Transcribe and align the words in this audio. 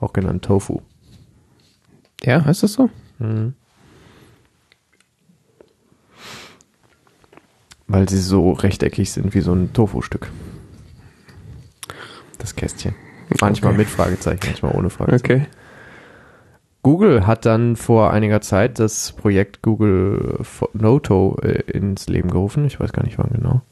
auch 0.00 0.12
genannt 0.12 0.44
Tofu. 0.44 0.80
Ja, 2.24 2.44
heißt 2.44 2.62
das 2.64 2.72
so? 2.74 2.90
Mhm. 3.18 3.54
Weil 7.88 8.08
sie 8.08 8.18
so 8.20 8.52
rechteckig 8.52 9.10
sind 9.12 9.34
wie 9.34 9.40
so 9.40 9.52
ein 9.54 9.72
Tofu-Stück. 9.72 10.30
Das 12.38 12.56
Kästchen. 12.56 12.94
Manchmal 13.40 13.72
Okay. 13.72 13.78
mit 13.82 13.88
Fragezeichen, 13.88 14.40
manchmal 14.46 14.72
ohne 14.74 14.90
Fragezeichen. 14.90 15.42
Okay. 15.42 15.61
Google 16.82 17.26
hat 17.26 17.46
dann 17.46 17.76
vor 17.76 18.12
einiger 18.12 18.40
Zeit 18.40 18.78
das 18.78 19.12
Projekt 19.12 19.62
Google 19.62 20.40
Noto 20.72 21.38
äh, 21.42 21.62
ins 21.70 22.08
Leben 22.08 22.30
gerufen. 22.30 22.64
Ich 22.64 22.80
weiß 22.80 22.92
gar 22.92 23.04
nicht 23.04 23.18
wann 23.18 23.30
genau. 23.30 23.62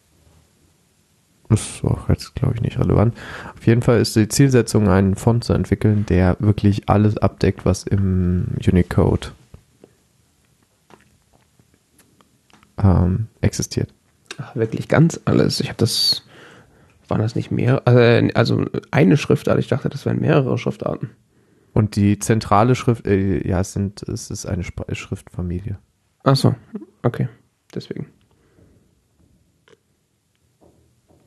Das 1.48 1.68
ist 1.68 1.84
auch 1.84 2.08
jetzt, 2.08 2.36
glaube 2.36 2.54
ich, 2.54 2.62
nicht 2.62 2.78
relevant. 2.78 3.16
Auf 3.56 3.66
jeden 3.66 3.82
Fall 3.82 4.00
ist 4.00 4.14
die 4.14 4.28
Zielsetzung, 4.28 4.88
einen 4.88 5.16
Font 5.16 5.42
zu 5.42 5.52
entwickeln, 5.52 6.06
der 6.06 6.36
wirklich 6.38 6.88
alles 6.88 7.18
abdeckt, 7.18 7.66
was 7.66 7.82
im 7.82 8.46
Unicode 8.64 9.32
ähm, 12.80 13.26
existiert. 13.40 13.92
Ach, 14.38 14.54
wirklich 14.54 14.86
ganz 14.86 15.20
alles. 15.24 15.58
Ich 15.58 15.66
habe 15.66 15.78
das, 15.78 16.22
waren 17.08 17.20
das 17.20 17.34
nicht 17.34 17.50
mehr? 17.50 17.82
Also, 17.84 18.28
also 18.34 18.66
eine 18.92 19.16
Schriftart. 19.16 19.58
Ich 19.58 19.66
dachte, 19.66 19.88
das 19.88 20.06
wären 20.06 20.20
mehrere 20.20 20.56
Schriftarten. 20.56 21.10
Und 21.72 21.96
die 21.96 22.18
zentrale 22.18 22.74
Schrift, 22.74 23.06
äh, 23.06 23.46
ja, 23.46 23.60
es, 23.60 23.72
sind, 23.72 24.02
es 24.02 24.30
ist 24.30 24.46
eine 24.46 24.62
Sp 24.66 24.82
Schriftfamilie. 24.92 25.78
Ach 26.24 26.36
so, 26.36 26.54
okay. 27.02 27.28
Deswegen. 27.74 28.06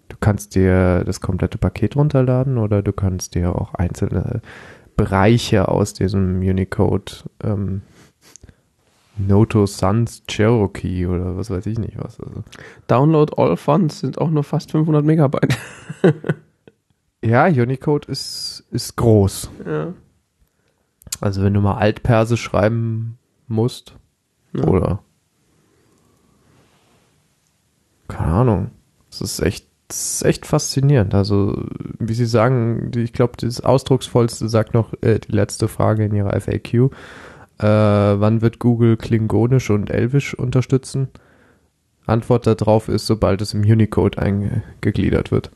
Du 0.09 0.17
kannst 0.19 0.55
dir 0.55 1.03
das 1.05 1.21
komplette 1.21 1.57
Paket 1.57 1.95
runterladen 1.95 2.57
oder 2.57 2.81
du 2.81 2.93
kannst 2.93 3.35
dir 3.35 3.55
auch 3.55 3.73
einzelne 3.73 4.41
Bereiche 4.95 5.69
aus 5.69 5.93
diesem 5.93 6.39
Unicode 6.39 7.23
ähm, 7.43 7.81
Noto 9.17 9.65
Sans 9.65 10.23
Cherokee 10.27 11.05
oder 11.05 11.37
was 11.37 11.49
weiß 11.49 11.65
ich 11.67 11.79
nicht 11.79 11.97
was. 11.97 12.19
Also. 12.19 12.43
Download 12.87 13.33
all 13.37 13.57
Fonts 13.57 13.99
sind 13.99 14.17
auch 14.17 14.29
nur 14.29 14.43
fast 14.43 14.71
500 14.71 15.05
Megabyte. 15.05 15.57
ja, 17.23 17.45
Unicode 17.45 18.07
ist, 18.09 18.65
ist 18.71 18.95
groß. 18.95 19.51
Ja. 19.65 19.93
Also 21.23 21.41
wenn 21.41 21.53
du 21.53 21.61
mal 21.61 21.75
Altperse 21.77 22.35
schreiben 22.35 23.17
musst 23.47 23.95
Ja. 24.51 24.65
oder 24.65 24.99
keine 28.09 28.33
Ahnung. 28.33 28.71
Es 29.09 29.21
ist 29.21 29.39
echt, 29.39 29.67
es 29.89 30.15
ist 30.15 30.25
echt 30.25 30.45
faszinierend. 30.45 31.15
Also, 31.15 31.63
wie 31.97 32.13
Sie 32.13 32.25
sagen, 32.25 32.91
ich 32.95 33.13
glaube, 33.13 33.33
das 33.37 33.61
Ausdrucksvollste 33.61 34.49
sagt 34.49 34.73
noch 34.73 34.93
äh, 35.01 35.19
die 35.19 35.31
letzte 35.31 35.69
Frage 35.69 36.03
in 36.03 36.13
Ihrer 36.13 36.39
FAQ. 36.39 36.73
Äh, 36.73 36.89
wann 37.59 38.41
wird 38.41 38.59
Google 38.59 38.97
Klingonisch 38.97 39.69
und 39.69 39.89
Elvisch 39.89 40.33
unterstützen? 40.37 41.07
Antwort 42.05 42.45
darauf 42.45 42.89
ist, 42.89 43.07
sobald 43.07 43.41
es 43.41 43.53
im 43.53 43.61
Unicode 43.61 44.17
eingegliedert 44.17 45.31
wird. 45.31 45.51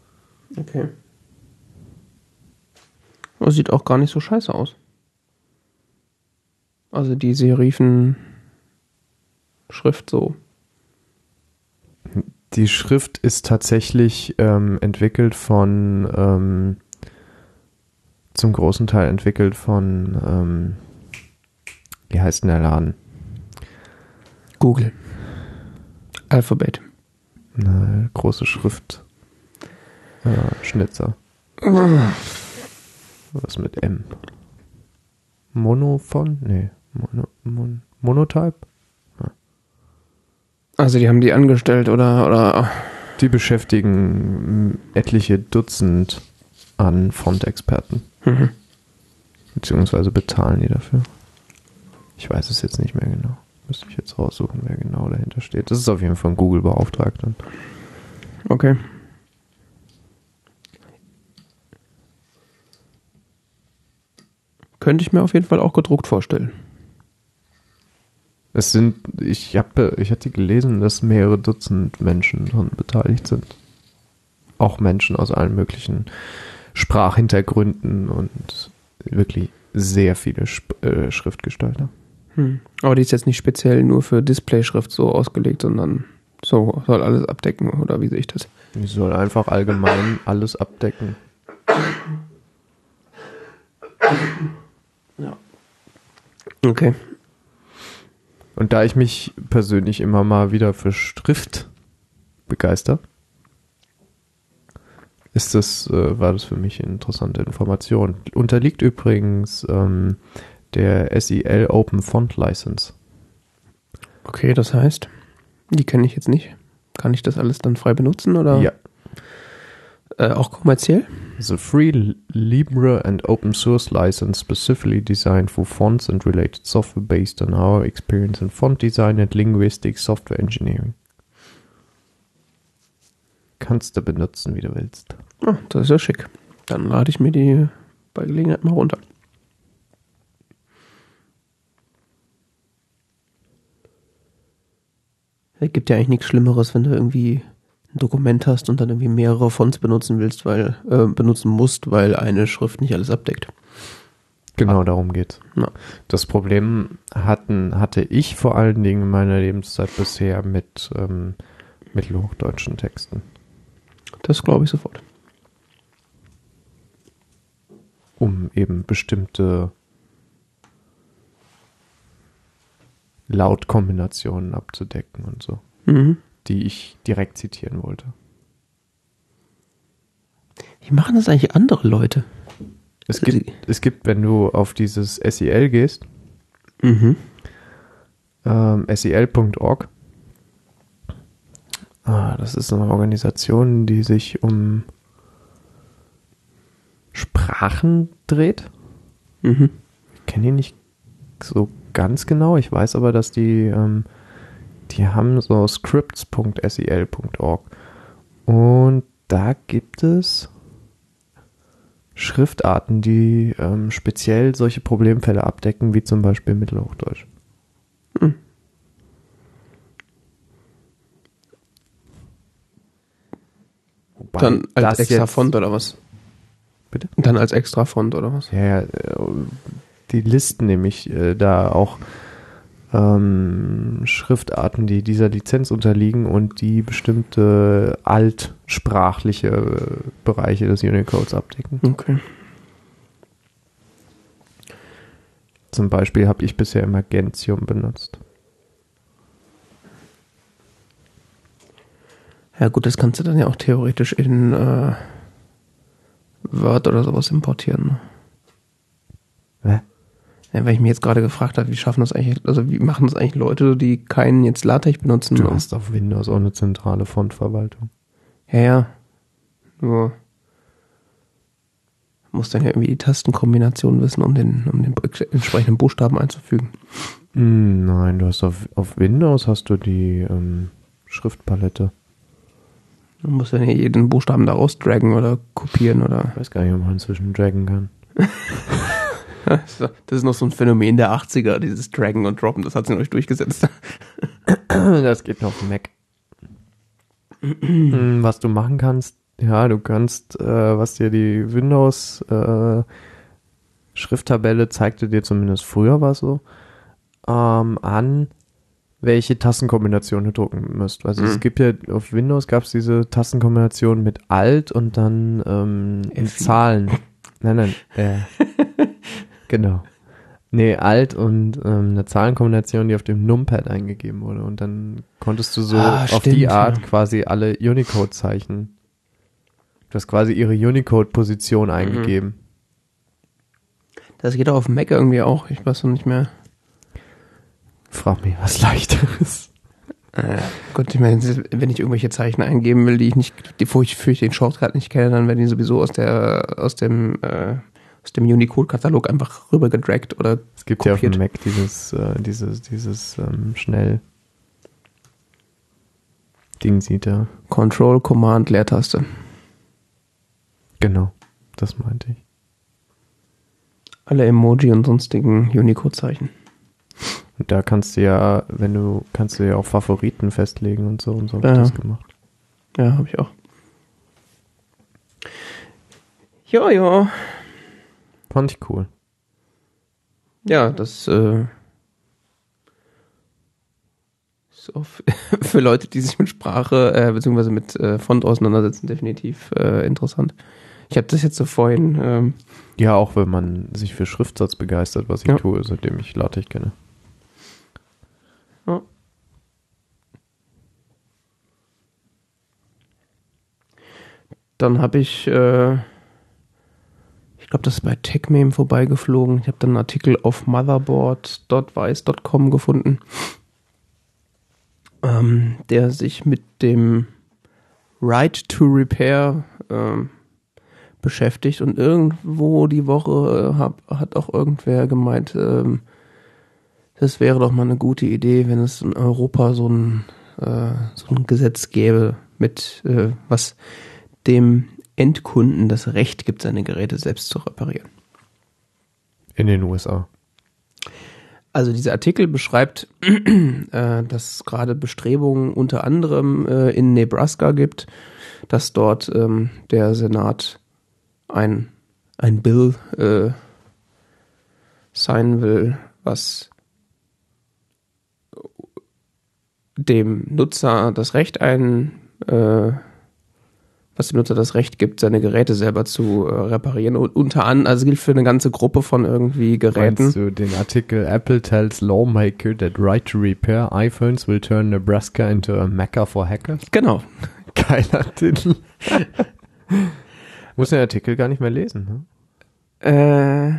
Okay. 0.55 0.87
Das 3.39 3.53
sieht 3.55 3.71
auch 3.71 3.83
gar 3.83 3.97
nicht 3.97 4.11
so 4.11 4.21
scheiße 4.21 4.53
aus. 4.53 4.75
Also 6.97 7.13
die 7.13 7.35
Serifen 7.35 8.15
Schrift 9.69 10.09
so. 10.09 10.35
Die 12.53 12.67
Schrift 12.67 13.19
ist 13.19 13.45
tatsächlich 13.45 14.33
ähm, 14.39 14.79
entwickelt 14.81 15.35
von, 15.35 16.11
ähm, 16.15 16.77
zum 18.33 18.51
großen 18.51 18.87
Teil 18.87 19.09
entwickelt 19.09 19.53
von, 19.53 20.17
ähm, 20.25 20.75
wie 22.09 22.19
heißt 22.19 22.41
denn 22.41 22.49
der 22.49 22.61
Laden? 22.61 22.95
Google. 24.57 24.91
Alphabet. 26.29 26.81
Eine 27.57 28.09
große 28.15 28.47
Schrift. 28.47 29.05
Äh, 30.23 30.65
Schnitzer. 30.65 31.15
Was 31.61 33.59
mit 33.59 33.83
M? 33.83 34.03
Monophon? 35.53 36.39
Nee. 36.41 36.71
Mono, 36.97 37.27
Mon, 37.43 37.81
Monotype? 38.01 38.55
Also 40.77 40.99
die 40.99 41.09
haben 41.09 41.21
die 41.21 41.33
angestellt 41.33 41.89
oder 41.89 42.27
oder 42.27 42.69
Die 43.19 43.29
beschäftigen 43.29 44.67
mm, 44.69 44.79
etliche 44.93 45.39
Dutzend 45.39 46.21
an 46.77 47.11
Font-Experten. 47.11 48.03
mhm. 48.25 48.49
Beziehungsweise 49.55 50.11
bezahlen 50.11 50.59
die 50.61 50.67
dafür. 50.67 51.01
Ich 52.15 52.29
weiß 52.29 52.51
es 52.51 52.61
jetzt 52.61 52.79
nicht 52.79 52.93
mehr 52.93 53.09
genau. 53.09 53.35
Müsste 53.67 53.87
ich 53.89 53.97
jetzt 53.97 54.19
raussuchen, 54.19 54.59
wer 54.63 54.77
genau 54.77 55.09
dahinter 55.09 55.41
steht. 55.41 55.71
Das 55.71 55.79
ist 55.79 55.89
auf 55.89 56.01
jeden 56.03 56.15
Fall 56.15 56.31
ein 56.31 56.37
Google 56.37 56.61
beauftragt. 56.61 57.23
Dann. 57.23 57.35
okay. 58.49 58.75
Könnte 64.79 65.01
ich 65.01 65.11
mir 65.11 65.23
auf 65.23 65.33
jeden 65.33 65.45
Fall 65.45 65.59
auch 65.59 65.73
gedruckt 65.73 66.05
vorstellen. 66.07 66.51
Es 68.57 68.71
sind, 68.71 68.95
ich 69.21 69.55
habe, 69.55 69.93
ich 69.97 70.09
hatte 70.09 70.31
gelesen, 70.31 70.81
dass 70.81 71.03
mehrere 71.03 71.37
Dutzend 71.37 72.01
Menschen 72.01 72.45
daran 72.45 72.71
beteiligt 72.75 73.27
sind. 73.27 73.45
Auch 74.57 74.79
Menschen 74.79 75.15
aus 75.15 75.31
allen 75.31 75.53
möglichen 75.53 76.07
Sprachhintergründen 76.73 78.09
und 78.09 78.71
wirklich 79.05 79.51
sehr 79.75 80.15
viele 80.15 80.45
Sp 80.49 80.73
äh, 80.81 81.11
Schriftgestalter. 81.11 81.89
Hm. 82.33 82.59
Aber 82.81 82.95
die 82.95 83.03
ist 83.03 83.11
jetzt 83.11 83.27
nicht 83.27 83.37
speziell 83.37 83.83
nur 83.83 84.01
für 84.01 84.23
Displayschrift 84.23 84.89
so 84.89 85.11
ausgelegt, 85.11 85.61
sondern 85.61 86.05
so 86.43 86.81
soll 86.87 87.03
alles 87.03 87.25
abdecken, 87.25 87.69
oder 87.69 88.01
wie 88.01 88.07
sehe 88.07 88.17
ich 88.17 88.27
das? 88.27 88.47
Die 88.73 88.87
soll 88.87 89.13
einfach 89.13 89.49
allgemein 89.49 90.19
alles 90.25 90.55
abdecken. 90.55 91.15
Okay. 96.65 96.95
Und 98.57 98.73
da 98.73 98.83
ich 98.83 98.95
mich 98.95 99.33
persönlich 99.51 100.01
immer 100.01 100.23
mal 100.23 100.51
wieder 100.51 100.73
für 100.73 100.91
Schrift 100.91 101.69
begeister, 102.47 102.97
ist 105.33 105.53
das, 105.53 105.87
äh, 105.91 106.17
war 106.17 106.33
das 106.33 106.43
für 106.43 106.55
mich 106.55 106.81
eine 106.81 106.93
interessante 106.93 107.43
Information. 107.43 108.15
Unterliegt 108.33 108.81
übrigens 108.81 109.63
ähm, 109.69 110.17
der 110.73 111.21
SEL 111.21 111.67
Open 111.67 112.01
Font 112.01 112.35
License. 112.35 112.93
Okay, 114.23 114.55
das 114.55 114.73
heißt, 114.73 115.07
die 115.69 115.85
kenne 115.85 116.07
ich 116.07 116.15
jetzt 116.15 116.27
nicht. 116.27 116.55
Kann 116.97 117.13
ich 117.13 117.21
das 117.21 117.37
alles 117.37 117.59
dann 117.59 117.75
frei 117.75 117.93
benutzen 117.93 118.35
oder 118.37 118.57
Ja. 118.57 118.71
Äh, 120.17 120.31
auch 120.31 120.51
kommerziell? 120.51 121.05
The 121.39 121.57
free 121.57 122.15
Libre 122.33 123.05
and 123.05 123.27
open 123.29 123.53
source 123.53 123.91
license 123.91 124.39
specifically 124.39 125.01
designed 125.01 125.51
for 125.51 125.65
fonts 125.65 126.09
and 126.09 126.25
related 126.25 126.65
software 126.65 127.03
based 127.03 127.41
on 127.41 127.53
our 127.53 127.85
experience 127.85 128.41
in 128.41 128.49
font 128.49 128.81
design 128.81 129.19
and 129.19 129.33
linguistic 129.35 129.99
software 129.99 130.39
engineering. 130.39 130.93
Kannst 133.59 133.97
du 133.97 134.01
benutzen, 134.01 134.55
wie 134.55 134.61
du 134.61 134.73
willst. 134.75 135.15
Ah, 135.45 135.57
das 135.69 135.83
ist 135.83 135.89
ja 135.89 135.99
schick. 135.99 136.29
Dann 136.65 136.87
lade 136.89 137.09
ich 137.09 137.19
mir 137.19 137.31
die 137.31 137.67
bei 138.13 138.25
Gelegenheit 138.25 138.63
mal 138.63 138.73
runter. 138.73 138.97
Es 145.59 145.73
gibt 145.73 145.89
ja 145.89 145.95
eigentlich 145.95 146.09
nichts 146.09 146.25
Schlimmeres, 146.27 146.75
wenn 146.75 146.83
du 146.83 146.91
irgendwie 146.91 147.41
ein 147.93 147.99
Dokument 147.99 148.47
hast 148.47 148.69
und 148.69 148.81
dann 148.81 148.89
irgendwie 148.89 149.07
mehrere 149.07 149.49
Fonts 149.49 149.79
benutzen 149.79 150.19
willst, 150.19 150.45
weil 150.45 150.77
äh, 150.89 151.05
benutzen 151.07 151.49
musst, 151.49 151.89
weil 151.89 152.15
eine 152.15 152.47
Schrift 152.47 152.81
nicht 152.81 152.93
alles 152.93 153.09
abdeckt. 153.09 153.47
Genau, 154.57 154.83
darum 154.83 155.13
geht's. 155.13 155.39
Ja. 155.55 155.69
Das 156.07 156.25
Problem 156.25 156.97
hatten, 157.13 157.79
hatte 157.79 158.01
ich 158.01 158.35
vor 158.35 158.57
allen 158.57 158.83
Dingen 158.83 159.03
in 159.03 159.09
meiner 159.09 159.39
Lebenszeit 159.39 159.95
bisher 159.95 160.43
mit 160.43 160.89
ähm, 160.95 161.35
mittelhochdeutschen 161.93 162.75
Texten. 162.77 163.21
Das 164.23 164.41
glaube 164.43 164.65
ich 164.65 164.69
sofort. 164.71 165.01
um 168.19 168.49
eben 168.55 168.83
bestimmte 168.83 169.71
Lautkombinationen 173.27 174.53
abzudecken 174.55 175.25
und 175.25 175.43
so, 175.43 175.59
Mhm. 175.85 176.17
Die 176.47 176.63
ich 176.63 176.97
direkt 177.05 177.37
zitieren 177.37 177.83
wollte. 177.83 178.05
Wie 180.81 180.93
machen 180.93 181.15
das 181.15 181.27
eigentlich 181.29 181.53
andere 181.55 181.87
Leute? 181.87 182.23
Es 183.07 183.21
gibt, 183.21 183.51
es 183.67 183.81
gibt, 183.81 184.05
wenn 184.05 184.21
du 184.21 184.49
auf 184.49 184.73
dieses 184.73 185.15
SEL 185.17 185.69
gehst, 185.69 186.05
Mhm. 186.81 187.15
ähm, 188.45 188.85
sel.org, 188.93 189.89
ah, 192.03 192.37
das 192.37 192.55
ist 192.55 192.71
eine 192.71 192.89
Organisation, 192.91 193.85
die 193.85 194.03
sich 194.03 194.43
um 194.43 194.83
Sprachen 197.13 198.09
dreht. 198.27 198.69
Mhm. 199.41 199.69
Ich 200.15 200.25
kenne 200.27 200.45
die 200.47 200.51
nicht 200.51 200.75
so 201.41 201.69
ganz 201.93 202.27
genau. 202.27 202.57
Ich 202.57 202.71
weiß 202.71 202.95
aber, 202.95 203.11
dass 203.11 203.31
die, 203.31 203.63
ähm, 203.63 204.05
die 204.91 205.07
haben 205.07 205.39
so 205.41 205.67
scripts.sel.org. 205.67 207.61
Und 208.45 209.03
da 209.27 209.55
gibt 209.67 210.03
es 210.03 210.49
Schriftarten, 212.15 213.01
die 213.01 213.55
ähm, 213.59 213.91
speziell 213.91 214.55
solche 214.55 214.81
Problemfälle 214.81 215.43
abdecken, 215.43 215.93
wie 215.93 216.03
zum 216.03 216.21
Beispiel 216.21 216.55
Mittelhochdeutsch. 216.55 217.27
Hm. 218.19 218.35
Wobei 224.15 224.39
Dann 224.39 224.67
als 224.73 224.99
extra 224.99 225.27
Font 225.27 225.55
oder 225.55 225.71
was? 225.71 225.97
Bitte? 226.89 227.07
Dann 227.17 227.37
als 227.37 227.51
extra 227.51 227.85
Font 227.85 228.15
oder 228.15 228.33
was? 228.33 228.49
Ja, 228.51 228.81
ja 228.81 228.87
die 230.11 230.21
listen 230.21 230.65
nämlich 230.65 231.09
äh, 231.09 231.35
da 231.35 231.69
auch 231.69 231.97
ähm, 232.93 234.01
Schriftarten, 234.05 234.87
die 234.87 235.03
dieser 235.03 235.29
Lizenz 235.29 235.71
unterliegen 235.71 236.25
und 236.25 236.61
die 236.61 236.81
bestimmte 236.81 237.97
altsprachliche 238.03 239.47
äh, 239.47 240.09
Bereiche 240.23 240.67
des 240.67 240.83
Unicodes 240.83 241.33
abdecken. 241.33 241.79
Okay. 241.83 242.19
Zum 245.71 245.89
Beispiel 245.89 246.27
habe 246.27 246.45
ich 246.45 246.57
bisher 246.57 246.83
immer 246.83 247.03
Gentium 247.03 247.65
benutzt. 247.65 248.19
Ja 252.59 252.69
gut, 252.69 252.85
das 252.85 252.97
kannst 252.97 253.19
du 253.19 253.23
dann 253.23 253.37
ja 253.37 253.47
auch 253.47 253.55
theoretisch 253.55 254.13
in 254.13 254.53
äh, 254.53 254.93
Word 256.43 256.87
oder 256.87 257.03
sowas 257.03 257.29
importieren. 257.29 257.99
Ne? 259.61 259.71
Hä? 259.71 259.81
Ja, 260.57 260.65
weil 260.65 260.73
ich 260.73 260.79
mir 260.79 260.87
jetzt 260.87 261.03
gerade 261.03 261.21
gefragt 261.21 261.59
habe, 261.59 261.69
wie 261.69 261.75
schaffen 261.75 261.99
das 261.99 262.13
eigentlich, 262.13 262.39
also 262.47 262.67
wie 262.67 262.79
machen 262.79 263.05
das 263.05 263.15
eigentlich 263.15 263.35
Leute, 263.35 263.77
die 263.77 264.03
keinen 264.03 264.43
jetzt 264.43 264.65
LaTeX 264.65 264.97
benutzen? 264.99 265.35
Du 265.35 265.51
hast 265.51 265.71
auf 265.71 265.91
Windows 265.91 266.27
auch 266.27 266.37
eine 266.37 266.51
zentrale 266.51 267.05
Fontverwaltung. 267.05 267.89
Ja, 268.51 268.59
ja. 268.59 268.87
Nur 269.79 270.13
muss 272.31 272.49
dann 272.49 272.63
ja 272.63 272.69
irgendwie 272.69 272.87
die 272.87 272.97
Tastenkombination 272.97 274.01
wissen, 274.01 274.23
um 274.23 274.33
den, 274.33 274.65
um 274.71 274.81
den 274.81 274.95
entsprechenden 275.31 275.77
Buchstaben 275.77 276.17
einzufügen. 276.17 276.69
Hm, 277.33 277.85
nein, 277.85 278.17
du 278.17 278.25
hast 278.25 278.43
auf, 278.43 278.67
auf 278.73 278.97
Windows 278.97 279.47
hast 279.47 279.65
du 279.69 279.77
die 279.77 280.25
ähm, 280.27 280.69
Schriftpalette. 281.05 281.91
Du 283.21 283.29
musst 283.29 283.53
dann 283.53 283.63
ja 283.63 283.73
jeden 283.73 284.09
Buchstaben 284.09 284.47
da 284.47 284.53
rausdragen 284.53 285.13
oder 285.13 285.37
kopieren 285.53 286.01
oder. 286.01 286.29
Ich 286.31 286.39
weiß 286.39 286.51
gar 286.51 286.63
nicht, 286.63 286.73
ob 286.73 286.81
man 286.81 286.93
inzwischen 286.93 287.33
draggen 287.33 287.65
kann. 287.67 287.89
Das 290.07 290.17
ist 290.17 290.23
noch 290.23 290.33
so 290.33 290.45
ein 290.45 290.51
Phänomen 290.51 290.97
der 290.97 291.11
80er, 291.11 291.59
dieses 291.59 291.91
Dragon 291.91 292.25
und 292.25 292.41
Droppen, 292.41 292.63
das 292.63 292.75
hat 292.75 292.85
sich 292.85 292.93
noch 292.93 292.99
nicht 292.99 293.13
durchgesetzt. 293.13 293.67
Das 294.69 295.23
geht 295.23 295.41
noch 295.41 295.53
Mac. 295.69 295.89
Hm, 297.41 298.21
was 298.21 298.39
du 298.39 298.49
machen 298.49 298.77
kannst, 298.77 299.17
ja, 299.39 299.67
du 299.67 299.79
kannst, 299.79 300.39
äh, 300.39 300.77
was 300.77 300.95
dir 300.95 301.09
die 301.09 301.53
Windows 301.53 302.21
äh, 302.29 302.83
Schrifttabelle 303.93 304.69
zeigte 304.69 305.09
dir 305.09 305.23
zumindest 305.23 305.65
früher 305.65 306.01
war 306.01 306.15
so, 306.15 306.41
ähm, 307.27 307.79
an, 307.81 308.27
welche 309.01 309.37
Tastenkombination 309.37 310.23
du 310.23 310.31
drucken 310.31 310.77
müsst. 310.77 311.05
Also 311.05 311.23
mhm. 311.23 311.29
es 311.29 311.39
gibt 311.39 311.59
ja 311.59 311.73
auf 311.91 312.13
Windows 312.13 312.47
gab 312.47 312.63
es 312.63 312.71
diese 312.71 313.09
Tastenkombination 313.09 314.03
mit 314.03 314.19
Alt 314.27 314.71
und 314.71 314.97
dann 314.97 315.43
ähm, 315.45 316.27
Zahlen. 316.27 316.91
Nein, 317.39 317.55
nein. 317.55 317.75
Äh, 317.95 318.85
Genau. 319.47 319.83
Nee, 320.49 320.75
alt 320.75 321.13
und 321.13 321.57
ähm, 321.65 321.91
eine 321.91 322.05
Zahlenkombination, 322.05 322.87
die 322.87 322.95
auf 322.95 323.03
dem 323.03 323.25
Numpad 323.25 323.67
eingegeben 323.67 324.21
wurde. 324.21 324.43
Und 324.43 324.61
dann 324.61 325.03
konntest 325.19 325.55
du 325.57 325.61
so 325.61 325.77
ah, 325.77 326.03
auf 326.03 326.21
stimmt, 326.21 326.37
die 326.37 326.47
Art 326.47 326.77
ja. 326.77 326.83
quasi 326.83 327.23
alle 327.25 327.57
Unicode-Zeichen. 327.59 328.77
Du 329.89 329.95
hast 329.95 330.07
quasi 330.07 330.33
ihre 330.33 330.53
Unicode-Position 330.53 331.67
mhm. 331.67 331.73
eingegeben. 331.73 332.39
Das 334.19 334.35
geht 334.35 334.49
auch 334.49 334.55
auf 334.55 334.69
Mac 334.69 334.89
irgendwie 334.89 335.21
auch. 335.21 335.49
Ich 335.49 335.65
weiß 335.65 335.83
noch 335.83 335.91
nicht 335.91 336.05
mehr. 336.05 336.29
Frag 337.89 338.23
mich 338.23 338.35
was 338.41 338.61
leichteres. 338.61 339.49
Äh, 340.13 340.37
Gott, 340.73 340.93
ich 340.93 340.99
meine, 340.99 341.21
wenn 341.51 341.69
ich 341.69 341.79
irgendwelche 341.79 342.09
Zeichen 342.09 342.41
eingeben 342.41 342.85
will, 342.87 342.97
die 342.97 343.07
ich 343.07 343.15
nicht, 343.15 343.59
die, 343.59 343.71
wo 343.71 343.81
ich 343.81 343.95
für 343.95 344.13
den 344.13 344.33
Shortcut 344.33 344.73
nicht 344.73 344.89
kenne, 344.89 345.11
dann 345.11 345.27
werden 345.27 345.39
die 345.39 345.45
sowieso 345.45 345.81
aus 345.81 345.91
der, 345.91 346.55
aus 346.57 346.75
dem, 346.75 347.21
äh, 347.21 347.57
aus 348.07 348.13
dem 348.13 348.25
Unicode-Katalog 348.25 349.09
einfach 349.09 349.51
rüber 349.51 349.69
gedragt 349.69 350.17
oder 350.17 350.39
Es 350.55 350.65
gibt 350.65 350.79
kopiert. 350.79 351.01
ja 351.01 351.09
auf 351.09 351.13
dem 351.13 351.19
Mac 351.19 351.33
dieses, 351.43 351.91
äh, 351.91 352.15
dieses, 352.21 352.61
dieses 352.61 353.17
ähm, 353.17 353.53
schnell 353.55 353.99
Ding 356.63 356.79
sieht 356.79 357.05
er. 357.05 357.27
Control, 357.49 357.99
Command, 357.99 358.49
Leertaste. 358.49 359.03
Genau, 360.79 361.11
das 361.57 361.77
meinte 361.77 362.11
ich. 362.11 362.23
Alle 364.05 364.25
Emoji 364.25 364.71
und 364.71 364.85
sonstigen 364.85 365.49
Unicode-Zeichen. 365.49 366.29
Da 367.39 367.61
kannst 367.61 367.97
du 367.97 368.01
ja, 368.01 368.43
wenn 368.47 368.73
du, 368.73 369.03
kannst 369.11 369.37
du 369.37 369.43
ja 369.43 369.57
auch 369.57 369.65
Favoriten 369.65 370.31
festlegen 370.31 370.87
und 370.87 371.01
so 371.01 371.11
und 371.11 371.29
so 371.29 371.37
ja. 371.41 371.53
das 371.53 371.73
gemacht. 371.73 372.05
Ja, 372.77 372.93
habe 372.93 373.07
ich 373.07 373.19
auch. 373.19 373.29
Ja. 376.47 377.11
Fand 378.29 378.51
ich 378.51 378.69
cool. 378.69 378.87
Ja, 380.43 380.71
das 380.71 381.07
äh, 381.07 381.45
ist 384.51 384.75
auch 384.75 384.85
für 385.41 385.59
Leute, 385.59 385.87
die 385.87 386.01
sich 386.01 386.19
mit 386.19 386.29
Sprache 386.29 386.93
äh, 386.93 387.11
bzw. 387.11 387.49
mit 387.49 387.75
äh, 387.75 387.99
Font 387.99 388.25
auseinandersetzen, 388.25 388.87
definitiv 388.87 389.51
äh, 389.55 389.85
interessant. 389.85 390.33
Ich 390.89 390.97
habe 390.97 391.07
das 391.07 391.21
jetzt 391.21 391.35
so 391.35 391.45
vorhin. 391.45 391.99
Ähm, 392.01 392.33
ja, 392.79 392.95
auch 392.95 393.15
wenn 393.15 393.29
man 393.29 393.69
sich 393.73 393.93
für 393.93 394.05
Schriftsatz 394.05 394.55
begeistert, 394.55 395.09
was 395.09 395.21
ich 395.21 395.27
ja. 395.27 395.35
tue, 395.35 395.61
seitdem 395.63 395.99
ich 395.99 396.15
LaTeX 396.15 396.47
kenne. 396.47 396.71
Ja. 398.65 398.81
Dann 404.57 404.81
habe 404.81 404.99
ich 404.99 405.27
äh, 405.27 405.77
ich 407.47 407.51
glaube, 407.51 407.63
das 407.63 407.75
ist 407.75 407.81
bei 407.81 407.95
TechMeme 407.95 408.51
vorbeigeflogen. 408.51 409.39
Ich 409.39 409.47
habe 409.47 409.55
dann 409.59 409.69
einen 409.69 409.77
Artikel 409.77 410.17
auf 410.21 410.47
motherboard.weiß.com 410.47 412.51
gefunden, 412.51 412.99
ähm, 415.01 415.55
der 415.69 415.91
sich 415.91 416.25
mit 416.25 416.41
dem 416.61 417.07
Right 418.01 418.49
to 418.49 418.65
Repair 418.65 419.45
ähm, 419.69 420.09
beschäftigt 421.01 421.61
und 421.61 421.77
irgendwo 421.77 422.67
die 422.67 422.85
Woche 422.85 423.53
äh, 423.53 423.57
hab, 423.57 423.81
hat 423.87 424.17
auch 424.17 424.33
irgendwer 424.33 424.85
gemeint, 424.87 425.33
ähm, 425.33 425.83
das 426.99 427.21
wäre 427.21 427.39
doch 427.39 427.53
mal 427.53 427.61
eine 427.61 427.77
gute 427.77 428.07
Idee, 428.07 428.49
wenn 428.49 428.59
es 428.59 428.81
in 428.81 428.91
Europa 428.91 429.53
so 429.53 429.69
ein, 429.69 430.03
äh, 430.41 430.73
so 430.95 431.15
ein 431.15 431.25
Gesetz 431.25 431.69
gäbe, 431.69 432.17
mit 432.39 432.83
äh, 432.83 433.11
was 433.29 433.55
dem 434.27 434.67
Endkunden 434.97 435.69
das 435.69 435.93
Recht 435.93 436.25
gibt, 436.25 436.41
seine 436.41 436.63
Geräte 436.63 436.97
selbst 436.97 437.29
zu 437.29 437.39
reparieren. 437.39 437.89
In 439.35 439.47
den 439.47 439.63
USA. 439.63 440.09
Also 441.53 441.71
dieser 441.71 441.93
Artikel 441.93 442.27
beschreibt, 442.27 442.87
äh, 443.01 444.03
dass 444.03 444.31
es 444.31 444.43
gerade 444.43 444.75
Bestrebungen 444.75 445.53
unter 445.53 445.85
anderem 445.85 446.45
äh, 446.47 446.71
in 446.71 446.93
Nebraska 446.93 447.51
gibt, 447.51 447.87
dass 448.47 448.73
dort 448.73 449.09
ähm, 449.13 449.51
der 449.71 449.95
Senat 449.95 450.59
ein, 451.27 451.69
ein 452.17 452.41
Bill 452.41 452.75
äh, 452.97 453.31
sein 454.93 455.41
will, 455.41 455.77
was 456.03 456.49
dem 459.77 460.25
Nutzer 460.29 460.91
das 460.91 461.13
Recht 461.13 461.41
ein 461.41 461.91
äh, 462.27 462.71
was 463.97 464.09
dem 464.09 464.17
Nutzer 464.17 464.35
das 464.35 464.53
Recht 464.53 464.77
gibt, 464.77 464.99
seine 464.99 465.19
Geräte 465.19 465.55
selber 465.55 465.85
zu 465.85 466.27
äh, 466.27 466.33
reparieren. 466.33 466.95
Und 466.95 467.15
unter 467.15 467.45
anderem, 467.45 467.67
also 467.67 467.85
gilt 467.85 467.99
für 467.99 468.11
eine 468.11 468.23
ganze 468.23 468.51
Gruppe 468.51 468.83
von 468.83 469.05
irgendwie 469.05 469.57
Geräten. 469.57 470.03
Meinst 470.03 470.15
du 470.15 470.29
den 470.29 470.53
Artikel 470.55 471.05
Apple 471.05 471.41
tells 471.41 471.81
lawmaker 471.81 472.55
that 472.55 472.73
right 472.77 473.03
to 473.05 473.17
repair 473.17 473.73
iPhones 473.73 474.27
will 474.27 474.39
turn 474.39 474.69
Nebraska 474.69 475.29
into 475.29 475.55
a 475.55 475.67
mecca 475.67 476.05
for 476.05 476.29
hackers? 476.29 476.61
Genau. 476.71 477.01
Geiler 477.55 478.13
Titel. 478.15 478.55
Muss 480.55 480.69
den 480.69 480.79
Artikel 480.79 481.15
gar 481.15 481.27
nicht 481.27 481.41
mehr 481.41 481.49
lesen, 481.49 481.85
ne? 481.85 482.05
Äh, 482.79 483.53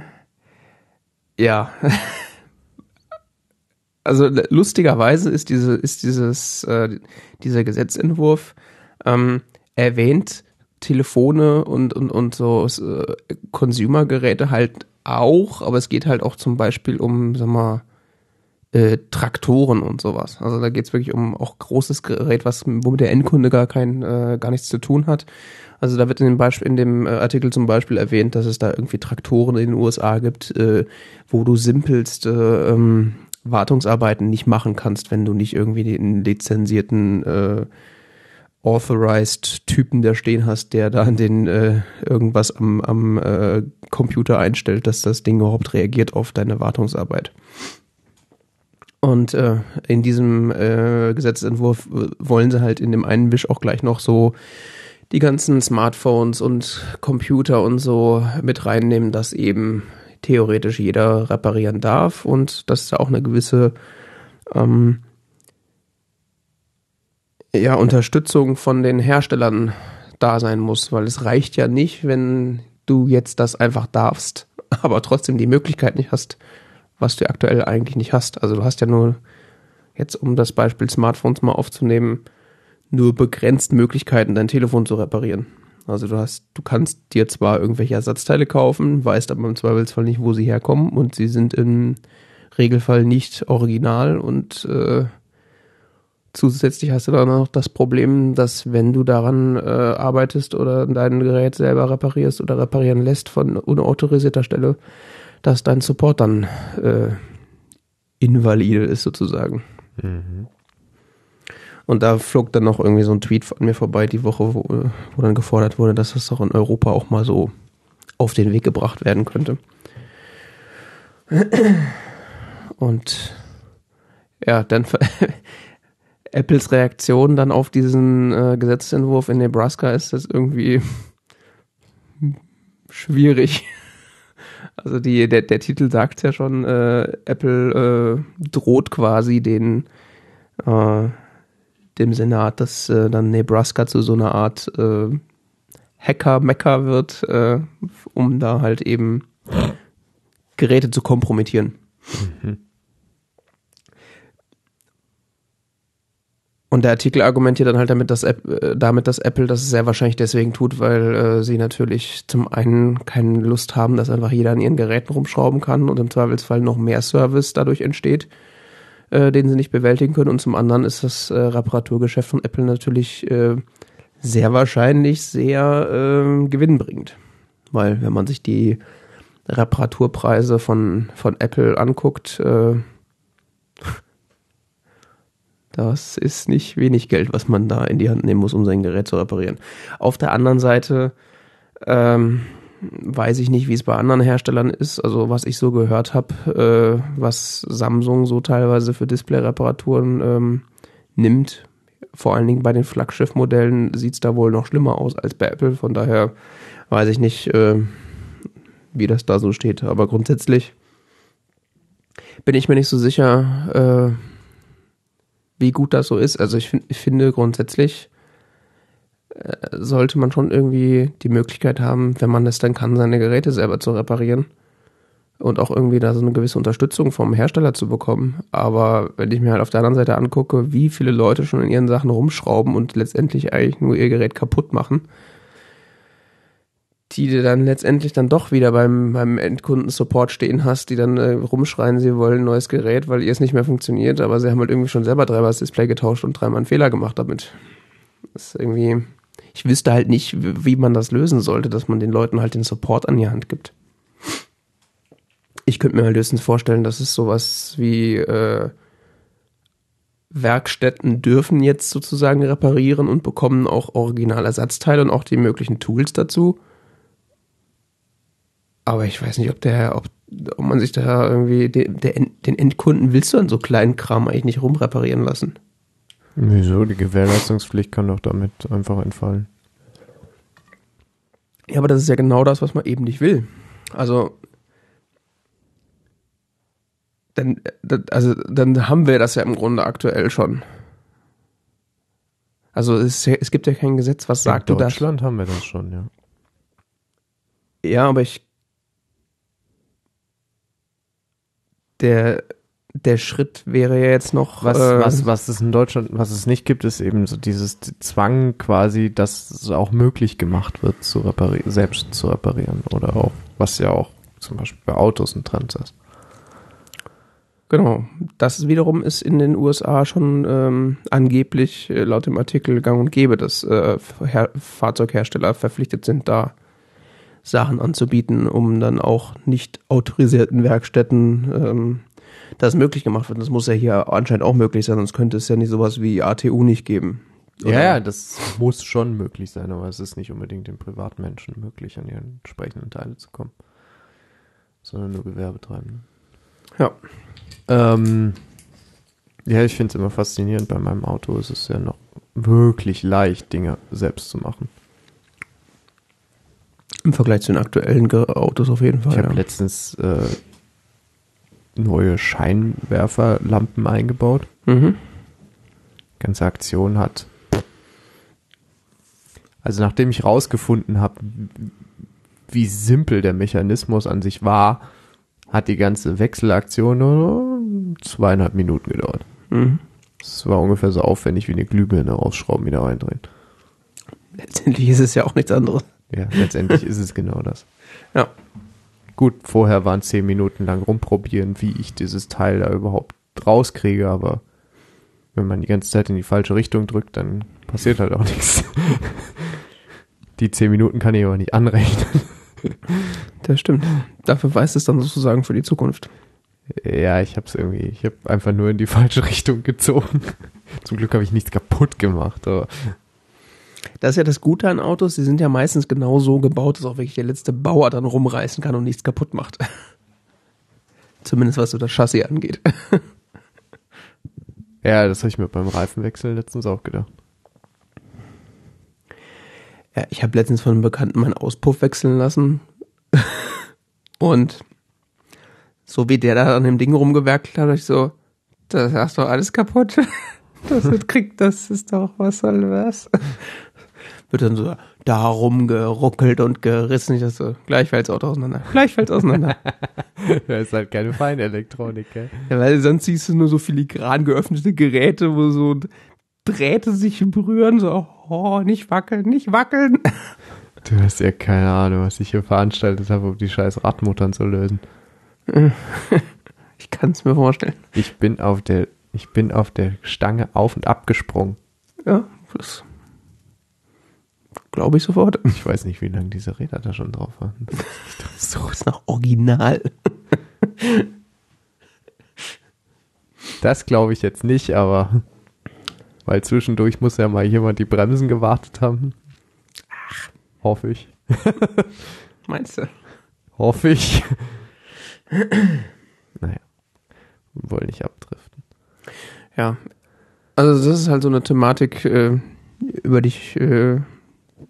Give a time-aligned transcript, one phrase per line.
[1.42, 1.72] ja.
[4.05, 7.01] also lustigerweise ist diese, ist dieses, äh,
[7.42, 8.55] dieser Gesetzentwurf
[9.05, 9.42] ähm,
[9.79, 10.45] erwähnt
[10.81, 13.14] Telefone und, und, und so äh,
[13.53, 17.83] Consumer-Geräte halt auch, aber es geht halt auch zum Beispiel um, sag mal,
[18.73, 20.38] äh, Traktoren und sowas.
[20.41, 24.37] Also da geht's wirklich um auch großes Gerät, was womit der Endkunde gar kein äh,
[24.38, 25.27] gar nichts zu tun hat.
[25.81, 28.59] Also da wird in dem Beispiel in dem äh, Artikel zum Beispiel erwähnt, dass es
[28.59, 30.85] da irgendwie Traktoren in den USA gibt, äh,
[31.29, 33.14] wo du simpelste ähm,
[33.45, 37.67] Wartungsarbeiten nicht machen kannst, wenn du nicht irgendwie den lizenzierten äh,
[38.62, 44.87] authorized Typen da stehen hast, der da den äh, irgendwas am, am äh, Computer einstellt,
[44.87, 47.33] dass das Ding überhaupt reagiert auf deine Wartungsarbeit.
[49.01, 53.83] Und äh, in diesem äh, Gesetzentwurf wollen sie halt in dem einen Wisch auch gleich
[53.85, 54.35] noch so
[55.12, 59.85] die ganzen Smartphones und Computer und so mit reinnehmen, dass eben
[60.23, 63.73] theoretisch jeder reparieren darf und dass da auch eine gewisse
[64.53, 64.99] ähm,
[67.55, 69.73] ja, Unterstützung von den Herstellern
[70.19, 74.49] da sein muss, weil es reicht ja nicht, wenn du jetzt das einfach darfst,
[74.83, 76.39] aber trotzdem die Möglichkeit nicht hast,
[76.99, 78.43] was du aktuell eigentlich nicht hast.
[78.43, 79.17] Also du hast ja nur,
[79.95, 82.25] jetzt um das Beispiel Smartphones mal aufzunehmen,
[82.91, 85.47] nur begrenzt Möglichkeiten, dein Telefon zu reparieren.
[85.87, 90.21] Also du hast, du kannst dir zwar irgendwelche Ersatzteile kaufen, weißt aber im Zweifelsfall nicht,
[90.21, 91.95] wo sie herkommen und sie sind im
[92.59, 95.07] Regelfall nicht original und äh,
[96.33, 101.21] zusätzlich hast du dann noch das Problem, dass wenn du daran äh, arbeitest oder dein
[101.21, 104.77] Gerät selber reparierst oder reparieren lässt von unautorisierter Stelle,
[105.43, 106.45] dass dein Support dann
[106.83, 107.09] äh,
[108.19, 109.62] invalide ist sozusagen.
[110.03, 110.49] Mhm.
[111.87, 114.62] Und da flog dann noch irgendwie so ein Tweet von mir vorbei die Woche, wo,
[115.17, 117.51] wo dann gefordert wurde, dass das doch in Europa auch mal so
[118.19, 119.57] auf den Weg gebracht werden könnte.
[122.77, 123.35] Und
[124.47, 124.85] ja, dann
[126.33, 130.81] Apples Reaktion dann auf diesen äh, Gesetzentwurf in Nebraska ist das irgendwie
[132.91, 133.64] schwierig.
[134.77, 139.85] Also die, der, der Titel sagt ja schon, äh, Apple äh, droht quasi den
[140.64, 141.09] äh,
[141.99, 145.11] dem Senat, dass äh, dann Nebraska zu so einer Art äh,
[145.99, 147.25] Hacker-Mecker wird,
[148.14, 149.25] um da halt eben
[150.57, 151.75] Geräte zu kompromittieren.
[152.43, 152.59] Mhm.
[156.70, 159.87] Und der Artikel argumentiert dann halt damit, dass, App, äh, damit, dass Apple das sehr
[159.87, 164.50] wahrscheinlich deswegen tut, weil äh, sie natürlich zum einen keine Lust haben, dass einfach jeder
[164.50, 168.28] an ihren Geräten rumschrauben kann und im Zweifelsfall noch mehr Service dadurch entsteht,
[169.11, 170.28] äh, den sie nicht bewältigen können.
[170.28, 173.57] Und zum anderen ist das äh, Reparaturgeschäft von Apple natürlich äh,
[174.20, 177.16] sehr wahrscheinlich sehr äh, gewinnbringend.
[177.72, 178.78] Weil wenn man sich die
[179.48, 182.74] Reparaturpreise von, von Apple anguckt, äh,
[185.79, 188.83] das ist nicht wenig Geld, was man da in die Hand nehmen muss, um sein
[188.83, 189.59] Gerät zu reparieren.
[190.01, 191.12] Auf der anderen Seite
[191.87, 192.41] ähm,
[192.81, 194.99] weiß ich nicht, wie es bei anderen Herstellern ist.
[194.99, 200.62] Also was ich so gehört habe, äh, was Samsung so teilweise für Display-Reparaturen ähm,
[201.14, 201.62] nimmt,
[202.12, 205.47] vor allen Dingen bei den Flaggschiff-Modellen sieht es da wohl noch schlimmer aus als bei
[205.47, 205.77] Apple.
[205.77, 206.33] Von daher
[206.88, 207.77] weiß ich nicht, äh,
[208.93, 209.85] wie das da so steht.
[209.85, 210.75] Aber grundsätzlich
[212.45, 214.38] bin ich mir nicht so sicher, äh,
[215.59, 216.38] wie gut das so ist.
[216.38, 218.11] Also ich, find, ich finde grundsätzlich
[219.35, 223.53] äh, sollte man schon irgendwie die Möglichkeit haben, wenn man es dann kann, seine Geräte
[223.53, 224.47] selber zu reparieren
[225.38, 228.40] und auch irgendwie da so eine gewisse Unterstützung vom Hersteller zu bekommen.
[228.51, 231.71] Aber wenn ich mir halt auf der anderen Seite angucke, wie viele Leute schon in
[231.71, 235.03] ihren Sachen rumschrauben und letztendlich eigentlich nur ihr Gerät kaputt machen,
[237.12, 242.01] die dann letztendlich dann doch wieder beim, beim Endkundensupport stehen hast, die dann äh, rumschreien,
[242.01, 244.71] sie wollen ein neues Gerät, weil ihr es nicht mehr funktioniert, aber sie haben halt
[244.71, 247.53] irgendwie schon selber dreimal das Display getauscht und dreimal einen Fehler gemacht damit.
[248.35, 249.03] Das ist irgendwie,
[249.55, 252.62] ich wüsste halt nicht, wie man das lösen sollte, dass man den Leuten halt den
[252.62, 253.73] Support an die Hand gibt.
[255.64, 258.68] Ich könnte mir halt höchstens vorstellen, dass es sowas wie äh,
[260.31, 266.59] Werkstätten dürfen jetzt sozusagen reparieren und bekommen auch Originalersatzteile und auch die möglichen Tools dazu
[268.88, 270.07] aber ich weiß nicht, ob der, ob,
[270.57, 274.44] ob man sich da irgendwie, den, den Endkunden willst du an so kleinen Kram eigentlich
[274.44, 275.59] nicht rumreparieren lassen.
[276.37, 276.87] Wieso?
[276.87, 279.46] Die Gewährleistungspflicht kann doch damit einfach entfallen.
[281.68, 283.46] Ja, aber das ist ja genau das, was man eben nicht will.
[283.92, 284.38] Also,
[287.35, 287.61] dann,
[288.11, 290.62] also, dann haben wir das ja im Grunde aktuell schon.
[292.72, 295.92] Also es, es gibt ja kein Gesetz, was sagt, In Deutschland haben wir das schon,
[295.92, 296.07] ja.
[297.85, 298.48] Ja, aber ich
[302.01, 302.43] der
[302.95, 304.65] der Schritt wäre ja jetzt noch.
[304.65, 307.79] Was, äh, was, was es in Deutschland, was es nicht gibt, ist eben so dieses
[308.01, 312.83] Zwang quasi, dass es auch möglich gemacht wird, zu reparieren, selbst zu reparieren.
[312.93, 315.95] Oder auch, was ja auch zum Beispiel bei Autos ein Trend ist.
[317.69, 318.07] Genau.
[318.39, 323.13] Das wiederum ist in den USA schon ähm, angeblich äh, laut dem Artikel gang und
[323.13, 326.55] gäbe, dass äh, Her Fahrzeughersteller verpflichtet sind, da
[327.42, 332.01] Sachen anzubieten, um dann auch nicht autorisierten Werkstätten ähm,
[332.59, 333.40] das möglich gemacht wird.
[333.40, 336.22] Das muss ja hier anscheinend auch möglich sein, sonst könnte es ja nicht sowas wie
[336.22, 337.20] ATU nicht geben.
[337.62, 337.72] Oder?
[337.72, 341.98] Ja, ja, das muss schon möglich sein, aber es ist nicht unbedingt den Privatmenschen möglich,
[341.98, 343.51] an die entsprechenden Teile zu kommen,
[344.83, 346.05] sondern nur Gewerbetreibenden.
[346.79, 346.92] Ja.
[347.66, 348.35] Ähm,
[349.44, 350.68] ja, ich finde es immer faszinierend.
[350.68, 351.96] Bei meinem Auto ist es ja noch
[352.35, 354.68] wirklich leicht, Dinge selbst zu machen.
[357.09, 359.12] Im Vergleich zu den aktuellen Autos auf jeden Fall.
[359.12, 359.35] Ich habe ja.
[359.35, 360.27] letztens äh,
[361.75, 364.47] neue Scheinwerferlampen eingebaut.
[364.66, 364.97] Mhm.
[366.18, 367.27] Ganze Aktion hat.
[369.62, 371.14] Also nachdem ich rausgefunden habe,
[372.51, 374.83] wie simpel der Mechanismus an sich war,
[375.51, 377.61] hat die ganze Wechselaktion nur
[378.03, 379.25] zweieinhalb Minuten gedauert.
[379.49, 379.79] Mhm.
[380.18, 383.21] Das war ungefähr so aufwendig wie eine Glühbirne rausschrauben, wieder reindrehen.
[384.37, 385.87] Letztendlich ist es ja auch nichts anderes.
[386.14, 387.66] Ja, letztendlich ist es genau das.
[388.14, 388.29] Ja.
[389.16, 394.40] Gut, vorher waren zehn Minuten lang rumprobieren, wie ich dieses Teil da überhaupt rauskriege, aber
[395.35, 398.64] wenn man die ganze Zeit in die falsche Richtung drückt, dann passiert halt auch nichts.
[400.40, 402.21] Die zehn Minuten kann ich aber nicht anrechnen.
[403.42, 403.85] Das stimmt.
[404.25, 406.11] Dafür weiß es dann sozusagen für die Zukunft.
[406.85, 410.21] Ja, ich habe es irgendwie, ich habe einfach nur in die falsche Richtung gezogen.
[410.85, 412.68] Zum Glück habe ich nichts kaputt gemacht, aber
[414.01, 416.85] das ist ja das Gute an Autos, sie sind ja meistens genau so gebaut, dass
[416.85, 419.59] auch wirklich der letzte Bauer dann rumreißen kann und nichts kaputt macht.
[421.25, 422.61] Zumindest was so das Chassis angeht.
[424.83, 427.12] ja, das habe ich mir beim Reifenwechsel letztens auch gedacht.
[429.97, 432.61] Ja, ich habe letztens von einem Bekannten meinen Auspuff wechseln lassen.
[434.19, 434.61] und
[435.85, 438.12] so wie der da an dem Ding rumgewerkelt hat, ich so,
[438.69, 439.97] das hast doch alles kaputt.
[440.69, 443.09] Das kriegt, das ist doch, was soll was?
[444.31, 447.17] Wird dann so da rumgeruckelt und gerissen.
[447.17, 448.62] Ich so, gleich fällt's Auto auseinander.
[448.73, 449.57] Gleich fällt's auseinander.
[450.47, 452.31] das ist halt keine Feinelektronik, gell?
[452.51, 455.77] Ja, weil sonst siehst du nur so filigran geöffnete Geräte, wo so
[456.45, 459.99] Drähte sich berühren, so, oh, nicht wackeln, nicht wackeln.
[460.88, 464.45] Du hast ja keine Ahnung, was ich hier veranstaltet habe, um die scheiß Radmuttern zu
[464.45, 464.81] lösen.
[466.81, 467.75] Ich kann es mir vorstellen.
[467.93, 471.57] Ich bin auf der ich bin auf der Stange auf und ab gesprungen.
[472.05, 472.85] Ja, das
[474.72, 475.38] glaube ich sofort.
[475.44, 477.66] Ich weiß nicht, wie lange diese Räder da schon drauf waren.
[478.37, 479.83] so ist nach Original.
[483.62, 485.22] das glaube ich jetzt nicht, aber
[486.24, 489.14] weil zwischendurch muss ja mal jemand die Bremsen gewartet haben.
[489.88, 490.31] Ach.
[490.62, 491.09] Hoffe ich.
[492.46, 492.88] Meinst du?
[493.57, 494.22] Hoffe ich.
[496.40, 496.61] naja.
[497.54, 498.62] Wollen nicht abdriften.
[499.57, 499.76] Ja.
[500.54, 502.38] Also das ist halt so eine Thematik, äh,
[503.02, 504.00] über die ich, äh,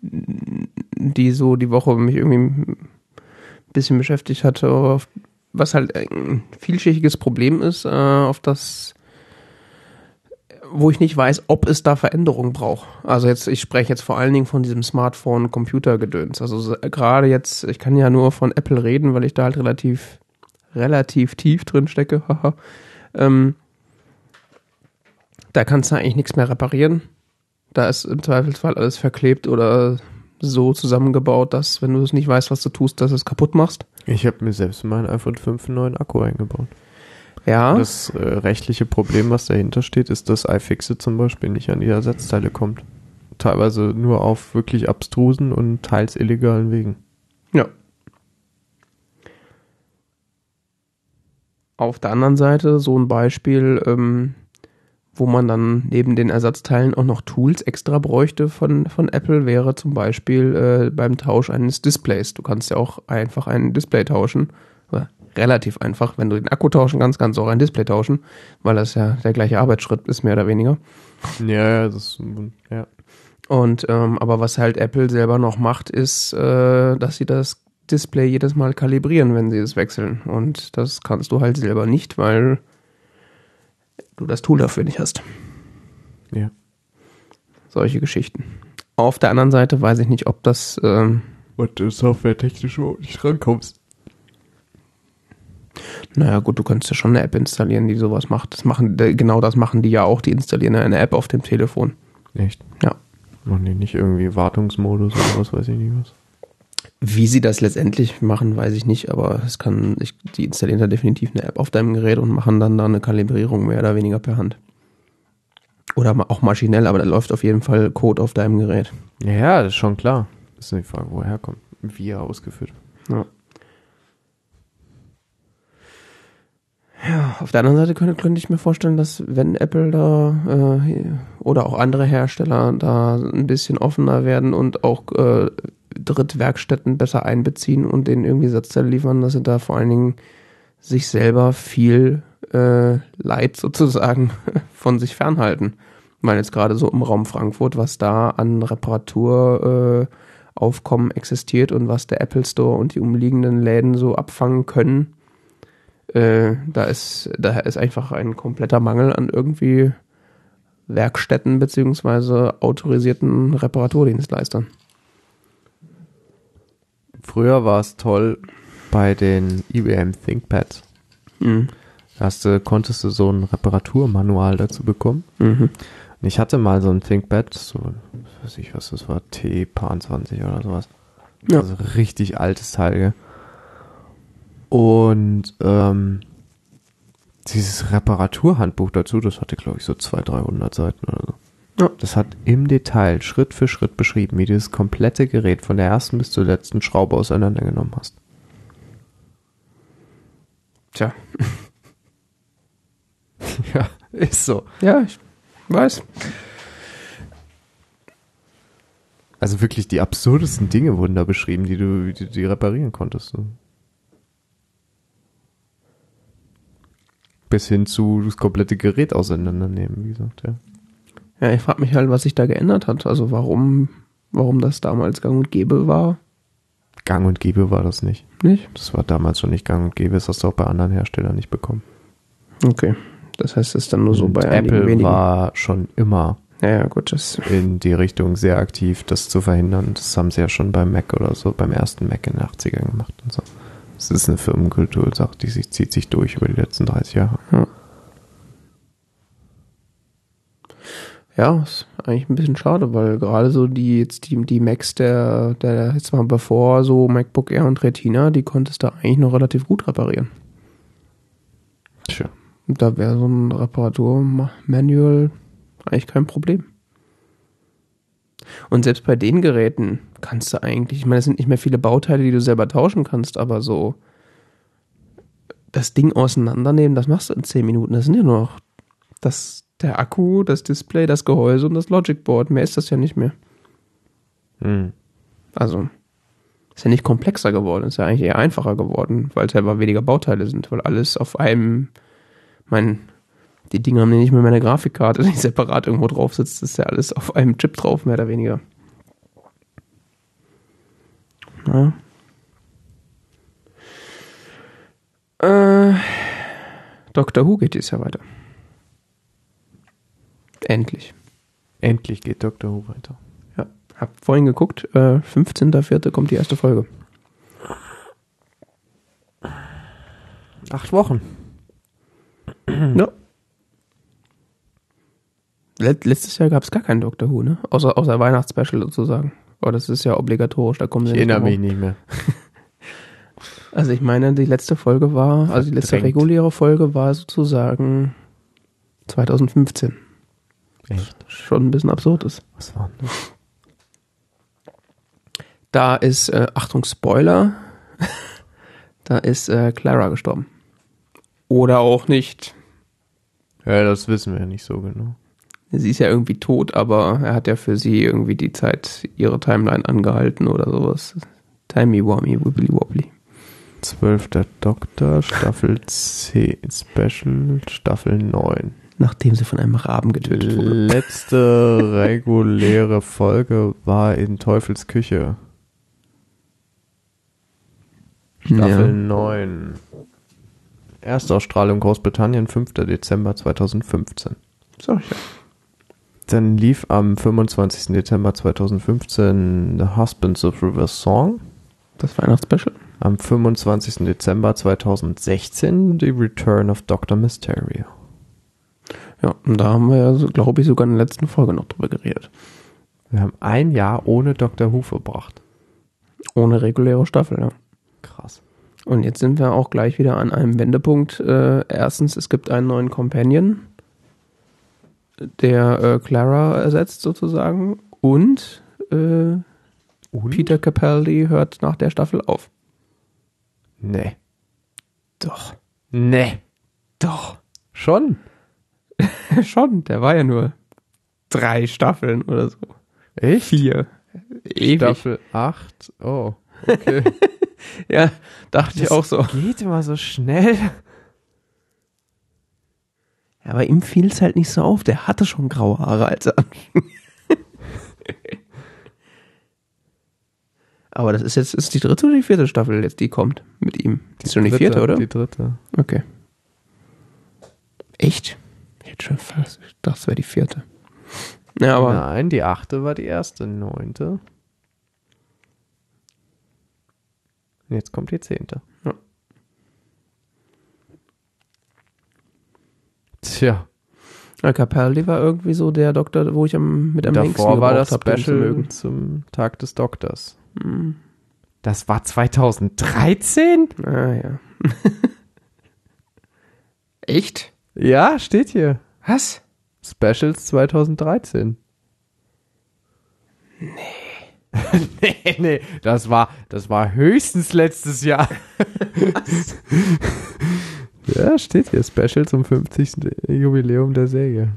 [0.00, 2.88] die so die Woche mich irgendwie ein
[3.72, 4.98] bisschen beschäftigt hatte,
[5.52, 8.94] was halt ein vielschichtiges Problem ist, äh, auf das
[10.70, 12.86] wo ich nicht weiß, ob es da Veränderungen braucht.
[13.02, 16.42] Also jetzt, ich spreche jetzt vor allen Dingen von diesem Smartphone-Computer-Gedöns.
[16.42, 20.18] Also gerade jetzt, ich kann ja nur von Apple reden, weil ich da halt relativ,
[20.74, 22.22] relativ tief drin stecke.
[23.14, 23.54] ähm,
[25.52, 27.02] da kannst du eigentlich nichts mehr reparieren.
[27.72, 29.98] Da ist im Zweifelsfall alles verklebt oder
[30.40, 33.86] so zusammengebaut, dass wenn du es nicht weißt, was du tust, dass es kaputt machst.
[34.06, 36.68] Ich habe mir selbst in meinen iPhone 5 einen neuen Akku eingebaut.
[37.46, 37.76] Ja.
[37.76, 41.86] Das äh, rechtliche Problem, was dahinter steht, ist, dass iFixit zum Beispiel nicht an die
[41.86, 42.82] Ersatzteile kommt.
[43.38, 46.96] Teilweise nur auf wirklich abstrusen und teils illegalen Wegen.
[47.52, 47.66] Ja.
[51.76, 54.34] Auf der anderen Seite so ein Beispiel, ähm,
[55.18, 59.74] wo man dann neben den Ersatzteilen auch noch Tools extra bräuchte von, von Apple, wäre
[59.74, 62.34] zum Beispiel äh, beim Tausch eines Displays.
[62.34, 64.50] Du kannst ja auch einfach ein Display tauschen.
[65.38, 66.18] Relativ einfach.
[66.18, 68.20] Wenn du den Akku tauschen kannst, kannst du auch ein Display tauschen,
[68.62, 70.78] weil das ja der gleiche Arbeitsschritt ist, mehr oder weniger.
[71.46, 72.22] Ja, das ist,
[72.70, 72.86] ja.
[73.48, 78.26] Und ähm, aber was halt Apple selber noch macht, ist, äh, dass sie das Display
[78.26, 80.20] jedes Mal kalibrieren, wenn sie es wechseln.
[80.26, 82.58] Und das kannst du halt selber nicht, weil
[84.18, 85.22] du das Tool dafür nicht hast.
[86.32, 86.50] Ja.
[87.68, 88.44] Solche Geschichten.
[88.96, 90.80] Auf der anderen Seite weiß ich nicht, ob das.
[90.82, 91.22] Ähm,
[91.56, 93.80] Und du softwaretechnisch überhaupt nicht rankommst.
[96.16, 98.52] Naja, gut, du könntest ja schon eine App installieren, die sowas macht.
[98.52, 100.20] Das machen, genau das machen die ja auch.
[100.20, 101.92] Die installieren eine App auf dem Telefon.
[102.34, 102.64] Echt?
[102.82, 102.96] Ja.
[103.44, 106.12] Machen die nicht irgendwie Wartungsmodus oder was weiß ich nicht was?
[107.00, 110.88] Wie sie das letztendlich machen, weiß ich nicht, aber es kann, ich, die installieren da
[110.88, 114.18] definitiv eine App auf deinem Gerät und machen dann da eine Kalibrierung mehr oder weniger
[114.18, 114.58] per Hand.
[115.94, 118.92] Oder auch maschinell, aber da läuft auf jeden Fall Code auf deinem Gerät.
[119.22, 120.26] Ja, ja, das ist schon klar.
[120.56, 121.58] Das ist nur die Frage, woher er kommt.
[121.82, 122.72] Wie er ausgeführt.
[123.08, 123.24] Ja.
[127.06, 131.12] Ja, auf der anderen Seite könnte, könnte ich mir vorstellen, dass wenn Apple da äh,
[131.38, 135.48] oder auch andere Hersteller da ein bisschen offener werden und auch äh,
[135.94, 140.14] Drittwerkstätten besser einbeziehen und denen irgendwie Satzzelle liefern, dass sie da vor allen Dingen
[140.80, 142.22] sich selber viel
[142.52, 144.30] äh, Leid sozusagen
[144.74, 145.74] von sich fernhalten.
[146.18, 151.88] Ich meine jetzt gerade so im Raum Frankfurt, was da an Reparaturaufkommen äh, existiert und
[151.88, 155.14] was der Apple Store und die umliegenden Läden so abfangen können.
[156.08, 159.92] Äh, da ist, da ist einfach ein kompletter Mangel an irgendwie
[160.88, 164.66] Werkstätten beziehungsweise autorisierten Reparaturdienstleistern.
[167.28, 168.38] Früher war es toll
[168.90, 170.82] bei den IBM ThinkPads.
[171.40, 171.68] Mhm.
[172.18, 175.24] Da Hast du, konntest du so ein Reparaturmanual dazu bekommen.
[175.38, 175.68] Mhm.
[176.20, 177.78] Und ich hatte mal so ein ThinkPad, so,
[178.42, 180.88] weiß ich, was das war, T-Pan 20 oder sowas.
[181.48, 181.60] Ja.
[181.60, 183.14] Also richtig altes Teil, gell?
[184.70, 186.20] Und ähm,
[187.46, 191.34] dieses Reparaturhandbuch dazu, das hatte, glaube ich, so 200, 300 Seiten oder so.
[191.78, 191.90] Ja.
[191.98, 195.86] Das hat im Detail Schritt für Schritt beschrieben, wie du das komplette Gerät von der
[195.86, 198.16] ersten bis zur letzten Schraube auseinandergenommen hast.
[200.92, 201.14] Tja.
[203.74, 204.64] ja, ist so.
[204.80, 205.20] Ja, ich
[205.68, 206.02] weiß.
[209.40, 213.38] Also wirklich die absurdesten Dinge wurden da beschrieben, die du, die, die reparieren konntest.
[213.38, 213.46] ne?
[217.48, 220.58] Bis hin zu das komplette Gerät auseinandernehmen, wie gesagt, ja.
[221.40, 223.06] Ja, ich frage mich halt, was sich da geändert hat.
[223.06, 223.88] Also warum,
[224.32, 226.18] warum das damals gang und gäbe war,
[227.04, 228.26] Gang und Gäbe war das nicht.
[228.42, 228.68] nicht?
[228.74, 231.36] Das war damals schon nicht Gang und Gäbe, das hast du auch bei anderen Herstellern
[231.36, 231.82] nicht bekommen.
[232.66, 232.94] Okay.
[233.38, 235.04] Das heißt, es ist dann nur so Und bei Apple wenigen.
[235.04, 237.40] war schon immer ja, ja, gut, das.
[237.48, 239.92] in die Richtung sehr aktiv, das zu verhindern.
[239.94, 242.90] Das haben sie ja schon beim Mac oder so, beim ersten Mac in den 80ern
[242.90, 243.42] gemacht und so.
[243.94, 247.38] Das ist eine Firmenkultur, sagt, die sich, zieht sich durch über die letzten 30 Jahre.
[247.52, 247.66] Ja,
[251.38, 255.92] ist eigentlich ein bisschen schade, weil gerade so die jetzt die, die Macs der, der
[255.94, 259.86] jetzt mal bevor so MacBook Air und Retina, die konntest du eigentlich noch relativ gut
[259.86, 260.32] reparieren.
[262.08, 262.28] Tja.
[262.66, 265.30] Da wäre so ein Reparaturmanual
[265.84, 266.64] eigentlich kein Problem.
[268.68, 271.78] Und selbst bei den Geräten kannst du eigentlich, ich meine, es sind nicht mehr viele
[271.78, 273.94] Bauteile, die du selber tauschen kannst, aber so
[275.70, 277.92] das Ding auseinandernehmen, das machst du in 10 Minuten.
[277.92, 278.58] Das sind ja nur noch
[279.20, 282.50] das, der Akku, das Display, das Gehäuse und das Logic Board.
[282.50, 283.32] Mehr ist das ja nicht mehr.
[284.60, 284.92] Hm.
[285.54, 285.88] Also,
[286.74, 290.02] ist ja nicht komplexer geworden, ist ja eigentlich eher einfacher geworden, weil es einfach weniger
[290.02, 291.88] Bauteile sind, weil alles auf einem,
[292.66, 293.00] mein,
[293.72, 296.84] die Dinger haben ja nicht mehr eine Grafikkarte, die separat irgendwo drauf sitzt, ist ja
[296.84, 298.60] alles auf einem Chip drauf, mehr oder weniger.
[301.66, 301.92] Ja.
[305.40, 305.94] Äh,
[307.12, 308.20] Doctor Who geht jetzt ja weiter.
[310.68, 311.14] Endlich.
[311.80, 312.70] Endlich geht Dr.
[312.70, 313.18] Who weiter.
[313.56, 316.10] Ja, hab vorhin geguckt, äh, 15.04.
[316.10, 316.86] kommt die erste Folge.
[320.70, 321.22] Acht Wochen.
[322.68, 323.08] Ja.
[325.78, 327.56] Let letztes Jahr gab es gar keinen Doctor Who, ne?
[327.70, 329.32] Außer, außer Weihnachtsspecial sozusagen.
[329.60, 331.96] Aber das ist ja obligatorisch, da kommen sie Ich nicht erinnere drum mich nicht mehr.
[333.70, 336.16] Also ich meine, die letzte Folge war, also die letzte Verdrängt.
[336.16, 338.14] reguläre Folge war sozusagen
[339.06, 339.94] 2015.
[340.88, 341.16] Echt?
[341.26, 342.42] Schon ein bisschen absurd ist.
[342.56, 343.32] Was war denn das?
[345.70, 347.52] Da ist, äh, Achtung, Spoiler,
[349.04, 350.46] da ist äh, Clara gestorben.
[351.48, 352.54] Oder auch nicht.
[353.64, 355.14] Ja, das wissen wir ja nicht so genau.
[355.70, 359.38] Sie ist ja irgendwie tot, aber er hat ja für sie irgendwie die Zeit, ihre
[359.38, 361.14] Timeline angehalten oder sowas.
[361.68, 363.12] Timey-wimey, wibbly wobbly.
[363.82, 368.74] Zwölfter Doktor, Staffel 10, Special, Staffel 9.
[368.98, 370.70] Nachdem sie von einem Raben getötet wurde.
[370.70, 375.36] Letzte reguläre Folge war in Teufels Küche.
[378.40, 378.92] Staffel Ja.
[378.92, 379.74] 9.
[381.00, 382.72] Erstausstrahlung Großbritannien, 5.
[382.74, 384.36] Dezember 2015.
[384.80, 385.16] Sag ich ja.
[386.26, 387.94] Dann lief am 25.
[387.94, 391.40] Dezember 2015 The Husbands of River Song.
[391.96, 392.74] Das Weihnachtsspecial.
[393.00, 394.04] Am 25.
[394.04, 397.16] Dezember 2016 The Return of Dr.
[397.16, 397.84] Mysterio.
[399.22, 401.64] Ja, und da haben wir ja, so, glaube ich, sogar in der letzten Folge noch
[401.64, 402.30] drüber geredet.
[403.10, 404.72] Wir haben ein Jahr ohne Dr.
[404.72, 405.42] Who verbracht.
[406.34, 407.48] Ohne reguläre Staffel, ja.
[408.02, 408.42] Krass.
[408.84, 411.20] Und jetzt sind wir auch gleich wieder an einem Wendepunkt.
[411.20, 413.60] Äh, erstens, es gibt einen neuen Companion,
[415.40, 417.80] der äh, Clara ersetzt sozusagen.
[418.00, 419.36] Und, äh,
[420.10, 420.30] Und?
[420.30, 422.50] Peter Capaldi hört nach der Staffel auf.
[423.80, 424.16] Nee.
[425.18, 425.54] Doch.
[425.90, 426.38] Nee.
[426.98, 427.38] Doch.
[427.72, 428.16] Schon?
[429.44, 430.52] Schon, der war ja nur
[431.28, 432.58] drei Staffeln oder so.
[433.16, 433.46] Echt?
[433.46, 433.86] Vier.
[434.44, 434.80] Ewig.
[434.80, 435.92] Staffel 8.
[436.00, 436.34] Oh,
[436.66, 437.02] okay.
[437.88, 438.12] Ja,
[438.50, 439.22] dachte ich auch so.
[439.24, 440.54] Geht immer so schnell.
[443.44, 444.84] Ja, aber ihm fiel es halt nicht so auf.
[444.84, 446.84] Der hatte schon graue Haare, als er anfing.
[450.90, 453.82] aber das ist jetzt ist die dritte oder die vierte Staffel jetzt, die kommt mit
[453.82, 454.00] ihm.
[454.22, 454.96] Die ist schon die vierte, oder?
[454.96, 455.58] Die dritte.
[455.76, 456.02] Okay.
[457.98, 458.38] Echt?
[458.98, 460.64] Ich schon fast gedacht, es wäre die vierte.
[461.60, 464.20] Ja, aber Nein, die achte war die erste, neunte.
[467.68, 468.62] Und jetzt kommt die zehnte.
[468.84, 468.94] Ja.
[473.20, 473.68] Tja,
[474.42, 477.74] ja, Capaldi war irgendwie so der Doktor, wo ich am, mit am längsten davor war
[477.74, 478.70] das hab, zu Special mögen.
[478.70, 480.38] zum Tag des Doktors.
[480.62, 480.96] Hm.
[481.62, 483.68] Das war 2013?
[483.84, 484.40] Ah, ja.
[487.00, 487.52] Echt?
[487.74, 488.78] Ja, steht hier.
[489.08, 489.40] Was?
[489.82, 491.56] Specials 2013.
[493.58, 493.70] Nee.
[495.00, 498.28] nee, nee, das war, das war höchstens letztes Jahr.
[501.06, 501.82] ja, steht hier.
[501.82, 502.96] Special zum 50.
[503.28, 504.52] Jubiläum der Serie.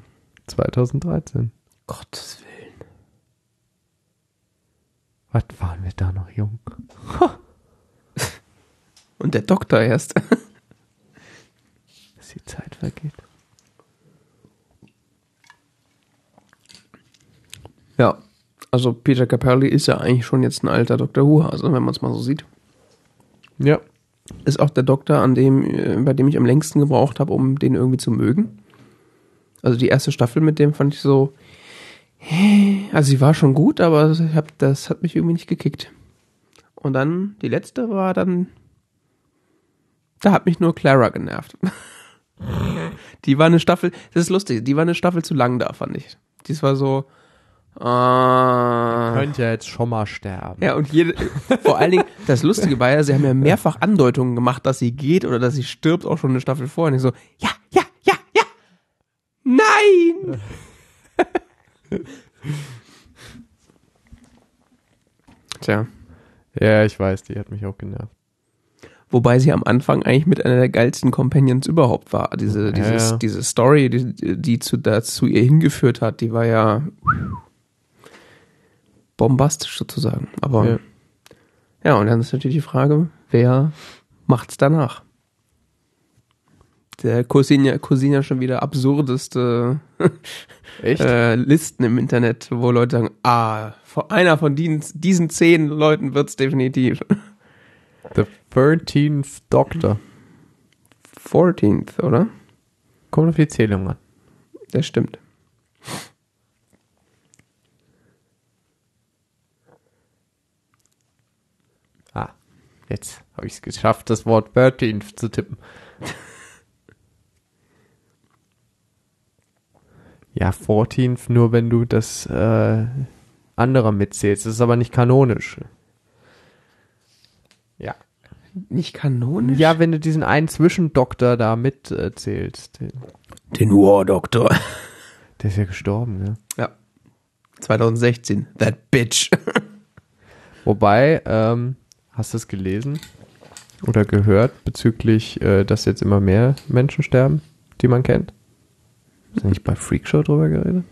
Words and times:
2013. 0.47 1.51
Gottes 1.87 2.39
Willen. 2.41 2.73
Was 5.31 5.45
waren 5.59 5.81
wir 5.83 5.93
da 5.95 6.11
noch 6.11 6.29
jung? 6.29 6.59
Und 9.17 9.33
der 9.33 9.43
Doktor 9.43 9.79
erst. 9.79 10.13
Dass 12.17 12.29
die 12.33 12.43
Zeit 12.43 12.75
vergeht. 12.75 13.13
Ja. 18.01 18.17
Also 18.72 18.93
Peter 18.93 19.28
Capaldi 19.28 19.67
ist 19.67 19.88
ja 19.88 19.97
eigentlich 19.97 20.26
schon 20.26 20.43
jetzt 20.43 20.63
ein 20.63 20.69
alter 20.69 20.95
Dr. 20.95 21.28
Who-Hase, 21.28 21.72
wenn 21.72 21.84
man 21.84 21.89
es 21.89 22.01
mal 22.01 22.13
so 22.13 22.19
sieht. 22.19 22.45
Ja. 23.59 23.80
Ist 24.45 24.61
auch 24.61 24.69
der 24.69 24.84
Doktor, 24.84 25.17
an 25.17 25.36
dem, 25.36 25.63
äh, 25.63 25.97
bei 25.97 26.13
dem 26.13 26.30
ich 26.30 26.38
am 26.38 26.45
längsten 26.45 26.80
gebraucht 26.80 27.19
habe, 27.19 27.34
um 27.34 27.59
den 27.59 27.76
irgendwie 27.76 27.97
zu 27.97 28.11
mögen. 28.11 28.59
Also 29.61 29.78
die 29.78 29.89
erste 29.89 30.11
Staffel 30.11 30.41
mit 30.41 30.57
dem 30.57 30.74
fand 30.74 30.93
ich 30.93 31.01
so. 31.01 31.34
Also 32.93 33.09
sie 33.09 33.19
war 33.19 33.34
schon 33.34 33.53
gut, 33.53 33.82
aber 33.82 34.11
ich 34.11 34.36
hab, 34.36 34.57
das 34.59 34.89
hat 34.89 35.01
mich 35.01 35.15
irgendwie 35.15 35.34
nicht 35.34 35.47
gekickt. 35.47 35.91
Und 36.76 36.93
dann, 36.93 37.36
die 37.41 37.49
letzte 37.49 37.89
war 37.89 38.13
dann. 38.13 38.47
Da 40.22 40.32
hat 40.32 40.45
mich 40.45 40.59
nur 40.59 40.76
Clara 40.76 41.09
genervt. 41.09 41.57
die 43.26 43.38
war 43.38 43.47
eine 43.47 43.59
Staffel, 43.59 43.91
das 44.13 44.24
ist 44.24 44.30
lustig, 44.30 44.63
die 44.63 44.76
war 44.76 44.84
eine 44.84 44.95
Staffel 44.95 45.24
zu 45.24 45.34
lang 45.34 45.59
da, 45.59 45.74
fand 45.74 45.97
ich. 45.97 46.17
Dies 46.47 46.63
war 46.63 46.76
so. 46.76 47.05
Äh, 47.76 47.84
Könnt 47.84 49.38
ja 49.38 49.51
jetzt 49.51 49.67
schon 49.69 49.89
mal 49.89 50.05
sterben. 50.05 50.61
ja, 50.63 50.76
und 50.76 50.89
jede, 50.91 51.13
vor 51.63 51.78
allen 51.78 51.91
Dingen, 51.91 52.03
das 52.28 52.43
Lustige 52.43 52.80
war 52.80 52.91
ja, 52.91 53.01
sie 53.03 53.13
haben 53.13 53.24
ja 53.24 53.34
mehrfach 53.34 53.80
Andeutungen 53.82 54.36
gemacht, 54.36 54.65
dass 54.65 54.80
sie 54.80 54.91
geht 54.91 55.26
oder 55.26 55.39
dass 55.39 55.53
sie 55.55 55.63
stirbt, 55.63 56.05
auch 56.05 56.17
schon 56.17 56.32
eine 56.32 56.41
Staffel 56.41 56.67
vorher. 56.67 56.91
Und 56.91 56.95
ich 56.97 57.01
so, 57.01 57.11
ja, 57.39 57.49
ja, 57.72 57.82
ja, 58.03 58.13
ja, 58.36 58.43
nein! 59.43 60.39
Tja, 65.61 65.86
Ja, 66.59 66.84
ich 66.84 66.99
weiß, 66.99 67.24
die 67.24 67.38
hat 67.38 67.51
mich 67.51 67.65
auch 67.65 67.78
genervt. 67.78 68.11
wobei 69.09 69.39
sie 69.39 69.51
am 69.51 69.63
Anfang 69.63 70.03
eigentlich 70.03 70.26
mit 70.26 70.45
einer 70.45 70.55
der 70.55 70.69
geilsten 70.69 71.11
Companions 71.11 71.67
überhaupt 71.67 72.13
war. 72.13 72.30
Diese, 72.38 72.67
Ja, 72.67 72.72
dieses, 72.72 73.11
ja. 73.11 73.17
diese 73.17 73.43
Story, 73.43 73.89
die, 73.89 74.38
die 74.41 74.59
zu, 74.59 74.78
dazu 74.78 75.26
ihr 75.28 75.43
hingeführt 75.43 76.01
hat, 76.01 76.22
die 76.22 76.32
war 76.32 76.45
ja 76.45 76.82
bombastisch 79.22 79.78
sozusagen. 79.78 80.30
Aber 80.41 80.65
Ja. 80.65 80.80
Ja, 81.84 81.95
und 81.95 82.07
dann 82.07 82.19
ist 82.19 82.34
natürlich 82.34 82.57
die 82.57 82.61
Frage, 82.61 83.09
wer 83.30 83.72
macht's 84.28 84.57
danach? 84.57 85.03
Der 87.03 87.17
ja, 87.17 87.24
kursieren 87.24 88.13
ja 88.13 88.24
schon 88.24 88.39
wieder 88.39 88.61
absurdeste 88.61 89.80
äh, 90.84 91.36
Listen 91.36 91.84
im 91.84 91.97
Internet, 91.97 92.49
wo 92.51 92.72
Leute 92.72 92.97
sagen, 92.97 93.09
ah, 93.24 93.74
einer 94.09 94.38
von 94.38 94.55
diesen, 94.55 94.84
diesen 94.99 95.30
zehn 95.30 95.67
Leuten 95.67 96.13
wird's 96.13 96.36
definitiv. 96.36 97.01
The 98.15 98.26
13th 98.53 99.41
Doctor. 99.49 99.99
14th, 101.24 102.01
oder? 102.01 102.28
Kommt 103.11 103.30
auf 103.30 103.36
die 103.36 103.47
Zählung 103.47 103.88
an. 103.89 103.97
Das 104.72 104.86
stimmt. 104.86 105.17
Jetzt 112.91 113.23
habe 113.35 113.47
ich 113.47 113.53
es 113.53 113.61
geschafft, 113.61 114.09
das 114.09 114.25
Wort 114.25 114.55
13th 114.55 115.15
zu 115.15 115.29
tippen. 115.29 115.57
ja, 120.33 120.49
14th 120.51 121.31
nur, 121.31 121.51
wenn 121.51 121.69
du 121.69 121.85
das 121.85 122.25
äh, 122.25 122.85
andere 123.55 123.91
mitzählst. 123.93 124.45
Das 124.45 124.53
ist 124.53 124.61
aber 124.61 124.75
nicht 124.75 124.93
kanonisch. 124.93 125.57
Ja. 127.77 127.95
Nicht 128.69 128.93
kanonisch? 128.93 129.57
Ja, 129.59 129.79
wenn 129.79 129.91
du 129.91 129.99
diesen 129.99 130.23
einen 130.23 130.47
Zwischendoktor 130.47 131.37
da 131.37 131.55
mitzählst. 131.55 132.79
den- 132.79 132.91
Den 133.57 133.71
War 133.71 134.05
Doctor. 134.05 134.49
der 135.41 135.49
ist 135.49 135.57
ja 135.57 135.65
gestorben, 135.65 136.19
ne? 136.23 136.37
Ja. 136.57 136.69
2016. 137.59 138.47
That 138.57 138.89
bitch. 138.91 139.29
Wobei, 140.65 141.21
ähm, 141.25 141.75
hast 142.12 142.34
du 142.34 142.38
es 142.38 142.47
gelesen 142.47 142.99
oder 143.88 144.05
gehört 144.05 144.64
bezüglich, 144.64 145.41
äh, 145.41 145.64
dass 145.64 145.86
jetzt 145.86 146.01
immer 146.01 146.20
mehr 146.20 146.55
Menschen 146.68 147.03
sterben, 147.03 147.41
die 147.82 147.88
man 147.88 148.03
kennt? 148.03 148.34
Hast 149.34 149.43
du 149.45 149.49
nicht 149.49 149.64
bei 149.64 149.76
Freakshow 149.76 150.22
drüber 150.22 150.49
geredet? 150.49 150.84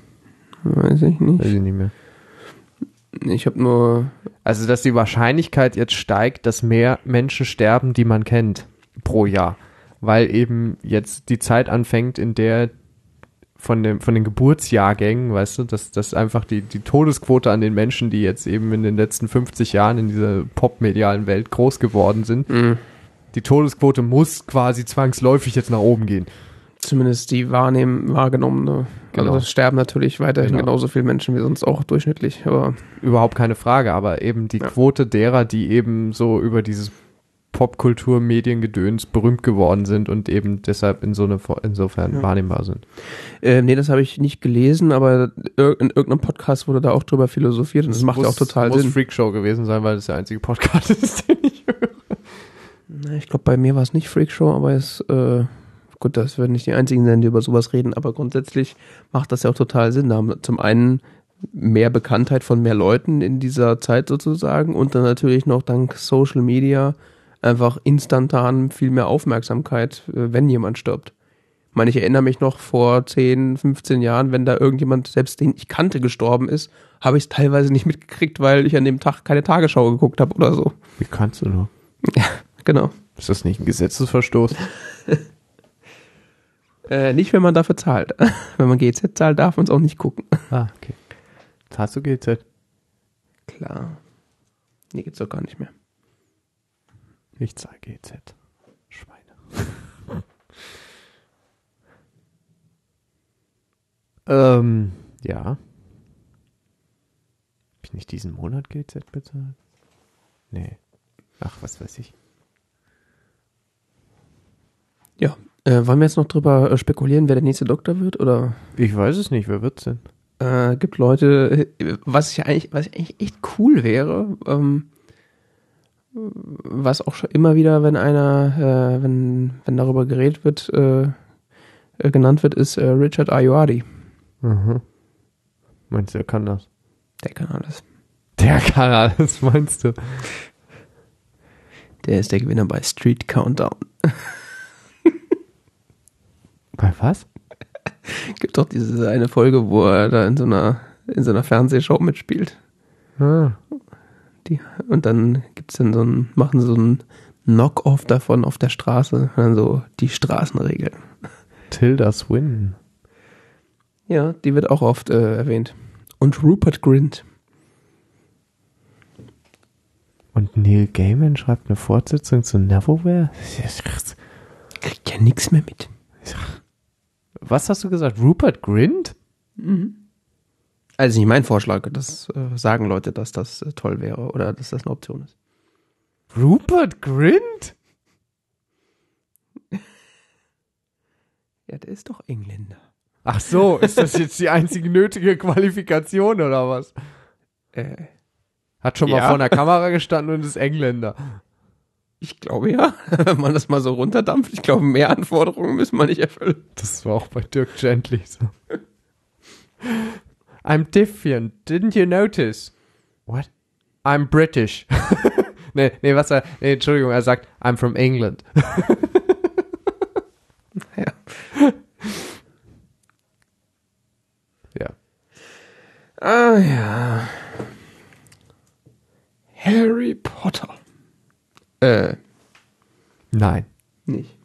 Weiß 0.63 1.01
ich 1.01 1.19
nicht. 1.19 1.39
Weiß 1.39 1.51
ich 1.51 1.61
nicht 1.61 1.75
mehr. 1.75 1.91
Ich 3.25 3.45
habe 3.45 3.61
nur 3.61 4.11
Also, 4.43 4.67
dass 4.67 4.81
die 4.81 4.95
Wahrscheinlichkeit 4.95 5.75
jetzt 5.75 5.93
steigt, 5.93 6.45
dass 6.45 6.63
mehr 6.63 6.99
Menschen 7.05 7.45
sterben, 7.45 7.93
die 7.93 8.05
man 8.05 8.23
kennt, 8.23 8.67
pro 9.03 9.25
Jahr. 9.25 9.57
Weil 10.01 10.33
eben 10.33 10.77
jetzt 10.81 11.29
die 11.29 11.39
Zeit 11.39 11.69
anfängt, 11.69 12.17
in 12.17 12.33
der 12.35 12.69
von, 13.61 13.83
dem, 13.83 13.99
von 13.99 14.15
den 14.15 14.23
Geburtsjahrgängen, 14.23 15.33
weißt 15.33 15.59
du, 15.59 15.63
dass, 15.65 15.91
dass 15.91 16.13
einfach 16.13 16.45
die, 16.45 16.61
die 16.61 16.79
Todesquote 16.79 17.51
an 17.51 17.59
den 17.61 17.73
Menschen, 17.73 18.09
die 18.09 18.21
jetzt 18.21 18.47
eben 18.47 18.71
in 18.73 18.83
den 18.83 18.95
letzten 18.95 19.27
50 19.27 19.73
Jahren 19.73 19.97
in 19.97 20.07
dieser 20.07 20.43
popmedialen 20.55 21.27
Welt 21.27 21.51
groß 21.51 21.79
geworden 21.79 22.23
sind, 22.23 22.49
mh, 22.49 22.77
die 23.35 23.41
Todesquote 23.41 24.01
muss 24.01 24.47
quasi 24.47 24.85
zwangsläufig 24.85 25.55
jetzt 25.55 25.69
nach 25.69 25.79
oben 25.79 26.05
gehen. 26.05 26.25
zumindest 26.79 27.31
die 27.31 27.51
wahrnehmen, 27.51 28.13
wahrgenommene. 28.13 28.87
Genau. 29.11 29.25
Also 29.33 29.37
es 29.39 29.49
sterben 29.51 29.75
natürlich 29.75 30.19
weiterhin 30.21 30.51
Genau. 30.51 30.63
genauso 30.63 30.87
viele 30.87 31.03
Menschen 31.03 31.35
wie 31.35 31.39
sonst 31.41 31.65
auch 31.65 31.83
durchschnittlich, 31.83 32.43
aber 32.45 32.73
Überhaupt 33.01 33.35
keine 33.35 33.55
Frage, 33.55 33.91
aber 33.93 34.21
eben 34.21 34.47
die 34.47 34.59
Ja. 34.59 34.67
Quote 34.67 35.05
derer, 35.05 35.43
die 35.43 35.69
eben 35.71 36.13
so 36.13 36.39
über 36.39 36.61
dieses 36.61 36.91
Popkultur, 37.51 38.19
Mediengedöns 38.19 39.05
berühmt 39.05 39.41
geworden 39.43 39.85
sind 39.85 40.07
und 40.07 40.29
eben 40.29 40.61
deshalb 40.61 41.03
in 41.03 41.13
so 41.13 41.23
eine, 41.23 41.39
insofern 41.63 42.13
Ja. 42.13 42.21
wahrnehmbar 42.23 42.63
sind. 42.63 42.85
Äh, 43.41 43.61
nee, 43.61 43.75
das 43.75 43.89
habe 43.89 44.01
ich 44.01 44.19
nicht 44.19 44.39
gelesen, 44.41 44.91
aber 44.91 45.31
in 45.57 45.89
irgendeinem 45.89 46.19
Podcast 46.19 46.67
wurde 46.67 46.79
da 46.81 46.91
auch 46.91 47.03
drüber 47.03 47.27
philosophiert 47.27 47.85
und 47.85 47.95
das 47.95 48.03
macht 48.03 48.21
ja 48.21 48.27
auch 48.27 48.35
total 48.35 48.69
muss 48.69 48.81
Sinn. 48.81 48.91
Freakshow 48.91 49.31
gewesen 49.31 49.65
sein, 49.65 49.83
weil 49.83 49.95
das 49.95 50.05
der 50.05 50.15
einzige 50.15 50.39
Podcast 50.39 50.89
ist, 50.91 51.27
den 51.27 51.37
ich 51.41 51.65
höre. 51.67 51.89
Na, 52.87 53.13
Ich 53.15 53.27
glaube, 53.27 53.43
bei 53.43 53.57
mir 53.57 53.75
war 53.75 53.81
es 53.81 53.93
nicht 53.93 54.09
Freakshow, 54.09 54.51
aber 54.53 54.73
es, 54.73 55.01
äh, 55.09 55.43
gut, 55.99 56.17
das 56.17 56.37
werden 56.37 56.51
nicht 56.51 56.65
die 56.67 56.73
einzigen 56.73 57.05
sein, 57.05 57.21
die 57.21 57.27
über 57.27 57.41
sowas 57.41 57.73
reden, 57.73 57.93
aber 57.93 58.13
grundsätzlich 58.13 58.75
macht 59.11 59.31
das 59.31 59.43
ja 59.43 59.49
auch 59.49 59.55
total 59.55 59.91
Sinn. 59.91 60.09
Da 60.09 60.15
haben 60.15 60.33
zum 60.43 60.59
einen 60.59 61.01
mehr 61.53 61.89
Bekanntheit 61.89 62.43
von 62.43 62.61
mehr 62.61 62.73
Leuten 62.75 63.21
in 63.21 63.39
dieser 63.39 63.79
Zeit 63.79 64.09
sozusagen 64.09 64.75
und 64.75 64.93
dann 64.93 65.03
natürlich 65.03 65.45
noch 65.45 65.61
dank 65.61 65.95
Social 65.95 66.41
Media 66.41 66.95
einfach 67.41 67.77
instantan 67.83 68.71
viel 68.71 68.91
mehr 68.91 69.07
Aufmerksamkeit, 69.07 70.03
äh, 70.09 70.33
wenn 70.33 70.49
jemand 70.49 70.77
stirbt. 70.77 71.13
Ich 71.69 71.75
meine, 71.75 71.89
ich 71.89 71.97
erinnere 71.97 72.23
mich 72.23 72.39
noch 72.39 72.57
vor 72.59 73.05
10, 73.05 73.57
15 73.57 74.01
Jahren, 74.01 74.31
wenn 74.31 74.45
da 74.45 74.57
irgendjemand, 74.57 75.07
selbst 75.07 75.39
den 75.39 75.53
ich 75.55 75.67
kannte, 75.67 75.99
gestorben 76.01 76.49
ist, 76.49 76.71
habe 76.99 77.17
ich 77.17 77.25
es 77.25 77.29
teilweise 77.29 77.71
nicht 77.71 77.85
mitgekriegt, 77.85 78.39
weil 78.39 78.65
ich 78.65 78.75
an 78.75 78.85
dem 78.85 78.99
Tag 78.99 79.23
keine 79.23 79.43
Tagesschau 79.43 79.91
geguckt 79.91 80.19
habe 80.19 80.35
oder 80.35 80.53
so. 80.53 80.73
Wie 80.97 81.05
kannst 81.05 81.41
du 81.41 81.49
nur? 81.49 81.69
Genau. 82.65 82.89
Ist 83.17 83.29
das 83.29 83.45
nicht 83.45 83.59
ein 83.59 83.65
Gesetzesverstoß? 83.65 84.55
Äh, 86.89 87.13
nicht, 87.13 87.33
wenn 87.33 87.43
man 87.43 87.53
dafür 87.53 87.77
zahlt. 87.77 88.15
wenn 88.57 88.67
man 88.67 88.79
GZ 88.79 89.15
zahlt, 89.15 89.37
darf 89.37 89.57
man 89.57 89.65
es 89.65 89.69
auch 89.69 89.79
nicht 89.79 89.99
gucken. 89.99 90.25
Ah, 90.49 90.67
okay. 90.75 90.95
Hast 91.77 91.95
du 91.95 92.01
GZ? 92.01 92.43
Klar. 93.45 93.97
Nee, 94.93 95.03
gibt's 95.03 95.19
doch 95.19 95.29
gar 95.29 95.41
nicht 95.41 95.59
mehr. 95.59 95.69
Ich 97.39 97.55
zahle 97.55 97.77
GZ. 97.79 98.35
Schweine. 98.89 99.23
ähm, 104.27 104.91
ja. 105.23 105.45
Hab 105.45 105.57
ich 107.83 107.93
nicht 107.93 108.11
diesen 108.11 108.33
Monat 108.33 108.69
GZ 108.69 109.09
bezahlt? 109.11 109.55
Nee. 110.51 110.77
Ach, 111.39 111.55
was 111.61 111.79
weiß 111.79 111.97
ich. 111.99 112.13
Ja. 115.17 115.37
Äh, 115.63 115.85
wollen 115.87 115.99
wir 115.99 116.05
jetzt 116.05 116.17
noch 116.17 116.25
drüber 116.27 116.71
äh, 116.71 116.77
spekulieren, 116.77 117.27
wer 117.29 117.35
der 117.35 117.43
nächste 117.43 117.65
Doktor 117.65 117.99
wird? 117.99 118.19
Oder 118.19 118.55
Ich 118.75 118.95
weiß 118.95 119.17
es 119.17 119.31
nicht, 119.31 119.47
wer 119.47 119.61
wird's 119.61 119.83
denn? 119.85 119.99
äh, 120.39 120.77
gibt 120.77 120.97
Leute, 120.97 121.69
äh, 121.79 121.97
was 122.05 122.31
ich 122.31 122.45
eigentlich, 122.45 122.71
was 122.73 122.87
eigentlich 122.87 123.19
echt 123.21 123.35
cool 123.57 123.83
wäre, 123.83 124.37
ähm, 124.45 124.89
was 126.63 127.01
auch 127.01 127.15
schon 127.15 127.29
immer 127.31 127.55
wieder, 127.55 127.83
wenn 127.83 127.95
einer, 127.95 128.53
äh, 128.57 129.03
wenn, 129.03 129.61
wenn 129.65 129.77
darüber 129.77 130.05
geredet 130.05 130.43
wird, 130.43 130.69
äh, 130.73 131.07
äh, 131.97 132.11
genannt 132.11 132.43
wird, 132.43 132.55
ist 132.55 132.77
äh, 132.77 132.89
Richard 132.89 133.31
Ayoade. 133.31 133.83
Mhm. 134.41 134.81
Meinst 135.89 136.13
du, 136.13 136.19
er 136.19 136.23
kann 136.23 136.45
das? 136.45 136.67
Der 137.23 137.33
kann 137.33 137.47
alles. 137.47 137.83
Der 138.39 138.59
kann 138.59 138.91
alles, 138.91 139.41
meinst 139.41 139.83
du? 139.83 139.93
Der 142.05 142.19
ist 142.19 142.31
der 142.31 142.39
Gewinner 142.39 142.65
bei 142.65 142.81
Street 142.81 143.27
Countdown. 143.27 143.75
Bei 146.77 146.93
was? 146.99 147.27
Gibt 148.39 148.57
doch 148.57 148.65
diese 148.65 149.09
eine 149.09 149.27
Folge, 149.27 149.67
wo 149.67 149.85
er 149.85 150.07
da 150.07 150.25
in 150.25 150.37
so 150.37 150.45
einer, 150.45 150.79
in 151.07 151.23
so 151.23 151.31
einer 151.31 151.43
Fernsehshow 151.43 151.99
mitspielt. 151.99 152.57
Ah, 153.19 153.51
Die, 154.49 154.59
und 154.87 155.05
dann 155.05 155.43
gibt's 155.55 155.77
dann 155.77 155.93
so 155.93 156.03
ein, 156.03 156.29
machen 156.35 156.59
sie 156.59 156.67
so 156.67 156.75
ein 156.75 157.03
Knock-off 157.45 158.05
davon 158.05 158.43
auf 158.43 158.57
der 158.57 158.69
Straße. 158.69 159.29
Dann 159.35 159.55
so 159.55 159.83
die 159.99 160.09
Straßenregeln. 160.09 160.95
Tilda 161.69 162.11
Swinton. 162.11 162.75
Ja, 164.07 164.33
die 164.33 164.55
wird 164.55 164.69
auch 164.71 164.81
oft 164.81 165.09
äh, 165.11 165.37
erwähnt. 165.37 165.75
Und 166.17 166.41
Rupert 166.43 166.81
Grint. 166.81 167.25
Und 170.33 170.57
Neil 170.57 170.87
Gaiman 170.87 171.37
schreibt 171.37 171.67
eine 171.67 171.75
Fortsetzung 171.75 172.43
zu 172.43 172.57
Neverwhere? 172.57 173.29
Kriegt 174.81 175.11
ja 175.11 175.21
nichts 175.21 175.51
mehr 175.51 175.63
mit. 175.65 175.89
Was 177.39 177.69
hast 177.69 177.83
du 177.83 177.89
gesagt? 177.89 178.19
Rupert 178.19 178.61
Grint? 178.61 179.15
Also 180.99 181.17
nicht 181.19 181.29
mein 181.29 181.45
Vorschlag, 181.45 181.87
das 181.93 182.27
äh, 182.35 182.57
sagen 182.57 182.83
Leute, 182.85 183.13
dass 183.13 183.31
das 183.31 183.61
äh, 183.61 183.71
toll 183.71 184.01
wäre 184.01 184.31
oder 184.33 184.51
dass 184.51 184.71
das 184.71 184.85
eine 184.85 184.91
Option 184.91 185.21
ist. 185.23 185.37
Rupert 186.35 187.01
Grint? 187.01 187.75
Ja, 191.67 191.77
der 191.77 191.89
ist 191.89 192.09
doch 192.09 192.19
Engländer. 192.27 192.75
Ach 193.23 193.39
so, 193.39 193.77
ist 193.77 193.97
das 193.97 194.17
jetzt 194.17 194.39
die 194.39 194.49
einzige 194.49 194.89
nötige 194.89 195.37
Qualifikation 195.37 196.41
oder 196.41 196.67
was? 196.69 196.93
Äh, 197.71 197.95
Hat 198.81 198.97
schon 198.97 199.09
mal 199.09 199.17
Ja. 199.17 199.27
vor 199.27 199.35
einer 199.35 199.49
Kamera 199.49 199.89
gestanden 199.89 200.35
und 200.35 200.43
ist 200.45 200.57
Engländer. 200.57 201.15
ich 202.19 202.41
glaube 202.41 202.71
ja, 202.71 202.93
wenn 203.09 203.39
man 203.39 203.53
das 203.53 203.69
mal 203.69 203.79
so 203.79 203.93
runterdampft. 203.93 204.51
Ich 204.51 204.61
glaube, 204.63 204.83
mehr 204.83 205.11
Anforderungen 205.11 205.77
müssen 205.77 205.97
wir 205.97 206.07
nicht 206.07 206.19
erfüllen. 206.19 206.65
Das 206.75 207.05
war 207.05 207.13
auch 207.13 207.27
bei 207.27 207.39
Dirk 207.39 207.73
Gently 207.77 208.21
so. 208.25 208.49
I'm 210.65 210.83
different. 210.85 211.65
Didn't 211.65 211.95
you 211.95 212.05
notice? 212.05 212.71
What? 213.25 213.49
I'm 214.05 214.25
British. 214.25 214.85
nee, 215.73 215.91
nee, 216.01 216.13
was 216.15 216.31
er, 216.31 216.43
nee, 216.61 216.73
Entschuldigung, 216.73 217.11
er 217.11 217.21
sagt, 217.21 217.47
I'm 217.61 217.77
from 217.77 217.95
England. 217.95 218.43
Ja. 220.95 221.13
Ja. 224.79 224.89
Ah 226.21 226.57
ja. 226.57 227.27
Harry 229.55 230.15
Potter. 230.15 230.75
Äh, 231.81 232.15
Nein. 233.31 233.65
nicht. 234.05 234.35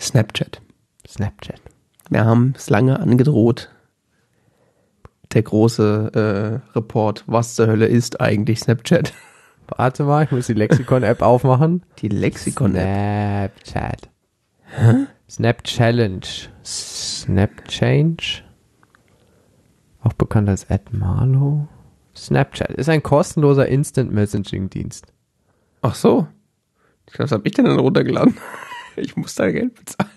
Snapchat. 0.00 0.60
Snapchat. 1.06 1.60
Wir 2.08 2.24
haben 2.24 2.54
es 2.56 2.70
lange 2.70 2.98
angedroht. 2.98 3.70
Der 5.32 5.42
große 5.42 6.62
äh, 6.72 6.76
Report, 6.76 7.24
was 7.26 7.54
zur 7.54 7.68
Hölle 7.68 7.86
ist 7.86 8.20
eigentlich 8.20 8.60
Snapchat? 8.60 9.12
Warte 9.76 10.02
mal, 10.02 10.24
ich 10.24 10.32
muss 10.32 10.48
die 10.48 10.54
Lexikon-App 10.54 11.22
aufmachen. 11.22 11.84
Die 11.98 12.08
Lexikon-App. 12.08 13.52
Snapchat. 13.64 14.10
Snap 15.28 15.62
Challenge. 15.62 16.26
Snap 16.64 17.68
Change. 17.68 18.42
Auch 20.02 20.12
bekannt 20.14 20.48
als 20.48 20.64
Ed 20.64 20.92
Marlow. 20.92 21.68
Snapchat 22.16 22.72
ist 22.72 22.88
ein 22.88 23.02
kostenloser 23.02 23.68
Instant 23.68 24.12
Messaging 24.12 24.70
Dienst. 24.70 25.12
Ach 25.82 25.94
so. 25.94 26.26
Ich 27.06 27.12
glaube, 27.12 27.24
was 27.24 27.32
habe 27.32 27.46
ich 27.46 27.54
denn 27.54 27.64
dann 27.66 27.78
runtergeladen? 27.78 28.36
Ich 28.96 29.16
muss 29.16 29.36
da 29.36 29.48
Geld 29.50 29.72
bezahlen. 29.76 30.10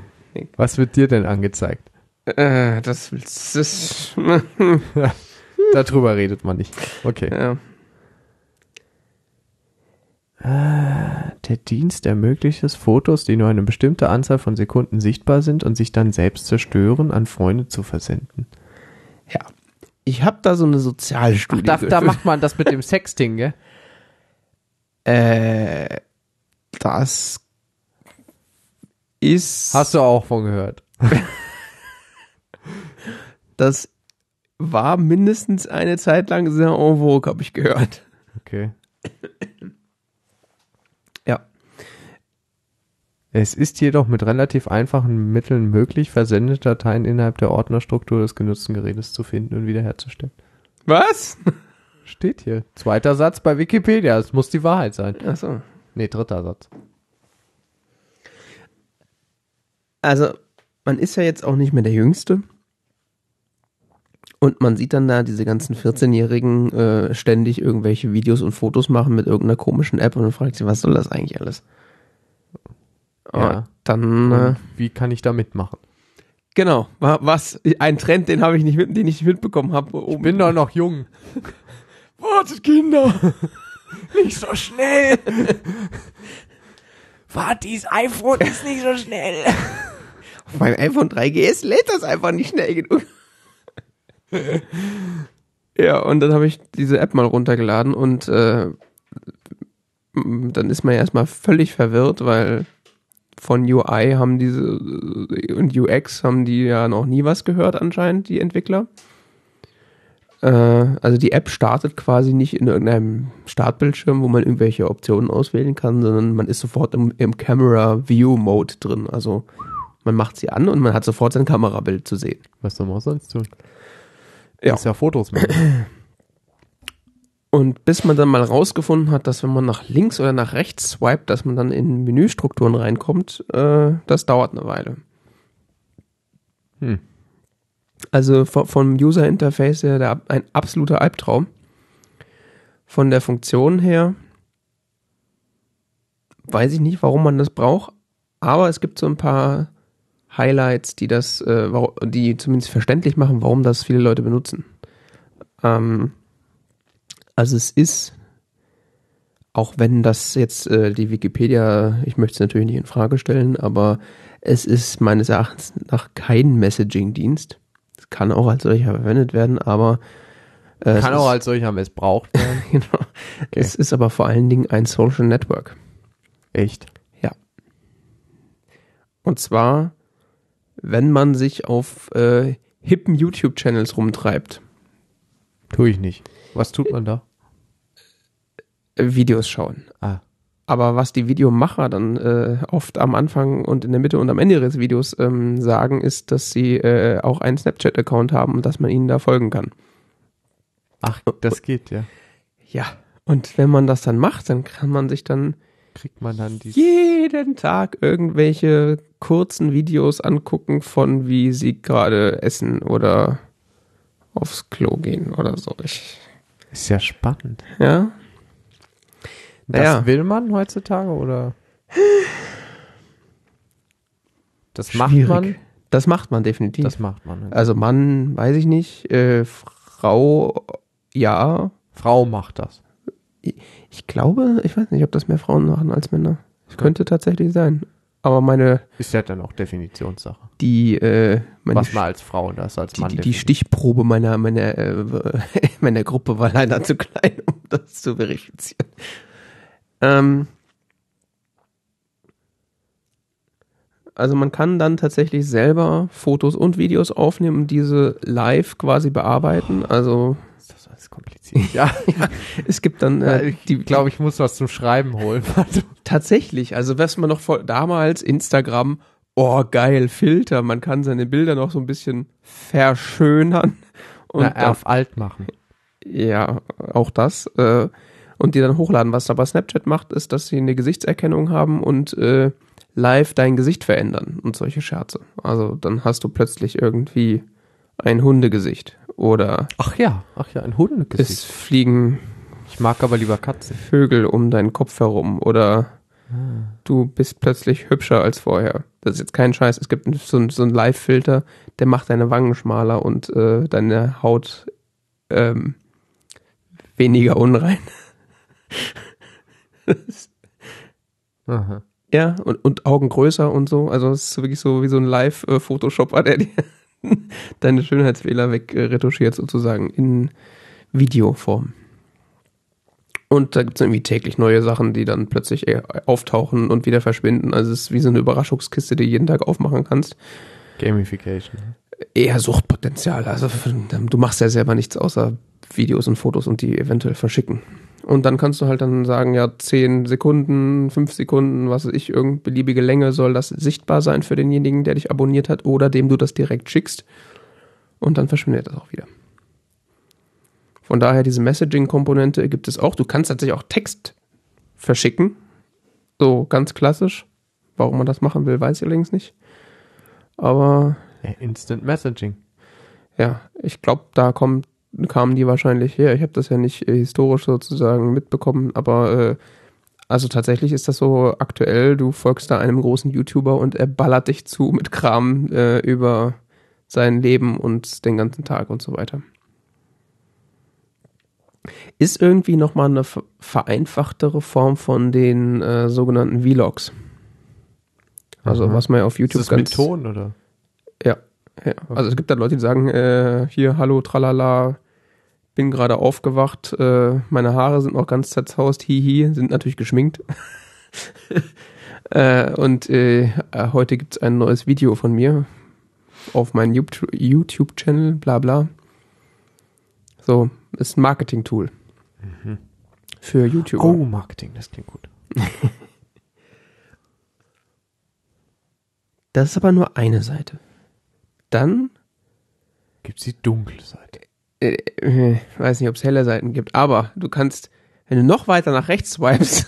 Was 0.56 0.78
wird 0.78 0.96
dir 0.96 1.08
denn 1.08 1.26
angezeigt? 1.26 1.90
Äh, 2.24 2.82
das 2.82 3.12
willst 3.12 3.56
das, 3.56 4.14
Darüber 5.72 6.16
redet 6.16 6.44
man 6.44 6.56
nicht. 6.56 6.74
Okay. 7.04 7.30
ja. 7.30 7.56
Der 10.40 11.56
Dienst 11.56 12.06
ermöglicht 12.06 12.62
es, 12.62 12.76
Fotos, 12.76 13.24
die 13.24 13.36
nur 13.36 13.48
eine 13.48 13.62
bestimmte 13.62 14.08
Anzahl 14.08 14.38
von 14.38 14.54
Sekunden 14.54 15.00
sichtbar 15.00 15.42
sind 15.42 15.64
und 15.64 15.74
sich 15.74 15.90
dann 15.90 16.12
selbst 16.12 16.46
zerstören, 16.46 17.10
an 17.10 17.26
Freunde 17.26 17.66
zu 17.66 17.82
versenden. 17.82 18.46
ja. 19.28 19.40
Ich 20.04 20.22
habe 20.22 20.38
da 20.40 20.54
so 20.54 20.64
eine 20.64 20.78
Sozialstudie. 20.78 21.62
geführt. 21.62 22.24
man 22.24 22.40
das 22.40 22.56
mit 22.56 22.70
dem 22.70 22.80
Sexting, 22.82 23.36
gell? 23.36 23.52
Äh, 25.04 26.00
das 26.78 27.46
ist. 29.20 29.74
Hast 29.74 29.94
du 29.94 30.00
auch 30.00 30.24
von 30.24 30.44
gehört. 30.44 30.82
Das 33.58 33.88
war 34.58 34.96
mindestens 34.96 35.66
eine 35.66 35.98
Zeit 35.98 36.30
lang 36.30 36.50
sehr 36.50 36.68
en 36.68 36.98
vogue, 36.98 37.28
habe 37.28 37.42
ich 37.42 37.52
gehört. 37.52 38.06
Okay. 38.40 38.70
Ja. 41.26 41.40
Es 43.32 43.54
ist 43.54 43.80
jedoch 43.80 44.06
mit 44.06 44.24
relativ 44.24 44.68
einfachen 44.68 45.32
Mitteln 45.32 45.70
möglich, 45.70 46.10
versendete 46.10 46.60
Dateien 46.60 47.04
innerhalb 47.04 47.38
der 47.38 47.50
Ordnerstruktur 47.50 48.20
des 48.20 48.34
genutzten 48.34 48.74
Gerätes 48.74 49.12
zu 49.12 49.24
finden 49.24 49.56
und 49.56 49.66
wiederherzustellen. 49.66 50.32
Was? 50.86 51.36
Steht 52.04 52.40
hier. 52.40 52.64
Zweiter 52.74 53.16
Satz 53.16 53.40
bei 53.40 53.58
Wikipedia. 53.58 54.18
Es 54.18 54.32
muss 54.32 54.50
die 54.50 54.62
Wahrheit 54.62 54.94
sein. 54.94 55.16
Achso. 55.26 55.60
Nee, 55.94 56.08
dritter 56.08 56.42
Satz. 56.42 56.70
Also, 60.02 60.34
man 60.84 60.98
ist 60.98 61.16
ja 61.16 61.22
jetzt 61.22 61.44
auch 61.44 61.56
nicht 61.56 61.72
mehr 61.72 61.82
der 61.82 61.92
Jüngste. 61.92 62.42
Und 64.40 64.60
man 64.60 64.76
sieht 64.76 64.92
dann 64.92 65.08
da 65.08 65.22
diese 65.24 65.44
ganzen 65.44 65.74
14-Jährigen 65.74 66.72
äh, 66.72 67.14
ständig 67.14 67.60
irgendwelche 67.60 68.12
Videos 68.12 68.40
und 68.42 68.52
Fotos 68.52 68.88
machen 68.88 69.14
mit 69.16 69.26
irgendeiner 69.26 69.56
komischen 69.56 69.98
App 69.98 70.14
und 70.16 70.22
dann 70.22 70.32
fragt 70.32 70.54
sich, 70.56 70.66
was 70.66 70.80
soll 70.80 70.94
das 70.94 71.10
eigentlich 71.10 71.40
alles? 71.40 71.62
Ja. 73.34 73.58
Und 73.58 73.66
dann, 73.84 74.32
äh, 74.32 74.34
Und 74.34 74.56
wie 74.76 74.88
kann 74.90 75.10
ich 75.10 75.22
da 75.22 75.32
mitmachen? 75.32 75.78
genau, 76.54 76.88
wa- 76.98 77.18
was, 77.20 77.60
ein 77.78 77.98
Trend, 77.98 78.28
den 78.28 78.42
habe 78.42 78.56
ich 78.56 78.64
nicht 78.64 78.76
mit, 78.76 78.88
den 78.96 79.06
ich 79.08 79.20
nicht 79.22 79.26
mitbekommen 79.26 79.72
habe. 79.72 80.04
Ich 80.08 80.18
bin 80.20 80.38
doch 80.38 80.52
noch 80.52 80.70
jung. 80.70 81.06
Wartet, 82.18 82.62
Kinder! 82.64 83.14
Nicht 84.24 84.36
so 84.38 84.54
schnell. 84.54 85.18
Warte, 87.32 87.68
dieses 87.68 87.90
iPhone 87.90 88.40
ist 88.40 88.64
nicht 88.64 88.82
so 88.82 88.96
schnell. 88.96 89.44
Auf 90.46 90.58
meinem 90.58 90.78
iPhone 90.78 91.08
3GS 91.08 91.66
lädt 91.66 91.88
das 91.88 92.02
einfach 92.02 92.32
nicht 92.32 92.50
schnell 92.50 92.74
genug. 92.74 93.02
ja, 95.76 95.98
und 96.00 96.20
dann 96.20 96.32
habe 96.32 96.46
ich 96.46 96.58
diese 96.74 96.98
App 96.98 97.14
mal 97.14 97.26
runtergeladen 97.26 97.94
und 97.94 98.28
äh, 98.28 98.68
dann 100.14 100.70
ist 100.70 100.84
man 100.84 100.94
ja 100.94 101.00
erstmal 101.00 101.26
völlig 101.26 101.74
verwirrt, 101.74 102.24
weil 102.24 102.66
von 103.38 103.62
UI 103.62 104.14
haben 104.16 104.38
diese 104.38 104.78
und 105.54 105.76
UX 105.76 106.24
haben 106.24 106.44
die 106.44 106.64
ja 106.64 106.88
noch 106.88 107.06
nie 107.06 107.24
was 107.24 107.44
gehört 107.44 107.80
anscheinend, 107.80 108.28
die 108.28 108.40
Entwickler. 108.40 108.88
Äh, 110.40 110.48
also 110.48 111.18
die 111.18 111.32
App 111.32 111.48
startet 111.48 111.96
quasi 111.96 112.32
nicht 112.32 112.54
in 112.54 112.66
irgendeinem 112.66 113.28
Startbildschirm, 113.46 114.22
wo 114.22 114.28
man 114.28 114.42
irgendwelche 114.42 114.88
Optionen 114.88 115.30
auswählen 115.30 115.74
kann, 115.74 116.02
sondern 116.02 116.34
man 116.34 116.46
ist 116.46 116.60
sofort 116.60 116.94
im, 116.94 117.12
im 117.18 117.36
Camera 117.36 118.08
View 118.08 118.36
Mode 118.36 118.74
drin. 118.80 119.08
Also 119.08 119.44
man 120.04 120.14
macht 120.14 120.36
sie 120.36 120.50
an 120.50 120.68
und 120.68 120.80
man 120.80 120.94
hat 120.94 121.04
sofort 121.04 121.32
sein 121.32 121.44
Kamerabild 121.44 122.06
zu 122.06 122.16
sehen. 122.16 122.40
Was 122.62 122.76
soll 122.76 122.86
man 122.86 123.00
sonst 123.00 123.32
tun? 123.32 123.46
Ja. 124.62 124.74
Ist 124.74 124.84
ja 124.84 124.94
Fotos 124.94 125.32
machen. 125.32 125.86
Und 127.50 127.84
bis 127.86 128.04
man 128.04 128.16
dann 128.16 128.28
mal 128.28 128.42
rausgefunden 128.42 129.10
hat, 129.10 129.26
dass 129.26 129.42
wenn 129.42 129.50
man 129.50 129.64
nach 129.64 129.88
links 129.88 130.20
oder 130.20 130.34
nach 130.34 130.52
rechts 130.52 130.90
swiped, 130.90 131.30
dass 131.30 131.46
man 131.46 131.56
dann 131.56 131.72
in 131.72 132.04
Menüstrukturen 132.04 132.74
reinkommt, 132.74 133.44
äh, 133.52 133.92
das 134.06 134.26
dauert 134.26 134.52
eine 134.52 134.66
Weile. 134.66 134.96
Hm. 136.80 136.98
Also 138.10 138.44
vom, 138.44 138.66
vom 138.66 138.94
User 138.94 139.26
Interface 139.26 139.82
her 139.82 139.98
der, 139.98 140.20
ein 140.28 140.44
absoluter 140.52 141.02
Albtraum. 141.02 141.46
Von 142.86 143.10
der 143.10 143.20
Funktion 143.20 143.78
her 143.78 144.14
weiß 146.44 146.72
ich 146.72 146.80
nicht, 146.80 147.02
warum 147.02 147.22
man 147.22 147.38
das 147.38 147.50
braucht, 147.50 147.92
aber 148.40 148.68
es 148.68 148.80
gibt 148.80 148.98
so 148.98 149.06
ein 149.06 149.16
paar 149.16 149.70
Highlights, 150.36 150.96
die 150.96 151.06
das, 151.06 151.40
äh, 151.42 151.70
die 152.04 152.36
zumindest 152.36 152.70
verständlich 152.70 153.16
machen, 153.16 153.42
warum 153.42 153.62
das 153.62 153.84
viele 153.84 153.98
Leute 153.98 154.22
benutzen. 154.22 154.64
Ähm, 155.62 156.12
also 157.36 157.56
es 157.56 157.70
ist, 157.70 158.14
auch 159.52 159.74
wenn 159.76 160.02
das 160.02 160.34
jetzt 160.34 160.66
äh, 160.68 160.92
die 160.92 161.10
Wikipedia, 161.10 161.98
ich 162.04 162.16
möchte 162.16 162.34
es 162.34 162.40
natürlich 162.40 162.66
nicht 162.66 162.76
in 162.76 162.86
Frage 162.86 163.18
stellen, 163.18 163.56
aber 163.56 163.98
es 164.40 164.64
ist 164.64 165.00
meines 165.00 165.28
Erachtens 165.28 165.72
nach 165.90 166.10
kein 166.14 166.56
Messaging-Dienst. 166.56 167.58
Es 168.10 168.16
kann 168.16 168.32
auch 168.32 168.48
als 168.48 168.62
solcher 168.62 168.92
verwendet 168.92 169.32
werden, 169.32 169.58
aber 169.58 170.00
äh, 170.80 171.00
Kann 171.00 171.14
auch 171.14 171.28
als 171.28 171.44
solcher 171.44 171.72
missbraucht 171.72 172.32
werden. 172.34 172.62
genau. 172.72 173.04
Es 173.50 173.74
ist 173.74 173.92
aber 173.92 174.10
vor 174.10 174.26
allen 174.26 174.48
Dingen 174.48 174.70
ein 174.70 174.86
Social 174.86 175.26
Network. 175.26 175.76
Echt? 176.52 176.86
Und 179.28 179.38
zwar, 179.38 179.92
wenn 180.76 181.12
man 181.12 181.34
sich 181.34 181.66
auf 181.66 182.10
äh, 182.14 182.54
hippen 182.80 183.14
YouTube-Channels 183.14 183.98
rumtreibt, 183.98 184.62
Tue 185.68 185.90
ich 185.90 185.98
nicht. 186.00 186.24
Was 186.54 186.72
tut 186.72 186.90
man 186.90 187.04
da? 187.04 187.22
äh, 188.94 189.04
Videos 189.14 189.46
schauen. 189.46 189.84
Ah. 190.00 190.20
Aber 190.68 190.96
was 190.96 191.14
die 191.14 191.28
Videomacher 191.28 191.88
dann 191.88 192.18
äh, 192.18 192.58
oft 192.70 192.98
am 192.98 193.14
Anfang 193.14 193.64
und 193.64 193.86
in 193.86 193.92
der 193.92 194.00
Mitte 194.02 194.18
und 194.18 194.28
am 194.28 194.38
Ende 194.38 194.56
ihres 194.56 194.78
Videos 194.78 195.16
ähm, 195.18 195.62
sagen, 195.62 196.02
ist, 196.02 196.30
dass 196.30 196.50
sie 196.50 196.76
äh, 196.76 197.20
auch 197.22 197.40
einen 197.40 197.56
Snapchat-Account 197.56 198.32
haben 198.32 198.52
und 198.52 198.66
dass 198.66 198.78
man 198.78 198.90
ihnen 198.90 199.08
da 199.08 199.18
folgen 199.18 199.48
kann. 199.48 199.70
Ach, 201.00 201.22
das 201.40 201.62
geht, 201.62 201.90
ja. 201.90 202.04
Ja. 202.66 202.84
Und 203.24 203.56
wenn 203.56 203.70
man 203.70 203.86
das 203.86 204.02
dann 204.02 204.18
macht, 204.18 204.50
dann 204.50 204.62
kann 204.62 204.90
man 204.90 205.08
sich 205.08 205.24
dann 205.24 205.56
Kriegt 205.94 206.20
man 206.20 206.36
dann 206.36 206.58
die. 206.58 206.68
jeden 206.70 207.56
Tag 207.56 207.96
irgendwelche 208.02 208.98
kurzen 209.20 209.72
Videos 209.72 210.20
angucken 210.20 210.82
von 210.82 211.26
wie 211.28 211.52
sie 211.52 211.80
gerade 211.80 212.42
essen 212.42 212.82
oder 212.82 213.38
aufs 214.34 214.68
Klo 214.68 214.98
gehen 214.98 215.32
oder 215.32 215.56
so. 215.56 215.74
Ich, 215.82 216.18
Ist 216.72 216.90
ja 216.90 217.00
spannend. 217.00 217.64
ja. 217.78 218.10
Das 219.68 219.80
Naja. 219.80 220.06
will 220.06 220.24
man 220.24 220.50
heutzutage 220.52 221.10
oder? 221.10 221.54
Das 224.74 224.94
macht 224.94 225.10
Schwierig. 225.12 225.28
man. 225.28 225.54
Das 225.90 226.06
macht 226.06 226.30
man 226.30 226.42
definitiv. 226.42 226.84
Das 226.84 226.98
macht 226.98 227.24
man. 227.24 227.52
also 227.52 227.74
Mann, 227.74 228.36
weiß 228.36 228.56
ich 228.56 228.66
nicht. 228.66 229.10
Äh, 229.10 229.44
Frau, 229.44 230.64
ja. 231.14 231.70
Frau 231.92 232.26
macht 232.26 232.58
das. 232.58 232.82
Ich 233.42 234.06
glaube, 234.06 234.60
ich 234.64 234.76
weiß 234.76 234.90
nicht, 234.90 235.02
ob 235.02 235.10
das 235.12 235.28
mehr 235.28 235.38
Frauen 235.38 235.66
machen 235.66 235.90
als 235.90 236.12
Männer. 236.12 236.38
Das 236.66 236.76
könnte 236.76 237.04
tatsächlich 237.04 237.52
sein. 237.52 237.82
Aber 238.20 238.40
meine, 238.40 238.82
Ist 238.98 239.14
ja 239.14 239.22
dann 239.22 239.40
auch 239.40 239.52
Definitionssache. 239.52 240.38
die, 240.60 240.96
äh, 240.98 241.40
meine 241.64 241.80
Was 241.80 241.92
man 241.94 242.04
als 242.04 242.20
Frau 242.20 242.48
und 242.48 242.58
das 242.58 242.76
als 242.78 242.92
die, 242.92 243.00
Mann 243.00 243.10
die, 243.10 243.16
die 243.16 243.22
definiert. 243.22 243.40
Stichprobe 243.40 244.04
meiner, 244.04 244.36
meiner, 244.36 244.76
äh, 244.76 245.04
meiner 245.80 246.04
Gruppe 246.04 246.38
war 246.38 246.52
leider 246.52 246.82
zu 246.82 246.96
klein, 246.96 247.36
um 247.46 247.60
das 247.70 248.02
zu 248.02 248.16
verifizieren. 248.16 248.90
Ähm, 250.00 250.46
also 254.18 254.34
man 254.34 254.50
kann 254.50 254.78
dann 254.80 254.96
tatsächlich 254.96 255.48
selber 255.48 256.08
Fotos 256.10 256.56
und 256.56 256.76
Videos 256.76 257.12
aufnehmen 257.12 257.56
und 257.56 257.66
diese 257.70 258.18
live 258.22 258.76
quasi 258.76 259.10
bearbeiten. 259.10 259.86
Also 259.86 260.36
Ist 260.58 260.72
das 260.74 260.88
alles 260.88 261.08
kompliziert? 261.08 261.64
ja, 261.72 261.90
es 262.66 262.82
gibt 262.82 263.02
dann 263.02 263.22
äh, 263.22 263.54
ich 263.64 263.86
glaube, 263.86 264.08
ich 264.08 264.18
muss 264.18 264.40
was 264.40 264.56
zum 264.56 264.66
Schreiben 264.66 265.14
holen. 265.14 265.44
Warte. 265.54 265.84
tatsächlich, 266.04 266.74
also 266.74 266.98
was 266.98 267.16
man 267.16 267.28
noch 267.28 267.40
vor, 267.40 267.62
damals 267.62 268.22
Instagram, 268.22 269.00
oh 269.36 269.62
geil, 269.70 270.08
Filter, 270.08 270.62
man 270.62 270.80
kann 270.80 271.04
seine 271.04 271.24
Bilder 271.24 271.54
noch 271.54 271.70
so 271.70 271.78
ein 271.78 271.86
bisschen 271.86 272.26
verschönern. 272.42 273.76
Und 274.30 274.52
Na, 274.54 274.70
auf 274.70 274.86
alt 274.86 275.16
machen. 275.16 275.46
Ja, 276.04 276.60
auch 276.92 277.10
das. 277.10 277.46
Äh, 277.56 277.88
und 278.38 278.54
die 278.54 278.60
dann 278.60 278.76
hochladen. 278.78 279.12
Was 279.12 279.28
aber 279.30 279.44
Snapchat 279.44 279.86
macht, 279.86 280.12
ist, 280.12 280.32
dass 280.32 280.46
sie 280.48 280.56
eine 280.56 280.74
Gesichtserkennung 280.74 281.50
haben 281.50 281.82
und 281.82 282.16
äh, 282.16 282.50
live 282.94 283.34
dein 283.34 283.56
Gesicht 283.56 283.84
verändern 283.84 284.38
und 284.42 284.56
solche 284.56 284.80
Scherze. 284.80 285.20
Also 285.42 285.76
dann 285.80 286.04
hast 286.04 286.24
du 286.24 286.28
plötzlich 286.28 286.80
irgendwie 286.80 287.42
ein 287.98 288.22
Hundegesicht 288.22 288.96
oder 289.16 289.68
Ach 289.78 289.96
ja, 289.96 290.22
ach 290.36 290.48
ja, 290.54 290.62
ein 290.62 290.78
Hundegesicht. 290.78 291.30
es 291.30 291.44
fliegen 291.44 292.18
Ich 292.68 292.80
mag 292.80 293.02
aber 293.02 293.16
lieber 293.16 293.36
Katzen. 293.38 293.76
Vögel 293.76 294.24
um 294.26 294.50
deinen 294.50 294.72
Kopf 294.72 294.98
herum 295.00 295.40
oder 295.42 295.86
du 296.84 297.06
bist 297.06 297.40
plötzlich 297.40 297.88
hübscher 297.88 298.22
als 298.22 298.38
vorher. 298.38 298.84
Das 299.00 299.14
ist 299.14 299.20
jetzt 299.20 299.32
kein 299.32 299.54
Scheiß. 299.54 299.78
Es 299.78 299.88
gibt 299.88 300.14
so, 300.18 300.36
einen- 300.36 300.50
so 300.50 300.62
einen 300.62 300.74
Live-Filter, 300.74 301.42
der 301.78 301.86
macht 301.86 302.10
deine 302.10 302.28
Wangen 302.30 302.54
schmaler 302.54 303.02
und 303.02 303.30
äh, 303.34 303.66
deine 303.66 304.22
Haut 304.22 304.66
ähm, 305.30 305.74
weniger 306.96 307.36
unrein. 307.38 307.78
Aha. 311.46 311.82
Ja, 312.12 312.36
und, 312.44 312.64
und 312.64 312.86
Augen 312.86 313.08
größer 313.08 313.50
und 313.50 313.68
so. 313.68 313.88
Also 313.88 314.10
es 314.10 314.30
ist 314.30 314.36
wirklich 314.38 314.60
so 314.60 314.82
wie 314.82 314.88
so 314.88 314.96
ein 314.96 315.04
Live-Photoshopper, 315.04 316.22
der 316.22 316.36
dir 316.38 316.48
deine 317.60 317.82
Schönheitsfehler 317.82 318.50
wegretuschiert 318.50 319.34
sozusagen 319.34 319.90
in 319.90 320.30
Videoform. 320.92 321.74
Und 323.28 323.56
da 323.56 323.62
gibt 323.62 323.76
es 323.76 323.82
irgendwie 323.82 324.02
täglich 324.02 324.38
neue 324.38 324.62
Sachen, 324.62 324.94
die 324.94 325.04
dann 325.04 325.28
plötzlich 325.28 325.68
äh, 325.68 325.82
auftauchen 326.06 326.70
und 326.70 326.86
wieder 326.86 327.02
verschwinden. 327.02 327.52
Also 327.52 327.72
es 327.72 327.82
ist 327.82 327.92
wie 327.92 328.00
so 328.00 328.08
eine 328.08 328.18
Überraschungskiste, 328.18 328.96
die 328.96 329.04
du 329.04 329.10
jeden 329.10 329.26
Tag 329.26 329.46
aufmachen 329.46 329.84
kannst. 329.84 330.16
Gamification. 330.78 331.74
Eher 332.14 332.40
Suchtpotenzial. 332.40 333.24
Also 333.24 333.50
du 333.90 334.18
machst 334.18 334.40
ja 334.40 334.48
selber 334.48 334.74
nichts 334.74 334.96
außer 334.96 335.36
Videos 335.74 336.08
und 336.08 336.16
Fotos 336.16 336.46
und 336.46 336.62
die 336.62 336.78
eventuell 336.78 337.14
verschicken. 337.14 337.60
Und 338.08 338.24
dann 338.24 338.38
kannst 338.38 338.58
du 338.62 338.66
halt 338.66 338.80
dann 338.80 339.04
sagen, 339.04 339.34
ja, 339.34 339.52
10 339.58 340.06
Sekunden, 340.06 340.88
5 340.88 341.12
Sekunden, 341.12 341.68
was 341.68 341.84
weiß 341.84 341.92
ich, 341.92 342.08
irgendeine 342.08 342.40
beliebige 342.40 342.80
Länge 342.80 343.12
soll 343.12 343.34
das 343.34 343.48
sichtbar 343.48 344.00
sein 344.00 344.22
für 344.22 344.34
denjenigen, 344.34 344.82
der 344.82 344.94
dich 344.94 345.10
abonniert 345.10 345.50
hat 345.50 345.66
oder 345.66 345.90
dem 345.90 346.08
du 346.08 346.16
das 346.16 346.32
direkt 346.32 346.70
schickst. 346.70 347.04
Und 347.98 348.16
dann 348.16 348.26
verschwindet 348.28 348.66
das 348.68 348.76
auch 348.76 348.90
wieder. 348.92 349.04
Von 350.80 351.00
daher, 351.00 351.22
diese 351.22 351.42
Messaging-Komponente 351.42 352.48
gibt 352.48 352.66
es 352.66 352.78
auch. 352.78 352.94
Du 352.94 353.04
kannst 353.04 353.28
tatsächlich 353.28 353.54
auch 353.54 353.64
Text 353.68 354.14
verschicken. 354.74 355.36
So 356.18 356.46
ganz 356.46 356.72
klassisch. 356.72 357.26
Warum 357.76 357.98
man 357.98 358.06
das 358.06 358.22
machen 358.22 358.46
will, 358.46 358.58
weiß 358.58 358.78
ich 358.78 358.82
allerdings 358.84 359.12
nicht. 359.12 359.34
Aber 360.38 360.96
Ja, 361.22 361.32
Instant 361.40 361.84
Messaging. 361.84 362.36
ja, 363.18 363.42
ich 363.62 363.82
glaube, 363.82 364.04
da 364.14 364.32
kommt, 364.32 364.66
kamen 365.08 365.36
die 365.36 365.46
wahrscheinlich 365.46 365.98
her. 365.98 366.14
Ich 366.14 366.22
habe 366.22 366.32
das 366.32 366.48
ja 366.48 366.58
nicht 366.58 366.88
äh, 366.88 366.96
historisch 366.96 367.44
sozusagen 367.44 368.12
mitbekommen, 368.12 368.70
aber 368.74 369.12
äh, 369.12 369.36
also 370.08 370.26
tatsächlich 370.28 370.72
ist 370.72 370.88
das 370.88 370.96
so 370.96 371.34
aktuell, 371.38 371.96
du 371.96 372.12
folgst 372.12 372.50
da 372.50 372.58
einem 372.58 372.80
großen 372.80 373.10
YouTuber 373.10 373.58
und 373.58 373.74
er 373.74 373.86
ballert 373.86 374.28
dich 374.28 374.46
zu 374.46 374.72
mit 374.72 374.90
Kram 374.90 375.48
äh, 375.52 375.78
über 375.80 376.34
sein 376.86 377.20
Leben 377.20 377.58
und 377.58 378.06
den 378.06 378.16
ganzen 378.16 378.44
Tag 378.44 378.70
und 378.70 378.80
so 378.80 378.96
weiter. 378.96 379.20
Ist 381.98 382.22
irgendwie 382.22 382.56
nochmal 382.56 382.86
eine 382.86 383.02
vereinfachtere 383.38 384.40
Form 384.40 384.78
von 384.78 385.12
den 385.12 385.60
äh, 385.60 385.90
sogenannten 385.90 386.42
Vlogs. 386.42 386.92
Also 388.42 388.64
Aha. 388.64 388.72
was 388.72 388.88
man 388.88 389.00
ja 389.00 389.04
auf 389.04 389.18
YouTube 389.18 389.42
Ist 389.42 389.52
das 389.52 389.58
mit 389.58 389.70
Ton 389.70 390.06
oder? 390.06 390.34
Ja, 391.04 391.18
ja. 391.64 391.74
Also 391.88 392.10
es 392.10 392.16
gibt 392.16 392.30
da 392.30 392.34
Leute, 392.34 392.56
die 392.56 392.60
sagen, 392.60 392.88
äh, 392.88 393.46
hier, 393.50 393.76
hallo, 393.78 394.00
tralala, 394.00 394.78
bin 395.54 395.70
gerade 395.70 395.96
aufgewacht, 395.96 396.74
äh, 396.78 397.20
meine 397.30 397.54
Haare 397.54 397.80
sind 397.82 397.94
noch 397.94 398.06
ganz 398.06 398.30
zerzaust, 398.30 398.82
hihi, 398.82 399.32
sind 399.34 399.50
natürlich 399.50 399.76
geschminkt. 399.76 400.22
äh, 402.10 402.52
und 402.52 402.88
äh, 402.90 403.32
heute 403.72 403.96
gibt's 403.96 404.18
ein 404.18 404.38
neues 404.38 404.66
Video 404.66 404.94
von 404.94 405.12
mir 405.12 405.46
auf 406.32 406.54
meinem 406.54 406.74
YouTube-Channel, 406.74 408.12
bla 408.14 408.38
bla. 408.38 408.68
So, 410.20 410.50
ist 410.76 410.96
ein 410.96 411.02
Marketing-Tool 411.02 411.70
Mhm. 412.20 412.58
für 413.20 413.46
YouTuber. 413.46 413.84
Oh, 413.84 414.04
Marketing, 414.04 414.50
das 414.54 414.70
klingt 414.70 414.88
gut. 414.88 415.08
Das 419.34 419.50
ist 419.50 419.56
aber 419.56 419.72
nur 419.72 419.96
eine 419.96 420.22
Seite. 420.22 420.58
Dann 421.50 421.90
Gibt's 423.02 423.24
die 423.24 423.40
dunkle 423.40 423.82
Seite? 423.82 424.20
äh, 424.60 424.76
äh, 425.00 425.36
weiß 425.56 425.80
nicht, 425.80 425.88
ob 425.88 425.96
es 425.96 426.04
helle 426.04 426.24
Seiten 426.24 426.52
gibt, 426.52 426.74
aber 426.74 427.12
du 427.16 427.28
kannst, 427.28 427.70
wenn 428.08 428.18
du 428.18 428.24
noch 428.24 428.48
weiter 428.48 428.72
nach 428.72 428.88
rechts 428.88 429.12
swipes, 429.12 429.66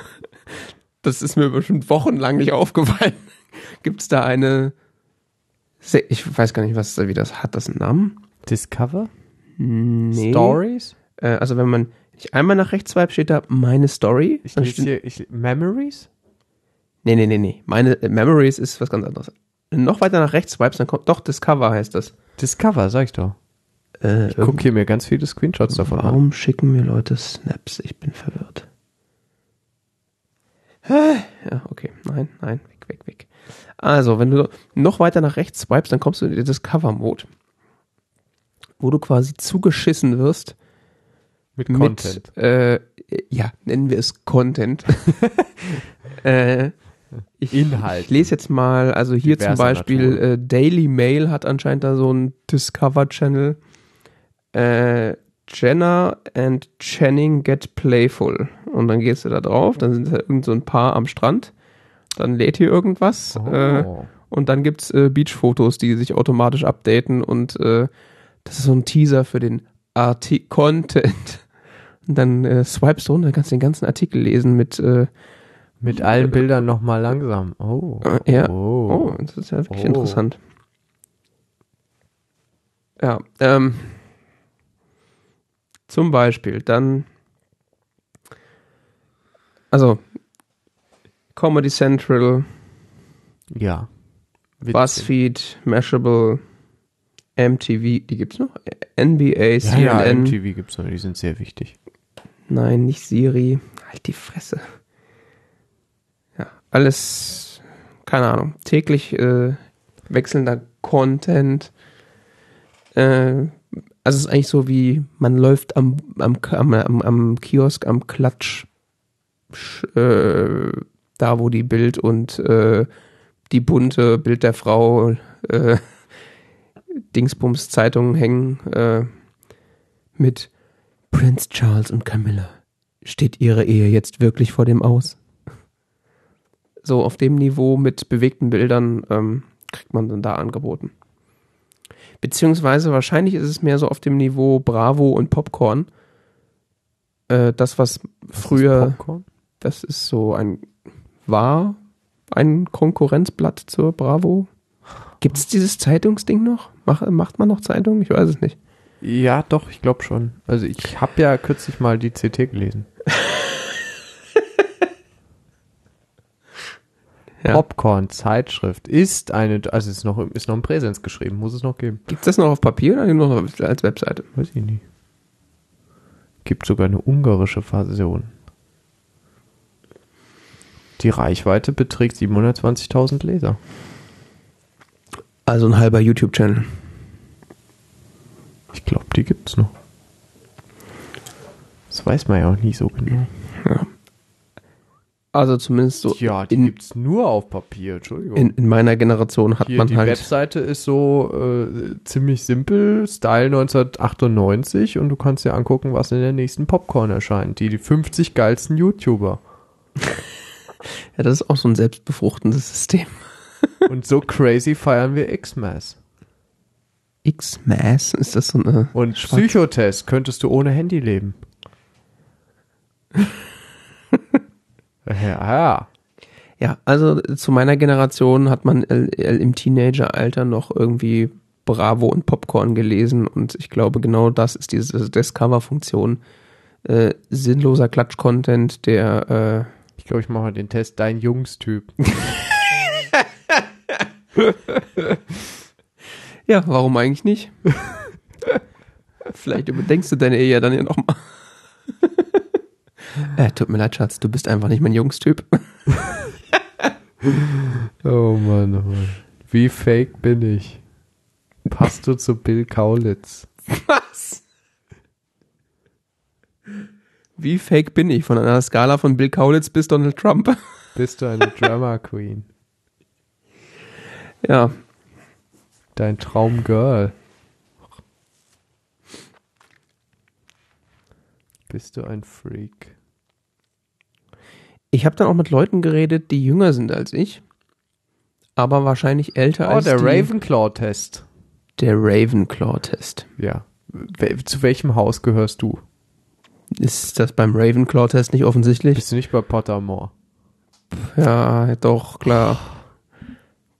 das 1.02 1.22
ist 1.22 1.36
mir 1.36 1.50
bestimmt 1.50 1.88
wochenlang 1.88 2.36
nicht 2.36 2.52
aufgefallen, 2.52 3.14
gibt 3.82 4.02
es 4.02 4.08
da 4.08 4.24
eine, 4.24 4.72
ich 6.08 6.36
weiß 6.36 6.52
gar 6.52 6.64
nicht, 6.64 6.74
was 6.74 6.98
wie 6.98 7.14
das 7.14 7.42
hat, 7.42 7.54
das 7.54 7.68
einen 7.68 7.78
Namen? 7.78 8.20
Discover? 8.48 9.08
Nee. 9.58 10.30
Stories? 10.30 10.96
Äh, 11.16 11.28
also 11.28 11.56
wenn 11.56 11.68
man 11.68 11.92
nicht 12.12 12.34
einmal 12.34 12.56
nach 12.56 12.72
rechts 12.72 12.92
swipe, 12.92 13.12
steht 13.12 13.30
da 13.30 13.42
meine 13.48 13.88
Story. 13.88 14.40
Ich 14.42 14.56
lese 14.56 14.82
hier, 14.82 15.04
ich, 15.04 15.26
Memories? 15.30 16.08
nee, 17.04 17.14
nee, 17.14 17.26
nee, 17.26 17.38
nee. 17.38 17.62
Meine 17.66 18.02
äh, 18.02 18.08
Memories 18.08 18.58
ist 18.58 18.80
was 18.80 18.90
ganz 18.90 19.06
anderes. 19.06 19.32
Wenn 19.76 19.84
du 19.84 19.92
noch 19.92 20.00
weiter 20.00 20.20
nach 20.20 20.32
rechts 20.32 20.52
swipes, 20.52 20.78
dann 20.78 20.86
kommt 20.86 21.06
doch 21.06 21.20
Discover 21.20 21.68
heißt 21.70 21.94
das. 21.94 22.14
Discover, 22.40 22.88
sag 22.88 23.04
ich 23.04 23.12
doch. 23.12 23.34
Äh, 24.02 24.28
Ich 24.30 24.36
guck 24.36 24.58
hier 24.62 24.72
mir 24.72 24.86
ganz 24.86 25.04
viele 25.04 25.26
Screenshots 25.26 25.74
davon 25.74 25.98
an. 25.98 26.06
Warum 26.06 26.32
schicken 26.32 26.72
mir 26.72 26.80
Leute 26.82 27.14
Snaps? 27.14 27.80
Ich 27.80 27.98
bin 28.00 28.12
verwirrt. 28.12 28.66
Ja, 30.88 31.62
okay. 31.68 31.90
Nein, 32.04 32.28
nein, 32.40 32.60
weg, 32.68 32.88
weg, 32.88 33.06
weg. 33.06 33.26
Also, 33.76 34.18
wenn 34.18 34.30
du 34.30 34.48
noch 34.74 34.98
weiter 34.98 35.20
nach 35.20 35.36
rechts 35.36 35.60
swipes, 35.60 35.90
dann 35.90 36.00
kommst 36.00 36.22
du 36.22 36.26
in 36.26 36.42
das 36.44 36.62
Cover-Mode, 36.62 37.24
wo 38.78 38.88
du 38.90 38.98
quasi 38.98 39.34
zugeschissen 39.34 40.18
wirst 40.18 40.56
Mit 41.54 41.66
Content. 41.68 42.32
mit, 42.34 42.36
äh, 42.38 42.80
ja, 43.28 43.52
nennen 43.66 43.90
wir 43.90 43.98
es 43.98 44.24
Content. 44.24 44.84
äh, 46.22 46.70
ich, 47.38 47.54
Inhalt. 47.54 48.04
Ich 48.04 48.10
lese 48.10 48.32
jetzt 48.32 48.50
mal, 48.50 48.92
also 48.92 49.14
hier 49.14 49.38
zum 49.38 49.54
Beispiel 49.56 50.18
äh, 50.18 50.38
Daily 50.40 50.88
Mail 50.88 51.30
hat 51.30 51.46
anscheinend 51.46 51.84
da 51.84 51.94
so 51.96 52.10
einen 52.10 52.32
Discover-Channel. 52.50 53.56
Äh, 54.52 55.14
Jenna 55.48 56.16
and 56.34 56.68
Channing 56.80 57.42
get 57.44 57.74
playful. 57.76 58.48
Und 58.72 58.88
dann 58.88 59.00
gehst 59.00 59.24
du 59.24 59.28
da 59.28 59.40
drauf, 59.40 59.78
dann 59.78 59.94
sind 59.94 60.12
da 60.12 60.16
irgend 60.16 60.44
so 60.44 60.52
ein 60.52 60.62
Paar 60.62 60.96
am 60.96 61.06
Strand. 61.06 61.52
Dann 62.16 62.34
lädt 62.34 62.56
hier 62.56 62.68
irgendwas. 62.68 63.36
Äh, 63.50 63.84
Oh. 63.86 64.06
und 64.28 64.48
dann 64.48 64.62
gibt's 64.64 64.90
äh, 64.90 65.08
Beach-Fotos, 65.10 65.78
die 65.78 65.94
sich 65.94 66.14
automatisch 66.14 66.64
updaten. 66.64 67.22
Und 67.22 67.58
äh, 67.60 67.86
das 68.44 68.58
ist 68.58 68.64
so 68.64 68.72
ein 68.72 68.84
Teaser 68.84 69.24
für 69.24 69.38
den 69.40 69.62
Arti 69.94 70.40
Content. 70.40 71.14
Und 72.08 72.16
dann 72.18 72.44
äh, 72.44 72.62
swipest 72.62 73.08
du 73.08 73.14
runter, 73.14 73.26
dann 73.26 73.32
kannst 73.32 73.50
du 73.50 73.56
den 73.56 73.60
ganzen 73.60 73.84
Artikel 73.84 74.22
lesen 74.22 74.54
mit 74.54 74.78
äh, 74.78 75.06
Mit 75.80 76.00
allen 76.02 76.30
Bildern 76.30 76.64
nochmal 76.64 77.00
langsam. 77.02 77.54
Oh. 77.58 78.00
Äh, 78.24 78.32
ja. 78.32 78.48
Oh. 78.48 79.12
Oh, 79.14 79.22
das 79.22 79.36
ist 79.36 79.50
ja 79.50 79.58
wirklich 79.58 79.82
Oh. 79.84 79.86
interessant. 79.86 80.38
Ja, 83.02 83.18
ähm, 83.40 83.74
zum 85.86 86.10
Beispiel 86.10 86.62
dann, 86.62 87.04
also 89.70 89.98
Comedy 91.34 91.68
Central, 91.68 92.44
Ja. 93.54 93.88
Witzig. 94.60 94.72
BuzzFeed, 94.72 95.58
Mashable, 95.66 96.38
MTV, 97.36 98.00
die 98.06 98.16
gibt's 98.16 98.38
noch? 98.38 98.48
NBA, 98.98 99.44
Ja, 99.44 99.60
CNN, 99.60 99.84
ja, 99.84 100.14
MTV 100.14 100.54
gibt's 100.54 100.78
noch, 100.78 100.86
die 100.86 100.96
sind 100.96 101.16
sehr 101.18 101.38
wichtig. 101.38 101.74
nein, 102.48 102.86
nicht 102.86 103.00
Siri, 103.04 103.58
halt 103.90 104.06
die 104.06 104.14
Fresse. 104.14 104.58
Alles, 106.76 107.62
keine 108.04 108.26
Ahnung, 108.26 108.54
täglich 108.62 109.18
äh, 109.18 109.54
wechselnder 110.10 110.60
Content. 110.82 111.72
Äh, 112.94 113.46
also 114.04 114.16
es 114.16 114.16
ist 114.16 114.26
eigentlich 114.26 114.48
so 114.48 114.68
wie, 114.68 115.02
man 115.16 115.38
läuft 115.38 115.78
am, 115.78 115.96
am, 116.18 116.36
am, 116.50 117.00
am, 117.00 117.40
Kiosk, 117.40 117.86
am 117.86 118.06
Klatsch, 118.06 118.66
sch- 119.54 119.96
äh, 119.98 120.70
da 121.16 121.38
wo 121.38 121.48
die 121.48 121.62
Bild 121.62 121.96
und 121.96 122.40
äh, 122.40 122.84
die 123.52 123.60
bunte 123.60 124.18
Bild 124.18 124.42
der 124.42 124.52
Frau 124.52 125.16
äh, 125.48 125.78
Dingsbums 127.16 127.70
Zeitungen 127.70 128.14
hängen 128.16 128.60
äh, 128.74 129.04
mit 130.18 130.50
Prince 131.10 131.48
Charles 131.48 131.90
und 131.90 132.04
Camilla. 132.04 132.50
Steht 133.02 133.40
ihre 133.40 133.64
Ehe 133.64 133.88
jetzt 133.88 134.20
wirklich 134.20 134.52
vor 134.52 134.66
dem 134.66 134.82
Aus? 134.82 135.16
So 136.86 137.02
auf 137.02 137.16
dem 137.16 137.34
Niveau 137.34 137.76
mit 137.76 138.08
bewegten 138.08 138.48
Bildern 138.48 139.02
ähm, 139.10 139.42
kriegt 139.72 139.92
man 139.92 140.08
dann 140.08 140.22
da 140.22 140.36
angeboten. 140.36 140.92
Beziehungsweise 142.20 142.92
wahrscheinlich 142.92 143.34
ist 143.34 143.42
es 143.48 143.60
mehr 143.60 143.78
so 143.78 143.88
auf 143.88 143.98
dem 143.98 144.16
Niveau 144.16 144.60
Bravo 144.60 145.10
und 145.10 145.28
Popcorn. 145.28 145.86
Äh, 147.26 147.52
das, 147.52 147.76
was 147.80 147.98
Was 148.20 148.40
früher, 148.40 148.94
ist 148.98 149.24
das 149.58 149.82
ist 149.82 150.06
so 150.06 150.32
ein, 150.32 150.60
war 151.26 151.74
ein 152.30 152.70
Konkurrenzblatt 152.70 153.58
zur 153.66 153.90
Bravo. 153.90 154.46
Gibt 155.18 155.38
es 155.38 155.48
dieses 155.48 155.78
Zeitungsding 155.78 156.44
noch? 156.44 156.70
Mach, 156.84 157.04
macht 157.10 157.40
man 157.40 157.48
noch 157.48 157.62
Zeitung? 157.62 158.00
Ich 158.00 158.10
weiß 158.10 158.28
es 158.28 158.40
nicht. 158.40 158.58
Ja, 159.00 159.42
doch, 159.48 159.70
ich 159.70 159.82
glaube 159.82 160.04
schon. 160.04 160.34
Also 160.46 160.66
ich 160.66 161.00
habe 161.00 161.20
ja 161.20 161.36
kürzlich 161.36 161.80
mal 161.80 161.98
die 161.98 162.10
CT 162.10 162.52
gelesen. 162.52 162.86
Ja. 167.46 167.52
Popcorn, 167.52 168.10
Zeitschrift, 168.10 168.88
ist 168.88 169.30
eine, 169.30 169.60
also 169.70 169.88
ist 169.88 170.04
noch, 170.04 170.18
ist 170.32 170.48
noch 170.48 170.56
ein 170.56 170.62
Präsens 170.62 171.00
geschrieben, 171.02 171.36
muss 171.36 171.54
es 171.54 171.62
noch 171.62 171.78
geben. 171.78 172.00
Gibt 172.08 172.22
es 172.22 172.24
das 172.24 172.38
noch 172.38 172.48
auf 172.48 172.60
Papier 172.60 172.94
oder 172.94 173.14
noch 173.14 173.30
als 173.60 173.82
Webseite? 173.84 174.24
Weiß 174.34 174.50
ich 174.52 174.64
nicht. 174.64 174.80
Gibt 176.42 176.66
sogar 176.66 176.86
eine 176.86 177.00
ungarische 177.00 177.62
Version. 177.62 178.24
Die 181.02 181.10
Reichweite 181.10 181.72
beträgt 181.72 182.16
720.000 182.16 183.24
Leser. 183.24 183.58
Also 185.44 185.66
ein 185.66 185.76
halber 185.76 186.00
YouTube-Channel. 186.00 186.64
Ich 188.72 188.84
glaube, 188.84 189.06
die 189.14 189.22
gibt's 189.22 189.56
noch. 189.56 189.70
Das 191.90 192.04
weiß 192.04 192.26
man 192.26 192.40
ja 192.40 192.52
auch 192.52 192.56
nie 192.56 192.72
so 192.72 192.88
genau. 192.88 193.26
Also 195.36 195.56
zumindest 195.56 196.02
so 196.02 196.14
ja, 196.18 196.46
die 196.46 196.54
in, 196.54 196.64
gibt's 196.66 196.94
nur 196.94 197.28
auf 197.28 197.50
Papier, 197.50 197.96
Entschuldigung. 197.96 198.36
in, 198.36 198.50
in 198.50 198.66
meiner 198.68 198.96
Generation 198.96 199.58
hat 199.58 199.66
Hier, 199.68 199.78
man 199.78 199.86
die 199.86 199.96
halt. 199.96 200.08
Webseite 200.08 200.60
ist 200.60 200.84
so 200.84 201.32
äh, 201.34 201.94
ziemlich 202.04 202.44
simpel, 202.44 203.06
Style 203.06 203.46
1998 203.46 204.98
und 204.98 205.08
du 205.08 205.16
kannst 205.16 205.44
dir 205.44 205.54
angucken, 205.54 205.92
was 205.92 206.12
in 206.12 206.20
der 206.20 206.32
nächsten 206.32 206.66
Popcorn 206.66 207.10
erscheint. 207.10 207.60
Die, 207.60 207.68
die 207.68 207.78
50 207.78 208.34
geilsten 208.34 208.76
YouTuber. 208.76 209.38
Ja, 211.16 211.24
das 211.24 211.40
ist 211.40 211.50
auch 211.50 211.56
so 211.56 211.66
ein 211.68 211.74
selbstbefruchtendes 211.74 212.68
System. 212.68 213.06
und 213.90 214.06
so 214.06 214.20
crazy 214.20 214.74
feiern 214.74 215.14
wir 215.16 215.34
Xmas. 215.36 215.96
X-Mass, 217.24 218.14
ist 218.14 218.36
das 218.36 218.48
so 218.48 218.58
eine. 218.60 218.88
Und 218.92 219.18
Schwarz- 219.18 219.40
Psychotest 219.40 220.06
könntest 220.06 220.42
du 220.42 220.48
ohne 220.50 220.70
Handy 220.70 221.00
leben. 221.00 221.34
ja, 225.08 225.88
ja. 226.58 226.78
Also 226.84 227.20
zu 227.20 227.52
meiner 227.52 227.76
Generation 227.76 228.50
hat 228.50 228.64
man 228.64 228.82
im 228.82 229.54
Teenageralter 229.54 230.44
noch 230.44 230.74
irgendwie 230.74 231.30
Bravo 231.64 232.06
und 232.06 232.26
Popcorn 232.26 232.74
gelesen 232.74 233.26
und 233.26 233.56
ich 233.58 233.70
glaube, 233.70 234.00
genau 234.00 234.30
das 234.30 234.56
ist 234.56 234.72
diese 234.72 235.10
Discover-Funktion. 235.10 236.18
Äh, 236.84 237.14
sinnloser 237.30 237.88
Klatsch-Content, 237.88 238.86
der 238.86 239.66
äh, 239.68 239.72
Ich 239.96 240.04
glaube, 240.04 240.20
ich 240.20 240.28
mache 240.28 240.44
mal 240.44 240.52
den 240.52 240.68
Test. 240.68 241.00
Dein 241.00 241.18
Jungstyp. 241.18 241.92
Ja, 246.46 246.62
warum 246.66 246.96
eigentlich 246.96 247.24
nicht? 247.24 247.50
Vielleicht 249.34 249.68
überdenkst 249.68 250.08
du 250.10 250.16
deine 250.16 250.38
Ehe 250.38 250.52
ja 250.52 250.60
dann 250.60 250.72
ja 250.72 250.84
nochmal. 250.84 251.16
Äh, 253.36 253.50
tut 253.50 253.68
mir 253.68 253.78
leid, 253.78 253.94
Schatz, 253.96 254.20
du 254.20 254.28
bist 254.28 254.48
einfach 254.48 254.68
nicht 254.68 254.80
mein 254.80 254.92
Jungstyp. 254.92 255.44
Oh 258.04 258.36
Mann, 258.36 258.74
oh 258.76 258.82
Mann. 258.82 259.08
Wie 259.50 259.68
fake 259.68 260.22
bin 260.22 260.42
ich? 260.42 260.80
Passt 261.70 262.06
du 262.06 262.14
zu 262.14 262.36
Bill 262.36 262.64
Kaulitz? 262.64 263.48
Was? 263.86 264.44
Wie 267.36 267.58
fake 267.58 267.94
bin 267.94 268.10
ich? 268.10 268.24
Von 268.24 268.38
einer 268.38 268.62
Skala 268.62 268.96
von 268.98 269.16
Bill 269.16 269.30
Kaulitz 269.30 269.70
bis 269.70 269.88
Donald 269.88 270.16
Trump. 270.16 270.56
Bist 270.94 271.20
du 271.20 271.26
eine 271.26 271.48
Drama 271.48 271.98
Queen? 271.98 272.44
Ja, 274.46 274.70
Dein 275.96 276.18
Traumgirl? 276.18 277.10
Bist 281.68 281.96
du 281.96 282.04
ein 282.04 282.22
Freak? 282.22 282.95
Ich 284.96 285.06
habe 285.06 285.14
dann 285.14 285.28
auch 285.28 285.34
mit 285.34 285.50
Leuten 285.50 285.82
geredet, 285.82 286.30
die 286.30 286.42
jünger 286.44 286.72
sind 286.72 286.90
als 286.90 287.12
ich, 287.12 287.42
aber 288.54 288.84
wahrscheinlich 288.84 289.36
älter 289.36 289.68
Oh, 289.68 289.74
als 289.74 289.84
der 289.84 290.02
Ravenclaw-Test. 290.02 291.24
Der 291.80 291.94
Ravenclaw-Test. 291.96 293.26
Ja. 293.38 293.66
Zu 294.44 294.62
welchem 294.62 294.94
Haus 294.94 295.22
gehörst 295.22 295.62
du? 295.62 295.78
Ist 296.80 297.20
das 297.20 297.32
beim 297.32 297.54
Ravenclaw-Test 297.54 298.32
nicht 298.32 298.44
offensichtlich? 298.44 298.96
Bist 298.96 299.12
du 299.12 299.16
nicht 299.16 299.30
bei 299.30 299.42
Pottermore? 299.42 300.10
Ja, 301.16 301.76
doch, 301.76 302.18
klar. 302.18 302.58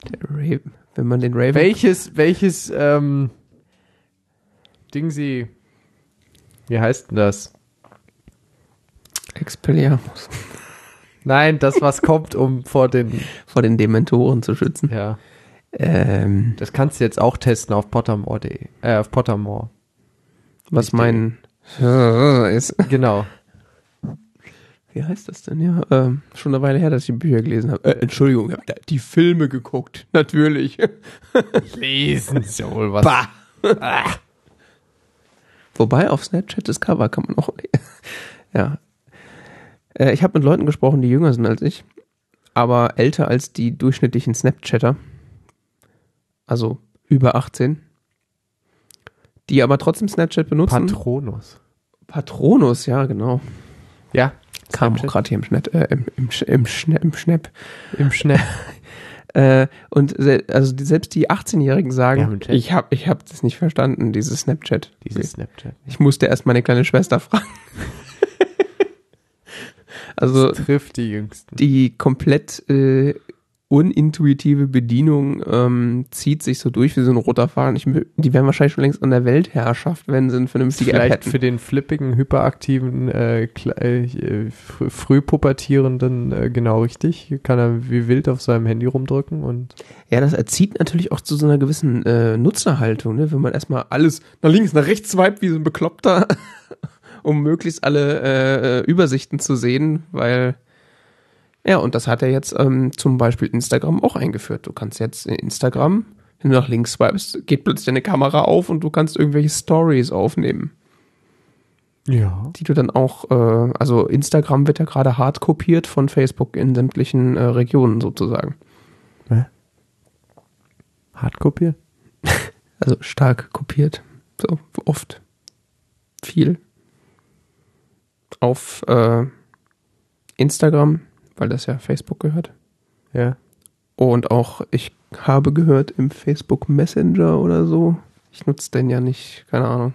Der 0.07 0.19
Raven, 0.29 0.73
wenn 0.95 1.07
man 1.07 1.19
den 1.19 1.33
Raven... 1.33 1.55
Welches, 1.55 2.15
welches, 2.15 2.71
ähm, 2.75 3.31
Ding 4.93 5.09
sie, 5.09 5.47
wie 6.67 6.79
heißt 6.79 7.09
denn 7.09 7.17
das? 7.17 7.53
Expelliarmus. 9.33 10.29
Nein, 11.27 11.59
das, 11.59 11.81
was 11.81 12.01
kommt, 12.01 12.35
um 12.35 12.63
vor 12.63 12.87
den, 12.87 13.21
Vor 13.45 13.61
den 13.61 13.77
Dementoren 13.77 14.41
zu 14.43 14.55
schützen. 14.55 14.89
ja. 14.93 15.19
Ähm, 15.73 16.55
Das 16.57 16.71
kannst 16.71 16.99
du 16.99 17.03
jetzt 17.03 17.19
auch 17.19 17.35
testen 17.35 17.75
auf 17.75 17.91
Pottermore.de, 17.91 18.67
äh, 18.81 18.95
auf 18.97 19.11
Pottermore. 19.11 19.69
was 20.71 20.93
mein... 20.93 21.37
ist... 21.79 22.73
Genau. 22.89 23.25
Wie 24.93 25.03
heißt 25.03 25.27
das 25.27 25.43
denn? 25.43 25.59
Ja, 25.59 25.81
ähm, 25.91 26.21
schon 26.33 26.55
eine 26.55 26.63
Weile 26.63 26.79
her, 26.79 26.89
dass 26.89 27.03
ich 27.03 27.07
die 27.07 27.11
Bücher 27.11 27.41
gelesen 27.41 27.71
habe. 27.71 27.83
Äh, 27.83 27.99
Entschuldigung, 27.99 28.49
ich 28.49 28.53
habe 28.53 28.63
die 28.87 28.97
Filme 28.99 29.49
geguckt. 29.49 30.07
Natürlich. 30.13 30.77
Lesen 31.75 32.41
Sie 32.43 32.63
wohl 32.71 32.93
was. 32.93 33.05
Bah. 33.05 33.27
Wobei 35.75 36.09
auf 36.09 36.23
Snapchat 36.23 36.67
das 36.67 36.79
Cover 36.79 37.09
kann 37.09 37.25
man 37.27 37.37
auch. 37.37 37.49
ja. 38.53 38.79
Äh, 39.97 40.13
ich 40.13 40.23
habe 40.23 40.37
mit 40.37 40.43
Leuten 40.43 40.65
gesprochen, 40.65 41.01
die 41.01 41.09
jünger 41.09 41.33
sind 41.33 41.45
als 41.45 41.61
ich, 41.61 41.83
aber 42.53 42.93
älter 42.97 43.27
als 43.27 43.53
die 43.53 43.77
durchschnittlichen 43.77 44.33
Snapchatter. 44.33 44.95
Also 46.45 46.79
über 47.07 47.35
18. 47.35 47.81
Die 49.49 49.63
aber 49.63 49.77
trotzdem 49.77 50.07
Snapchat 50.07 50.49
benutzen. 50.49 50.87
Patronus. 50.87 51.59
Patronus, 52.07 52.85
ja, 52.85 53.05
genau. 53.05 53.41
Ja. 54.13 54.33
Kam 54.71 54.93
auch 54.93 54.99
Snapchat. 54.99 55.09
gerade 55.11 55.29
hier 55.29 55.37
im 55.37 55.43
Schnitt, 55.43 55.73
äh, 55.73 55.87
im, 55.89 56.05
im, 56.15 56.29
im, 56.45 56.65
Schna 56.65 56.97
im 56.97 57.13
Schnapp. 57.13 57.49
Im 57.97 58.11
Schnell. 58.11 58.39
Äh, 59.33 59.67
und 59.89 60.15
se 60.17 60.45
also 60.51 60.73
die, 60.73 60.85
selbst 60.85 61.13
die 61.13 61.29
18-Jährigen 61.29 61.91
Ja, 61.91 61.95
sagen, 61.95 62.39
Chat. 62.39 62.55
ich 62.55 62.71
habe 62.71 62.87
ich 62.91 63.07
hab 63.07 63.23
das 63.25 63.43
nicht 63.43 63.57
verstanden, 63.57 64.11
dieses 64.13 64.39
Snapchat. 64.39 64.93
Dieses 65.03 65.31
Snapchat. 65.31 65.75
Ich 65.85 65.99
musste 65.99 66.25
erst 66.27 66.45
meine 66.47 66.63
kleine 66.63 66.85
Schwester 66.85 67.19
fragen. 67.19 67.45
Also 70.17 70.49
Das 70.49 70.65
trifft 70.65 70.97
die 70.97 71.09
Jüngsten. 71.11 71.55
die 71.55 71.97
komplett 71.97 72.67
äh, 72.69 73.15
unintuitive 73.69 74.65
Bedienung 74.67 75.43
ähm, 75.45 76.05
zieht 76.11 76.41
sich 76.41 76.59
so 76.59 76.69
durch 76.69 76.95
wie 76.95 77.01
so 77.01 77.11
ein 77.11 77.17
roter 77.17 77.49
Faden. 77.49 77.75
Ich, 77.75 77.83
die 78.15 78.33
wären 78.33 78.45
wahrscheinlich 78.45 78.71
schon 78.71 78.83
längst 78.83 79.03
an 79.03 79.09
der 79.09 79.25
Weltherrschaft, 79.25 80.07
wenn 80.07 80.29
sie 80.29 80.37
eine 80.37 80.47
vernünftige 80.47 80.91
App 80.93 80.95
Vielleicht 80.95 81.13
hätten. 81.15 81.29
für 81.31 81.39
den 81.39 81.59
flippigen, 81.59 82.15
hyperaktiven, 82.15 83.09
äh, 83.09 83.43
äh, 83.43 84.49
fr 84.51 84.89
früh 84.89 85.19
pubertierenden 85.21 86.31
äh, 86.31 86.49
genau 86.49 86.81
richtig. 86.81 87.39
Kann 87.43 87.59
er 87.59 87.89
wie 87.89 88.07
wild 88.07 88.29
auf 88.29 88.41
seinem 88.41 88.65
Handy 88.67 88.85
rumdrücken 88.85 89.43
und 89.43 89.75
Ja, 90.09 90.21
das 90.21 90.31
erzieht 90.31 90.79
natürlich 90.79 91.11
auch 91.11 91.19
zu 91.19 91.35
so 91.35 91.45
einer 91.45 91.57
gewissen 91.57 92.05
äh, 92.05 92.37
Nutzerhaltung, 92.37 93.17
ne? 93.17 93.33
wenn 93.33 93.41
man 93.41 93.51
erstmal 93.51 93.83
alles 93.89 94.21
nach 94.41 94.49
links, 94.49 94.71
nach 94.71 94.87
rechts 94.87 95.11
swiped 95.11 95.41
wie 95.41 95.49
so 95.49 95.55
ein 95.57 95.63
Bekloppter, 95.63 96.25
um 97.27 97.41
möglichst 97.41 97.83
alle 97.83 98.21
äh, 98.21 98.89
Übersichten 98.89 99.39
zu 99.39 99.55
sehen, 99.55 100.03
weil 100.11 100.55
ja, 101.65 101.77
und 101.77 101.95
das 101.95 102.07
hat 102.07 102.21
er 102.21 102.29
jetzt 102.29 102.55
ähm, 102.57 102.91
zum 102.95 103.17
Beispiel 103.17 103.49
Instagram 103.49 104.01
auch 104.01 104.15
eingeführt. 104.15 104.65
Du 104.65 104.71
kannst 104.71 104.99
jetzt 104.99 105.27
in 105.27 105.35
Instagram, 105.35 106.05
wenn 106.39 106.51
du 106.51 106.57
nach 106.57 106.69
links 106.69 106.93
swipest, 106.93 107.45
geht 107.45 107.65
plötzlich 107.65 107.87
deine 107.87 108.01
Kamera 108.01 108.43
auf 108.43 108.69
und 108.69 108.79
du 108.79 108.89
kannst 108.89 109.17
irgendwelche 109.17 109.49
Stories 109.49 110.11
aufnehmen, 110.11 110.71
ja. 112.07 112.51
die 112.55 112.63
du 112.63 112.73
dann 112.73 112.89
auch, 112.89 113.29
äh, 113.29 113.73
also 113.77 114.07
Instagram 114.07 114.65
wird 114.65 114.79
ja 114.79 114.85
gerade 114.85 115.17
hart 115.17 115.41
kopiert 115.41 115.87
von 115.87 116.07
Facebook 116.07 116.55
in 116.55 116.73
sämtlichen 116.73 117.35
äh, 117.35 117.43
Regionen 117.43 117.99
sozusagen. 117.99 118.55
Hart 121.17 121.39
kopiert. 121.39 121.75
Also 122.79 122.95
stark 122.99 123.51
kopiert. 123.53 124.03
So 124.39 124.59
oft. 124.85 125.19
Viel. 126.23 126.59
Auf 128.39 128.83
äh, 128.87 129.25
Instagram, 130.35 131.01
weil 131.35 131.49
das 131.49 131.65
ja 131.65 131.77
Facebook 131.77 132.19
gehört. 132.19 132.51
Ja. 133.13 133.37
Und 133.95 134.31
auch, 134.31 134.61
ich 134.71 134.91
habe 135.17 135.51
gehört, 135.53 135.91
im 135.91 136.11
Facebook 136.11 136.69
Messenger 136.69 137.39
oder 137.39 137.65
so. 137.65 137.97
Ich 138.31 138.45
nutze 138.45 138.69
den 138.71 138.89
ja 138.89 138.99
nicht, 138.99 139.45
keine 139.49 139.67
Ahnung. 139.67 139.93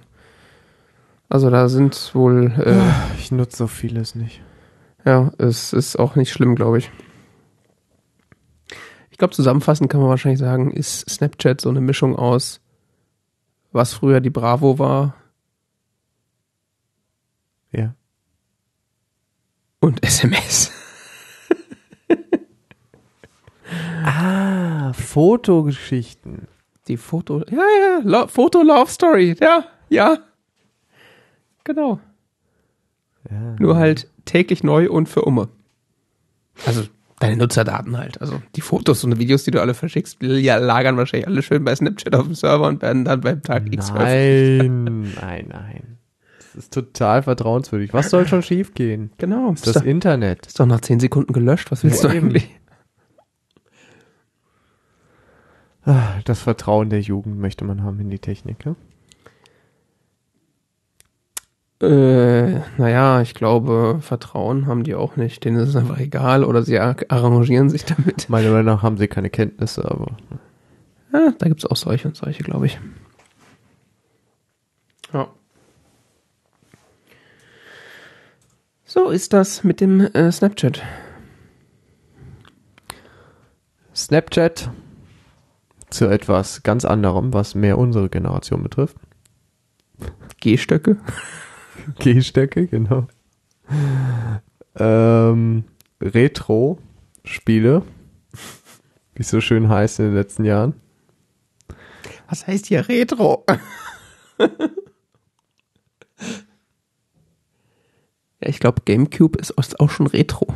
Also 1.28 1.48
da 1.50 1.68
sind 1.68 2.14
wohl, 2.14 2.52
äh, 2.58 2.80
Ich 3.18 3.30
nutze 3.30 3.56
so 3.56 3.66
vieles 3.66 4.14
nicht. 4.14 4.42
ja, 5.04 5.32
es 5.38 5.72
ist 5.72 5.98
auch 5.98 6.16
nicht 6.16 6.32
schlimm, 6.32 6.56
glaube 6.56 6.78
ich. 6.78 6.90
Ich 9.10 9.18
glaube, 9.18 9.34
zusammenfassend 9.34 9.88
kann 9.88 10.00
man 10.00 10.10
wahrscheinlich 10.10 10.40
sagen, 10.40 10.72
ist 10.72 11.08
Snapchat 11.08 11.60
so 11.60 11.68
eine 11.68 11.80
Mischung 11.80 12.16
aus, 12.16 12.60
was 13.70 13.94
früher 13.94 14.20
die 14.20 14.30
Bravo 14.30 14.78
war 14.78 15.14
Ja. 17.72 17.94
Und 19.82 20.02
SMS. 20.06 20.70
Ah, 24.04 24.92
Fotogeschichten. 24.94 26.48
Die 26.88 26.96
Foto, 26.96 27.44
ja, 27.50 27.58
ja, 27.58 28.00
Lo 28.02 28.26
Foto 28.26 28.62
Love 28.62 28.90
Story, 28.90 29.36
ja, 29.40 29.64
ja. 29.88 30.18
Genau. 31.64 32.00
Ja. 33.30 33.56
Nur 33.58 33.76
halt 33.76 34.08
täglich 34.24 34.64
neu 34.64 34.90
und 34.90 35.08
für 35.08 35.22
Umme. 35.22 35.48
Also 36.66 36.82
deine 37.20 37.36
Nutzerdaten 37.36 37.96
halt. 37.96 38.20
Also 38.20 38.42
die 38.56 38.60
Fotos 38.60 39.04
und 39.04 39.18
Videos, 39.18 39.44
die 39.44 39.52
du 39.52 39.60
alle 39.60 39.74
verschickst, 39.74 40.18
ja, 40.20 40.56
lagern 40.56 40.96
wahrscheinlich 40.96 41.28
alle 41.28 41.42
schön 41.42 41.64
bei 41.64 41.74
Snapchat 41.74 42.14
auf 42.16 42.24
dem 42.24 42.34
Server 42.34 42.66
und 42.66 42.82
werden 42.82 43.04
dann 43.04 43.20
beim 43.20 43.42
Tag 43.42 43.72
X. 43.72 43.90
Nein, 43.94 45.14
nein, 45.20 45.46
nein. 45.48 45.98
Das 46.54 46.64
ist 46.64 46.72
total 46.74 47.22
vertrauenswürdig. 47.22 47.92
Was 47.94 48.10
soll 48.10 48.26
schon 48.26 48.42
schiefgehen? 48.42 49.10
Genau. 49.18 49.50
Das 49.52 49.66
ist 49.66 49.76
das 49.76 49.82
Internet. 49.84 50.46
ist 50.46 50.60
doch 50.60 50.66
nach 50.66 50.80
10 50.82 51.00
Sekunden 51.00 51.32
gelöscht. 51.32 51.70
Was 51.70 51.82
willst 51.82 52.02
Ja, 52.04 52.10
du 52.10 52.16
eben. 52.16 52.26
eigentlich? 52.28 52.50
Ah, 55.84 56.20
Das 56.24 56.40
Vertrauen 56.40 56.90
der 56.90 57.00
Jugend 57.00 57.38
möchte 57.38 57.64
man 57.64 57.82
haben 57.82 57.98
in 58.00 58.10
die 58.10 58.18
Technik. 58.18 58.64
Ja? 58.64 58.76
Äh, 61.80 62.60
naja, 62.78 63.20
ich 63.22 63.34
glaube, 63.34 63.98
Vertrauen 64.00 64.66
haben 64.66 64.84
die 64.84 64.94
auch 64.94 65.16
nicht. 65.16 65.44
Denen 65.44 65.56
ist 65.58 65.70
es 65.70 65.76
einfach 65.76 65.98
egal 65.98 66.44
oder 66.44 66.62
sie 66.62 66.78
ar- 66.78 66.96
arrangieren 67.08 67.70
sich 67.70 67.84
damit. 67.84 68.28
Meiner 68.28 68.50
Meinung 68.50 68.66
nach 68.66 68.82
haben 68.82 68.98
sie 68.98 69.08
keine 69.08 69.30
Kenntnisse, 69.30 69.84
aber 69.90 70.16
Ja, 71.12 71.32
da 71.38 71.48
gibt 71.48 71.60
es 71.64 71.70
auch 71.70 71.76
solche 71.76 72.06
und 72.08 72.16
solche, 72.16 72.44
glaube 72.44 72.66
ich. 72.66 72.78
Ja. 75.12 75.28
So 78.92 79.08
ist 79.08 79.32
das 79.32 79.64
mit 79.64 79.80
dem 79.80 80.02
äh, 80.02 80.30
Snapchat. 80.30 80.82
Snapchat 83.96 84.70
zu 85.88 86.10
etwas 86.10 86.62
ganz 86.62 86.84
anderem, 86.84 87.32
was 87.32 87.54
mehr 87.54 87.78
unsere 87.78 88.10
Generation 88.10 88.62
betrifft. 88.62 88.98
Gehstöcke? 90.42 90.98
Gehstöcke, 92.00 92.66
genau. 92.66 93.06
Ähm, 94.76 95.64
Retro-Spiele, 96.02 97.84
wie 99.14 99.22
es 99.22 99.30
so 99.30 99.40
schön 99.40 99.70
heißt 99.70 100.00
in 100.00 100.04
den 100.04 100.14
letzten 100.16 100.44
Jahren. 100.44 100.74
Was 102.28 102.46
heißt 102.46 102.66
hier 102.66 102.86
Retro? 102.90 103.46
ja, 108.42 108.48
ich 108.48 108.60
glaube, 108.60 108.82
GameCube 108.84 109.38
ist 109.38 109.58
auch 109.58 109.90
schon 109.90 110.06
Retro. 110.06 110.46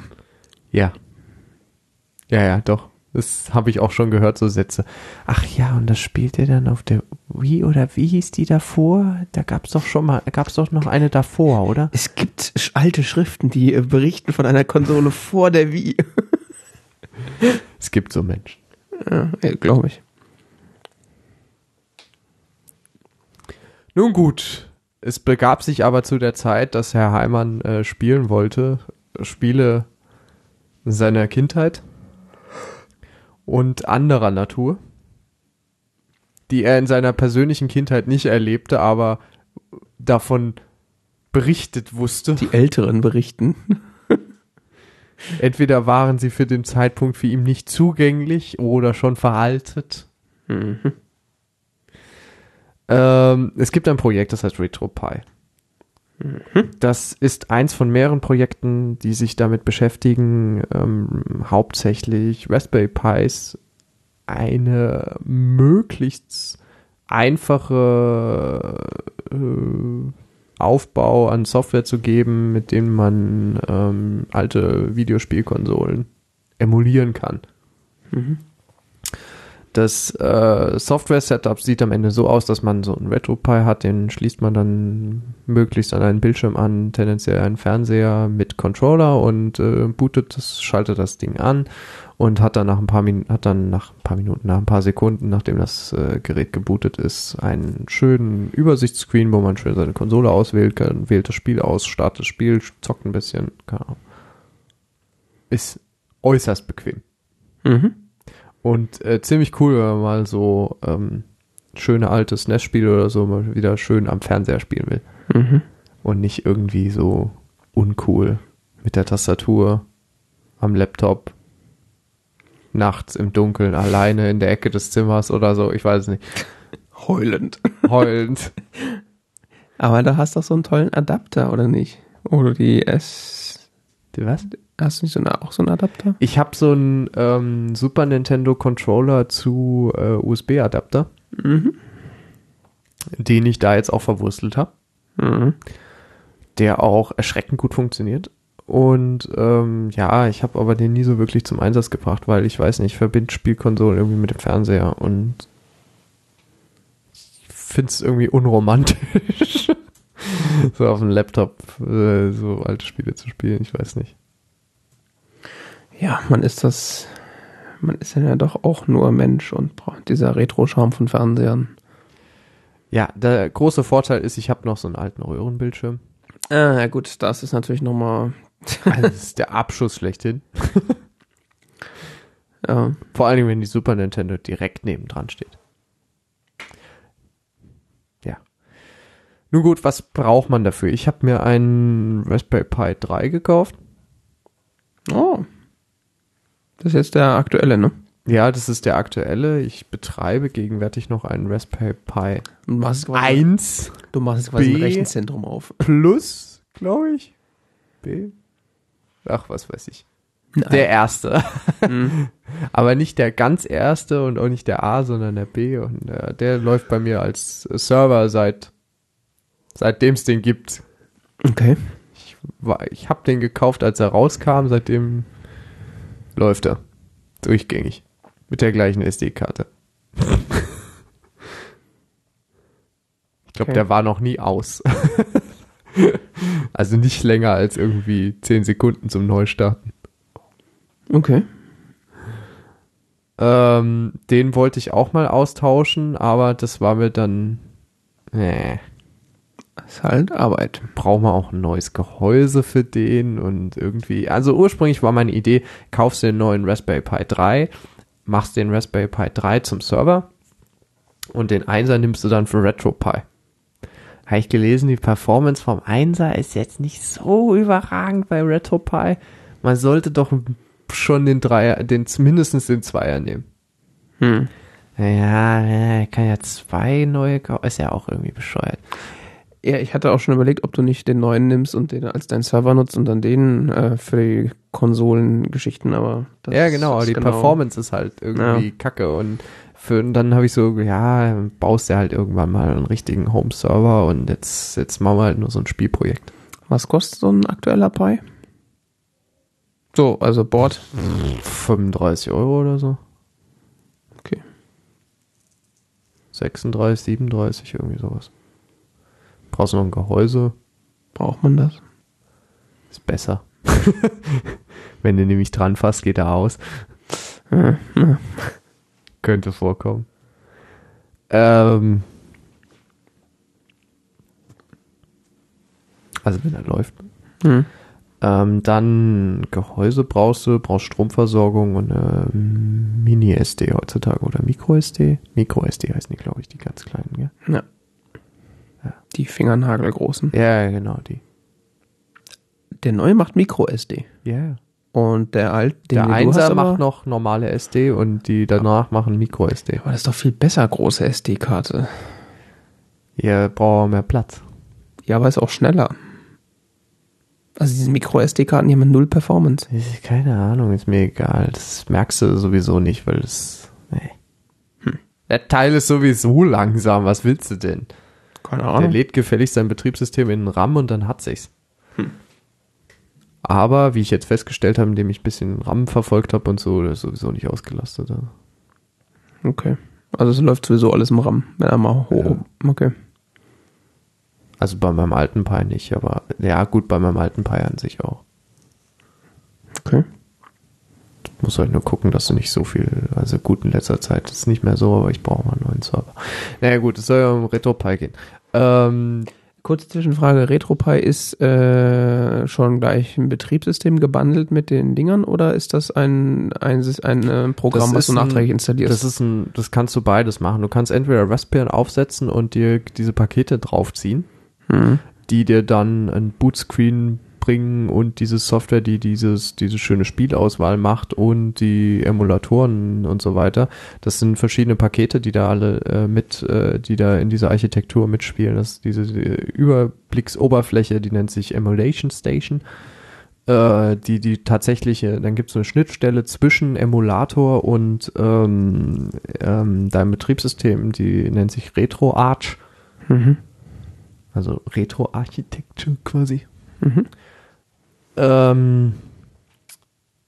Ja. 0.70 0.92
Ja, 2.28 2.42
ja, 2.42 2.60
doch. 2.60 2.88
Das 3.12 3.54
habe 3.54 3.70
ich 3.70 3.80
auch 3.80 3.92
schon 3.92 4.10
gehört, 4.10 4.36
so 4.36 4.46
Sätze. 4.48 4.84
Ach 5.24 5.42
ja, 5.56 5.74
und 5.76 5.88
das 5.88 5.98
spielt 5.98 6.38
er 6.38 6.46
dann 6.46 6.68
auf 6.68 6.82
der 6.82 7.02
Wii 7.28 7.64
oder 7.64 7.88
wie 7.94 8.06
hieß 8.06 8.30
die 8.32 8.44
davor? 8.44 9.24
Da 9.32 9.42
gab 9.42 9.64
es 9.64 9.70
doch 9.70 9.86
schon 9.86 10.04
mal, 10.04 10.20
gab 10.32 10.48
es 10.48 10.54
doch 10.54 10.70
noch 10.70 10.86
eine 10.86 11.08
davor, 11.08 11.66
oder? 11.66 11.88
Es 11.94 12.14
gibt 12.14 12.52
alte 12.74 13.02
Schriften, 13.02 13.48
die 13.48 13.72
äh, 13.72 13.80
berichten 13.80 14.34
von 14.34 14.44
einer 14.44 14.64
Konsole 14.64 15.10
vor 15.10 15.50
der 15.50 15.72
Wii. 15.72 15.96
es 17.78 17.90
gibt 17.90 18.12
so 18.12 18.22
Menschen. 18.22 18.60
Ja, 19.10 19.30
glaube 19.60 19.86
ich. 19.86 20.02
Nun 23.94 24.12
gut, 24.12 24.65
es 25.06 25.20
begab 25.20 25.62
sich 25.62 25.84
aber 25.84 26.02
zu 26.02 26.18
der 26.18 26.34
Zeit, 26.34 26.74
dass 26.74 26.92
Herr 26.92 27.12
Heimann 27.12 27.60
äh, 27.60 27.84
spielen 27.84 28.28
wollte, 28.28 28.80
Spiele 29.22 29.84
seiner 30.84 31.28
Kindheit 31.28 31.84
und 33.44 33.86
anderer 33.86 34.32
Natur, 34.32 34.78
die 36.50 36.64
er 36.64 36.78
in 36.78 36.88
seiner 36.88 37.12
persönlichen 37.12 37.68
Kindheit 37.68 38.08
nicht 38.08 38.26
erlebte, 38.26 38.80
aber 38.80 39.20
davon 40.00 40.54
berichtet 41.30 41.94
wusste. 41.94 42.34
Die 42.34 42.52
Älteren 42.52 43.00
berichten. 43.00 43.54
Entweder 45.38 45.86
waren 45.86 46.18
sie 46.18 46.30
für 46.30 46.46
den 46.46 46.64
Zeitpunkt 46.64 47.16
für 47.16 47.28
ihn 47.28 47.44
nicht 47.44 47.68
zugänglich 47.68 48.58
oder 48.58 48.92
schon 48.92 49.14
veraltet. 49.14 50.08
Mhm. 50.48 50.80
Ähm, 52.88 53.52
es 53.56 53.72
gibt 53.72 53.88
ein 53.88 53.96
Projekt, 53.96 54.32
das 54.32 54.44
heißt 54.44 54.60
RetroPie. 54.60 55.20
Mhm. 56.18 56.70
Das 56.80 57.12
ist 57.12 57.50
eins 57.50 57.74
von 57.74 57.90
mehreren 57.90 58.20
Projekten, 58.20 58.98
die 58.98 59.12
sich 59.12 59.36
damit 59.36 59.64
beschäftigen, 59.64 60.62
ähm, 60.72 61.44
hauptsächlich 61.44 62.48
Raspberry 62.50 62.88
Pis 62.88 63.58
eine 64.26 65.16
möglichst 65.24 66.58
einfache 67.06 68.76
äh, 69.30 69.36
Aufbau 70.58 71.28
an 71.28 71.44
Software 71.44 71.84
zu 71.84 71.98
geben, 71.98 72.52
mit 72.52 72.72
dem 72.72 72.94
man 72.94 73.60
ähm, 73.68 74.26
alte 74.32 74.96
Videospielkonsolen 74.96 76.06
emulieren 76.58 77.12
kann. 77.12 77.40
Mhm. 78.10 78.38
Das 79.76 80.10
äh, 80.14 80.78
Software-Setup 80.78 81.60
sieht 81.60 81.82
am 81.82 81.92
Ende 81.92 82.10
so 82.10 82.30
aus, 82.30 82.46
dass 82.46 82.62
man 82.62 82.82
so 82.82 82.96
einen 82.96 83.08
RetroPie 83.08 83.64
hat, 83.66 83.84
den 83.84 84.08
schließt 84.08 84.40
man 84.40 84.54
dann 84.54 85.34
möglichst 85.44 85.92
an 85.92 86.00
einen 86.00 86.20
Bildschirm 86.20 86.56
an, 86.56 86.92
tendenziell 86.92 87.40
einen 87.40 87.58
Fernseher 87.58 88.28
mit 88.28 88.56
Controller 88.56 89.20
und 89.20 89.58
äh, 89.58 89.86
bootet 89.88 90.34
das, 90.34 90.62
schaltet 90.62 90.98
das 90.98 91.18
Ding 91.18 91.36
an 91.36 91.66
und 92.16 92.40
hat 92.40 92.56
dann 92.56 92.68
nach 92.68 92.78
ein 92.78 92.86
paar 92.86 93.02
Minuten, 93.02 93.30
hat 93.30 93.44
dann 93.44 93.68
nach 93.68 93.90
ein 93.90 94.02
paar 94.02 94.16
Minuten, 94.16 94.48
nach 94.48 94.56
ein 94.56 94.64
paar 94.64 94.80
Sekunden, 94.80 95.28
nachdem 95.28 95.58
das 95.58 95.92
äh, 95.92 96.20
Gerät 96.22 96.54
gebootet 96.54 96.96
ist, 96.96 97.36
einen 97.42 97.84
schönen 97.88 98.50
Übersichtsscreen, 98.52 99.30
wo 99.30 99.42
man 99.42 99.58
schön 99.58 99.74
seine 99.74 99.92
Konsole 99.92 100.30
auswählen 100.30 100.74
kann, 100.74 101.10
wählt 101.10 101.28
das 101.28 101.34
Spiel 101.34 101.60
aus, 101.60 101.84
startet 101.84 102.20
das 102.20 102.26
Spiel, 102.28 102.62
zockt 102.80 103.04
ein 103.04 103.12
bisschen, 103.12 103.52
keine 103.66 103.82
Ahnung. 103.82 104.00
Ist 105.50 105.80
äußerst 106.22 106.66
bequem. 106.66 107.02
Mhm. 107.62 108.05
Und 108.66 109.04
äh, 109.04 109.20
ziemlich 109.20 109.60
cool, 109.60 109.78
wenn 109.78 109.84
man 109.84 110.02
mal 110.02 110.26
so 110.26 110.78
ähm, 110.84 111.22
schöne 111.76 112.10
alte 112.10 112.36
SNES-Spiele 112.36 112.92
oder 112.92 113.10
so 113.10 113.24
mal 113.24 113.54
wieder 113.54 113.76
schön 113.76 114.08
am 114.08 114.20
Fernseher 114.20 114.58
spielen 114.58 114.90
will. 114.90 115.00
Mhm. 115.32 115.62
Und 116.02 116.20
nicht 116.20 116.44
irgendwie 116.44 116.90
so 116.90 117.30
uncool 117.74 118.40
mit 118.82 118.96
der 118.96 119.04
Tastatur 119.04 119.86
am 120.58 120.74
Laptop 120.74 121.32
nachts 122.72 123.14
im 123.14 123.32
Dunkeln 123.32 123.76
alleine 123.76 124.30
in 124.30 124.40
der 124.40 124.50
Ecke 124.50 124.68
des 124.68 124.90
Zimmers 124.90 125.30
oder 125.30 125.54
so, 125.54 125.70
ich 125.70 125.84
weiß 125.84 126.08
nicht. 126.08 126.24
Heulend. 127.06 127.60
Heulend. 127.88 128.50
Aber 129.78 130.02
da 130.02 130.16
hast 130.16 130.34
du 130.34 130.40
doch 130.40 130.44
so 130.44 130.54
einen 130.54 130.64
tollen 130.64 130.92
Adapter, 130.92 131.52
oder 131.52 131.68
nicht? 131.68 131.98
Oder 132.24 132.52
die 132.52 132.84
S. 132.84 133.70
Die 134.16 134.26
was? 134.26 134.44
Hast 134.78 135.00
du 135.00 135.06
nicht 135.06 135.12
so 135.12 135.20
eine, 135.20 135.40
auch 135.42 135.52
so 135.52 135.62
einen 135.62 135.70
Adapter? 135.70 136.16
Ich 136.18 136.38
habe 136.38 136.54
so 136.54 136.72
einen 136.72 137.08
ähm, 137.16 137.74
Super 137.74 138.04
Nintendo 138.04 138.54
Controller 138.54 139.28
zu 139.28 139.90
äh, 139.96 140.12
USB-Adapter, 140.12 141.08
mhm. 141.30 141.76
den 143.16 143.46
ich 143.46 143.58
da 143.58 143.74
jetzt 143.74 143.90
auch 143.90 144.02
verwurstelt 144.02 144.56
habe. 144.56 144.72
Mhm. 145.16 145.54
Der 146.58 146.82
auch 146.82 147.12
erschreckend 147.16 147.58
gut 147.58 147.74
funktioniert. 147.74 148.30
Und 148.66 149.30
ähm, 149.36 149.90
ja, 149.90 150.28
ich 150.28 150.42
habe 150.42 150.58
aber 150.58 150.74
den 150.74 150.92
nie 150.92 151.04
so 151.04 151.16
wirklich 151.18 151.44
zum 151.44 151.60
Einsatz 151.60 151.88
gebracht, 151.88 152.28
weil 152.28 152.44
ich 152.44 152.58
weiß 152.58 152.80
nicht, 152.80 152.92
ich 152.92 152.98
verbinde 152.98 153.32
Spielkonsolen 153.32 153.96
irgendwie 153.96 154.18
mit 154.18 154.30
dem 154.30 154.40
Fernseher 154.40 155.00
und 155.00 155.48
ich 157.14 157.40
finde 157.48 157.90
es 157.90 158.00
irgendwie 158.02 158.28
unromantisch, 158.28 159.70
so 160.74 160.88
auf 160.88 160.98
dem 160.98 161.10
Laptop 161.10 161.62
äh, 161.80 162.32
so 162.32 162.62
alte 162.62 162.84
Spiele 162.84 163.14
zu 163.14 163.28
spielen. 163.28 163.62
Ich 163.62 163.72
weiß 163.72 163.96
nicht 163.96 164.16
ja, 165.98 166.20
man 166.28 166.42
ist 166.42 166.64
das, 166.64 167.06
man 167.80 167.96
ist 167.96 168.14
ja 168.14 168.36
doch 168.36 168.64
auch 168.64 168.86
nur 168.86 169.12
Mensch 169.12 169.52
und 169.52 169.76
braucht 169.76 170.08
dieser 170.08 170.36
Retro-Charme 170.36 170.92
von 170.92 171.08
Fernsehern. 171.08 171.76
Ja, 172.90 173.08
der 173.14 173.48
große 173.50 173.84
Vorteil 173.84 174.20
ist, 174.20 174.38
ich 174.38 174.50
habe 174.50 174.66
noch 174.66 174.76
so 174.76 174.88
einen 174.88 174.96
alten 174.96 175.22
Röhrenbildschirm. 175.22 176.00
Ah, 176.50 176.80
ja 176.80 176.86
gut, 176.86 177.22
das 177.22 177.42
ist 177.42 177.52
natürlich 177.52 177.82
nochmal. 177.82 178.32
also 178.84 179.02
das 179.08 179.14
ist 179.14 179.38
der 179.38 179.52
Abschuss 179.52 179.96
schlechthin. 179.96 180.42
ja. 182.68 182.92
Vor 183.14 183.26
allen 183.26 183.36
Dingen, 183.36 183.48
wenn 183.48 183.60
die 183.60 183.66
Super 183.66 183.94
Nintendo 183.94 184.36
direkt 184.36 184.84
nebendran 184.84 185.28
steht. 185.28 185.58
Ja. 188.24 188.36
Nun 189.50 189.62
gut, 189.62 189.82
was 189.82 190.02
braucht 190.02 190.48
man 190.48 190.62
dafür? 190.62 190.90
Ich 190.90 191.08
habe 191.08 191.26
mir 191.26 191.42
einen 191.42 192.22
Raspberry 192.24 192.64
Pi 192.64 192.96
3 192.98 193.28
gekauft. 193.28 193.76
Oh. 195.12 195.44
Das 196.78 196.86
ist 196.86 196.94
jetzt 196.94 197.14
der 197.14 197.36
aktuelle, 197.36 197.78
ne? 197.78 197.92
Ja, 198.26 198.50
das 198.50 198.68
ist 198.68 198.86
der 198.86 198.96
aktuelle. 198.96 199.60
Ich 199.60 199.86
betreibe 199.86 200.50
gegenwärtig 200.50 201.08
noch 201.08 201.24
einen 201.24 201.46
Raspberry 201.46 201.94
Pi 201.94 202.42
du 202.66 202.74
machst 202.74 203.06
quasi, 203.06 203.24
1. 203.24 203.92
Du 204.12 204.20
machst 204.20 204.50
quasi 204.50 204.70
B 204.70 204.74
ein 204.76 204.82
Rechenzentrum 204.82 205.44
auf. 205.44 205.72
Plus, 205.78 206.62
glaube 206.74 207.10
ich. 207.10 207.34
B. 208.02 208.28
Ach, 209.28 209.48
was 209.48 209.72
weiß 209.72 209.88
ich. 209.88 210.06
Nein. 210.54 210.70
Der 210.70 210.88
erste. 210.88 211.44
Mhm. 211.86 212.28
Aber 212.72 212.94
nicht 212.94 213.18
der 213.18 213.30
ganz 213.30 213.68
erste 213.68 214.24
und 214.24 214.38
auch 214.38 214.48
nicht 214.48 214.66
der 214.66 214.82
A, 214.82 215.04
sondern 215.04 215.36
der 215.36 215.44
B. 215.44 215.78
Und 215.78 216.08
äh, 216.08 216.34
der 216.34 216.58
läuft 216.58 216.88
bei 216.88 216.98
mir 216.98 217.20
als 217.20 217.62
Server 217.62 218.28
seit 218.28 218.72
seitdem 219.74 220.14
es 220.14 220.24
den 220.24 220.42
gibt. 220.42 220.82
Okay. 221.44 221.76
Ich, 222.14 222.36
ich 222.90 223.08
habe 223.08 223.20
den 223.26 223.40
gekauft, 223.40 223.84
als 223.84 224.00
er 224.00 224.08
rauskam. 224.08 224.68
Seitdem 224.68 225.24
läuft 226.36 226.66
er. 226.66 226.78
Durchgängig. 227.42 228.04
Mit 228.48 228.60
der 228.60 228.72
gleichen 228.72 229.02
SD-Karte. 229.02 229.66
ich 230.16 230.24
glaube, 233.52 233.70
okay. 233.70 233.72
der 233.72 233.88
war 233.88 234.02
noch 234.02 234.20
nie 234.20 234.38
aus. 234.38 234.82
also 236.72 236.96
nicht 236.96 237.24
länger 237.24 237.52
als 237.52 237.76
irgendwie 237.76 238.40
10 238.40 238.64
Sekunden 238.64 239.08
zum 239.08 239.26
Neustarten. 239.26 239.92
Okay. 241.12 241.42
Ähm, 243.38 244.14
den 244.30 244.54
wollte 244.54 244.78
ich 244.78 244.92
auch 244.92 245.12
mal 245.12 245.28
austauschen, 245.28 246.16
aber 246.16 246.54
das 246.54 246.80
war 246.80 246.94
mir 246.94 247.10
dann. 247.10 247.58
Nee. 248.32 248.80
Das 249.76 249.96
ist 249.96 250.02
halt 250.02 250.32
Arbeit. 250.32 250.80
Braucht 250.94 251.22
man 251.22 251.32
auch 251.32 251.52
ein 251.52 251.60
neues 251.60 251.92
Gehäuse 251.92 252.62
für 252.62 252.82
den 252.82 253.38
und 253.38 253.76
irgendwie. 253.76 254.28
Also 254.28 254.54
ursprünglich 254.54 255.02
war 255.02 255.12
meine 255.12 255.32
Idee, 255.32 255.62
kaufst 255.90 256.22
du 256.22 256.28
den 256.28 256.38
neuen 256.38 256.68
Raspberry 256.68 257.02
Pi 257.02 257.24
3, 257.26 257.68
machst 258.24 258.56
den 258.56 258.72
Raspberry 258.74 259.06
Pi 259.06 259.30
3 259.32 259.60
zum 259.60 259.80
Server 259.80 260.30
und 261.32 261.50
den 261.50 261.64
1er 261.64 261.98
nimmst 261.98 262.24
du 262.24 262.28
dann 262.28 262.46
für 262.46 262.62
RetroPie. 262.62 263.22
Habe 264.26 264.38
ich 264.38 264.48
gelesen, 264.48 264.88
die 264.88 264.96
Performance 264.96 265.62
vom 265.62 265.78
1er 265.80 266.34
ist 266.34 266.54
jetzt 266.54 266.80
nicht 266.80 267.04
so 267.04 267.54
überragend 267.54 268.28
bei 268.28 268.42
RetroPie. 268.42 269.18
Man 269.62 269.76
sollte 269.76 270.10
doch 270.10 270.32
schon 270.90 271.26
den 271.26 271.40
Dreier, 271.40 271.84
den 271.84 272.06
mindestens 272.18 272.66
den 272.66 272.82
Zweier 272.82 273.20
nehmen. 273.20 273.44
Hm. 274.18 274.48
Ja, 274.98 276.06
kann 276.06 276.26
ja 276.26 276.38
zwei 276.40 277.04
neue 277.04 277.40
kaufen. 277.40 277.66
Ist 277.66 277.78
ja 277.78 277.92
auch 277.92 278.08
irgendwie 278.08 278.32
bescheuert. 278.32 278.78
Ja, 279.66 279.78
ich 279.78 279.94
hatte 279.94 280.12
auch 280.12 280.20
schon 280.20 280.32
überlegt, 280.34 280.62
ob 280.62 280.74
du 280.74 280.82
nicht 280.82 281.08
den 281.08 281.18
neuen 281.18 281.48
nimmst 281.48 281.74
und 281.74 281.90
den 281.90 282.04
als 282.04 282.28
deinen 282.28 282.42
Server 282.42 282.72
nutzt 282.72 282.96
und 282.96 283.04
dann 283.04 283.20
den 283.20 283.68
äh, 283.68 283.96
für 283.96 284.16
die 284.16 284.50
Konsolengeschichten, 284.70 285.92
aber 285.92 286.26
das 286.44 286.54
ja, 286.54 286.68
genau, 286.68 287.04
die 287.04 287.14
Performance 287.14 287.80
ist 287.80 287.90
halt 287.90 288.22
irgendwie 288.22 288.68
Ja. 288.68 288.74
kacke 288.78 289.12
und 289.12 289.40
für, 289.74 289.98
und 289.98 290.12
dann 290.12 290.34
habe 290.34 290.46
ich 290.46 290.52
so, 290.52 290.78
ja, 290.78 291.36
baust 291.58 291.90
du 291.90 291.96
halt 291.96 292.12
irgendwann 292.12 292.52
mal 292.52 292.70
einen 292.76 292.86
richtigen 292.86 293.32
Home-Server 293.32 294.06
und 294.06 294.30
jetzt, 294.30 294.76
jetzt 294.76 295.00
machen 295.00 295.18
wir 295.18 295.24
halt 295.24 295.38
nur 295.38 295.50
so 295.50 295.58
ein 295.58 295.66
Spielprojekt. 295.66 296.32
Was 296.68 296.86
kostet 296.86 297.18
so 297.18 297.28
ein 297.30 297.44
aktueller 297.46 297.90
Pi? 297.90 298.20
So, 299.96 300.16
also 300.20 300.44
Board. 300.44 300.80
35 301.42 302.30
Euro 302.30 302.60
oder 302.60 302.78
so. 302.78 302.98
Okay. 304.20 304.40
36, 306.30 307.00
37, 307.00 307.74
irgendwie 307.74 307.98
sowas. 307.98 308.30
Brauchst 309.50 309.72
du 309.72 309.78
noch 309.78 309.84
ein 309.84 309.90
Gehäuse? 309.90 310.52
Braucht 311.14 311.42
man 311.42 311.56
das? 311.56 311.80
Ist 312.90 313.06
besser. 313.06 313.42
Wenn 315.02 315.16
du 315.16 315.26
nämlich 315.26 315.50
dran 315.50 315.76
fasst, 315.76 316.02
geht 316.02 316.18
er 316.18 316.32
aus. 316.32 316.58
Könnte 319.22 319.52
vorkommen. 319.52 320.06
Ähm, 321.30 322.02
also 326.24 326.40
wenn 326.44 326.54
er 326.54 326.62
läuft. 326.62 326.94
Hm. 327.42 327.64
Ähm, 328.22 328.62
dann 328.62 329.46
Gehäuse 329.50 330.04
brauchst 330.04 330.46
du, 330.46 330.58
brauchst 330.58 330.86
Stromversorgung 330.86 331.76
und 331.76 331.92
eine 331.92 332.28
Mini-SD 332.32 333.72
heutzutage 333.74 334.20
oder 334.20 334.42
Micro-SD. 334.42 335.18
Micro-SD 335.34 335.92
heißen 335.92 336.10
die, 336.10 336.22
glaube 336.22 336.40
ich, 336.40 336.48
die 336.48 336.58
ganz 336.58 336.84
kleinen, 336.84 337.10
gell? 337.14 337.30
Ja. 337.48 337.62
Die 339.16 339.24
Fingernagelgroßen. 339.24 340.32
Ja, 340.34 340.70
genau, 340.70 340.98
die. 341.06 341.20
Der 342.82 342.92
neue 342.92 343.14
macht 343.14 343.36
Micro-SD. 343.36 344.04
Ja. 344.24 344.56
Und 344.92 345.34
der 345.34 345.52
alt, 345.52 345.74
den 345.90 345.96
Der 345.96 346.08
Einser 346.08 346.54
macht 346.54 346.78
noch 346.78 347.04
normale 347.04 347.50
SD 347.50 347.90
und 347.90 348.28
die 348.28 348.46
danach 348.46 348.90
machen 348.90 349.18
Micro-SD. 349.18 349.80
Aber 349.80 349.90
das 349.90 350.00
ist 350.00 350.06
doch 350.06 350.14
viel 350.14 350.32
besser, 350.32 350.66
große 350.66 351.04
SD-Karte. 351.04 351.86
Ihr 353.16 353.50
braucht 353.54 353.90
mehr 353.90 354.02
Platz. 354.02 354.40
Ja, 355.04 355.16
aber 355.16 355.28
ist 355.28 355.38
auch 355.38 355.50
schneller. 355.50 355.94
Also 357.58 357.74
diese 357.74 357.90
Micro-SD-Karten, 357.90 358.68
die 358.68 358.74
haben 358.74 358.90
null 358.90 359.06
Performance. 359.06 359.66
Keine 360.02 360.36
Ahnung, 360.36 360.72
ist 360.72 360.88
mir 360.88 361.02
egal. 361.02 361.50
Das 361.52 361.88
merkst 361.88 362.22
du 362.22 362.36
sowieso 362.36 362.80
nicht, 362.80 363.06
weil 363.06 363.20
das. 363.20 363.70
Nee. 363.90 364.10
Hm. 364.80 364.98
Der 365.30 365.48
Teil 365.48 365.74
ist 365.74 365.86
sowieso 365.86 366.44
langsam. 366.44 367.04
Was 367.04 367.24
willst 367.24 367.50
du 367.50 367.56
denn? 367.56 367.86
Keine 368.48 368.62
Der 368.62 368.88
lädt 368.88 369.12
gefälligst 369.12 369.54
sein 369.54 369.68
Betriebssystem 369.68 370.30
in 370.30 370.40
den 370.40 370.48
RAM 370.48 370.76
und 370.76 370.90
dann 370.90 371.08
hat 371.08 371.20
sich's. 371.20 371.50
Aber 373.42 373.94
wie 373.94 374.00
ich 374.00 374.10
jetzt 374.10 374.24
festgestellt 374.26 374.78
habe, 374.78 374.90
indem 374.90 375.08
ich 375.08 375.20
ein 375.20 375.24
bisschen 375.24 375.62
RAM 375.62 375.86
verfolgt 375.86 376.32
habe 376.32 376.50
und 376.50 376.58
so, 376.58 376.82
das 376.82 376.94
ist 376.94 377.00
sowieso 377.02 377.30
nicht 377.30 377.46
ausgelastet. 377.46 378.08
ja. 378.08 378.18
Okay. 379.44 379.76
Also 380.18 380.32
es 380.32 380.40
läuft 380.40 380.66
sowieso 380.66 380.92
alles 380.92 381.10
im 381.10 381.18
RAM, 381.18 381.44
wenn 381.58 381.68
er 381.68 381.78
mal 381.78 382.06
hoch. 382.10 382.36
Okay. 382.66 382.92
Also 384.58 384.78
bei 384.78 384.90
meinem 384.92 385.12
alten 385.12 385.44
Pi 385.44 385.64
nicht, 385.64 385.94
aber 385.94 386.22
ja 386.38 386.64
gut, 386.64 386.88
bei 386.88 386.98
meinem 386.98 387.18
alten 387.18 387.44
Pi 387.44 387.56
an 387.56 387.78
sich 387.78 388.00
auch. 388.00 388.22
Okay. 389.84 390.04
Muss 391.42 391.58
halt 391.58 391.70
nur 391.70 391.82
gucken, 391.82 392.10
dass 392.10 392.26
du 392.28 392.34
nicht 392.34 392.50
so 392.50 392.64
viel, 392.64 393.08
also 393.14 393.38
gut 393.38 393.64
in 393.64 393.70
letzter 393.70 394.00
Zeit 394.00 394.30
ist 394.30 394.46
nicht 394.46 394.64
mehr 394.64 394.76
so, 394.76 394.96
aber 394.96 395.10
ich 395.10 395.22
brauche 395.22 395.46
mal 395.46 395.52
einen 395.52 395.66
neuen 395.68 395.82
Server. 395.82 396.14
Naja 396.62 396.78
gut, 396.78 396.98
es 396.98 397.06
soll 397.06 397.20
ja 397.20 397.30
um 397.30 397.44
RetroPie 397.44 397.98
gehen. 397.98 398.12
Ähm, 398.56 399.24
Kurze 399.66 399.88
Zwischenfrage, 399.88 400.48
RetroPie 400.48 401.00
ist 401.00 401.40
äh, 401.40 402.46
schon 402.46 402.78
gleich 402.78 403.18
ein 403.18 403.28
Betriebssystem 403.28 403.98
gebundelt 403.98 404.52
mit 404.52 404.70
den 404.70 404.94
Dingern 404.94 405.24
oder 405.24 405.54
ist 405.54 405.74
das 405.74 405.90
ein, 405.90 406.52
ein, 406.52 406.84
ein 407.02 407.28
äh, 407.28 407.52
Programm, 407.52 407.88
Das 407.88 407.94
was 407.94 408.06
du 408.06 408.12
nachträglich 408.12 408.52
installierst? 408.52 408.92
Das 408.92 409.02
ist 409.02 409.18
ein, 409.18 409.50
das 409.54 409.72
kannst 409.72 409.96
du 409.96 410.02
beides 410.02 410.38
machen. 410.38 410.62
Du 410.62 410.68
kannst 410.68 410.92
entweder 410.92 411.28
Raspbian 411.28 411.66
aufsetzen 411.66 412.28
und 412.28 412.54
dir 412.54 412.78
diese 412.78 413.12
Pakete 413.12 413.58
draufziehen, 413.58 414.22
hm. 414.68 415.00
die 415.30 415.44
dir 415.44 415.64
dann 415.64 416.10
ein 416.10 416.30
Bootscreen 416.30 417.18
bringen 417.46 417.88
und 417.88 418.18
diese 418.18 418.38
Software, 418.38 418.80
die 418.80 418.98
dieses, 418.98 419.54
diese 419.54 419.78
schöne 419.78 420.04
Spielauswahl 420.04 420.76
macht 420.76 421.14
und 421.14 421.60
die 421.60 422.02
Emulatoren 422.04 423.06
und 423.06 423.22
so 423.22 423.36
weiter. 423.36 423.68
Das 424.00 424.18
sind 424.18 424.36
verschiedene 424.36 424.74
Pakete, 424.74 425.20
die 425.20 425.30
da 425.30 425.48
alle 425.48 425.80
äh, 425.82 426.08
mit, 426.08 426.42
äh, 426.42 426.80
die 426.80 426.96
da 426.96 427.18
in 427.18 427.30
dieser 427.30 427.52
Architektur 427.52 428.08
mitspielen. 428.08 428.56
Das 428.56 428.72
ist 428.72 428.84
diese 428.84 429.02
äh, 429.02 429.40
Überblicksoberfläche, 429.52 431.00
die 431.00 431.12
nennt 431.12 431.30
sich 431.30 431.54
Emulation 431.54 432.10
Station. 432.10 432.62
Äh, 433.46 433.96
die, 433.96 434.18
die 434.18 434.42
tatsächliche, 434.42 435.20
dann 435.20 435.36
gibt 435.36 435.50
es 435.50 435.56
eine 435.56 435.64
Schnittstelle 435.64 436.24
zwischen 436.24 436.74
Emulator 436.74 437.62
und 437.62 438.10
ähm, 438.18 439.10
ähm, 439.40 439.88
deinem 439.88 440.10
Betriebssystem, 440.10 440.90
die 440.90 441.30
nennt 441.30 441.52
sich 441.52 441.76
RetroArch, 441.76 442.58
Mhm. 443.08 443.36
also 444.34 444.62
Retro-Architecture 444.74 445.96
quasi. 446.02 446.46
Mhm. 446.80 447.06
Ähm, 448.16 448.94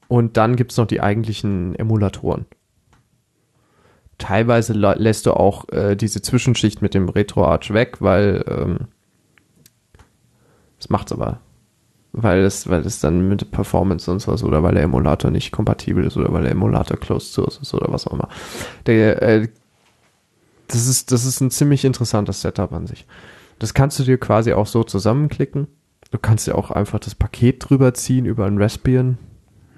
und 0.09 0.36
dann 0.36 0.57
gibt 0.57 0.72
es 0.72 0.78
noch 0.78 0.86
die 0.86 1.01
eigentlichen 1.01 1.74
Emulatoren. 1.74 2.47
Teilweise 4.16 4.72
lässt 4.72 5.26
du 5.26 5.32
auch 5.32 5.68
äh, 5.68 5.95
diese 5.95 6.20
Zwischenschicht 6.22 6.82
mit 6.82 6.95
dem 6.95 7.09
RetroArch 7.09 7.72
weg, 7.72 7.99
weil 8.01 8.45
ähm, 8.49 8.89
das 10.78 10.91
macht's 10.91 11.12
aber. 11.12 11.41
Weil 12.12 12.41
es, 12.41 12.68
weil 12.68 12.80
es 12.80 13.01
dann 13.01 13.28
mit 13.28 13.51
Performance 13.53 14.11
und 14.11 14.20
sowas 14.20 14.43
oder 14.43 14.62
weil 14.62 14.74
der 14.74 14.82
Emulator 14.82 15.30
nicht 15.30 15.53
kompatibel 15.53 16.05
ist 16.05 16.16
oder 16.16 16.32
weil 16.32 16.43
der 16.43 16.53
Emulator 16.53 16.97
closed 16.97 17.32
source 17.32 17.59
ist 17.59 17.74
oder 17.74 17.93
was 17.93 18.07
auch 18.07 18.14
immer. 18.14 18.28
Der, 18.86 19.22
äh, 19.22 19.49
das 20.68 20.89
ist, 20.89 21.12
das 21.12 21.24
ist 21.24 21.41
ein 21.41 21.51
ziemlich 21.51 21.84
interessantes 21.84 22.41
Setup 22.41 22.72
an 22.72 22.86
sich. 22.86 23.07
Das 23.59 23.74
kannst 23.74 23.99
du 23.99 24.05
dir 24.05 24.18
quasi 24.18 24.53
auch 24.53 24.66
so 24.66 24.84
zusammenklicken. 24.84 25.68
Du 26.11 26.18
kannst 26.18 26.46
ja 26.46 26.54
auch 26.54 26.70
einfach 26.70 26.98
das 26.98 27.14
Paket 27.14 27.68
drüber 27.68 27.94
ziehen 27.94 28.24
über 28.24 28.46
ein 28.46 28.61
Raspbian. 28.61 29.18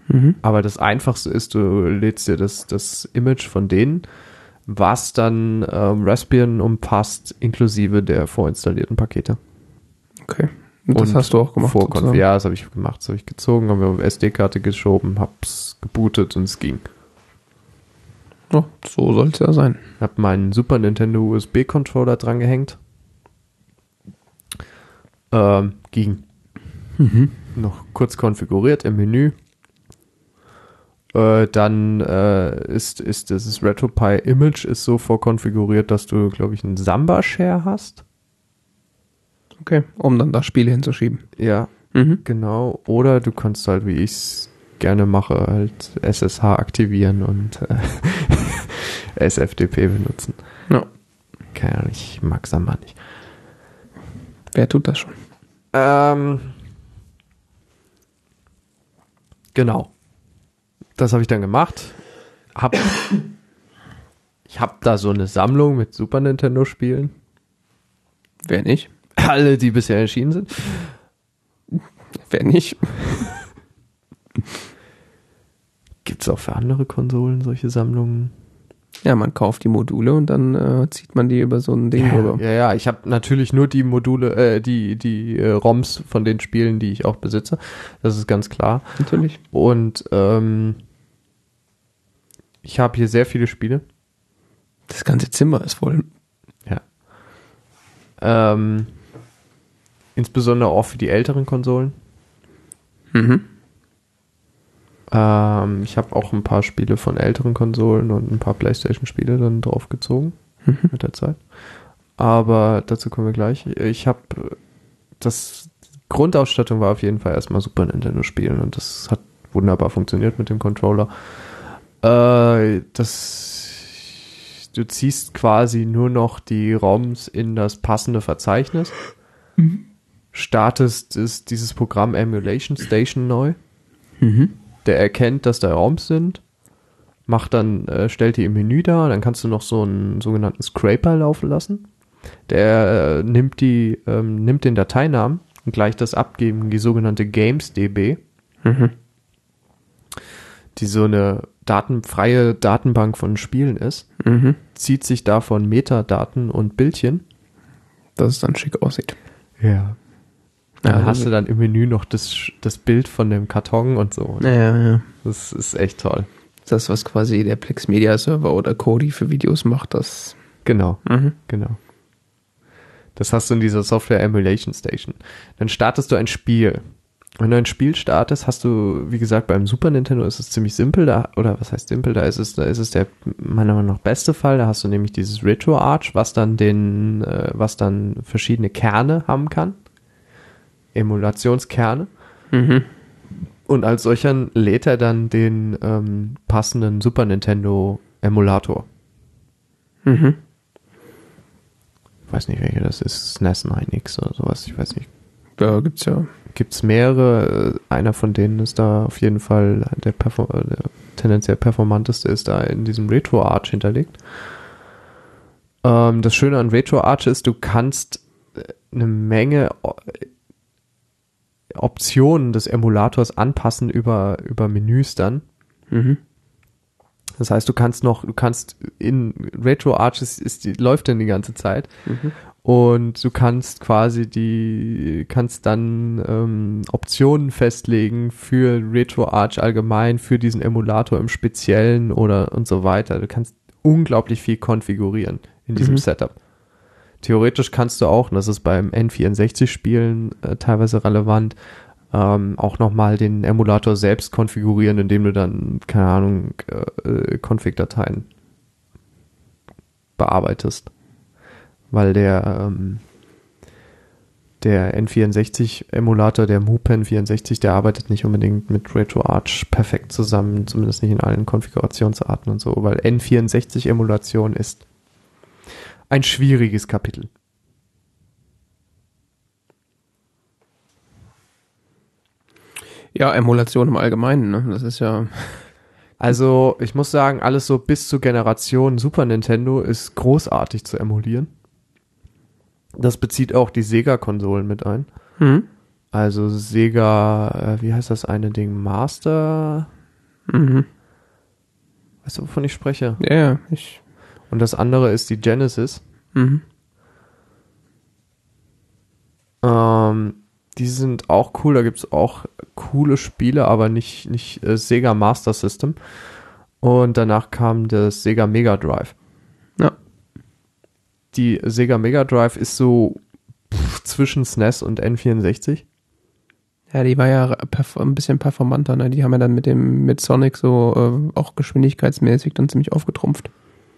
Mhm. 0.09 0.37
Aber 0.43 0.63
das 0.63 0.77
Einfachste 0.77 1.31
ist, 1.31 1.55
du 1.55 1.83
lädst 1.87 2.29
dir 2.29 2.37
das, 2.37 2.67
das 2.67 3.05
Image 3.13 3.47
von 3.47 3.69
denen, 3.69 4.03
was 4.67 5.13
dann 5.13 5.67
ähm, 5.71 6.05
Raspbian 6.05 6.61
umfasst, 6.61 7.35
inklusive 7.41 8.03
der 8.03 8.27
vorinstallierten 8.27 8.97
Pakete. 8.97 9.37
Okay. 10.23 10.49
Und 10.87 11.01
das 11.01 11.15
hast 11.15 11.33
du 11.33 11.41
auch 11.41 11.55
gemacht. 11.55 11.73
Sozusagen. 11.73 12.15
ja, 12.15 12.35
das 12.35 12.45
habe 12.45 12.55
ich 12.55 12.71
gemacht. 12.71 13.01
Das 13.01 13.09
habe 13.09 13.17
ich 13.17 13.27
gezogen, 13.27 13.69
haben 13.69 13.81
wir 13.81 13.89
auf 13.89 14.01
SD-Karte 14.01 14.61
geschoben, 14.61 15.19
hab's 15.19 15.79
gebootet 15.81 16.37
und 16.37 16.45
es 16.45 16.59
ging. 16.59 16.81
Ja, 18.53 18.65
so 18.85 19.13
soll 19.13 19.29
es 19.29 19.39
ja 19.39 19.53
sein. 19.53 19.79
Hab 20.01 20.19
meinen 20.19 20.53
Super 20.53 20.79
Nintendo 20.79 21.23
USB-Controller 21.23 22.17
dran 22.17 22.41
gehängt. 22.41 22.79
Ähm, 25.33 25.75
ging. 25.91 26.25
Noch 27.57 27.85
kurz 27.95 28.17
konfiguriert 28.17 28.85
im 28.85 28.97
Menü. 28.97 29.33
Äh, 31.15 31.49
dann 31.49 32.01
äh, 32.01 32.73
ist, 32.73 33.01
ist 33.01 33.31
dieses 33.31 33.63
RetroPie 33.63 34.19
Image 34.25 34.65
ist 34.65 34.85
so 34.85 34.99
vorkonfiguriert, 34.99 35.91
dass 35.91 36.07
du, 36.07 36.29
glaube 36.31 36.55
ich, 36.55 36.63
einen 36.65 36.77
Samba-Share 36.77 37.65
hast. 37.65 38.05
Okay, 39.61 39.83
um 39.99 40.19
dann 40.19 40.33
das 40.33 40.47
Spiel 40.47 40.69
hinzuschieben. 40.71 41.21
Ja, 41.37 41.69
Mhm. 41.93 42.21
genau. 42.23 42.81
Oder 42.87 43.19
du 43.19 43.33
kannst 43.33 43.67
halt, 43.67 43.85
wie 43.85 43.95
ich 43.97 44.13
es 44.13 44.51
gerne 44.79 45.07
mache, 45.07 45.35
halt 45.49 45.91
SSH 46.03 46.45
aktivieren 46.45 47.23
und 47.25 47.61
äh, 47.63 47.77
SFTP 49.29 49.89
benutzen. 49.89 50.35
Ja. 50.71 50.87
Keine 51.55 51.79
Ahnung, 51.79 51.91
ich 51.91 52.23
mag 52.23 52.47
Samba 52.47 52.77
nicht. 52.81 52.97
Wer 54.55 54.69
tut 54.69 54.89
das 54.89 54.99
schon? 54.99 55.13
Ähm, 55.73 56.41
genau. 59.55 59.93
Das 60.97 61.13
habe 61.13 61.23
ich 61.23 61.29
dann 61.29 61.41
gemacht. 61.41 61.95
Hab, 62.55 62.77
ich 64.45 64.61
habe 64.61 64.75
da 64.81 64.99
so 64.99 65.11
eine 65.11 65.27
Sammlung 65.27 65.77
mit 65.77 65.95
Super 65.95 66.21
Nintendo 66.21 66.65
Spielen. 66.65 67.11
Wer 68.47 68.63
nicht? 68.63 68.91
Alle, 69.17 69.59
die 69.59 69.71
bisher 69.71 69.99
erschienen 69.99 70.33
sind. 70.33 70.55
Wer 72.31 72.45
nicht? 72.45 72.77
Gibt 76.05 76.23
es 76.23 76.29
auch 76.29 76.39
für 76.39 76.57
andere 76.57 76.87
Konsolen 76.87 77.43
solche 77.43 77.71
Sammlungen? 77.71 78.33
Ja, 79.03 79.15
man 79.17 79.33
kauft 79.33 79.65
die 79.65 79.69
Module 79.69 80.13
und 80.13 80.27
dann 80.27 80.55
äh, 80.55 80.91
zieht 80.91 81.15
man 81.15 81.29
die 81.31 81.41
über 81.41 81.61
so 81.61 81.73
ein 81.73 81.91
Ding 81.91 82.07
Ja, 82.07 82.13
drüber. 82.15 82.39
ja, 82.43 82.51
ja, 82.51 82.75
ich 82.75 82.87
habe 82.87 83.09
natürlich 83.09 83.53
nur 83.53 83.67
die 83.67 83.83
Module, 83.83 84.35
äh, 84.37 84.61
die, 84.61 84.97
die 84.97 85.39
äh, 85.39 85.51
ROMs 85.53 86.03
von 86.07 86.25
den 86.25 86.39
Spielen, 86.41 86.79
die 86.79 86.93
ich 86.93 87.05
auch 87.07 87.17
besitze. 87.17 87.59
Das 88.03 88.17
ist 88.19 88.27
ganz 88.27 88.51
klar. 88.51 88.83
Natürlich. 88.99 89.41
Und 89.51 90.05
ähm, 90.13 90.75
ich 92.63 92.79
habe 92.79 92.97
hier 92.97 93.09
sehr 93.09 93.25
viele 93.25 93.47
Spiele. 93.47 93.81
Das 94.89 95.05
ganze 95.05 95.31
Zimmer 95.31 95.65
ist 95.65 95.75
voll. 95.75 96.05
Ja. 96.69 96.83
Ähm, 98.21 98.87
insbesondere 100.15 100.69
auch 100.69 100.85
für 100.85 100.99
die 100.99 101.09
älteren 101.09 101.47
Konsolen. 101.47 101.93
Mhm. 103.15 103.45
Ähm, 105.13 105.83
ich 105.83 105.97
habe 105.97 106.15
auch 106.15 106.33
ein 106.33 106.43
paar 106.45 106.63
Spiele 106.63 106.97
von 106.97 107.17
älteren 107.17 107.55
Konsolen 107.55 108.11
und 108.11 108.31
ein 108.31 108.39
paar 108.39 108.55
PlayStation-Spiele 108.55 109.39
dann 109.39 109.61
draufgezogen 109.61 110.33
Mhm. 110.67 110.79
mit 110.93 111.03
der 111.03 111.13
Zeit. 111.13 111.37
Aber 112.17 112.83
dazu 112.87 113.09
kommen 113.11 113.27
wir 113.27 113.33
gleich. 113.33 113.67
Ich 113.67 114.07
habe 114.07 114.21
das 115.21 115.71
Grundausstattung 116.09 116.81
war 116.81 116.93
auf 116.93 117.03
jeden 117.03 117.19
Fall 117.19 117.35
erstmal 117.35 117.61
Super 117.61 117.87
Nintendo 117.87 118.23
spielen 118.23 118.61
und 118.61 118.77
das 118.77 119.09
hat 119.11 119.21
wunderbar 119.53 119.91
funktioniert 119.91 120.39
mit 120.39 120.51
dem 120.51 120.59
Controller. 120.59 121.09
Äh, 122.03 122.83
das 122.93 123.69
du 124.75 124.87
ziehst 124.87 125.35
quasi 125.35 125.85
nur 125.85 126.11
noch 126.11 126.41
die 126.41 126.73
ROMs 126.75 127.27
in 127.27 127.57
das 127.57 127.77
passende 127.77 128.21
Verzeichnis. 128.21 128.93
Startest 130.33 131.17
ist 131.17 131.51
dieses 131.51 131.75
Programm 131.75 132.15
Emulation 132.15 132.77
Station 132.77 133.27
neu. 133.27 133.55
Mhm. 134.21 134.51
Der 134.91 134.99
erkennt, 134.99 135.47
dass 135.47 135.61
da 135.61 135.73
ROMs 135.73 136.09
sind, 136.09 136.43
macht 137.25 137.55
dann, 137.55 137.87
äh, 137.87 138.09
stellt 138.09 138.37
die 138.37 138.45
im 138.45 138.55
Menü 138.55 138.83
da, 138.83 139.09
dann 139.09 139.21
kannst 139.21 139.45
du 139.45 139.47
noch 139.47 139.63
so 139.63 139.83
einen 139.83 140.21
sogenannten 140.21 140.63
Scraper 140.65 141.15
laufen 141.15 141.49
lassen. 141.49 141.87
Der 142.51 143.21
äh, 143.21 143.23
nimmt 143.23 143.61
die, 143.61 144.01
ähm, 144.09 144.45
nimmt 144.45 144.65
den 144.65 144.75
Dateinamen 144.75 145.39
und 145.65 145.71
gleicht 145.71 146.01
das 146.01 146.13
ab 146.15 146.39
gegen 146.39 146.71
die 146.71 146.79
sogenannte 146.79 147.25
GamesDB, 147.25 148.17
Mhm. 148.65 148.91
die 150.79 150.87
so 150.87 151.05
eine 151.05 151.43
datenfreie 151.65 152.53
Datenbank 152.55 153.17
von 153.17 153.37
Spielen 153.37 153.77
ist, 153.77 154.11
Mhm. 154.25 154.57
zieht 154.75 155.05
sich 155.05 155.23
davon 155.23 155.69
Metadaten 155.69 156.51
und 156.51 156.77
Bildchen. 156.77 157.21
Dass 158.17 158.33
es 158.33 158.41
dann 158.41 158.57
schick 158.57 158.83
aussieht. 158.83 159.15
Ja. 159.63 159.95
Ja, 160.85 161.05
hast 161.05 161.27
du 161.27 161.31
dann 161.31 161.47
im 161.47 161.59
Menü 161.59 161.87
noch 161.87 162.05
das, 162.05 162.51
das 162.63 162.79
Bild 162.79 163.07
von 163.07 163.29
dem 163.29 163.49
Karton 163.49 163.97
und 163.97 164.15
so. 164.15 164.39
Ja, 164.43 164.51
ja, 164.51 164.79
ja. 164.79 165.01
Das 165.25 165.53
ist 165.53 165.75
echt 165.75 166.01
toll. 166.01 166.25
Das, 166.69 166.89
was 166.89 167.05
quasi 167.05 167.45
der 167.45 167.57
Plex 167.57 167.89
Media 167.89 168.17
Server 168.17 168.55
oder 168.55 168.75
Kodi 168.75 169.11
für 169.11 169.31
Videos 169.31 169.65
macht, 169.65 169.95
das. 169.95 170.37
Genau. 170.65 170.99
Mhm. 171.09 171.33
Genau. 171.49 171.77
Das 173.15 173.33
hast 173.33 173.51
du 173.51 173.55
in 173.55 173.61
dieser 173.61 173.83
Software 173.83 174.23
Emulation 174.23 174.73
Station. 174.73 175.15
Dann 175.59 175.69
startest 175.69 176.11
du 176.11 176.17
ein 176.17 176.27
Spiel. 176.27 176.81
Wenn 177.39 177.51
du 177.51 177.57
ein 177.57 177.67
Spiel 177.67 177.95
startest, 177.95 178.47
hast 178.47 178.65
du, 178.65 179.05
wie 179.09 179.19
gesagt, 179.19 179.47
beim 179.47 179.67
Super 179.67 179.91
Nintendo 179.91 180.25
ist 180.25 180.41
es 180.41 180.51
ziemlich 180.51 180.75
simpel, 180.75 181.07
da, 181.07 181.29
oder 181.37 181.61
was 181.61 181.73
heißt 181.73 181.89
simpel, 181.89 182.13
da 182.13 182.23
ist 182.23 182.39
es, 182.39 182.55
da 182.55 182.65
ist 182.65 182.79
es 182.79 182.91
der 182.91 183.07
meiner 183.39 183.75
Meinung 183.75 183.95
nach 183.95 184.01
beste 184.01 184.35
Fall, 184.35 184.59
da 184.59 184.67
hast 184.67 184.83
du 184.83 184.89
nämlich 184.89 185.13
dieses 185.13 185.45
Retro 185.45 185.79
Arch, 185.79 186.15
was 186.15 186.33
dann 186.33 186.57
den, 186.57 187.23
äh, 187.23 187.51
was 187.55 187.77
dann 187.77 188.17
verschiedene 188.23 188.69
Kerne 188.69 189.25
haben 189.27 189.49
kann. 189.49 189.75
Emulationskerne. 190.95 192.07
Mhm. 192.51 192.85
Und 193.67 193.85
als 193.85 194.03
solcher 194.03 194.49
lädt 194.55 194.87
er 194.87 194.97
dann 194.97 195.29
den 195.31 195.79
ähm, 195.81 196.35
passenden 196.49 197.01
Super 197.01 197.25
Nintendo 197.25 198.01
Emulator. 198.21 198.85
Mhm. 200.05 200.35
Ich 202.27 202.33
weiß 202.33 202.49
nicht, 202.49 202.61
welcher 202.61 202.81
das 202.81 203.01
ist. 203.01 203.35
SNES 203.35 203.67
9X 203.67 204.21
oder 204.21 204.35
sowas, 204.35 204.67
ich 204.67 204.77
weiß 204.77 204.97
nicht. 204.97 205.09
Da 205.57 205.81
gibt's 205.81 206.05
ja. 206.05 206.27
gibt's 206.55 206.83
mehrere. 206.83 207.75
Äh, 207.75 207.95
Einer 207.95 208.13
von 208.13 208.33
denen 208.33 208.61
ist 208.61 208.79
da 208.79 209.05
auf 209.05 209.21
jeden 209.21 209.41
Fall 209.41 209.85
der, 210.03 210.13
perform 210.13 210.49
äh, 210.53 210.65
der 210.65 210.79
tendenziell 211.17 211.57
performanteste 211.57 212.29
ist 212.29 212.49
da 212.49 212.61
in 212.61 212.85
diesem 212.85 213.09
Retro 213.09 213.43
Arch 213.43 213.71
hinterlegt. 213.71 214.17
Ähm, 215.85 216.23
das 216.23 216.35
Schöne 216.35 216.59
an 216.59 216.71
Retro 216.71 217.01
Arch 217.03 217.27
ist, 217.27 217.47
du 217.47 217.55
kannst 217.55 218.21
äh, 218.55 218.63
eine 218.93 219.07
Menge 219.07 219.71
Optionen 221.77 222.53
des 222.53 222.67
Emulators 222.67 223.37
anpassen 223.37 223.91
über, 223.91 224.39
über 224.45 224.69
Menüs 224.69 225.15
dann. 225.15 225.43
Mhm. 225.91 226.19
Das 227.39 227.51
heißt, 227.51 227.69
du 227.69 227.73
kannst 227.73 228.05
noch, 228.05 228.25
du 228.25 228.33
kannst 228.35 228.77
in 228.99 229.33
Retro 229.59 229.97
Arch 229.97 230.21
ist, 230.21 230.41
ist 230.41 230.65
die, 230.65 230.75
läuft 230.75 231.09
dann 231.09 231.19
die 231.19 231.27
ganze 231.27 231.55
Zeit 231.55 231.89
Mhm. 232.05 232.33
und 232.63 233.25
du 233.25 233.31
kannst 233.31 233.81
quasi 233.81 234.29
die, 234.29 235.25
kannst 235.27 235.65
dann 235.65 236.23
ähm, 236.29 236.83
Optionen 236.93 237.51
festlegen 237.51 238.31
für 238.31 238.83
Retro 238.93 239.29
Arch 239.29 239.63
allgemein, 239.63 240.19
für 240.19 240.39
diesen 240.39 240.61
Emulator 240.61 241.19
im 241.19 241.29
Speziellen 241.29 242.13
oder 242.13 242.53
und 242.53 242.69
so 242.69 242.85
weiter. 242.85 243.19
Du 243.21 243.27
kannst 243.27 243.55
unglaublich 243.83 244.43
viel 244.43 244.59
konfigurieren 244.59 245.41
in 245.67 245.77
diesem 245.77 245.95
Mhm. 245.95 245.99
Setup. 245.99 246.35
Theoretisch 247.23 247.71
kannst 247.71 248.01
du 248.01 248.07
auch, 248.07 248.31
und 248.31 248.37
das 248.37 248.49
ist 248.49 248.61
beim 248.61 248.91
N64-Spielen 248.91 250.31
äh, 250.43 250.57
teilweise 250.57 251.05
relevant, 251.05 251.55
ähm, 252.13 252.59
auch 252.59 252.79
nochmal 252.79 253.17
den 253.17 253.45
Emulator 253.45 253.95
selbst 253.95 254.33
konfigurieren, 254.33 254.99
indem 254.99 255.25
du 255.25 255.33
dann, 255.33 255.81
keine 255.87 256.07
Ahnung, 256.07 256.55
äh, 256.67 257.09
äh, 257.09 257.39
Config-Dateien 257.39 258.25
bearbeitest. 260.17 260.91
Weil 261.91 262.13
der, 262.13 262.67
ähm, 262.67 262.99
der 264.63 264.99
N64-Emulator, 264.99 266.47
der 266.47 266.61
MuPen 266.61 267.05
64, 267.05 267.61
der 267.61 267.75
arbeitet 267.75 268.11
nicht 268.11 268.25
unbedingt 268.25 268.71
mit 268.71 268.95
RetroArch 268.95 269.71
perfekt 269.71 270.13
zusammen, 270.13 270.67
zumindest 270.67 271.03
nicht 271.03 271.13
in 271.13 271.21
allen 271.21 271.47
Konfigurationsarten 271.47 272.53
und 272.53 272.61
so, 272.61 272.75
weil 272.79 272.97
N64-Emulation 272.99 274.55
ist 274.55 274.87
ein 276.11 276.23
schwieriges 276.23 276.87
Kapitel. 276.87 277.31
Ja, 283.13 283.33
Emulation 283.33 283.89
im 283.89 283.97
Allgemeinen, 283.97 284.51
ne? 284.51 284.67
Das 284.69 284.83
ist 284.83 284.99
ja. 284.99 285.27
Also, 286.23 286.77
ich 286.81 286.95
muss 286.95 287.11
sagen, 287.11 287.41
alles 287.41 287.67
so 287.67 287.79
bis 287.79 288.07
zur 288.07 288.21
Generation 288.21 288.99
Super 288.99 289.25
Nintendo 289.25 289.81
ist 289.81 290.17
großartig 290.17 290.85
zu 290.85 290.99
emulieren. 290.99 291.47
Das 292.95 293.17
bezieht 293.17 293.55
auch 293.55 293.71
die 293.71 293.83
Sega-Konsolen 293.83 294.67
mit 294.67 294.85
ein. 294.85 295.07
Mhm. 295.39 295.63
Also 296.11 296.51
Sega, 296.51 297.49
äh, 297.79 297.83
wie 297.83 297.95
heißt 297.95 298.11
das 298.11 298.27
eine 298.27 298.51
Ding? 298.51 298.75
Master? 298.75 299.89
Mhm. 300.53 300.85
Weißt 302.25 302.37
du, 302.37 302.43
wovon 302.43 302.65
ich 302.65 302.75
spreche? 302.75 303.17
Ja, 303.21 303.35
ja, 303.35 303.59
ich. 303.71 304.03
Und 304.51 304.61
das 304.61 304.75
andere 304.75 305.13
ist 305.13 305.31
die 305.31 305.41
Genesis. 305.41 306.03
Mhm. 306.35 306.63
Ähm, 309.63 310.35
die 310.79 310.89
sind 310.89 311.29
auch 311.29 311.53
cool, 311.65 311.75
da 311.75 311.83
gibt's 311.83 312.11
auch 312.13 312.47
coole 312.75 313.17
Spiele, 313.17 313.67
aber 313.67 313.89
nicht, 313.89 314.31
nicht 314.31 314.65
äh, 314.65 314.77
Sega 314.77 315.15
Master 315.15 315.53
System. 315.53 315.95
Und 316.81 317.17
danach 317.17 317.51
kam 317.51 317.89
das 317.89 318.23
Sega 318.23 318.47
Mega 318.47 318.77
Drive. 318.77 319.15
Ja. 319.79 319.93
Die 321.37 321.61
Sega 321.63 321.99
Mega 321.99 322.25
Drive 322.25 322.57
ist 322.57 322.77
so 322.77 323.17
pff, 323.73 324.03
zwischen 324.05 324.45
SNES 324.45 324.83
und 324.83 325.03
N64. 325.03 325.85
Ja, 326.93 327.05
die 327.05 327.17
war 327.19 327.29
ja 327.29 327.57
ein 327.97 328.15
bisschen 328.15 328.39
performanter, 328.39 328.97
ne? 328.97 329.11
Die 329.11 329.23
haben 329.23 329.33
ja 329.33 329.39
dann 329.39 329.55
mit 329.55 329.67
dem, 329.67 330.05
mit 330.07 330.21
Sonic 330.21 330.57
so 330.57 331.31
äh, 331.35 331.39
auch 331.39 331.55
geschwindigkeitsmäßig 331.55 332.55
dann 332.55 332.69
ziemlich 332.69 332.93
aufgetrumpft. 332.93 333.51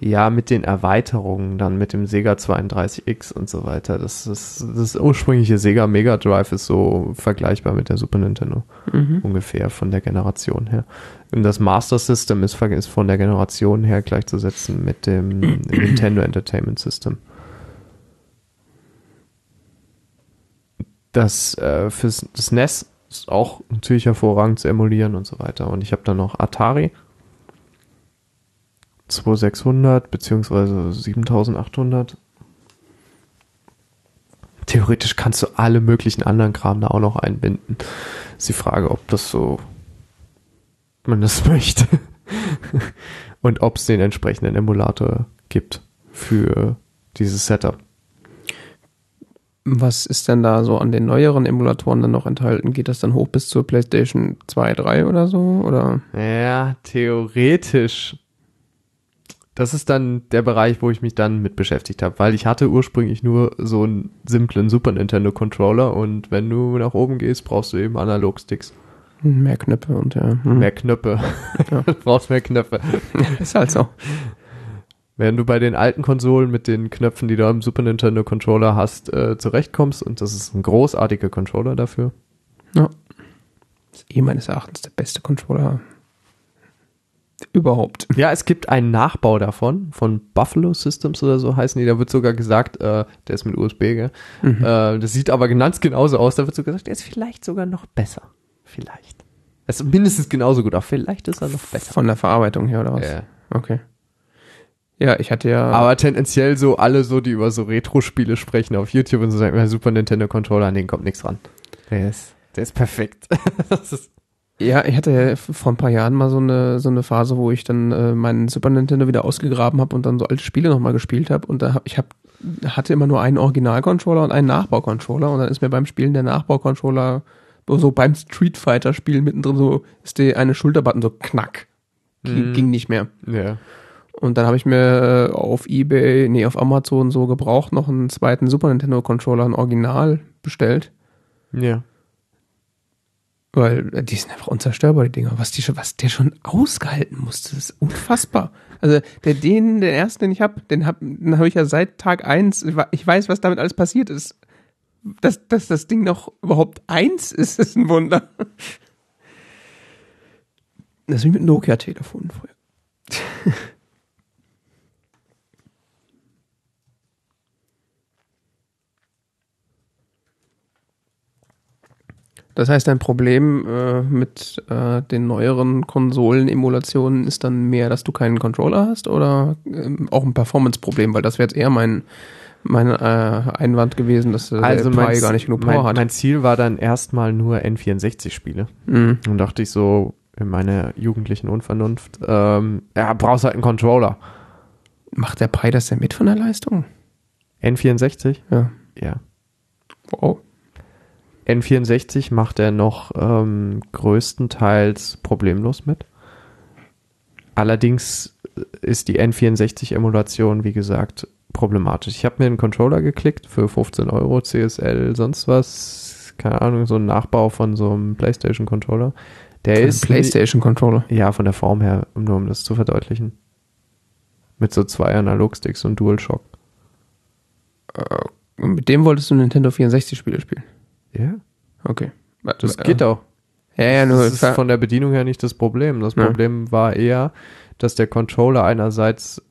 Ja, 0.05 0.31
mit 0.31 0.51
den 0.51 0.65
Erweiterungen 0.65 1.59
dann 1.59 1.79
mit 1.79 1.93
dem 1.93 2.07
Sega 2.07 2.33
32X 2.33 3.33
und 3.33 3.49
so 3.49 3.65
weiter. 3.65 3.99
Das, 3.99 4.27
ist, 4.27 4.67
das 4.75 4.97
ursprüngliche 4.97 5.59
Sega 5.59 5.87
Mega 5.87 6.17
Drive 6.17 6.51
ist 6.51 6.67
so 6.67 7.13
vergleichbar 7.15 7.73
mit 7.73 7.89
der 7.89 7.99
Super 7.99 8.19
Nintendo. 8.19 8.65
Mhm. 8.93 9.21
ungefähr 9.23 9.71
von 9.71 9.93
der 9.93 10.01
Generation 10.01 10.67
her. 10.67 10.85
Und 11.33 11.45
das 11.45 11.61
Master 11.61 12.01
System 12.01 12.43
ist, 12.43 12.61
ist 12.61 12.87
von 12.89 13.07
der 13.07 13.17
Generation 13.17 13.85
her 13.85 14.03
gleichzusetzen 14.03 14.85
mit 14.85 15.07
dem 15.07 15.29
Nintendo 15.39 16.23
Entertainment 16.23 16.81
System. 16.81 17.19
Das 21.13 21.57
äh, 21.59 21.91
fürs 21.91 22.27
das 22.35 22.51
NES 22.51 22.91
ist 23.09 23.29
auch 23.29 23.61
natürlich 23.71 24.07
hervorragend 24.07 24.59
zu 24.59 24.67
emulieren 24.67 25.15
und 25.15 25.29
so 25.29 25.39
weiter. 25.39 25.71
Und 25.71 25.85
ich 25.85 25.93
habe 25.93 26.03
dann 26.05 26.17
noch 26.17 26.41
Atari 26.41 26.91
2600 29.15 30.11
beziehungsweise 30.11 30.93
7800. 30.93 32.17
Theoretisch 34.67 35.17
kannst 35.17 35.43
du 35.43 35.49
alle 35.57 35.81
möglichen 35.81 36.23
anderen 36.23 36.53
Kram 36.53 36.81
da 36.81 36.89
auch 36.89 37.01
noch 37.01 37.17
einbinden. 37.17 37.77
Ist 38.39 38.49
die 38.49 38.55
Frage, 38.55 38.91
ob 38.91 39.07
das 39.09 39.31
so 39.31 39.59
man 41.07 41.21
das 41.21 41.45
möchte. 41.47 41.87
Und 43.41 43.61
ob 43.61 43.77
es 43.77 43.87
den 43.87 44.01
entsprechenden 44.01 44.55
Emulator 44.55 45.27
gibt 45.49 45.83
für 46.11 46.77
dieses 47.17 47.47
Setup. 47.47 47.79
Was 49.65 50.07
ist 50.07 50.27
denn 50.27 50.43
da 50.43 50.65
so 50.65 50.79
an 50.79 50.91
den 50.91 51.07
neueren 51.07 51.47
Emulatoren 51.47 52.03
dann 52.03 52.11
noch 52.11 52.27
enthalten? 52.27 52.73
Geht 52.73 52.89
das 52.89 52.99
dann 52.99 53.15
hoch 53.15 53.29
bis 53.29 53.49
zur 53.49 53.67
PlayStation 53.67 54.37
2, 54.49 54.75
3 54.75 55.07
oder 55.07 55.29
so? 55.29 55.63
Oder? 55.65 56.01
Ja, 56.17 56.77
theoretisch 56.83 58.17
das 59.55 59.75
ist 59.75 59.91
dann 59.91 60.29
der 60.31 60.43
Bereich, 60.43 60.81
wo 60.81 60.91
ich 60.91 61.03
mich 61.03 61.15
dann 61.15 61.43
mit 61.43 61.57
beschäftigt 61.57 62.03
habe, 62.03 62.19
weil 62.19 62.35
ich 62.35 62.47
hatte 62.47 62.71
ursprünglich 62.71 63.23
nur 63.23 63.55
so 63.59 63.83
einen 63.83 64.11
simplen 64.27 64.71
Super 64.71 64.93
Nintendo 64.93 65.31
Controller 65.31 65.95
und 65.95 66.31
wenn 66.31 66.49
du 66.49 66.79
nach 66.79 66.95
oben 66.95 67.19
gehst, 67.19 67.45
brauchst 67.45 67.73
du 67.73 67.77
eben 67.77 67.99
Analogsticks. 67.99 68.73
Mehr 69.23 69.57
Knöpfe 69.57 69.95
und 69.95 70.15
ja. 70.15 70.39
hm. 70.43 70.59
Mehr 70.59 70.73
Knöpfe. 70.73 71.21
Ja. 71.71 71.83
du 71.87 71.95
brauchst 71.95 72.31
mehr 72.31 72.41
Knöpfe. 72.41 72.81
Ist 73.39 73.55
halt 73.55 73.71
so. 73.71 73.89
Wenn 75.17 75.37
du 75.37 75.45
bei 75.45 75.59
den 75.59 75.75
alten 75.75 76.03
Konsolen 76.03 76.51
mit 76.51 76.67
den 76.67 76.89
Knöpfen, 76.91 77.29
die 77.29 77.37
du 77.37 77.47
am 77.47 77.61
Super 77.61 77.83
Nintendo 77.83 78.25
Controller 78.25 78.75
hast, 78.75 79.13
äh, 79.13 79.37
zurechtkommst 79.37 80.03
und 80.03 80.21
das 80.21 80.35
ist 80.35 80.55
ein 80.55 80.63
großartiger 80.63 81.29
Controller 81.29 81.77
dafür. 81.77 82.13
Ist 83.93 84.07
eh 84.09 84.23
meines 84.23 84.49
Erachtens 84.49 84.81
der 84.81 84.91
beste 84.91 85.21
Controller 85.21 85.81
überhaupt. 87.53 88.09
Ja, 88.17 88.33
es 88.33 88.45
gibt 88.45 88.69
einen 88.69 88.91
Nachbau 88.91 89.39
davon, 89.39 89.89
von 89.93 90.21
Buffalo 90.35 90.75
Systems 90.75 91.23
oder 91.23 91.39
so 91.39 91.57
heißen 91.57 91.79
die. 91.79 91.87
Da 91.87 91.99
wird 91.99 92.11
sogar 92.11 92.33
gesagt, 92.33 92.81
äh, 92.81 93.05
der 93.27 93.35
ist 93.35 93.45
mit 93.45 93.57
USB, 93.57 93.81
gell? 93.81 94.11
Mhm. 94.43 94.65
Äh, 94.65 94.99
das 94.99 95.13
sieht 95.13 95.31
aber 95.31 95.49
ganz 95.49 95.81
genauso 95.81 96.19
aus. 96.19 96.37
Da 96.37 96.47
wird 96.47 96.55
sogar 96.55 96.73
gesagt, 96.73 96.87
der 96.87 96.93
ist 96.93 97.03
vielleicht 97.03 97.45
sogar 97.45 97.67
noch 97.67 97.87
besser. 97.87 98.23
Vielleicht. 98.65 99.25
Er 99.67 99.71
ist 99.71 99.85
mindestens 99.85 100.29
genauso 100.29 100.63
gut, 100.63 100.75
aber 100.75 100.83
vielleicht 100.83 101.29
ist 101.29 101.43
er 101.43 101.49
noch 101.49 101.61
besser. 101.61 101.93
Von 101.93 102.07
der 102.07 102.17
Verarbeitung 102.17 102.69
her 102.69 102.81
oder 102.81 102.95
was? 102.95 103.09
Ja. 103.09 103.23
Okay. 103.51 103.81
Ja, 104.99 105.19
ich 105.19 105.33
hatte 105.33 105.51
ja. 105.51 105.71
Aber 105.71 105.97
tendenziell 105.97 106.57
so 106.57 106.77
alle 106.77 107.03
so, 107.03 107.21
die 107.21 107.31
über 107.31 107.51
so 107.51 107.65
Retro-Spiele 107.65 108.37
sprechen 108.37 108.77
auf 108.77 108.91
YouTube 108.91 109.23
und 109.23 109.31
so 109.31 109.39
sagen, 109.39 109.57
ja, 109.57 109.67
Super 109.67 109.91
Nintendo 109.91 110.29
Controller, 110.29 110.67
an 110.67 110.75
den 110.75 110.87
kommt 110.87 111.05
nichts 111.05 111.25
ran. 111.25 111.39
Der 111.91 112.09
ist, 112.09 112.35
der 112.55 112.63
ist 112.63 112.75
perfekt. 112.75 113.27
das 113.69 113.93
ist, 113.93 114.11
Ja, 114.63 114.85
ich 114.85 114.97
hatte 114.97 115.11
ja 115.11 115.37
vor 115.37 115.73
ein 115.73 115.77
paar 115.77 115.91
Jahren 115.91 116.15
mal 116.15 116.31
so 116.31 116.39
eine, 116.39 116.81
so 116.81 116.89
eine 116.89 117.03
Phase, 117.03 117.37
wo 117.37 117.51
ich 117.51 117.65
dann 117.65 117.93
äh, 117.93 118.15
meinen 118.15 118.49
Super 118.49 118.71
Nintendo 118.71 119.07
wieder 119.09 119.25
ausgegraben 119.25 119.81
habe 119.81 119.95
und 119.97 120.07
dann 120.07 120.19
so 120.19 120.27
alte 120.27 120.43
Spiele 120.43 120.69
nochmal 120.69 120.93
gespielt 120.93 121.31
habe. 121.31 121.47
Und 121.47 121.63
da 121.63 121.75
hab, 121.75 121.87
ich 121.87 121.99
hab, 121.99 122.15
hatte 122.67 122.93
immer 122.93 123.07
nur 123.07 123.21
einen 123.21 123.39
Original-Controller 123.39 124.25
und 124.25 124.33
einen 124.33 124.47
Nachbau-Controller. 124.49 125.31
Und 125.31 125.39
dann 125.41 125.49
ist 125.49 125.63
mir 125.63 125.71
beim 125.71 125.87
Spielen 125.87 126.15
der 126.15 126.23
Nachbau-Controller 126.23 127.23
so 127.69 127.91
beim 127.93 128.15
Street 128.15 128.57
Fighter-Spielen 128.59 129.25
mittendrin 129.25 129.57
so, 129.57 129.83
ist 130.03 130.19
der 130.19 130.37
eine 130.39 130.55
Schulterbutton 130.55 131.01
so 131.03 131.11
knack. 131.11 131.67
Ging, 132.25 132.51
Mhm. 132.51 132.53
ging 132.53 132.71
nicht 132.71 132.89
mehr. 132.89 133.07
ja. 133.27 133.57
Und 134.21 134.37
dann 134.39 134.47
habe 134.47 134.57
ich 134.57 134.67
mir 134.67 135.31
äh, 135.31 135.33
auf 135.33 135.67
Ebay, 135.67 136.29
nee, 136.29 136.47
auf 136.47 136.61
Amazon 136.61 137.11
so 137.11 137.27
gebraucht 137.27 137.73
noch 137.73 137.89
einen 137.89 138.09
zweiten 138.09 138.47
Super 138.47 138.69
Nintendo 138.69 139.03
Controller, 139.03 139.45
ein 139.45 139.55
Original 139.55 140.21
bestellt. 140.43 140.93
Ja. 141.53 141.83
Weil 143.53 143.95
äh, 143.95 144.03
die 144.03 144.17
sind 144.17 144.31
einfach 144.31 144.49
unzerstörbar, 144.49 145.05
die 145.05 145.13
Dinger. 145.13 145.33
Was, 145.37 145.51
die, 145.51 145.65
was 145.77 145.97
der 145.97 146.09
schon 146.09 146.35
ausgehalten 146.43 147.19
musste, 147.19 147.57
ist 147.57 147.75
unfassbar. 147.79 148.53
Also 148.81 149.01
der 149.25 149.35
den, 149.35 149.81
den 149.81 149.95
ersten, 149.95 150.25
den 150.25 150.33
ich 150.33 150.41
habe, 150.41 150.61
den 150.63 150.87
habe 150.87 151.07
hab 151.39 151.47
ich 151.47 151.55
ja 151.55 151.65
seit 151.65 151.99
Tag 151.99 152.27
eins. 152.27 152.65
ich 152.91 153.07
weiß, 153.07 153.29
was 153.29 153.41
damit 153.41 153.59
alles 153.59 153.75
passiert 153.75 154.11
ist. 154.11 154.37
Dass, 155.21 155.47
dass 155.49 155.67
das 155.67 155.87
Ding 155.89 156.05
noch 156.05 156.33
überhaupt 156.43 156.83
eins 156.87 157.33
ist, 157.33 157.59
ist 157.59 157.77
ein 157.77 157.89
Wunder. 157.89 158.31
Das 161.07 161.17
ist 161.17 161.25
wie 161.25 161.31
mit 161.31 161.43
Nokia-Telefonen 161.43 162.31
früher. 162.31 163.53
Das 172.55 172.69
heißt, 172.69 172.87
dein 172.87 172.99
Problem 172.99 173.67
äh, 173.67 174.03
mit 174.03 174.63
äh, 174.69 175.03
den 175.03 175.27
neueren 175.27 175.87
Konsolen-Emulationen 175.87 177.27
ist 177.27 177.45
dann 177.45 177.71
mehr, 177.71 177.89
dass 177.89 178.05
du 178.05 178.13
keinen 178.13 178.39
Controller 178.39 178.87
hast 178.87 179.09
oder 179.09 179.57
ähm, 179.67 180.09
auch 180.11 180.23
ein 180.23 180.35
Performance-Problem, 180.35 181.15
weil 181.15 181.23
das 181.23 181.39
wäre 181.39 181.49
jetzt 181.49 181.57
eher 181.57 181.71
mein, 181.71 182.03
mein 182.63 182.89
äh, 182.89 182.95
Einwand 182.95 183.97
gewesen, 183.97 184.33
dass 184.33 184.53
äh, 184.53 184.57
Also 184.57 184.91
der 184.91 185.01
mein, 185.01 185.15
Pi 185.15 185.21
gar 185.21 185.33
nicht 185.33 185.47
genug 185.47 185.61
Power 185.61 185.77
mein, 185.77 185.85
hat. 185.85 185.97
mein 185.97 186.09
Ziel 186.11 186.43
war 186.43 186.57
dann 186.57 186.77
erstmal 186.79 187.33
nur 187.33 187.59
N64-Spiele. 187.59 188.67
Mhm. 188.87 189.19
Und 189.29 189.39
dachte 189.39 189.63
ich 189.63 189.71
so, 189.71 190.15
in 190.39 190.49
meiner 190.49 190.93
jugendlichen 190.99 191.49
Unvernunft, 191.49 192.21
ähm, 192.27 192.83
ja, 192.97 193.13
brauchst 193.15 193.45
halt 193.45 193.55
einen 193.55 193.63
Controller. 193.63 194.19
Macht 195.15 195.41
der 195.41 195.49
Pi 195.49 195.71
das 195.71 195.87
denn 195.87 195.99
mit 195.99 196.15
von 196.15 196.27
der 196.27 196.37
Leistung? 196.37 196.85
N64? 197.63 198.39
Ja. 198.51 198.71
Ja. 199.01 199.17
Wow. 200.11 200.39
N64 201.47 202.33
macht 202.33 202.59
er 202.59 202.71
noch 202.71 203.11
ähm, 203.17 203.81
größtenteils 203.93 205.19
problemlos 205.23 205.87
mit. 205.87 206.07
Allerdings 207.55 208.39
ist 208.81 209.09
die 209.09 209.21
N64-Emulation, 209.21 210.65
wie 210.65 210.73
gesagt, 210.73 211.27
problematisch. 211.53 212.15
Ich 212.15 212.25
habe 212.25 212.37
mir 212.39 212.47
einen 212.47 212.57
Controller 212.57 213.03
geklickt 213.03 213.47
für 213.47 213.69
15 213.69 214.11
Euro, 214.11 214.41
CSL, 214.41 215.17
sonst 215.17 215.49
was. 215.49 216.35
Keine 216.39 216.63
Ahnung, 216.63 216.87
so 216.87 216.97
ein 216.97 217.07
Nachbau 217.07 217.51
von 217.51 217.77
so 217.77 217.93
einem 217.93 218.17
PlayStation-Controller. 218.17 219.13
Der 219.65 219.77
einem 219.77 219.89
ist. 219.89 220.07
PlayStation-Controller. 220.07 221.05
Ja, 221.09 221.33
von 221.33 221.45
der 221.45 221.53
Form 221.53 221.81
her, 221.81 222.07
nur 222.15 222.37
um 222.37 222.47
das 222.47 222.65
zu 222.65 222.75
verdeutlichen. 222.75 223.33
Mit 224.59 224.73
so 224.73 224.85
zwei 224.85 225.15
Analogsticks 225.15 225.85
und 225.85 225.97
DualShock. 225.97 226.43
Und 228.59 228.75
mit 228.75 228.89
dem 228.89 229.05
wolltest 229.05 229.31
du 229.31 229.35
Nintendo 229.35 229.69
64-Spiele 229.71 230.41
spielen? 230.41 230.65
Ja, 231.13 231.35
Okay. 231.85 232.11
das 232.59 232.77
Äh, 232.77 232.83
geht 232.85 233.03
auch. 233.03 233.21
Ja, 233.77 233.85
ja, 233.87 234.07
nur 234.07 234.19
das 234.25 234.35
ist 234.35 234.45
von 234.55 234.69
der 234.69 234.77
Bedienung 234.77 235.13
her 235.13 235.25
nicht 235.25 235.43
das 235.43 235.55
Problem. 235.55 236.01
Das 236.01 236.15
Ja. 236.15 236.27
Problem 236.27 236.71
war 236.71 236.95
eher, 236.95 237.33
dass 237.79 237.95
der 237.95 238.07
Controller 238.07 238.65
einerseits, 238.65 239.43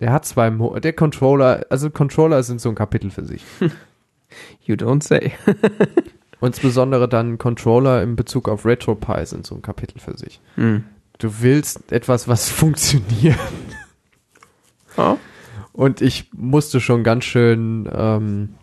der 0.00 0.12
hat 0.12 0.24
zwei, 0.26 0.50
Mo 0.50 0.78
der 0.78 0.92
Controller, 0.92 1.64
also 1.70 1.88
Controller 1.90 2.42
sind 2.42 2.60
so 2.60 2.68
ein 2.68 2.74
Kapitel 2.74 3.10
für 3.10 3.24
sich. 3.24 3.42
You 4.64 4.74
don't 4.74 5.02
say. 5.02 5.32
Und 6.40 6.48
insbesondere 6.48 7.08
dann 7.08 7.38
Controller 7.38 8.02
in 8.02 8.16
Bezug 8.16 8.48
auf 8.48 8.66
RetroPie 8.66 9.24
sind 9.24 9.46
so 9.46 9.54
ein 9.54 9.62
Kapitel 9.62 9.98
für 9.98 10.16
sich. 10.18 10.40
Hm. 10.56 10.84
Du 11.18 11.40
willst 11.40 11.90
etwas, 11.92 12.28
was 12.28 12.48
funktioniert. 12.50 13.38
Oh. 14.96 15.16
Und 15.72 16.00
ich 16.02 16.30
musste 16.34 16.80
schon 16.80 17.02
ganz 17.02 17.24
schön 17.24 17.88
ähm, 17.92 18.54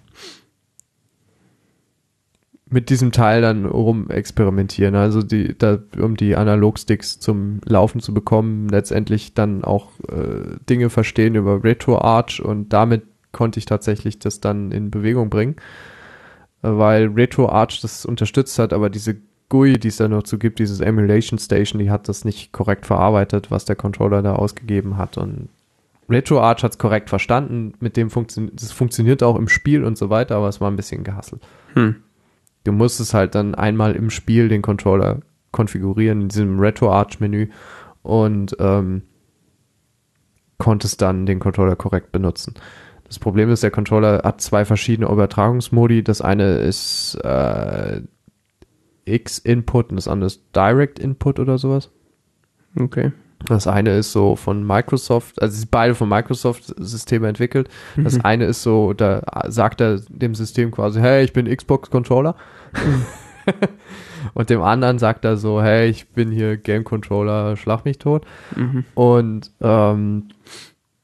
mit 2.72 2.90
diesem 2.90 3.12
Teil 3.12 3.42
dann 3.42 3.66
rum 3.66 4.10
experimentieren. 4.10 4.96
Also 4.96 5.22
die, 5.22 5.58
da, 5.58 5.78
um 6.00 6.16
die 6.16 6.38
Analogsticks 6.38 7.20
zum 7.20 7.60
Laufen 7.66 8.00
zu 8.00 8.14
bekommen, 8.14 8.70
letztendlich 8.70 9.34
dann 9.34 9.64
auch 9.66 9.90
äh, 10.08 10.56
Dinge 10.70 10.90
verstehen 10.90 11.36
über 11.36 11.64
RetroArch 11.64 12.42
und 12.42 12.72
damit 12.72 13.04
konnte 13.34 13.60
ich 13.60 13.66
tatsächlich 13.66 14.20
das 14.20 14.40
dann 14.40 14.72
in 14.72 14.90
Bewegung 14.90 15.30
bringen. 15.30 15.58
Äh, 16.64 16.70
weil 16.72 17.08
RetroArch 17.08 17.82
das 17.82 18.06
unterstützt 18.06 18.58
hat, 18.58 18.72
aber 18.72 18.90
diese 18.90 19.18
GUI, 19.50 19.74
die 19.74 19.90
es 19.90 19.98
da 19.98 20.08
noch 20.08 20.24
zu 20.24 20.40
gibt, 20.40 20.60
dieses 20.60 20.80
Emulation 20.80 21.38
Station, 21.40 21.80
die 21.80 21.92
hat 21.92 22.08
das 22.08 22.24
nicht 22.24 22.54
korrekt 22.54 22.86
verarbeitet, 22.86 23.52
was 23.52 23.66
der 23.66 23.76
Controller 23.76 24.22
da 24.22 24.36
ausgegeben 24.36 24.96
hat 24.96 25.18
und 25.18 25.50
RetroArch 26.10 26.64
hat 26.64 26.72
es 26.72 26.78
korrekt 26.78 27.10
verstanden, 27.10 27.74
mit 27.82 27.98
dem 27.98 28.10
funktioniert, 28.10 28.62
das 28.62 28.72
funktioniert 28.72 29.24
auch 29.24 29.36
im 29.36 29.50
Spiel 29.50 29.84
und 29.84 29.98
so 29.98 30.10
weiter, 30.10 30.38
aber 30.38 30.48
es 30.48 30.62
war 30.62 30.72
ein 30.72 30.78
bisschen 30.78 31.04
gehasselt. 31.04 31.42
Hm. 31.74 31.96
Du 32.64 32.72
musstest 32.72 33.14
halt 33.14 33.36
dann 33.36 33.56
einmal 33.56 33.96
im 33.96 34.10
Spiel 34.10 34.50
den 34.50 34.62
Controller 34.62 35.22
konfigurieren 35.52 36.22
in 36.22 36.28
diesem 36.30 36.60
RetroArch-Menü 36.60 37.50
und 38.04 38.56
ähm, 38.60 39.04
konntest 40.58 41.02
dann 41.02 41.26
den 41.26 41.40
Controller 41.40 41.76
korrekt 41.76 42.12
benutzen. 42.12 42.54
Das 43.06 43.20
Problem 43.20 43.50
ist, 43.50 43.64
der 43.64 43.72
Controller 43.72 44.22
hat 44.24 44.42
zwei 44.42 44.64
verschiedene 44.64 45.12
Übertragungsmodi. 45.12 46.04
Das 46.04 46.22
eine 46.22 46.60
ist 46.60 47.16
äh, 47.24 48.02
X-Input 49.06 49.90
und 49.90 49.98
das 49.98 50.08
andere 50.08 50.28
ist 50.28 50.44
Direct-Input 50.56 51.40
oder 51.40 51.58
sowas. 51.58 51.90
Okay. 52.80 53.12
Das 53.48 53.68
eine 53.68 53.92
ist 53.98 54.12
so 54.12 54.36
von 54.36 54.66
Microsoft, 54.66 55.42
also 55.42 55.66
beide 55.72 55.96
von 55.96 56.08
Microsoft 56.10 56.74
Systeme 56.78 57.28
entwickelt. 57.28 57.70
Das 57.98 58.16
Mhm. 58.16 58.22
eine 58.24 58.46
ist 58.46 58.62
so, 58.64 58.94
da 58.94 59.22
sagt 59.48 59.82
er 59.82 60.00
dem 60.10 60.36
System 60.36 60.72
quasi, 60.72 61.00
hey, 61.00 61.24
ich 61.24 61.34
bin 61.34 61.48
Xbox 61.54 61.90
Controller. 61.90 62.36
Und 64.34 64.50
dem 64.50 64.62
anderen 64.62 65.00
sagt 65.00 65.26
er 65.26 65.36
so, 65.38 65.62
hey, 65.62 65.90
ich 65.90 66.08
bin 66.10 66.32
hier 66.32 66.58
Game 66.58 66.84
Controller, 66.84 67.58
schlag 67.58 67.86
mich 67.86 67.98
tot. 67.98 68.26
Mhm. 68.56 68.86
Und 68.94 69.52
ähm, 69.62 70.28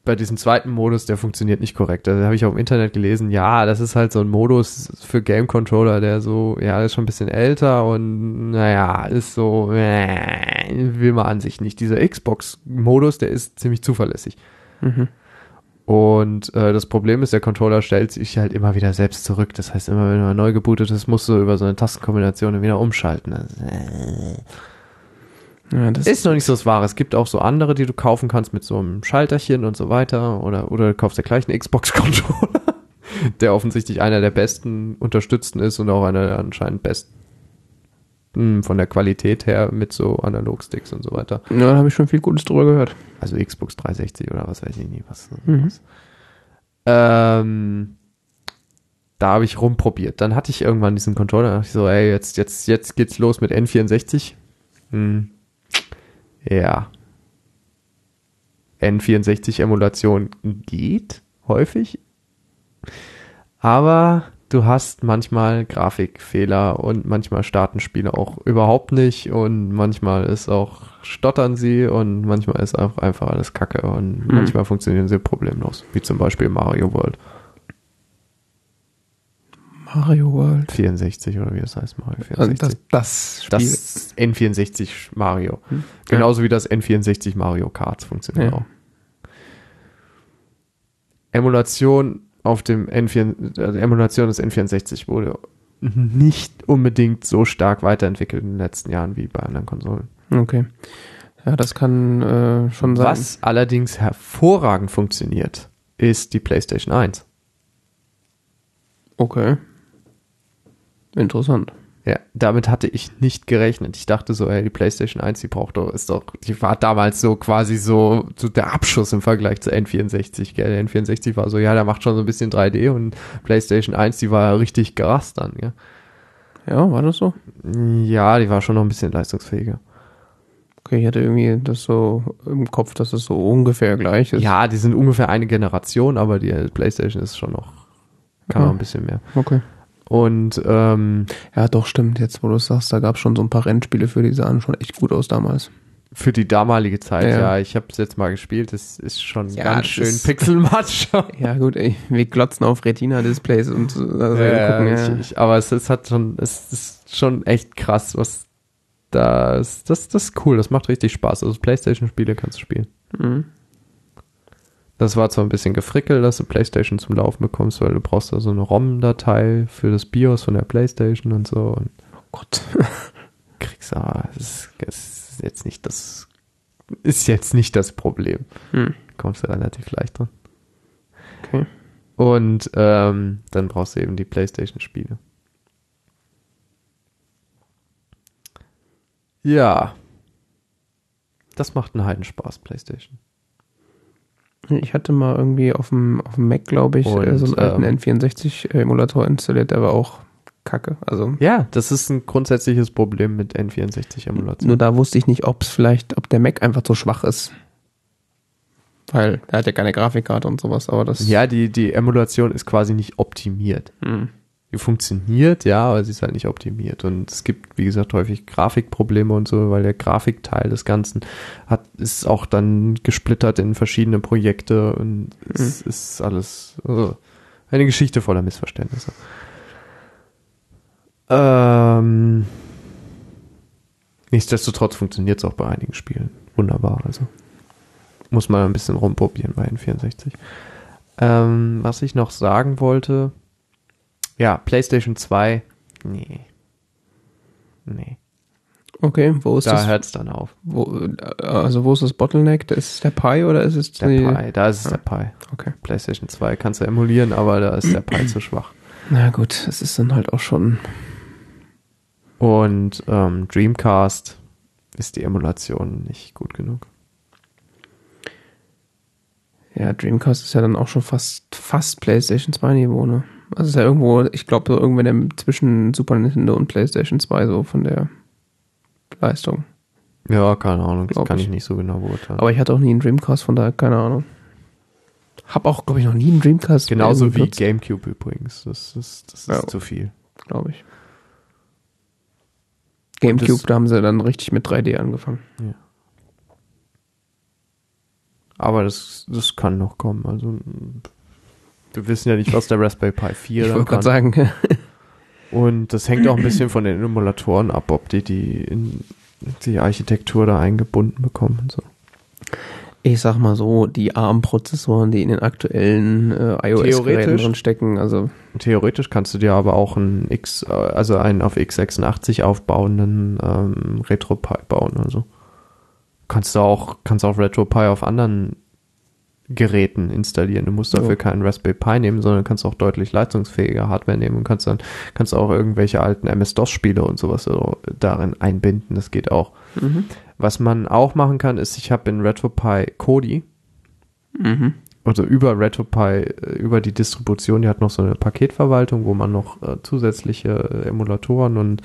bei 0.08 0.16
diesem 0.16 0.38
zweiten 0.38 0.72
Modus, 0.72 1.06
der 1.06 1.18
funktioniert 1.18 1.60
nicht 1.60 1.76
korrekt. 1.76 2.08
Da 2.08 2.24
habe 2.24 2.34
ich 2.34 2.44
auch 2.46 2.52
im 2.52 2.58
Internet 2.58 2.94
gelesen, 2.94 3.30
ja, 3.30 3.66
das 3.66 3.80
ist 3.80 3.96
halt 3.96 4.12
so 4.12 4.22
ein 4.22 4.30
Modus 4.30 4.92
für 5.00 5.22
Game 5.22 5.46
Controller, 5.46 6.02
der 6.02 6.22
so, 6.22 6.58
ja, 6.60 6.82
ist 6.82 6.96
schon 6.96 7.04
ein 7.04 7.06
bisschen 7.06 7.30
älter 7.30 7.86
und 7.86 8.52
naja, 8.52 9.06
ist 9.06 9.36
so, 9.36 9.72
äh, 9.72 10.68
will 10.70 11.14
man 11.14 11.28
an 11.28 11.40
sich 11.40 11.62
nicht. 11.62 11.80
Dieser 11.80 12.06
Xbox-Modus, 12.08 13.20
der 13.20 13.30
ist 13.30 13.60
ziemlich 13.60 13.84
zuverlässig. 13.84 14.38
Mhm. 14.82 15.10
Und 15.86 16.54
äh, 16.54 16.74
das 16.74 16.86
Problem 16.86 17.24
ist, 17.24 17.32
der 17.32 17.40
Controller 17.40 17.82
stellt 17.82 18.12
sich 18.12 18.38
halt 18.38 18.52
immer 18.52 18.76
wieder 18.76 18.92
selbst 18.94 19.24
zurück. 19.24 19.54
Das 19.54 19.74
heißt, 19.74 19.88
immer 19.88 20.12
wenn 20.12 20.20
er 20.20 20.34
neu 20.34 20.52
gebootet 20.52 20.92
ist, 20.92 21.08
musst 21.08 21.30
du 21.30 21.40
über 21.40 21.58
so 21.58 21.64
eine 21.64 21.76
Tastenkombination 21.78 22.62
wieder 22.62 22.80
umschalten. 22.80 23.34
Also, 23.34 23.64
äh, 23.64 24.36
Ja, 25.72 25.92
das 25.92 26.08
Ist 26.08 26.26
noch 26.26 26.34
nicht 26.34 26.46
so 26.46 26.54
das 26.54 26.66
Wahre. 26.66 26.86
Es 26.86 26.96
gibt 26.96 27.14
auch 27.14 27.28
so 27.28 27.40
andere, 27.40 27.76
die 27.76 27.86
du 27.86 27.94
kaufen 27.94 28.30
kannst 28.30 28.54
mit 28.54 28.64
so 28.64 28.80
einem 28.80 29.04
Schalterchen 29.04 29.66
und 29.66 29.76
so 29.76 29.90
weiter. 29.90 30.44
Oder, 30.44 30.72
oder 30.72 30.90
du 30.90 30.94
kaufst 30.94 31.18
ja 31.18 31.24
gleich 31.24 31.48
einen 31.48 31.60
Xbox-Controller, 31.60 32.62
der 33.42 33.54
offensichtlich 33.54 34.02
einer 34.02 34.22
der 34.22 34.32
besten 34.32 34.96
unterstützten 34.96 35.60
ist 35.60 35.80
und 35.80 35.90
auch 35.90 36.06
einer 36.06 36.26
der 36.28 36.40
anscheinend 36.40 36.84
besten 36.84 37.14
von 38.62 38.78
der 38.78 38.86
Qualität 38.86 39.48
her 39.48 39.70
mit 39.72 39.92
so 39.94 40.18
Analogsticks 40.18 40.94
und 40.94 41.04
so 41.04 41.12
weiter. 41.12 41.42
Ja, 41.50 41.72
da 41.72 41.76
habe 41.76 41.88
ich 41.88 41.94
schon 41.96 42.08
viel 42.08 42.20
Gutes 42.20 42.46
drüber 42.46 42.66
gehört. 42.66 42.96
Also 43.20 43.36
Xbox 43.36 43.76
360 43.78 44.32
oder 44.32 44.48
was 44.48 44.64
weiß 44.64 44.78
ich 44.78 44.88
nie 44.88 45.04
was. 45.08 45.30
Mhm. 45.46 45.66
was. 45.66 45.82
Ähm, 46.86 47.98
da 49.18 49.30
habe 49.30 49.46
ich 49.46 49.60
rumprobiert. 49.60 50.22
Dann 50.22 50.36
hatte 50.36 50.52
ich 50.52 50.62
irgendwann 50.62 50.96
diesen 50.96 51.16
Controller. 51.16 51.50
Da 51.50 51.56
dachte 51.56 51.68
ich 51.68 51.74
so, 51.74 51.88
ey, 51.88 52.12
jetzt, 52.12 52.38
jetzt, 52.38 52.68
jetzt 52.68 52.96
geht's 52.96 53.18
los 53.18 53.42
mit 53.42 53.52
N64. 53.52 54.34
Hm. 54.92 55.32
Ja. 56.50 56.88
N64-Emulation 58.82 60.30
geht 60.44 61.22
häufig. 61.48 62.00
Aber 63.60 64.24
du 64.50 64.66
hast 64.66 65.04
manchmal 65.04 65.66
Grafikfehler 65.66 66.80
und 66.80 67.06
manchmal 67.06 67.44
starten 67.44 67.80
Spiele 67.80 68.14
auch 68.14 68.38
überhaupt 68.46 68.92
nicht 68.92 69.32
und 69.32 69.72
manchmal 69.72 70.26
ist 70.26 70.48
auch 70.48 70.84
stottern 71.02 71.56
sie 71.56 71.88
und 71.88 72.22
manchmal 72.22 72.62
ist 72.62 72.78
auch 72.78 72.98
einfach 73.00 73.28
alles 73.28 73.54
Kacke 73.54 73.82
und 73.88 74.26
Hm. 74.28 74.36
manchmal 74.36 74.64
funktionieren 74.66 75.08
sie 75.08 75.20
problemlos, 75.20 75.84
wie 75.94 76.02
zum 76.02 76.18
Beispiel 76.18 76.50
Mario 76.50 76.94
World 76.94 77.18
Mario 79.98 80.32
World. 80.32 80.72
64 80.72 81.40
oder 81.40 81.54
wie 81.56 81.60
das 81.60 81.76
heißt, 81.76 81.98
Mario 82.00 82.18
Also 82.38 82.52
64. 82.52 82.60
das, 82.70 82.78
das 82.90 83.44
Spiel. 83.46 83.58
das 83.72 84.16
N64 84.18 84.90
Mario. 85.16 85.60
Hm. 85.70 85.84
Genauso 86.08 86.44
wie 86.44 86.50
das 86.50 86.70
N64 86.70 87.36
Mario 87.38 87.70
Kart 87.70 88.04
funktioniert 88.04 88.52
Ja. 88.52 88.60
auch. 88.60 88.66
Emulation 91.32 92.22
auf 92.44 92.64
dem 92.64 92.88
N4, 92.88 93.60
also 93.60 93.78
Emulation 93.78 94.28
des 94.28 94.42
N64 94.42 95.08
wurde 95.08 95.38
nicht 95.82 96.68
unbedingt 96.68 97.24
so 97.26 97.46
stark 97.46 97.84
weiterentwickelt 97.84 98.42
in 98.44 98.52
den 98.54 98.58
letzten 98.58 98.92
Jahren 98.92 99.16
wie 99.16 99.28
bei 99.28 99.42
anderen 99.42 99.66
Konsolen. 99.66 100.08
Okay. 100.32 100.66
Ja, 101.46 101.56
das 101.56 101.76
kann 101.76 102.22
äh, 102.22 102.72
schon 102.72 102.96
sein. 102.96 103.06
Was 103.06 103.38
allerdings 103.42 104.00
hervorragend 104.00 104.90
funktioniert, 104.90 105.70
ist 105.98 106.34
die 106.34 106.40
PlayStation 106.40 106.94
1. 106.94 107.26
Okay. 109.18 109.58
Interessant. 111.18 111.74
Ja, 112.06 112.20
damit 112.34 112.70
hatte 112.70 112.88
ich 112.88 113.20
nicht 113.20 113.48
gerechnet. 113.48 113.98
Ich 113.98 114.06
dachte 114.06 114.34
so, 114.34 114.48
ey, 114.48 114.64
die 114.64 114.70
PlayStation 114.70 115.22
1, 115.22 115.42
die 115.42 115.50
braucht 115.50 115.76
doch, 115.76 115.90
ist 115.90 116.10
doch, 116.10 116.24
die 116.46 116.62
war 116.62 116.78
damals 116.78 117.20
so 117.20 117.36
quasi 117.36 117.76
so, 117.76 118.30
so 118.38 118.48
der 118.48 118.74
Abschuss 118.74 119.12
im 119.12 119.22
Vergleich 119.22 119.60
zur 119.60 119.74
N64, 119.74 120.56
gell? 120.56 120.70
Der 120.70 120.86
N64 120.88 121.36
war 121.36 121.50
so, 121.50 121.58
ja, 121.58 121.74
der 121.74 121.84
macht 121.84 122.04
schon 122.04 122.14
so 122.16 122.22
ein 122.22 122.26
bisschen 122.26 122.50
3D 122.50 122.92
und 122.92 123.14
PlayStation 123.44 123.94
1, 123.94 124.20
die 124.20 124.32
war 124.32 124.58
richtig 124.58 124.96
gerast 124.96 125.38
dann, 125.38 125.52
ja. 125.62 125.74
Ja, 126.66 126.90
war 126.90 127.02
das 127.02 127.18
so? 127.18 127.34
Ja, 128.06 128.40
die 128.40 128.50
war 128.50 128.62
schon 128.62 128.76
noch 128.76 128.84
ein 128.84 128.90
bisschen 128.90 129.12
leistungsfähiger. 129.12 129.80
Okay, 130.86 131.00
ich 131.02 131.08
hatte 131.08 131.20
irgendwie 131.20 131.60
das 131.62 131.84
so 131.84 132.24
im 132.46 132.72
Kopf, 132.72 132.94
dass 132.94 133.12
es 133.12 133.26
so 133.26 133.36
ungefähr 133.36 133.98
gleich 133.98 134.32
ist. 134.32 134.42
Ja, 134.42 134.70
die 134.70 134.78
sind 134.78 134.94
ungefähr 134.94 135.28
eine 135.28 135.46
Generation, 135.46 136.18
aber 136.18 136.40
die 136.40 136.54
PlayStation 136.74 137.22
ist 137.22 137.38
schon 137.38 137.52
noch, 137.52 137.74
kann 138.48 138.62
Ja. 138.62 138.68
noch 138.68 138.74
ein 138.76 138.78
bisschen 138.78 139.06
mehr. 139.06 139.20
Okay. 139.36 139.60
Und, 140.10 140.62
ähm, 140.66 141.26
Ja, 141.56 141.68
doch, 141.68 141.86
stimmt. 141.86 142.20
Jetzt, 142.20 142.42
wo 142.44 142.48
du 142.50 142.56
es 142.56 142.68
sagst, 142.68 142.92
da 142.94 143.00
gab 143.00 143.16
es 143.16 143.22
schon 143.22 143.36
so 143.36 143.42
ein 143.42 143.50
paar 143.50 143.66
Rennspiele 143.66 144.08
für, 144.08 144.24
die 144.24 144.34
sahen 144.34 144.62
schon 144.62 144.76
echt 144.76 144.96
gut 144.98 145.12
aus 145.12 145.28
damals. 145.28 145.70
für 146.14 146.32
die 146.32 146.48
damalige 146.48 147.00
Zeit, 147.02 147.26
Ja. 147.30 147.40
ja, 147.40 147.58
ich 147.60 147.76
habe 147.76 147.88
es 147.90 147.98
jetzt 147.98 148.18
mal 148.18 148.30
gespielt, 148.32 148.72
das 148.72 148.98
ist 148.98 149.22
schon 149.22 149.50
Ja, 149.50 149.66
ganz 149.66 149.88
schön 149.88 150.18
Pixelmatsch. 150.24 151.10
Ja, 151.40 151.54
gut, 151.56 151.76
ey. 151.76 151.96
Wir 152.10 152.26
glotzen 152.26 152.66
auf 152.66 152.86
Retina-Displays 152.86 153.70
und 153.70 153.96
also 153.98 154.42
Ja, 154.42 154.72
gucken, 154.78 154.88
ja, 154.88 154.96
ja. 155.08 155.14
Ich, 155.16 155.32
ich, 155.32 155.38
aber 155.38 155.58
es, 155.58 155.72
es 155.74 155.90
hat 155.90 156.08
schon, 156.08 156.38
es 156.40 156.72
ist 156.72 157.16
schon 157.16 157.46
echt 157.46 157.76
krass, 157.76 158.16
was 158.18 158.46
das, 159.12 159.84
das, 159.84 160.08
das 160.08 160.24
ist 160.26 160.46
cool, 160.46 160.58
das 160.58 160.70
macht 160.70 160.88
richtig 160.90 161.12
Spaß. 161.14 161.44
Also 161.44 161.60
Playstation-Spiele 161.60 162.36
kannst 162.36 162.58
du 162.58 162.62
spielen. 162.62 162.88
Mhm. 163.18 163.46
Das 164.98 165.16
war 165.16 165.30
zwar 165.30 165.46
ein 165.46 165.50
bisschen 165.50 165.74
gefrickelt, 165.74 166.24
dass 166.24 166.38
du 166.38 166.44
Playstation 166.44 166.98
zum 166.98 167.16
Laufen 167.16 167.44
bekommst, 167.44 167.82
weil 167.82 167.94
du 167.94 168.00
brauchst 168.00 168.34
da 168.34 168.40
so 168.40 168.50
eine 168.50 168.62
ROM-Datei 168.62 169.66
für 169.68 169.92
das 169.92 170.06
BIOS 170.06 170.44
von 170.44 170.56
der 170.56 170.64
Playstation 170.64 171.34
und 171.34 171.48
so 171.48 171.76
und 171.78 171.92
Oh 172.14 172.24
Gott. 172.32 172.62
kriegst 173.60 173.96
aber, 173.96 174.30
ist, 174.36 174.70
es 174.80 175.30
ist 175.30 175.44
jetzt 175.44 175.66
nicht 175.66 175.86
das, 175.86 176.28
ist 177.04 177.28
jetzt 177.28 177.54
nicht 177.54 177.76
das 177.76 177.92
Problem. 177.92 178.46
Hm. 178.72 178.94
Kommst 179.18 179.44
du 179.44 179.50
relativ 179.50 179.90
leicht 179.92 180.18
dran. 180.20 180.30
Okay. 181.44 181.66
Und 182.16 182.70
ähm, 182.74 183.44
dann 183.52 183.68
brauchst 183.68 183.96
du 183.96 184.02
eben 184.02 184.16
die 184.16 184.26
Playstation-Spiele. 184.26 185.18
Ja. 189.44 189.96
Das 191.56 191.74
macht 191.76 191.96
einen 191.96 192.06
Heidenspaß, 192.06 192.60
Playstation. 192.60 193.20
Ich 194.70 194.94
hatte 194.94 195.12
mal 195.14 195.36
irgendwie 195.36 195.72
auf 195.72 195.90
dem, 195.90 196.22
auf 196.22 196.36
dem 196.36 196.48
Mac, 196.50 196.66
glaube 196.66 197.00
ich, 197.00 197.08
Und, 197.08 197.26
äh, 197.26 197.38
so 197.38 197.46
einen 197.46 197.58
alten 197.58 197.84
ähm, 197.84 197.98
N64-Emulator 197.98 199.26
installiert, 199.26 199.72
der 199.72 199.82
war 199.82 199.92
auch 199.94 200.20
kacke. 200.66 200.98
Also 201.06 201.36
Ja, 201.40 201.68
das 201.72 201.92
ist 201.92 202.10
ein 202.10 202.26
grundsätzliches 202.26 202.92
Problem 202.92 203.38
mit 203.38 203.58
N64-Emulation. 203.58 204.68
nur 204.68 204.78
da 204.78 204.96
wusste 204.96 205.18
ich 205.18 205.28
nicht, 205.28 205.46
ob 205.46 205.62
es 205.62 205.70
vielleicht, 205.70 206.18
ob 206.18 206.28
der 206.30 206.40
Mac 206.40 206.62
einfach 206.62 206.82
so 206.86 206.94
schwach 206.96 207.24
ist. 207.24 207.54
Weil 209.14 209.40
er 209.48 209.60
hat 209.60 209.66
ja 209.66 209.72
keine 209.72 209.94
Grafikkarte 209.94 210.48
und 210.50 210.60
sowas, 210.60 210.90
aber 210.90 211.06
das. 211.06 211.28
Ja, 211.28 211.48
die, 211.48 211.70
die 211.72 211.94
Emulation 211.94 212.52
ist 212.52 212.66
quasi 212.66 212.94
nicht 212.94 213.18
optimiert. 213.18 213.94
Hm. 214.04 214.30
Funktioniert, 214.76 215.64
ja, 215.64 215.86
aber 215.86 216.04
sie 216.04 216.12
ist 216.12 216.22
halt 216.22 216.34
nicht 216.34 216.46
optimiert. 216.46 217.06
Und 217.06 217.32
es 217.32 217.46
gibt, 217.46 217.78
wie 217.78 217.86
gesagt, 217.86 218.14
häufig 218.14 218.46
Grafikprobleme 218.46 219.34
und 219.34 219.48
so, 219.48 219.72
weil 219.72 219.82
der 219.82 219.94
Grafikteil 219.94 220.70
des 220.70 220.84
Ganzen 220.84 221.22
hat, 221.68 221.88
ist 221.98 222.28
auch 222.28 222.46
dann 222.46 222.96
gesplittert 223.02 223.60
in 223.60 223.76
verschiedene 223.76 224.20
Projekte 224.20 224.94
und 224.94 225.30
es 225.54 225.82
ist 225.82 226.22
alles 226.22 226.76
äh, 226.86 227.08
eine 227.72 227.86
Geschichte 227.86 228.22
voller 228.22 228.42
Missverständnisse. 228.42 229.14
Ähm, 231.30 232.46
nichtsdestotrotz 234.32 234.98
funktioniert 234.98 235.40
es 235.40 235.46
auch 235.46 235.54
bei 235.54 235.68
einigen 235.68 235.94
Spielen. 235.94 236.30
Wunderbar, 236.58 237.02
also. 237.06 237.22
Muss 238.30 238.50
man 238.50 238.66
ein 238.66 238.74
bisschen 238.74 238.98
rumprobieren 238.98 239.54
bei 239.56 239.66
N64. 239.66 240.34
Ähm, 241.20 241.80
was 241.84 242.02
ich 242.02 242.16
noch 242.16 242.32
sagen 242.32 242.82
wollte, 242.82 243.32
ja, 244.38 244.58
PlayStation 244.58 245.16
2, 245.16 245.62
nee. 246.04 246.42
Nee, 247.86 248.18
Okay, 249.00 249.36
wo 249.42 249.58
ist 249.60 249.68
da 249.68 249.74
das? 249.74 249.88
hört 249.88 250.06
es 250.06 250.12
dann 250.12 250.28
auf. 250.28 250.56
Wo, 250.64 251.06
äh, 251.06 251.46
also 251.46 251.84
wo 251.84 251.94
ist 251.94 252.02
das 252.02 252.14
Bottleneck? 252.14 252.70
Ist 252.72 252.96
es 252.96 253.00
der 253.02 253.12
Pi 253.12 253.44
oder 253.44 253.62
ist 253.62 253.76
es 253.76 253.92
Der? 253.92 254.08
Pi, 254.08 254.52
da 254.52 254.68
ist 254.68 254.86
es 254.86 254.92
der 254.92 254.98
Pi. 254.98 255.28
Okay. 255.54 255.74
PlayStation 255.84 256.28
2 256.28 256.56
kannst 256.56 256.82
du 256.82 256.86
emulieren, 256.86 257.32
aber 257.32 257.60
da 257.60 257.76
ist 257.76 257.94
der 257.94 258.02
Pi 258.02 258.26
zu 258.26 258.40
schwach. 258.40 258.72
Na 259.10 259.30
gut, 259.30 259.68
es 259.68 259.82
ist 259.82 259.98
dann 260.00 260.16
halt 260.16 260.34
auch 260.34 260.40
schon. 260.40 260.80
Und 262.40 263.04
ähm, 263.08 263.48
Dreamcast 263.48 264.38
ist 264.98 265.16
die 265.16 265.24
Emulation 265.24 266.04
nicht 266.08 266.34
gut 266.34 266.54
genug. 266.56 266.88
Ja, 269.76 269.94
Dreamcast 269.94 270.44
ist 270.44 270.54
ja 270.56 270.62
dann 270.62 270.76
auch 270.76 270.88
schon 270.88 271.04
fast, 271.04 271.56
fast 271.56 272.02
PlayStation 272.02 272.52
2 272.52 272.74
Niveau, 272.74 273.06
ne? 273.06 273.24
Also 273.56 273.70
ist 273.70 273.76
ja 273.76 273.84
irgendwo, 273.84 274.24
ich 274.24 274.46
glaube, 274.46 274.74
so 274.74 274.80
irgendwann 274.80 275.30
zwischen 275.38 275.94
Super 275.94 276.20
Nintendo 276.20 276.54
und 276.56 276.68
PlayStation 276.68 277.20
2 277.20 277.48
so 277.48 277.64
von 277.64 277.84
der 277.84 278.10
Leistung. 279.22 279.64
Ja, 280.30 280.56
keine 280.58 280.84
Ahnung, 280.84 281.08
das 281.08 281.24
kann 281.26 281.38
ich. 281.38 281.46
ich. 281.46 281.50
nicht 281.50 281.64
so 281.64 281.76
genau 281.78 282.00
beurteilen. 282.00 282.40
Aber 282.40 282.52
ich 282.52 282.60
hatte 282.60 282.74
auch 282.74 282.80
nie 282.80 282.90
einen 282.90 283.00
Dreamcast, 283.00 283.44
von 283.44 283.56
daher 283.56 283.72
keine 283.72 283.96
Ahnung. 283.98 284.26
Hab 285.48 285.66
auch, 285.66 285.86
glaube 285.86 286.02
ich, 286.02 286.06
noch 286.06 286.14
nie 286.14 286.30
einen 286.30 286.42
Dreamcast. 286.42 286.90
Genauso 286.90 287.28
wie 287.34 287.40
benutzt, 287.40 287.58
GameCube 287.60 288.10
übrigens. 288.10 288.66
Das 288.66 288.96
ist, 288.98 289.32
das 289.32 289.42
ist 289.42 289.48
Ja. 289.48 289.66
zu 289.66 289.80
viel. 289.80 290.12
glaube 290.46 290.72
ich. 290.72 290.84
Gamecube, 293.22 293.48
das- 293.54 293.64
da 293.64 293.76
haben 293.76 293.88
sie 293.88 294.02
dann 294.02 294.20
richtig 294.22 294.52
mit 294.52 294.68
3D 294.68 294.98
angefangen. 294.98 295.40
Aber 298.58 298.84
das, 298.84 299.26
das 299.30 299.56
kann 299.56 299.78
noch 299.78 299.98
kommen. 299.98 300.26
Also 300.26 300.58
wir 301.94 302.08
wissen 302.08 302.30
ja 302.30 302.36
nicht, 302.36 302.54
was 302.54 302.68
der 302.68 302.80
Raspberry 302.80 303.12
Pi 303.12 303.34
4 303.34 303.66
Ich 303.68 303.74
wollte 303.74 303.86
gerade 303.86 304.04
sagen, 304.04 304.50
Und 305.52 305.94
das 305.94 306.10
hängt 306.10 306.28
auch 306.28 306.38
ein 306.38 306.44
bisschen 306.44 306.70
von 306.70 306.84
den 306.84 307.02
Emulatoren 307.02 307.72
ab, 307.72 307.92
ob 307.92 308.10
die 308.10 308.22
die, 308.22 308.64
in, 308.64 309.02
die 309.66 309.80
Architektur 309.80 310.46
da 310.46 310.60
eingebunden 310.60 311.22
bekommen 311.22 311.60
und 311.62 311.72
so. 311.72 311.82
ich 313.04 313.22
sag 313.22 313.38
mal 313.38 313.56
so, 313.56 313.88
die 313.88 314.16
ARM-Prozessoren, 314.16 315.12
die 315.12 315.22
in 315.22 315.30
den 315.30 315.40
aktuellen 315.40 316.32
äh, 316.32 316.70
iOS-Geräten 316.70 317.38
drin 317.38 317.56
stecken, 317.56 317.98
also 317.98 318.30
Theoretisch 318.60 319.10
kannst 319.10 319.34
du 319.34 319.38
dir 319.38 319.54
aber 319.54 319.74
auch 319.74 319.96
einen 319.96 320.28
X, 320.30 320.64
äh, 320.64 320.72
also 320.72 321.18
einen 321.18 321.42
auf 321.42 321.56
x86 321.56 322.44
aufbauenden 322.44 323.38
ähm, 323.42 324.02
RetroPie 324.10 324.64
bauen. 324.68 324.98
Also 324.98 325.26
Kannst 326.28 326.56
du 326.56 326.60
auch, 326.60 326.98
kannst 327.06 327.24
auch 327.24 327.38
RetroPie 327.38 327.88
auf 327.88 328.04
anderen 328.04 328.58
Geräten 329.50 330.10
installieren. 330.10 330.66
Du 330.66 330.72
musst 330.72 330.94
dafür 330.94 331.12
Ja. 331.12 331.16
keinen 331.16 331.42
Raspberry 331.42 331.74
Pi 331.74 332.00
nehmen, 332.00 332.22
sondern 332.22 332.44
kannst 332.44 332.66
auch 332.66 332.74
deutlich 332.74 333.14
leistungsfähige 333.14 333.88
Hardware 333.88 334.18
nehmen 334.18 334.36
und 334.38 334.44
kannst 334.44 334.68
dann 334.68 334.80
kannst 335.14 335.34
auch 335.34 335.50
irgendwelche 335.50 336.02
alten 336.02 336.28
MS-DOS-Spiele 336.28 337.02
und 337.04 337.18
sowas 337.18 337.44
so 337.46 337.78
darin 337.98 338.36
einbinden. 338.42 338.96
Das 338.96 339.10
geht 339.12 339.32
auch. 339.32 339.54
Mhm. 339.80 340.06
Was 340.38 340.60
man 340.60 340.88
auch 340.88 341.16
machen 341.16 341.38
kann, 341.38 341.58
ist, 341.58 341.78
ich 341.78 341.92
habe 341.92 342.10
in 342.10 342.22
RetroPie 342.22 342.92
Kodi, 342.98 343.44
Mhm. 344.38 344.74
also 345.04 345.24
über 345.24 345.58
RetroPie, 345.58 346.26
äh, 346.26 346.58
über 346.60 346.82
die 346.82 346.94
Distribution, 346.94 347.62
die 347.62 347.68
hat 347.70 347.82
noch 347.82 347.90
so 347.90 348.04
eine 348.04 348.16
Paketverwaltung, 348.16 349.06
wo 349.06 349.14
man 349.14 349.32
noch 349.32 349.62
äh, 349.62 349.78
zusätzliche 349.82 350.50
äh, 350.84 350.90
Emulatoren 350.90 351.58
und, 351.58 351.82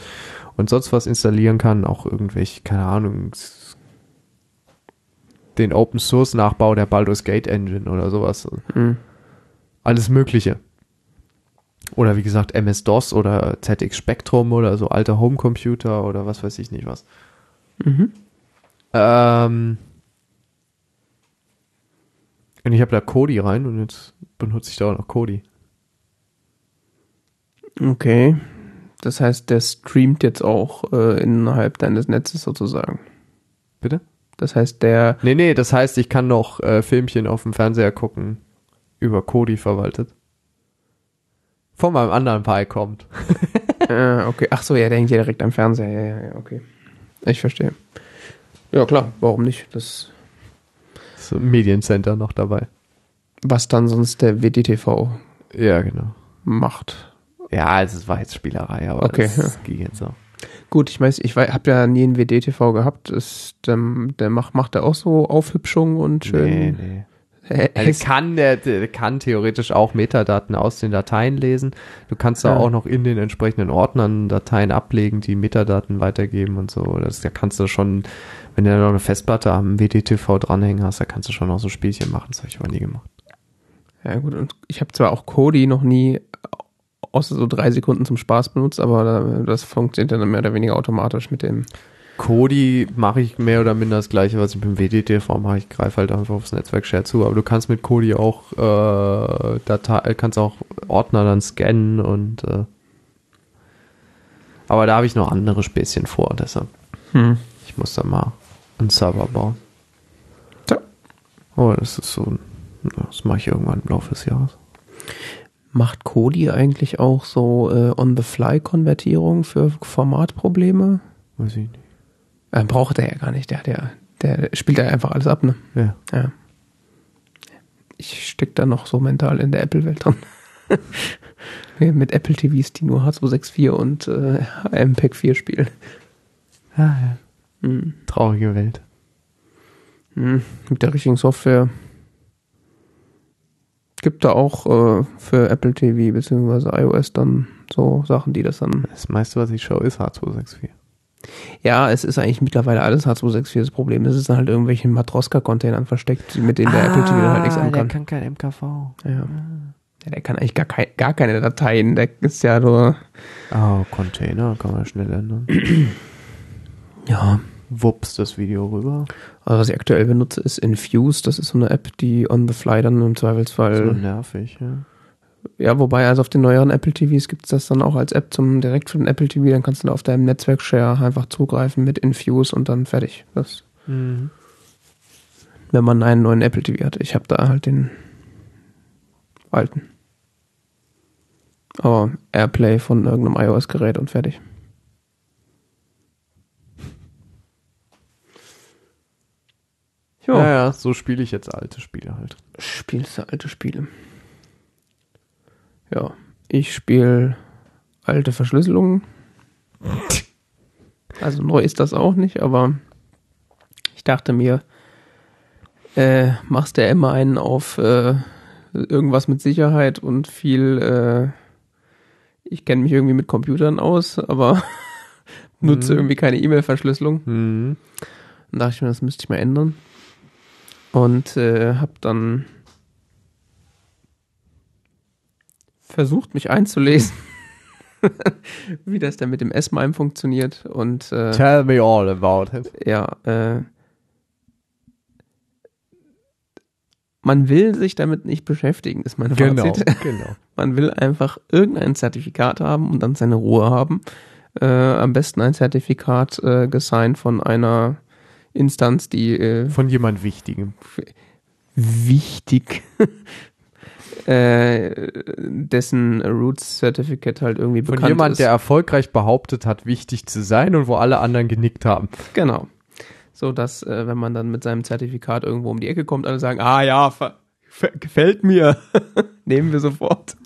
und 0.56 0.68
sonst 0.68 0.92
was 0.92 1.06
installieren 1.06 1.58
kann, 1.58 1.84
auch 1.84 2.04
irgendwelche, 2.06 2.62
keine 2.62 2.84
Ahnung, 2.84 3.30
den 5.58 5.72
Open 5.72 6.00
Source 6.00 6.34
Nachbau 6.34 6.74
der 6.74 6.86
Baldur's 6.86 7.24
Gate 7.24 7.46
Engine 7.46 7.90
oder 7.90 8.10
sowas. 8.10 8.48
Mhm. 8.74 8.96
Alles 9.84 10.08
Mögliche. 10.08 10.58
Oder 11.94 12.16
wie 12.16 12.22
gesagt, 12.22 12.54
MS-DOS 12.54 13.12
oder 13.12 13.58
ZX 13.60 13.96
Spectrum 13.96 14.52
oder 14.52 14.78
so 14.78 14.88
alte 14.88 15.18
Homecomputer 15.18 16.04
oder 16.04 16.24
was 16.26 16.42
weiß 16.42 16.58
ich 16.58 16.70
nicht 16.70 16.86
was. 16.86 17.04
Mhm. 17.84 18.12
Ähm, 18.94 19.78
und 22.64 22.72
ich 22.72 22.80
habe 22.80 22.90
da 22.90 23.00
Kodi 23.00 23.38
rein 23.38 23.66
und 23.66 23.80
jetzt 23.80 24.14
benutze 24.38 24.70
ich 24.70 24.76
da 24.76 24.92
auch 24.92 24.98
noch 24.98 25.08
Kodi. 25.08 25.42
Okay. 27.80 28.36
Das 29.00 29.20
heißt, 29.20 29.50
der 29.50 29.60
streamt 29.60 30.22
jetzt 30.22 30.42
auch 30.42 30.92
äh, 30.92 31.20
innerhalb 31.20 31.78
deines 31.78 32.06
Netzes 32.08 32.42
sozusagen. 32.42 33.00
Bitte? 33.80 34.00
Das 34.42 34.56
heißt, 34.56 34.82
der. 34.82 35.18
Nee, 35.22 35.36
nee, 35.36 35.54
das 35.54 35.72
heißt, 35.72 35.96
ich 35.98 36.08
kann 36.08 36.26
noch 36.26 36.58
äh, 36.58 36.82
Filmchen 36.82 37.28
auf 37.28 37.44
dem 37.44 37.52
Fernseher 37.52 37.92
gucken, 37.92 38.38
über 38.98 39.22
Kodi 39.22 39.56
verwaltet. 39.56 40.12
Von 41.76 41.92
meinem 41.92 42.10
anderen 42.10 42.42
Pi 42.42 42.66
kommt. 42.66 43.06
Äh, 43.88 44.22
okay. 44.26 44.48
Ach 44.50 44.64
so, 44.64 44.74
ja, 44.74 44.88
der 44.88 44.98
hängt 44.98 45.10
ja 45.10 45.18
direkt 45.18 45.42
am 45.44 45.52
Fernseher. 45.52 45.88
Ja, 45.88 46.00
ja, 46.00 46.20
ja, 46.30 46.34
okay. 46.34 46.60
Ich 47.24 47.40
verstehe. 47.40 47.72
Ja, 48.72 48.84
klar. 48.84 49.12
Warum 49.20 49.42
nicht? 49.42 49.68
Das, 49.76 50.10
So 51.16 51.36
ein 51.36 51.48
Mediencenter 51.48 52.16
noch 52.16 52.32
dabei. 52.32 52.66
was 53.44 53.68
dann 53.68 53.86
sonst 53.86 54.22
der 54.22 54.42
WDTV 54.42 55.08
Ja, 55.54 55.82
genau. 55.82 56.16
macht. 56.42 57.14
Ja, 57.52 57.66
also 57.66 57.96
es 57.96 58.08
war 58.08 58.18
jetzt 58.18 58.34
Spielerei, 58.34 58.90
aber 58.90 59.04
Okay, 59.04 59.30
das 59.36 59.62
ging 59.62 59.82
jetzt 59.82 60.02
auch. 60.02 60.14
Gut, 60.70 60.90
ich 60.90 61.00
weiß, 61.00 61.18
ich 61.20 61.36
habe 61.36 61.70
ja 61.70 61.86
nie 61.86 62.02
einen 62.02 62.16
WDTV 62.16 62.72
gehabt. 62.72 63.10
Das, 63.10 63.54
der, 63.66 63.78
der 64.18 64.30
macht, 64.30 64.54
macht 64.54 64.74
er 64.74 64.84
auch 64.84 64.94
so 64.94 65.26
Aufhübschung 65.28 65.96
und 65.96 66.24
schön. 66.24 66.44
Nee, 66.44 66.74
nee. 66.78 67.04
Also 67.74 68.04
kann 68.04 68.36
der, 68.36 68.56
der 68.56 68.86
kann 68.88 69.18
theoretisch 69.20 69.72
auch 69.72 69.92
Metadaten 69.94 70.54
aus 70.54 70.78
den 70.80 70.90
Dateien 70.92 71.36
lesen. 71.36 71.72
Du 72.08 72.16
kannst 72.16 72.44
da 72.44 72.50
Ja. 72.54 72.56
auch 72.56 72.70
noch 72.70 72.86
in 72.86 73.04
den 73.04 73.18
entsprechenden 73.18 73.68
Ordnern 73.68 74.28
Dateien 74.28 74.70
ablegen, 74.70 75.20
die 75.20 75.34
Metadaten 75.34 76.00
weitergeben 76.00 76.56
und 76.56 76.70
so. 76.70 76.82
Das, 76.98 77.20
da 77.20 77.28
kannst 77.30 77.58
du 77.60 77.66
schon, 77.66 78.04
wenn 78.54 78.64
du 78.64 78.70
da 78.70 78.78
noch 78.78 78.88
eine 78.90 79.00
Festplatte 79.00 79.52
am 79.52 79.78
WDTV 79.78 80.38
dranhängen 80.38 80.84
hast, 80.84 81.00
da 81.00 81.04
kannst 81.04 81.28
du 81.28 81.32
schon 81.32 81.48
noch 81.48 81.58
so 81.58 81.68
Spielchen 81.68 82.10
machen. 82.10 82.28
Das 82.30 82.38
habe 82.38 82.48
ich 82.48 82.58
aber 82.60 82.68
nie 82.68 82.78
gemacht. 82.78 83.08
Ja 84.04 84.16
gut, 84.16 84.34
und 84.34 84.54
ich 84.68 84.80
habe 84.80 84.92
zwar 84.92 85.12
auch 85.12 85.26
Kodi 85.26 85.66
noch 85.66 85.82
nie 85.82 86.20
außer 87.12 87.34
so 87.36 87.46
drei 87.46 87.70
Sekunden 87.70 88.04
zum 88.04 88.16
Spaß 88.16 88.48
benutzt, 88.50 88.80
aber 88.80 89.04
da- 89.04 89.42
das 89.44 89.62
funktioniert 89.62 90.12
dann 90.12 90.28
mehr 90.30 90.40
oder 90.40 90.54
weniger 90.54 90.76
automatisch 90.76 91.30
mit 91.30 91.42
dem. 91.42 91.64
Kodi 92.18 92.86
mache 92.94 93.20
ich 93.22 93.38
mehr 93.38 93.60
oder 93.62 93.74
minder 93.74 93.96
das 93.96 94.08
gleiche, 94.10 94.38
was 94.38 94.50
ich 94.54 94.56
mit 94.56 94.64
dem 94.64 94.78
WDTV 94.78 95.38
mache. 95.38 95.58
Ich 95.58 95.68
greife 95.68 95.96
halt 95.96 96.12
einfach 96.12 96.34
aufs 96.34 96.52
Netzwerk-Share 96.52 97.04
zu. 97.04 97.24
Aber 97.24 97.34
du 97.34 97.42
kannst 97.42 97.68
mit 97.68 97.82
Kodi 97.82 98.14
auch 98.14 98.52
äh, 98.52 99.58
Datei, 99.64 100.14
kannst 100.14 100.38
auch 100.38 100.54
Ordner 100.88 101.24
dann 101.24 101.40
scannen 101.40 102.00
und 102.00 102.44
äh, 102.44 102.64
aber 104.68 104.86
da 104.86 104.96
habe 104.96 105.06
ich 105.06 105.14
noch 105.14 105.30
andere 105.30 105.62
Späßchen 105.62 106.06
vor, 106.06 106.34
deshalb 106.38 106.68
Hm. 107.12 107.36
ich 107.66 107.76
muss 107.76 107.94
da 107.94 108.04
mal 108.04 108.32
einen 108.78 108.88
Server 108.90 109.26
bauen. 109.26 109.56
Tja. 110.66 110.78
Oh, 111.56 111.74
das 111.76 111.98
ist 111.98 112.12
so, 112.12 112.38
das 113.06 113.24
mache 113.24 113.38
ich 113.38 113.46
irgendwann 113.48 113.82
im 113.84 113.88
Laufe 113.90 114.10
des 114.10 114.24
Jahres. 114.24 114.56
Macht 115.72 116.04
Kodi 116.04 116.50
eigentlich 116.50 117.00
auch 117.00 117.24
so 117.24 117.70
äh, 117.70 117.92
On-the-Fly-Konvertierung 117.96 119.42
für 119.42 119.70
Formatprobleme? 119.80 121.00
Weiß 121.38 121.52
ich 121.52 121.70
nicht. 121.70 121.78
Äh, 122.50 122.64
braucht 122.64 122.98
er 122.98 123.08
ja 123.10 123.18
gar 123.18 123.32
nicht. 123.32 123.50
Der, 123.50 123.62
ja, 123.66 123.90
der 124.20 124.50
spielt 124.52 124.78
ja 124.78 124.86
einfach 124.86 125.12
alles 125.12 125.26
ab, 125.26 125.42
ne? 125.42 125.54
Ja. 125.74 125.96
Ja. 126.12 126.32
Ich 127.96 128.28
steck 128.28 128.54
da 128.54 128.66
noch 128.66 128.86
so 128.86 129.00
mental 129.00 129.40
in 129.40 129.50
der 129.50 129.62
Apple-Welt 129.62 130.04
drin. 130.04 130.16
Mit 131.78 132.12
Apple 132.12 132.34
TVs, 132.34 132.74
die 132.74 132.84
nur 132.84 133.02
H264 133.02 133.70
und 133.70 134.08
äh, 134.08 134.84
MPEG 134.84 135.16
4 135.16 135.34
spielen. 135.34 135.68
ja, 136.76 136.84
ja. 136.84 137.16
Hm. 137.62 137.94
Traurige 138.06 138.54
Welt. 138.54 138.82
Hm. 140.14 140.42
Mit 140.68 140.82
der 140.82 140.92
richtigen 140.92 141.16
Software 141.16 141.68
gibt 144.02 144.24
da 144.24 144.32
auch 144.32 144.66
äh, 144.66 145.04
für 145.16 145.48
Apple 145.48 145.72
TV 145.72 146.12
bzw. 146.12 146.82
iOS 146.82 147.12
dann 147.12 147.46
so 147.72 148.04
Sachen, 148.06 148.34
die 148.34 148.42
das 148.42 148.58
dann. 148.58 148.84
Das 148.90 149.08
meiste, 149.08 149.40
was 149.40 149.50
ich 149.50 149.62
schaue, 149.62 149.84
ist 149.84 150.00
H264. 150.00 150.68
Ja, 151.62 151.90
es 151.90 152.04
ist 152.04 152.18
eigentlich 152.18 152.42
mittlerweile 152.42 152.82
alles 152.82 153.06
H264 153.06 153.60
das 153.60 153.70
Problem. 153.70 154.04
Es 154.04 154.16
ist 154.16 154.28
dann 154.28 154.36
halt 154.36 154.48
irgendwelchen 154.48 154.92
Matroska-Containern 154.92 155.86
versteckt, 155.86 156.36
mit 156.36 156.58
denen 156.58 156.72
der 156.72 156.84
Apple 156.86 157.04
TV 157.04 157.16
dann 157.16 157.32
halt 157.32 157.42
nichts 157.42 157.54
der 157.54 157.64
anfangen 157.64 157.88
kann 157.88 158.06
kein 158.06 158.32
MKV. 158.32 158.62
Ja. 159.04 159.10
ja, 159.10 160.10
der 160.10 160.20
kann 160.20 160.36
eigentlich 160.36 160.54
gar, 160.54 160.66
kein, 160.66 160.86
gar 160.96 161.14
keine 161.14 161.40
Dateien. 161.40 161.94
Der 161.94 162.08
ist 162.20 162.42
ja 162.42 162.58
nur. 162.58 162.96
Oh, 163.54 163.84
Container 163.90 164.56
kann 164.58 164.72
man 164.72 164.84
schnell 164.84 165.10
ändern. 165.10 165.46
Ja. 167.08 167.40
Wups, 167.74 168.16
das 168.16 168.36
Video 168.38 168.66
rüber. 168.66 169.06
Also 169.44 169.60
was 169.60 169.68
ich 169.68 169.74
aktuell 169.74 170.04
benutze, 170.04 170.40
ist 170.42 170.58
Infuse. 170.58 171.22
Das 171.22 171.38
ist 171.38 171.48
so 171.48 171.58
eine 171.58 171.70
App, 171.70 171.96
die 171.98 172.28
on 172.30 172.46
the 172.48 172.54
fly 172.54 172.82
dann 172.82 173.00
im 173.00 173.16
Zweifelsfall. 173.16 173.94
nervig, 173.94 174.58
ja. 174.60 174.78
Ja, 175.58 175.78
wobei, 175.78 176.06
also 176.06 176.20
auf 176.20 176.28
den 176.28 176.40
neueren 176.42 176.70
Apple 176.70 176.92
TVs 176.92 177.26
gibt 177.28 177.46
es 177.46 177.50
das 177.50 177.66
dann 177.66 177.82
auch 177.82 177.96
als 177.96 178.12
App 178.12 178.32
zum 178.32 178.60
direkt 178.60 178.90
für 178.90 178.98
den 178.98 179.06
Apple 179.08 179.26
TV. 179.26 179.46
Dann 179.50 179.62
kannst 179.62 179.82
du 179.82 179.88
da 179.88 179.92
auf 179.92 180.02
deinem 180.04 180.24
Netzwerk-Share 180.24 181.04
einfach 181.04 181.26
zugreifen 181.26 181.82
mit 181.84 181.98
Infuse 181.98 182.54
und 182.54 182.68
dann 182.68 182.86
fertig. 182.86 183.24
Das, 183.34 183.64
Mhm. 183.86 184.30
wenn 185.72 185.82
man 185.84 186.02
einen 186.02 186.22
neuen 186.22 186.42
Apple 186.42 186.62
TV 186.62 186.84
hat. 186.84 186.96
Ich 187.00 187.14
habe 187.16 187.24
da 187.26 187.48
halt 187.48 187.66
den 187.66 187.90
alten. 189.50 189.82
Aber 191.78 192.10
Airplay 192.32 192.78
von 192.78 193.06
irgendeinem 193.06 193.48
iOS-Gerät 193.48 193.98
und 193.98 194.10
fertig. 194.10 194.40
Jo. 200.26 200.36
Ja, 200.36 200.48
ja, 200.48 200.72
so 200.72 200.94
spiele 200.94 201.22
ich 201.22 201.32
jetzt 201.32 201.52
alte 201.52 201.80
Spiele 201.80 202.16
halt. 202.16 202.36
Spielst 202.58 203.18
du 203.18 203.28
alte 203.28 203.48
Spiele? 203.48 203.88
Ja, 205.92 206.12
ich 206.48 206.74
spiele 206.74 207.36
alte 208.04 208.32
Verschlüsselungen. 208.32 209.02
Also 211.20 211.42
neu 211.42 211.58
ist 211.58 211.80
das 211.80 211.92
auch 211.92 212.14
nicht, 212.14 212.40
aber 212.40 212.74
ich 213.96 214.04
dachte 214.04 214.32
mir, 214.32 214.62
äh, 215.96 216.32
machst 216.48 216.78
ja 216.78 216.86
immer 216.88 217.12
einen 217.12 217.36
auf 217.36 217.78
äh, 217.78 218.14
irgendwas 218.72 219.28
mit 219.28 219.40
Sicherheit 219.42 219.98
und 219.98 220.26
viel, 220.28 220.78
äh, 220.78 221.28
ich 222.44 222.64
kenne 222.64 222.82
mich 222.82 222.92
irgendwie 222.92 223.14
mit 223.14 223.26
Computern 223.26 223.78
aus, 223.78 224.18
aber 224.18 224.62
nutze 225.60 225.92
Mhm. 225.92 225.98
irgendwie 225.98 226.16
keine 226.16 226.38
E-Mail-Verschlüsselung. 226.38 227.20
Mhm. 227.24 227.76
Dann 228.50 228.58
dachte 228.60 228.74
ich 228.76 228.82
mir, 228.82 228.88
das 228.88 229.02
müsste 229.02 229.24
ich 229.24 229.28
mal 229.28 229.36
ändern. 229.36 229.74
Und 230.92 231.36
äh, 231.36 231.74
habe 231.76 231.92
dann 232.00 232.44
versucht, 235.80 236.34
mich 236.34 236.50
einzulesen, 236.50 237.12
wie 238.84 238.98
das 238.98 239.16
denn 239.16 239.30
mit 239.30 239.40
dem 239.40 239.50
S-MIME 239.50 239.94
funktioniert. 239.94 240.66
Und 240.66 241.10
äh, 241.12 241.32
Tell 241.32 241.64
me 241.64 241.80
all 241.82 242.08
about 242.08 242.56
it. 242.56 242.72
ja, 242.86 243.16
äh, 243.24 243.62
man 247.22 247.48
will 247.48 247.74
sich 247.74 247.94
damit 247.94 248.24
nicht 248.24 248.44
beschäftigen, 248.44 249.02
ist 249.02 249.18
mein 249.18 249.34
Genau, 249.34 249.64
Fazit. 249.64 250.00
genau. 250.02 250.36
Man 250.56 250.76
will 250.76 250.90
einfach 250.90 251.38
irgendein 251.50 251.94
Zertifikat 251.94 252.60
haben 252.60 252.90
und 252.90 253.02
dann 253.02 253.14
seine 253.14 253.36
Ruhe 253.36 253.70
haben. 253.70 254.00
Äh, 254.60 254.66
am 254.66 255.12
besten 255.12 255.40
ein 255.40 255.54
Zertifikat 255.54 256.38
äh, 256.40 256.66
gesigned 256.68 257.16
von 257.16 257.40
einer 257.40 257.96
Instanz, 258.54 259.08
die 259.08 259.38
äh, 259.38 259.68
Von 259.68 259.88
jemand 259.88 260.22
Wichtigem. 260.22 260.74
wichtig, 261.74 262.82
äh, 264.26 265.10
dessen 265.38 266.22
Roots 266.22 266.78
Certificate 266.78 267.40
halt 267.42 267.58
irgendwie 267.58 267.82
Von 267.82 267.94
bekannt 267.96 268.08
jemand, 268.10 268.32
ist. 268.32 268.38
der 268.38 268.48
erfolgreich 268.48 269.10
behauptet 269.10 269.64
hat, 269.66 269.86
wichtig 269.86 270.26
zu 270.26 270.42
sein 270.42 270.74
und 270.76 270.86
wo 270.86 270.96
alle 270.96 271.18
anderen 271.18 271.48
genickt 271.48 271.84
haben. 271.84 272.08
Genau. 272.34 272.68
so 273.32 273.52
dass 273.52 273.82
äh, 273.82 274.06
wenn 274.06 274.18
man 274.18 274.34
dann 274.34 274.50
mit 274.50 274.62
seinem 274.62 274.84
Zertifikat 274.84 275.44
irgendwo 275.44 275.70
um 275.70 275.80
die 275.80 275.88
Ecke 275.88 276.04
kommt, 276.04 276.26
alle 276.26 276.38
sagen, 276.38 276.60
ah 276.60 276.82
ja, 276.82 277.12
gefällt 277.98 278.44
mir, 278.44 278.76
nehmen 279.44 279.72
wir 279.72 279.80
sofort. 279.80 280.36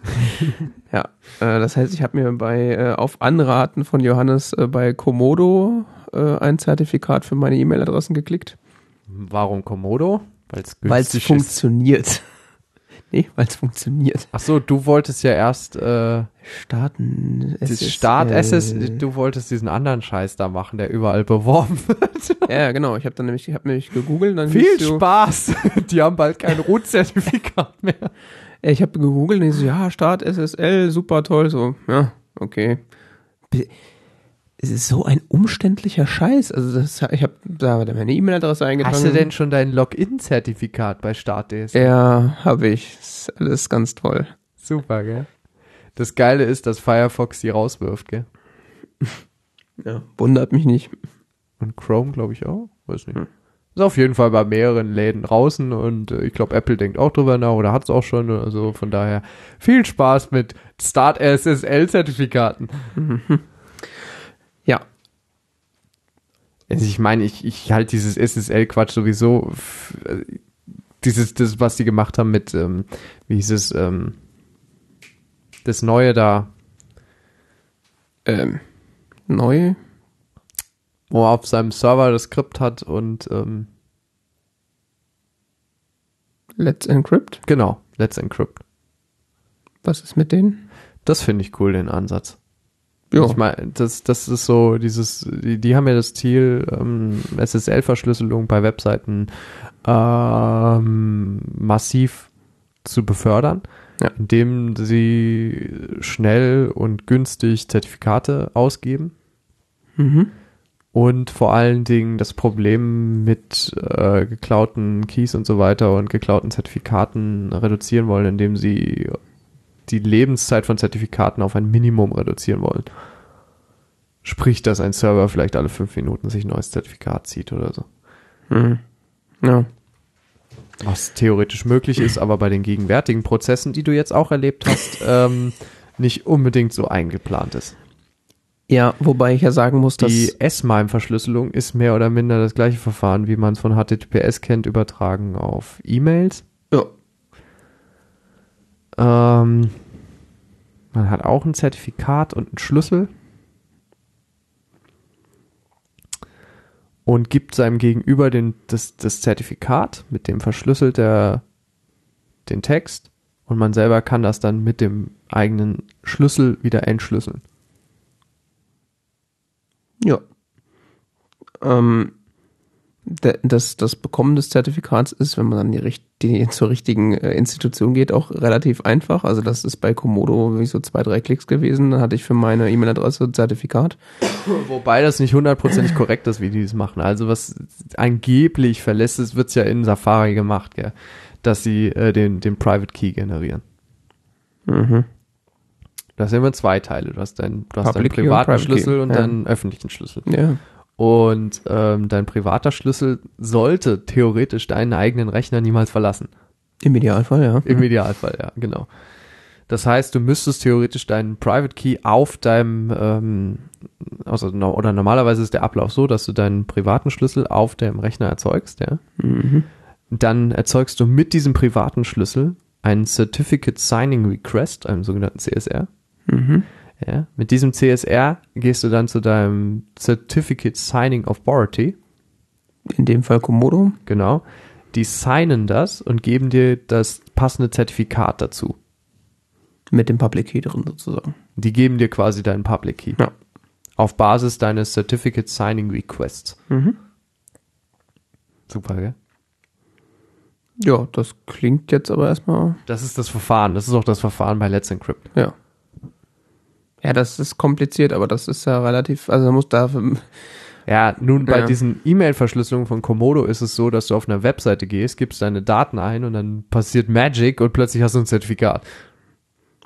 ja, 0.92 1.02
äh, 1.40 1.58
das 1.58 1.76
heißt, 1.76 1.92
ich 1.92 2.02
habe 2.02 2.16
mir 2.16 2.32
bei 2.32 2.70
äh, 2.70 2.92
auf 2.92 3.20
Anraten 3.20 3.84
von 3.84 4.00
Johannes 4.00 4.52
äh, 4.52 4.68
bei 4.68 4.92
Komodo 4.92 5.84
äh, 6.12 6.38
ein 6.38 6.58
Zertifikat 6.58 7.24
für 7.24 7.34
meine 7.34 7.56
E-Mail-Adressen 7.56 8.14
geklickt, 8.14 8.56
Warum 9.06 9.64
Komodo? 9.64 10.20
Weil 10.82 11.00
es 11.00 11.22
funktioniert. 11.22 12.22
nee, 13.12 13.28
weil 13.36 13.46
es 13.46 13.56
funktioniert. 13.56 14.28
Ach 14.32 14.40
so, 14.40 14.58
du 14.58 14.84
wolltest 14.86 15.22
ja 15.22 15.32
erst 15.32 15.76
äh, 15.76 16.24
Starten. 16.42 17.56
das 17.60 17.70
SSL. 17.70 17.88
Start 17.88 18.30
SS, 18.30 18.74
du 18.98 19.14
wolltest 19.14 19.50
diesen 19.50 19.68
anderen 19.68 20.02
Scheiß 20.02 20.36
da 20.36 20.48
machen, 20.48 20.78
der 20.78 20.90
überall 20.90 21.24
beworben 21.24 21.78
wird. 21.86 22.50
Ja, 22.50 22.72
genau. 22.72 22.96
Ich 22.96 23.04
habe 23.04 23.14
dann 23.14 23.26
nämlich, 23.26 23.48
ich 23.48 23.54
habe 23.54 23.68
nämlich 23.68 23.90
gegoogelt. 23.90 24.36
Dann 24.36 24.48
Viel 24.48 24.78
so, 24.78 24.96
Spaß. 24.96 25.52
Die 25.90 26.02
haben 26.02 26.16
bald 26.16 26.38
kein 26.38 26.58
Root-Zertifikat 26.58 27.82
mehr. 27.82 28.10
Ich 28.62 28.82
habe 28.82 28.98
gegoogelt 28.98 29.40
und 29.40 29.48
ich 29.48 29.54
so, 29.54 29.64
ja, 29.66 29.90
Start 29.90 30.22
SSL, 30.22 30.90
super 30.90 31.22
toll, 31.22 31.50
so, 31.50 31.76
ja, 31.86 32.12
okay. 32.40 32.78
Es 34.58 34.70
ist 34.70 34.88
so 34.88 35.04
ein 35.04 35.20
umständlicher 35.28 36.06
Scheiß. 36.06 36.50
Also 36.50 36.80
das, 36.80 37.02
ich 37.10 37.22
habe 37.22 37.34
da 37.44 37.78
meine 37.78 38.12
E-Mail-Adresse 38.12 38.64
eingetragen. 38.64 38.94
Hast 38.94 39.04
du 39.04 39.12
denn 39.12 39.30
schon 39.30 39.50
dein 39.50 39.70
Login-Zertifikat 39.72 41.02
bei 41.02 41.12
StartDS? 41.12 41.74
Ja, 41.74 42.38
habe 42.42 42.68
ich. 42.68 42.98
Ist 42.98 43.32
alles 43.36 43.68
ganz 43.68 43.94
toll. 43.94 44.26
Super, 44.54 45.04
gell? 45.04 45.26
Das 45.94 46.14
Geile 46.14 46.44
ist, 46.44 46.66
dass 46.66 46.78
Firefox 46.78 47.40
die 47.40 47.50
rauswirft, 47.50 48.08
gell? 48.08 48.24
Ja, 49.84 50.02
wundert 50.16 50.52
mich 50.52 50.64
nicht. 50.64 50.90
Und 51.58 51.76
Chrome, 51.76 52.12
glaube 52.12 52.32
ich, 52.32 52.46
auch. 52.46 52.70
Weiß 52.86 53.06
nicht. 53.06 53.16
Hm. 53.16 53.26
Ist 53.74 53.82
auf 53.82 53.98
jeden 53.98 54.14
Fall 54.14 54.30
bei 54.30 54.42
mehreren 54.42 54.94
Läden 54.94 55.22
draußen 55.22 55.70
und 55.72 56.10
äh, 56.10 56.24
ich 56.24 56.32
glaube, 56.32 56.56
Apple 56.56 56.78
denkt 56.78 56.96
auch 56.96 57.12
drüber 57.12 57.36
nach 57.36 57.52
oder 57.52 57.72
hat 57.72 57.84
es 57.84 57.90
auch 57.90 58.02
schon. 58.02 58.30
Also 58.30 58.72
von 58.72 58.90
daher 58.90 59.20
viel 59.58 59.84
Spaß 59.84 60.30
mit 60.30 60.54
Start 60.80 61.18
SSL-Zertifikaten. 61.18 62.68
Ja, 64.66 64.84
Also 66.68 66.84
ich 66.84 66.98
meine, 66.98 67.24
ich, 67.24 67.44
ich 67.44 67.72
halte 67.72 67.90
dieses 67.93 68.16
SSL-Quatsch 68.16 68.90
sowieso. 68.93 69.52
äh, 70.05 70.24
Dieses, 71.05 71.34
das, 71.34 71.60
was 71.60 71.76
die 71.76 71.84
gemacht 71.84 72.18
haben 72.18 72.30
mit, 72.32 72.52
ähm, 72.55 72.84
wie 73.28 73.36
hieß 73.36 73.52
es, 73.52 73.72
ähm, 73.72 74.14
das 75.64 75.82
Neue 75.82 76.12
da, 76.14 76.48
ähm, 78.24 78.59
neu. 79.28 79.74
wo 81.10 81.24
er 81.24 81.30
auf 81.30 81.47
seinem 81.47 81.70
Server 81.70 82.10
das 82.10 82.24
Skript 82.24 82.59
hat 82.59 82.82
und 82.82 83.28
ähm, 83.30 83.68
Let's 86.56 86.86
Encrypt. 86.86 87.40
genau, 87.47 87.80
Let's 87.97 88.18
Encrypt. 88.18 88.64
Was 89.84 90.01
ist 90.01 90.16
mit 90.16 90.32
denen? 90.32 90.68
Das 91.05 91.22
finde 91.22 91.43
ich 91.44 91.60
cool, 91.60 91.72
den 91.74 91.88
Ansatz. 91.88 92.38
Ja, 93.12 93.24
Ich 93.24 93.36
meine, 93.36 93.68
das, 93.72 94.02
das 94.02 94.28
ist 94.28 94.46
so 94.46 94.78
dieses, 94.78 95.26
die, 95.30 95.60
die 95.60 95.76
haben 95.76 95.86
ja 95.86 95.94
das 95.94 96.12
Ziel, 96.12 96.66
ähm, 96.70 97.20
SSL-Verschlüsselung 97.36 98.46
bei 98.46 98.62
Webseiten 98.62 99.28
ähm, 99.86 101.40
massiv 101.56 102.30
zu 102.84 103.04
befördern, 103.04 103.62
Ja. 104.00 104.10
indem 104.18 104.74
sie 104.76 105.70
schnell 106.00 106.70
und 106.74 107.06
günstig 107.06 107.68
Zertifikate 107.68 108.50
ausgeben 108.54 109.12
mhm. 109.96 110.28
und 110.92 111.30
vor 111.30 111.54
allen 111.54 111.84
Dingen 111.84 112.18
das 112.18 112.34
Problem 112.34 113.24
mit 113.24 113.72
äh, 113.80 114.26
geklauten 114.26 115.06
Keys 115.06 115.34
und 115.34 115.46
so 115.46 115.58
weiter 115.58 115.94
und 115.96 116.10
geklauten 116.10 116.50
Zertifikaten 116.50 117.52
reduzieren 117.52 118.08
wollen, 118.08 118.26
indem 118.26 118.56
sie 118.56 119.08
die 119.88 119.98
Lebenszeit 119.98 120.66
von 120.66 120.78
Zertifikaten 120.78 121.42
auf 121.42 121.56
ein 121.56 121.70
Minimum 121.70 122.12
reduzieren 122.12 122.62
wollen. 122.62 122.84
Sprich, 124.22 124.62
dass 124.62 124.80
ein 124.80 124.92
Server 124.92 125.28
vielleicht 125.28 125.54
alle 125.56 125.68
fünf 125.68 125.94
Minuten 125.96 126.30
sich 126.30 126.44
ein 126.44 126.48
neues 126.48 126.70
Zertifikat 126.70 127.26
zieht 127.26 127.52
oder 127.52 127.72
so. 127.72 127.84
Mhm. 128.48 128.78
Ja. 129.42 129.64
Was 130.84 131.14
theoretisch 131.14 131.64
möglich 131.64 132.00
ist, 132.00 132.18
aber 132.18 132.36
bei 132.36 132.48
den 132.48 132.62
gegenwärtigen 132.62 133.22
Prozessen, 133.22 133.72
die 133.72 133.82
du 133.84 133.92
jetzt 133.94 134.12
auch 134.12 134.30
erlebt 134.32 134.66
hast, 134.66 134.98
ähm, 135.06 135.52
nicht 135.98 136.26
unbedingt 136.26 136.72
so 136.72 136.88
eingeplant 136.88 137.54
ist. 137.54 137.76
ja, 138.68 138.94
wobei 138.98 139.32
ich 139.34 139.42
ja 139.42 139.52
sagen 139.52 139.78
muss, 139.78 139.96
dass 139.96 140.10
Die 140.12 140.34
S-MIME-Verschlüsselung 140.38 141.52
ist 141.52 141.74
mehr 141.74 141.94
oder 141.94 142.10
minder 142.10 142.38
das 142.40 142.54
gleiche 142.54 142.78
Verfahren, 142.78 143.26
wie 143.28 143.36
man 143.36 143.54
es 143.54 143.60
von 143.60 143.76
HTTPS 143.76 144.40
kennt, 144.40 144.66
übertragen 144.66 145.36
auf 145.36 145.80
E-Mails. 145.84 146.44
ja, 146.72 146.82
Ähm, 148.98 149.70
man 150.93 151.10
hat 151.10 151.24
auch 151.24 151.44
ein 151.44 151.55
Zertifikat 151.55 152.35
und 152.35 152.48
einen 152.48 152.59
Schlüssel 152.59 153.09
und 157.05 157.31
gibt 157.31 157.55
seinem 157.55 157.78
Gegenüber 157.78 158.31
den, 158.31 158.55
das, 158.66 158.97
das 158.97 159.20
Zertifikat, 159.20 160.05
mit 160.10 160.27
dem 160.27 160.40
verschlüsselt 160.40 160.98
er 160.98 161.43
den 162.48 162.62
Text 162.62 163.10
und 163.44 163.59
man 163.59 163.73
selber 163.73 164.02
kann 164.02 164.23
das 164.23 164.40
dann 164.40 164.64
mit 164.64 164.81
dem 164.81 165.12
eigenen 165.28 165.85
Schlüssel 166.02 166.59
wieder 166.62 166.89
entschlüsseln. 166.89 167.43
Ja. 170.05 170.20
Ähm, 171.62 172.12
das, 173.08 173.76
das 173.76 173.94
Bekommen 173.94 174.34
des 174.34 174.50
Zertifikats 174.50 175.12
ist, 175.12 175.38
wenn 175.38 175.46
man 175.46 175.58
dann 175.58 175.70
die, 175.70 175.78
richt- 175.78 176.02
die 176.22 176.48
zur 176.48 176.70
richtigen 176.70 177.14
äh, 177.14 177.34
Institution 177.34 177.94
geht, 177.94 178.10
auch 178.10 178.32
relativ 178.32 178.80
einfach. 178.80 179.22
Also 179.22 179.42
das 179.42 179.64
ist 179.64 179.76
bei 179.76 179.94
Komodo 179.94 180.58
wie 180.58 180.66
so 180.66 180.80
zwei, 180.80 181.04
drei 181.04 181.20
Klicks 181.20 181.46
gewesen. 181.46 181.92
Dann 181.92 182.00
hatte 182.00 182.16
ich 182.16 182.24
für 182.24 182.34
meine 182.34 182.68
E-Mail-Adresse 182.68 183.24
ein 183.24 183.32
Zertifikat. 183.32 183.96
Wobei 184.66 185.02
das 185.02 185.20
nicht 185.20 185.34
hundertprozentig 185.34 185.94
korrekt 185.94 186.26
ist, 186.26 186.40
wie 186.40 186.50
die 186.50 186.62
das 186.62 186.74
machen. 186.74 187.00
Also 187.00 187.28
was 187.28 187.54
angeblich 187.96 188.82
verlässt 188.82 189.20
ist, 189.20 189.36
wird's 189.36 189.54
ja 189.54 189.62
in 189.62 189.84
Safari 189.84 190.34
gemacht, 190.34 190.74
gell? 190.74 190.92
dass 191.42 191.62
sie 191.62 191.86
äh, 191.88 192.12
den, 192.12 192.40
den 192.40 192.56
Private 192.56 192.92
Key 192.92 193.12
generieren. 193.12 193.62
Mhm. 194.64 195.04
Das 196.16 196.30
sind 196.30 196.38
immer 196.38 196.52
zwei 196.52 196.80
Teile. 196.80 197.12
Du 197.12 197.20
hast 197.20 197.34
deinen, 197.34 197.66
du 197.72 197.80
hast 197.80 197.94
deinen 197.94 198.02
Public 198.02 198.14
Key 198.14 198.20
und 198.22 198.26
privaten 198.26 198.46
Private 198.46 198.66
Key, 198.66 198.72
Schlüssel 198.72 199.00
und 199.00 199.10
ja. 199.10 199.16
deinen 199.16 199.46
öffentlichen 199.46 199.90
Schlüssel. 199.90 200.24
Ja. 200.26 200.56
Und 200.97 201.60
ähm, 201.66 202.09
dein 202.09 202.24
privater 202.24 202.73
Schlüssel 202.73 203.20
sollte 203.36 204.06
theoretisch 204.06 204.66
deinen 204.66 204.94
eigenen 204.94 205.28
Rechner 205.28 205.60
niemals 205.60 205.90
verlassen. 205.90 206.28
Im 206.82 206.94
Idealfall, 206.94 207.43
ja. 207.43 207.62
Im 207.64 207.82
Idealfall, 207.82 208.36
ja, 208.40 208.52
genau. 208.56 208.86
Das 209.68 209.85
heißt, 209.85 210.14
du 210.14 210.20
müsstest 210.20 210.62
theoretisch 210.62 211.06
deinen 211.06 211.36
Private 211.36 211.74
Key 211.74 211.98
auf 212.02 212.36
deinem, 212.36 212.93
ähm, 212.97 213.59
also, 214.24 214.48
oder 214.48 214.93
normalerweise 214.93 215.43
ist 215.43 215.55
der 215.55 215.64
Ablauf 215.64 215.93
so, 215.93 216.06
dass 216.06 216.24
du 216.24 216.32
deinen 216.32 216.66
privaten 216.66 217.10
Schlüssel 217.10 217.47
auf 217.47 217.74
dem 217.74 217.98
Rechner 217.98 218.28
erzeugst, 218.28 218.81
ja. 218.81 218.98
Mhm. 219.16 219.64
Dann 220.10 220.52
erzeugst 220.52 221.01
du 221.01 221.06
mit 221.06 221.32
diesem 221.32 221.52
privaten 221.52 222.05
Schlüssel 222.05 222.55
einen 222.82 223.06
Certificate 223.06 223.78
Signing 223.78 224.27
Request, 224.27 224.89
einen 224.89 225.02
sogenannten 225.02 225.40
CSR. 225.40 225.89
Mhm. 226.27 226.62
Ja, 227.05 227.27
mit 227.36 227.51
diesem 227.51 227.73
CSR 227.73 228.40
gehst 228.55 228.82
du 228.85 228.89
dann 228.89 229.09
zu 229.09 229.20
deinem 229.20 229.85
Certificate 229.98 230.77
Signing 230.77 231.27
Authority, 231.27 231.97
In 232.97 233.05
dem 233.05 233.23
Fall 233.23 233.40
Komodo. 233.40 233.93
genau. 234.06 234.43
Die 234.94 235.05
signen 235.05 235.66
das 235.66 236.01
und 236.01 236.23
geben 236.23 236.48
dir 236.48 236.77
das 236.77 237.20
passende 237.35 237.68
Zertifikat 237.70 238.40
dazu. 238.40 238.77
Mit 239.90 240.09
dem 240.09 240.16
Public 240.16 240.47
Key 240.48 240.60
drin 240.62 240.85
sozusagen. 240.86 241.35
Die 241.56 241.73
geben 241.73 241.98
dir 241.98 242.09
quasi 242.09 242.43
deinen 242.43 242.62
Public 242.64 242.98
Key. 242.98 243.14
Ja. 243.18 243.31
Auf 243.97 244.16
Basis 244.16 244.56
deines 244.59 244.94
Certificate 244.94 245.48
Signing 245.48 245.90
Requests. 245.90 246.56
Mhm. 246.70 246.97
Super, 248.68 248.94
gell? 248.97 249.14
Ja, 250.82 251.06
das 251.12 251.35
klingt 251.47 251.93
jetzt 251.93 252.10
aber 252.10 252.28
erstmal, 252.28 252.74
Das 252.86 253.02
ist 253.02 253.16
das 253.18 253.28
Verfahren. 253.28 253.74
Das 253.74 253.89
ist 253.89 253.94
auch 253.94 254.05
das 254.05 254.20
Verfahren 254.20 254.59
bei 254.59 254.68
Let's 254.68 254.90
Encrypt. 254.90 255.31
ja. 255.36 255.52
Ja, 257.06 257.12
das 257.12 257.38
ist 257.38 257.56
kompliziert, 257.56 258.12
aber 258.12 258.26
das 258.26 258.48
ist 258.48 258.64
ja 258.64 258.82
relativ, 258.82 259.30
also 259.30 259.46
man 259.46 259.54
muss 259.54 259.68
da, 259.68 259.88
Ja, 260.88 261.14
nun 261.20 261.44
bei 261.46 261.60
Ja. 261.60 261.66
diesen 261.66 262.00
E-Mail-Verschlüsselungen 262.04 262.86
von 262.86 263.02
Komodo 263.02 263.44
ist 263.44 263.60
es 263.60 263.74
so, 263.76 263.90
dass 263.90 264.06
du 264.08 264.14
auf 264.16 264.28
einer 264.28 264.42
Webseite 264.42 264.86
gehst, 264.86 265.16
gibst 265.16 265.40
deine 265.42 265.62
Daten 265.62 265.98
ein 265.98 266.24
und 266.24 266.32
dann 266.32 266.64
passiert 266.70 267.08
Magic 267.08 267.60
und 267.60 267.72
plötzlich 267.72 268.02
hast 268.02 268.14
du 268.14 268.20
ein 268.20 268.26
Zertifikat. 268.26 268.84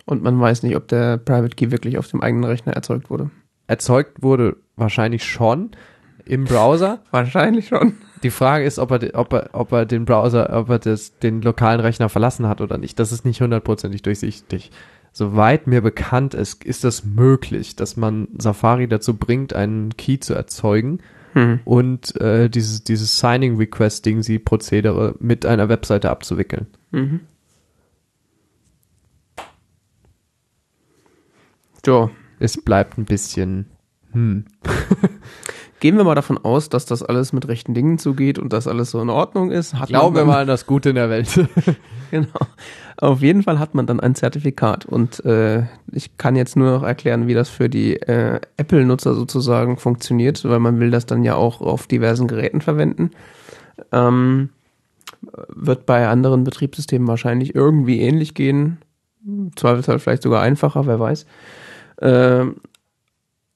und 0.06 0.22
man 0.22 0.40
weiß 0.40 0.62
nicht, 0.64 0.74
ob 0.76 0.88
der 0.88 1.18
Private 1.18 1.54
Key 1.56 1.70
wirklich 1.70 1.96
auf 1.98 2.08
dem 2.08 2.20
eigenen 2.20 2.44
Rechner 2.44 2.72
erzeugt 2.72 3.10
wurde. 3.10 3.30
Erzeugt 3.68 4.22
wurde 4.22 4.56
wahrscheinlich 4.76 5.22
schon 5.24 5.70
im 6.24 6.44
Browser. 6.44 7.00
Wahrscheinlich 7.12 7.68
schon. 7.68 7.94
Die 8.22 8.30
Frage 8.30 8.64
ist, 8.64 8.78
ob 8.78 8.90
er, 8.90 9.14
ob 9.14 9.32
er, 9.32 9.50
ob 9.52 9.72
er 9.72 9.86
den 9.86 10.04
Browser, 10.06 10.50
ob 10.58 10.68
er 10.68 10.78
das, 10.80 11.18
den 11.18 11.42
lokalen 11.42 11.80
Rechner 11.80 12.08
verlassen 12.08 12.46
hat 12.48 12.60
oder 12.60 12.76
nicht. 12.78 12.98
Das 12.98 13.12
ist 13.12 13.24
nicht 13.24 13.40
hundertprozentig 13.40 14.02
durchsichtig. 14.02 14.70
Soweit 15.12 15.66
mir 15.66 15.80
bekannt 15.80 16.34
ist, 16.34 16.64
ist 16.64 16.84
das 16.84 17.04
möglich, 17.04 17.76
dass 17.76 17.96
man 17.96 18.28
Safari 18.38 18.88
dazu 18.88 19.16
bringt, 19.16 19.54
einen 19.54 19.96
Key 19.96 20.18
zu 20.18 20.34
erzeugen 20.34 21.00
Hm. 21.32 21.60
und 21.64 22.20
äh, 22.20 22.48
dieses, 22.48 22.82
dieses 22.82 23.18
Signing 23.18 23.56
Request 23.56 24.04
Ding, 24.04 24.22
sie 24.22 24.38
Prozedere 24.38 25.14
mit 25.20 25.46
einer 25.46 25.68
Webseite 25.68 26.10
abzuwickeln. 26.10 26.66
Mhm. 26.90 27.20
So, 31.84 32.10
Es 32.40 32.60
bleibt 32.60 32.98
ein 32.98 33.04
bisschen, 33.04 33.66
hm. 34.12 34.44
gehen 35.80 35.96
wir 35.96 36.04
mal 36.04 36.14
davon 36.14 36.38
aus, 36.38 36.68
dass 36.68 36.86
das 36.86 37.02
alles 37.02 37.32
mit 37.32 37.48
rechten 37.48 37.74
Dingen 37.74 37.98
zugeht 37.98 38.38
und 38.38 38.52
dass 38.52 38.68
alles 38.68 38.90
so 38.90 39.00
in 39.00 39.10
Ordnung 39.10 39.50
ist. 39.50 39.74
Hat 39.74 39.88
Glauben 39.88 40.14
wir 40.14 40.24
mal 40.24 40.42
an 40.42 40.46
das 40.46 40.66
Gute 40.66 40.90
in 40.90 40.94
der 40.94 41.10
Welt. 41.10 41.28
Genau. 42.10 42.26
Auf 42.96 43.22
jeden 43.22 43.44
Fall 43.44 43.60
hat 43.60 43.74
man 43.76 43.86
dann 43.86 44.00
ein 44.00 44.16
Zertifikat 44.16 44.84
und 44.84 45.24
äh, 45.24 45.62
ich 45.92 46.18
kann 46.18 46.34
jetzt 46.34 46.56
nur 46.56 46.72
noch 46.72 46.82
erklären, 46.82 47.28
wie 47.28 47.34
das 47.34 47.48
für 47.48 47.68
die 47.68 47.96
äh, 48.02 48.40
Apple-Nutzer 48.56 49.14
sozusagen 49.14 49.76
funktioniert, 49.76 50.44
weil 50.44 50.58
man 50.58 50.80
will 50.80 50.90
das 50.90 51.06
dann 51.06 51.22
ja 51.22 51.36
auch 51.36 51.60
auf 51.60 51.86
diversen 51.86 52.26
Geräten 52.26 52.60
verwenden. 52.60 53.12
Ähm, 53.92 54.50
wird 55.48 55.86
bei 55.86 56.08
anderen 56.08 56.42
Betriebssystemen 56.42 57.06
wahrscheinlich 57.06 57.54
irgendwie 57.54 58.00
ähnlich 58.00 58.34
gehen. 58.34 58.78
Zweifelsfall 59.54 60.00
vielleicht 60.00 60.22
sogar 60.24 60.42
einfacher, 60.42 60.86
wer 60.86 60.98
weiß. 60.98 61.26
Ähm, 62.02 62.56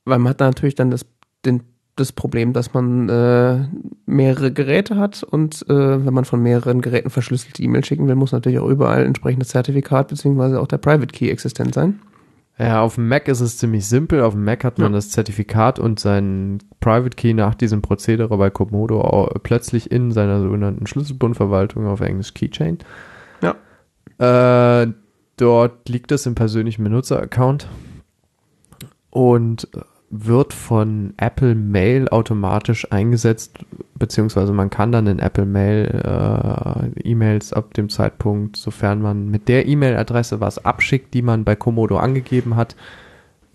weil 0.04 0.18
man 0.18 0.30
hat 0.30 0.40
natürlich 0.40 0.74
dann 0.74 0.90
das, 0.90 1.06
den, 1.44 1.62
das 1.96 2.12
Problem, 2.12 2.52
dass 2.52 2.74
man 2.74 3.08
äh, 3.08 3.66
mehrere 4.06 4.52
Geräte 4.52 4.96
hat 4.96 5.22
und 5.22 5.64
äh, 5.68 6.04
wenn 6.04 6.12
man 6.14 6.24
von 6.24 6.42
mehreren 6.42 6.80
Geräten 6.80 7.10
verschlüsselte 7.10 7.62
E-Mail 7.62 7.84
schicken 7.84 8.08
will, 8.08 8.16
muss 8.16 8.32
natürlich 8.32 8.58
auch 8.58 8.68
überall 8.68 9.04
entsprechendes 9.04 9.48
Zertifikat 9.48 10.08
beziehungsweise 10.08 10.60
auch 10.60 10.66
der 10.66 10.78
Private 10.78 11.06
Key 11.06 11.30
existent 11.30 11.74
sein. 11.74 12.00
Ja, 12.58 12.82
auf 12.82 12.94
dem 12.94 13.08
Mac 13.08 13.26
ist 13.26 13.40
es 13.40 13.58
ziemlich 13.58 13.86
simpel. 13.86 14.22
Auf 14.22 14.34
dem 14.34 14.44
Mac 14.44 14.62
hat 14.62 14.78
man 14.78 14.92
Ja. 14.92 14.98
das 14.98 15.10
Zertifikat 15.10 15.80
und 15.80 15.98
seinen 15.98 16.58
Private 16.80 17.16
Key 17.16 17.34
nach 17.34 17.54
diesem 17.56 17.82
Prozedere 17.82 18.36
bei 18.38 18.48
Komodo 18.50 19.28
plötzlich 19.42 19.90
in 19.90 20.12
seiner 20.12 20.40
sogenannten 20.40 20.86
Schlüsselbundverwaltung 20.86 21.86
auf 21.86 22.00
Englisch 22.00 22.32
Keychain. 22.32 22.78
Ja. 23.42 24.82
Äh, 24.82 24.92
dort 25.36 25.88
liegt 25.88 26.12
es 26.12 26.26
im 26.26 26.36
persönlichen 26.36 26.84
Benutzeraccount 26.84 27.68
und 29.10 29.68
wird 30.22 30.52
von 30.52 31.12
Apple 31.16 31.54
Mail 31.54 32.08
automatisch 32.08 32.90
eingesetzt, 32.92 33.58
beziehungsweise 33.98 34.52
man 34.52 34.70
kann 34.70 34.92
dann 34.92 35.06
in 35.08 35.18
Apple 35.18 35.44
Mail 35.44 35.86
äh, 36.04 37.08
E-Mails 37.08 37.52
ab 37.52 37.74
dem 37.74 37.88
Zeitpunkt, 37.88 38.56
sofern 38.56 39.02
man 39.02 39.30
mit 39.30 39.48
der 39.48 39.66
E-Mail-Adresse 39.66 40.40
was 40.40 40.64
abschickt, 40.64 41.14
die 41.14 41.22
man 41.22 41.44
bei 41.44 41.56
Komodo 41.56 41.96
angegeben 41.96 42.54
hat, 42.54 42.76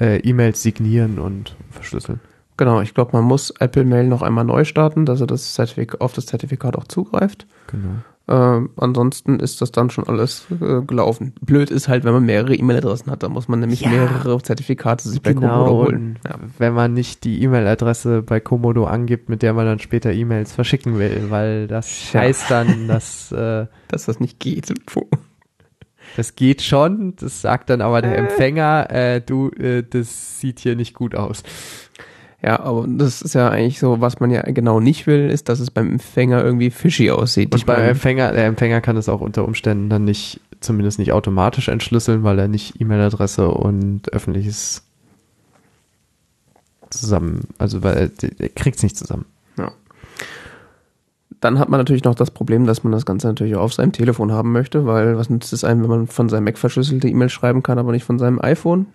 äh, 0.01 0.17
E-Mails 0.19 0.61
signieren 0.61 1.17
und 1.17 1.55
verschlüsseln. 1.71 2.19
Genau, 2.59 2.81
ich 2.81 2.93
glaube, 2.93 3.11
man 3.13 3.23
muss 3.23 3.51
Apple 3.59 3.85
Mail 3.85 4.05
noch 4.05 4.21
einmal 4.21 4.43
neu 4.43 4.65
starten, 4.65 5.05
dass 5.05 5.21
er 5.21 5.27
das 5.27 5.53
Zertifik 5.53 6.01
auf 6.01 6.11
das 6.11 6.25
Zertifikat 6.25 6.75
auch 6.75 6.83
zugreift. 6.83 7.47
Genau. 7.67 7.89
Ähm, 8.27 8.71
ansonsten 8.75 9.39
ist 9.39 9.61
das 9.61 9.71
dann 9.71 9.89
schon 9.89 10.05
alles 10.09 10.45
äh, 10.51 10.81
gelaufen. 10.81 11.33
Blöd 11.39 11.71
ist 11.71 11.87
halt, 11.87 12.03
wenn 12.03 12.11
man 12.13 12.25
mehrere 12.25 12.53
E-Mail-Adressen 12.53 13.09
hat, 13.09 13.23
da 13.23 13.29
muss 13.29 13.47
man 13.47 13.61
nämlich 13.61 13.79
Ja. 13.79 13.89
mehrere 13.89 14.41
Zertifikate 14.43 15.07
sich 15.07 15.21
bei 15.21 15.33
Genau, 15.33 15.63
Komodo 15.63 15.79
und 15.79 15.85
holen. 15.87 16.19
Ja. 16.27 16.35
wenn 16.57 16.73
man 16.73 16.93
nicht 16.93 17.23
die 17.23 17.41
E-Mail-Adresse 17.43 18.21
bei 18.23 18.41
Komodo 18.41 18.83
angibt, 18.85 19.29
mit 19.29 19.41
der 19.41 19.53
man 19.53 19.65
dann 19.65 19.79
später 19.79 20.11
E-Mails 20.11 20.51
verschicken 20.51 20.99
will, 20.99 21.27
weil 21.29 21.67
das 21.67 21.87
Tja. 22.11 22.19
heißt 22.19 22.51
dann, 22.51 22.89
dass 22.89 23.31
äh, 23.31 23.67
Dass 23.87 24.05
das 24.05 24.19
nicht 24.19 24.39
geht. 24.41 24.73
Das 26.17 26.35
geht 26.35 26.61
schon, 26.61 27.15
das 27.15 27.41
sagt 27.41 27.69
dann 27.69 27.81
aber 27.81 28.01
der 28.01 28.17
Empfänger, 28.17 28.87
äh, 28.91 29.21
du, 29.21 29.49
äh, 29.51 29.81
das 29.89 30.39
sieht 30.41 30.59
hier 30.59 30.75
nicht 30.75 30.93
gut 30.93 31.15
aus. 31.15 31.41
Ja, 32.41 32.61
aber 32.61 32.85
das 32.87 33.21
ist 33.21 33.35
ja 33.35 33.49
eigentlich 33.49 33.79
so, 33.79 33.99
was 33.99 34.21
man 34.21 34.31
ja 34.31 34.41
genau 34.43 34.79
nicht 34.79 35.07
will, 35.07 35.29
ist, 35.29 35.49
dass 35.49 35.59
es 35.59 35.71
beim 35.71 35.91
Empfänger 35.91 36.43
irgendwie 36.43 36.69
fishy 36.69 37.11
aussieht. 37.11 37.51
Und 37.51 37.57
Ich 37.57 37.65
beim 37.65 37.81
Empfänger, 37.81 38.31
der 38.31 38.45
Empfänger 38.45 38.79
kann 38.79 38.95
es 38.95 39.09
auch 39.09 39.19
unter 39.19 39.45
Umständen 39.45 39.89
dann 39.89 40.05
nicht, 40.05 40.39
zumindest 40.61 40.99
nicht 40.99 41.11
automatisch 41.11 41.67
entschlüsseln, 41.67 42.23
weil 42.23 42.39
er 42.39 42.47
nicht 42.47 42.79
E-Mail-Adresse 42.79 43.49
und 43.49 44.13
öffentliches 44.13 44.83
zusammen, 46.89 47.41
also 47.57 47.83
weil 47.83 47.97
er, 47.97 48.31
er 48.39 48.49
kriegt 48.49 48.77
es 48.77 48.83
nicht 48.83 48.97
zusammen. 48.97 49.25
Ja. 49.57 49.71
Dann 51.41 51.59
hat 51.59 51.69
man 51.69 51.79
natürlich 51.79 52.03
noch 52.03 52.15
das 52.15 52.31
Problem, 52.31 52.65
dass 52.65 52.83
man 52.83 52.91
das 52.91 53.05
Ganze 53.05 53.27
natürlich 53.27 53.55
auch 53.55 53.63
auf 53.63 53.73
seinem 53.73 53.91
Telefon 53.91 54.31
haben 54.31 54.51
möchte, 54.53 54.85
weil 54.85 55.17
was 55.17 55.29
nützt 55.29 55.51
es 55.51 55.63
einem, 55.65 55.83
wenn 55.83 55.89
man 55.89 56.07
von 56.07 56.29
seinem 56.29 56.45
Mac 56.45 56.57
verschlüsselte 56.57 57.09
E-Mail 57.09 57.29
schreiben 57.29 57.63
kann, 57.63 57.79
aber 57.79 57.91
nicht 57.91 58.05
von 58.05 58.17
seinem 58.17 58.41
iPhone? 58.41 58.87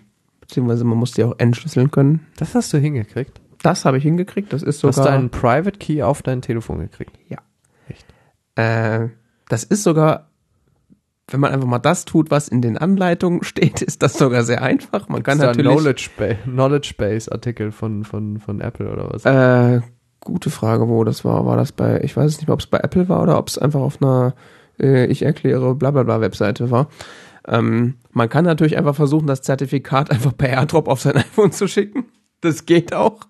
Beziehungsweise 0.47 0.85
man 0.85 0.99
muss 0.99 1.13
die 1.13 1.25
auch 1.25 1.35
entschlüsseln 1.39 1.91
können. 1.91 2.27
Das 2.37 2.55
hast 2.55 2.73
du 2.73 2.79
hingekriegt. 2.79 3.41
Das 3.63 3.87
habe 3.87 3.97
ich 3.97 4.03
hingekriegt. 4.03 4.53
Das 4.53 4.63
ist 4.63 4.83
Du 4.83 4.89
hast 4.89 4.97
sogar. 4.97 5.13
deinen 5.13 5.31
Private 5.31 5.79
Key 5.79 6.03
auf 6.03 6.21
dein 6.21 6.43
Telefon 6.43 6.81
gekriegt. 6.81 7.19
Äh, 8.57 9.09
das 9.49 9.65
ist 9.65 9.83
sogar, 9.83 10.29
wenn 11.29 11.41
man 11.41 11.53
einfach 11.53 11.67
mal 11.67 11.79
das 11.79 12.05
tut, 12.05 12.31
was 12.31 12.49
in 12.49 12.61
den 12.63 12.77
Anleitungen 12.79 13.43
steht, 13.43 13.83
ist 13.83 14.03
das 14.03 14.19
sogar 14.19 14.45
sehr 14.45 14.63
einfach. 14.63 15.09
Man 15.09 15.23
kann 15.23 15.39
natürlich. 15.39 15.73
Knowledge, 15.73 16.11
ba 16.17 16.35
Knowledge 16.45 16.95
Base 16.97 17.33
Artikel 17.33 17.73
von, 17.73 18.05
von, 18.05 18.39
von 18.39 18.61
Apple 18.61 18.93
oder 18.93 19.09
was? 19.11 19.25
Äh, 19.25 19.81
gute 20.21 20.51
Frage, 20.51 20.89
wo 20.89 21.03
das 21.05 21.25
war. 21.25 21.47
War 21.47 21.57
das 21.57 21.73
bei, 21.73 22.01
ich 22.03 22.17
weiß 22.17 22.31
es 22.31 22.39
nicht 22.39 22.49
mehr, 22.49 22.55
ob 22.55 22.61
es 22.61 22.67
bei 22.67 22.79
Apple 22.79 23.09
war 23.09 23.23
oder 23.23 23.39
ob 23.39 23.49
es 23.49 23.59
einfach 23.59 23.81
auf 23.81 24.01
einer 24.03 24.35
äh, 24.79 25.07
Ich 25.07 25.23
erkläre 25.23 25.75
blablabla 25.75 26.21
Webseite 26.21 26.71
war. 26.71 26.89
Ähm, 27.47 27.95
man 28.13 28.29
kann 28.29 28.45
natürlich 28.45 28.77
einfach 28.77 28.95
versuchen, 28.95 29.27
das 29.27 29.43
Zertifikat 29.43 30.11
einfach 30.11 30.37
per 30.37 30.49
AirDrop 30.49 30.89
auf 30.89 31.01
sein 31.01 31.17
iPhone 31.17 31.53
zu 31.53 31.69
schicken. 31.69 32.07
Das 32.41 32.67
geht 32.67 32.95
auch. 32.95 33.21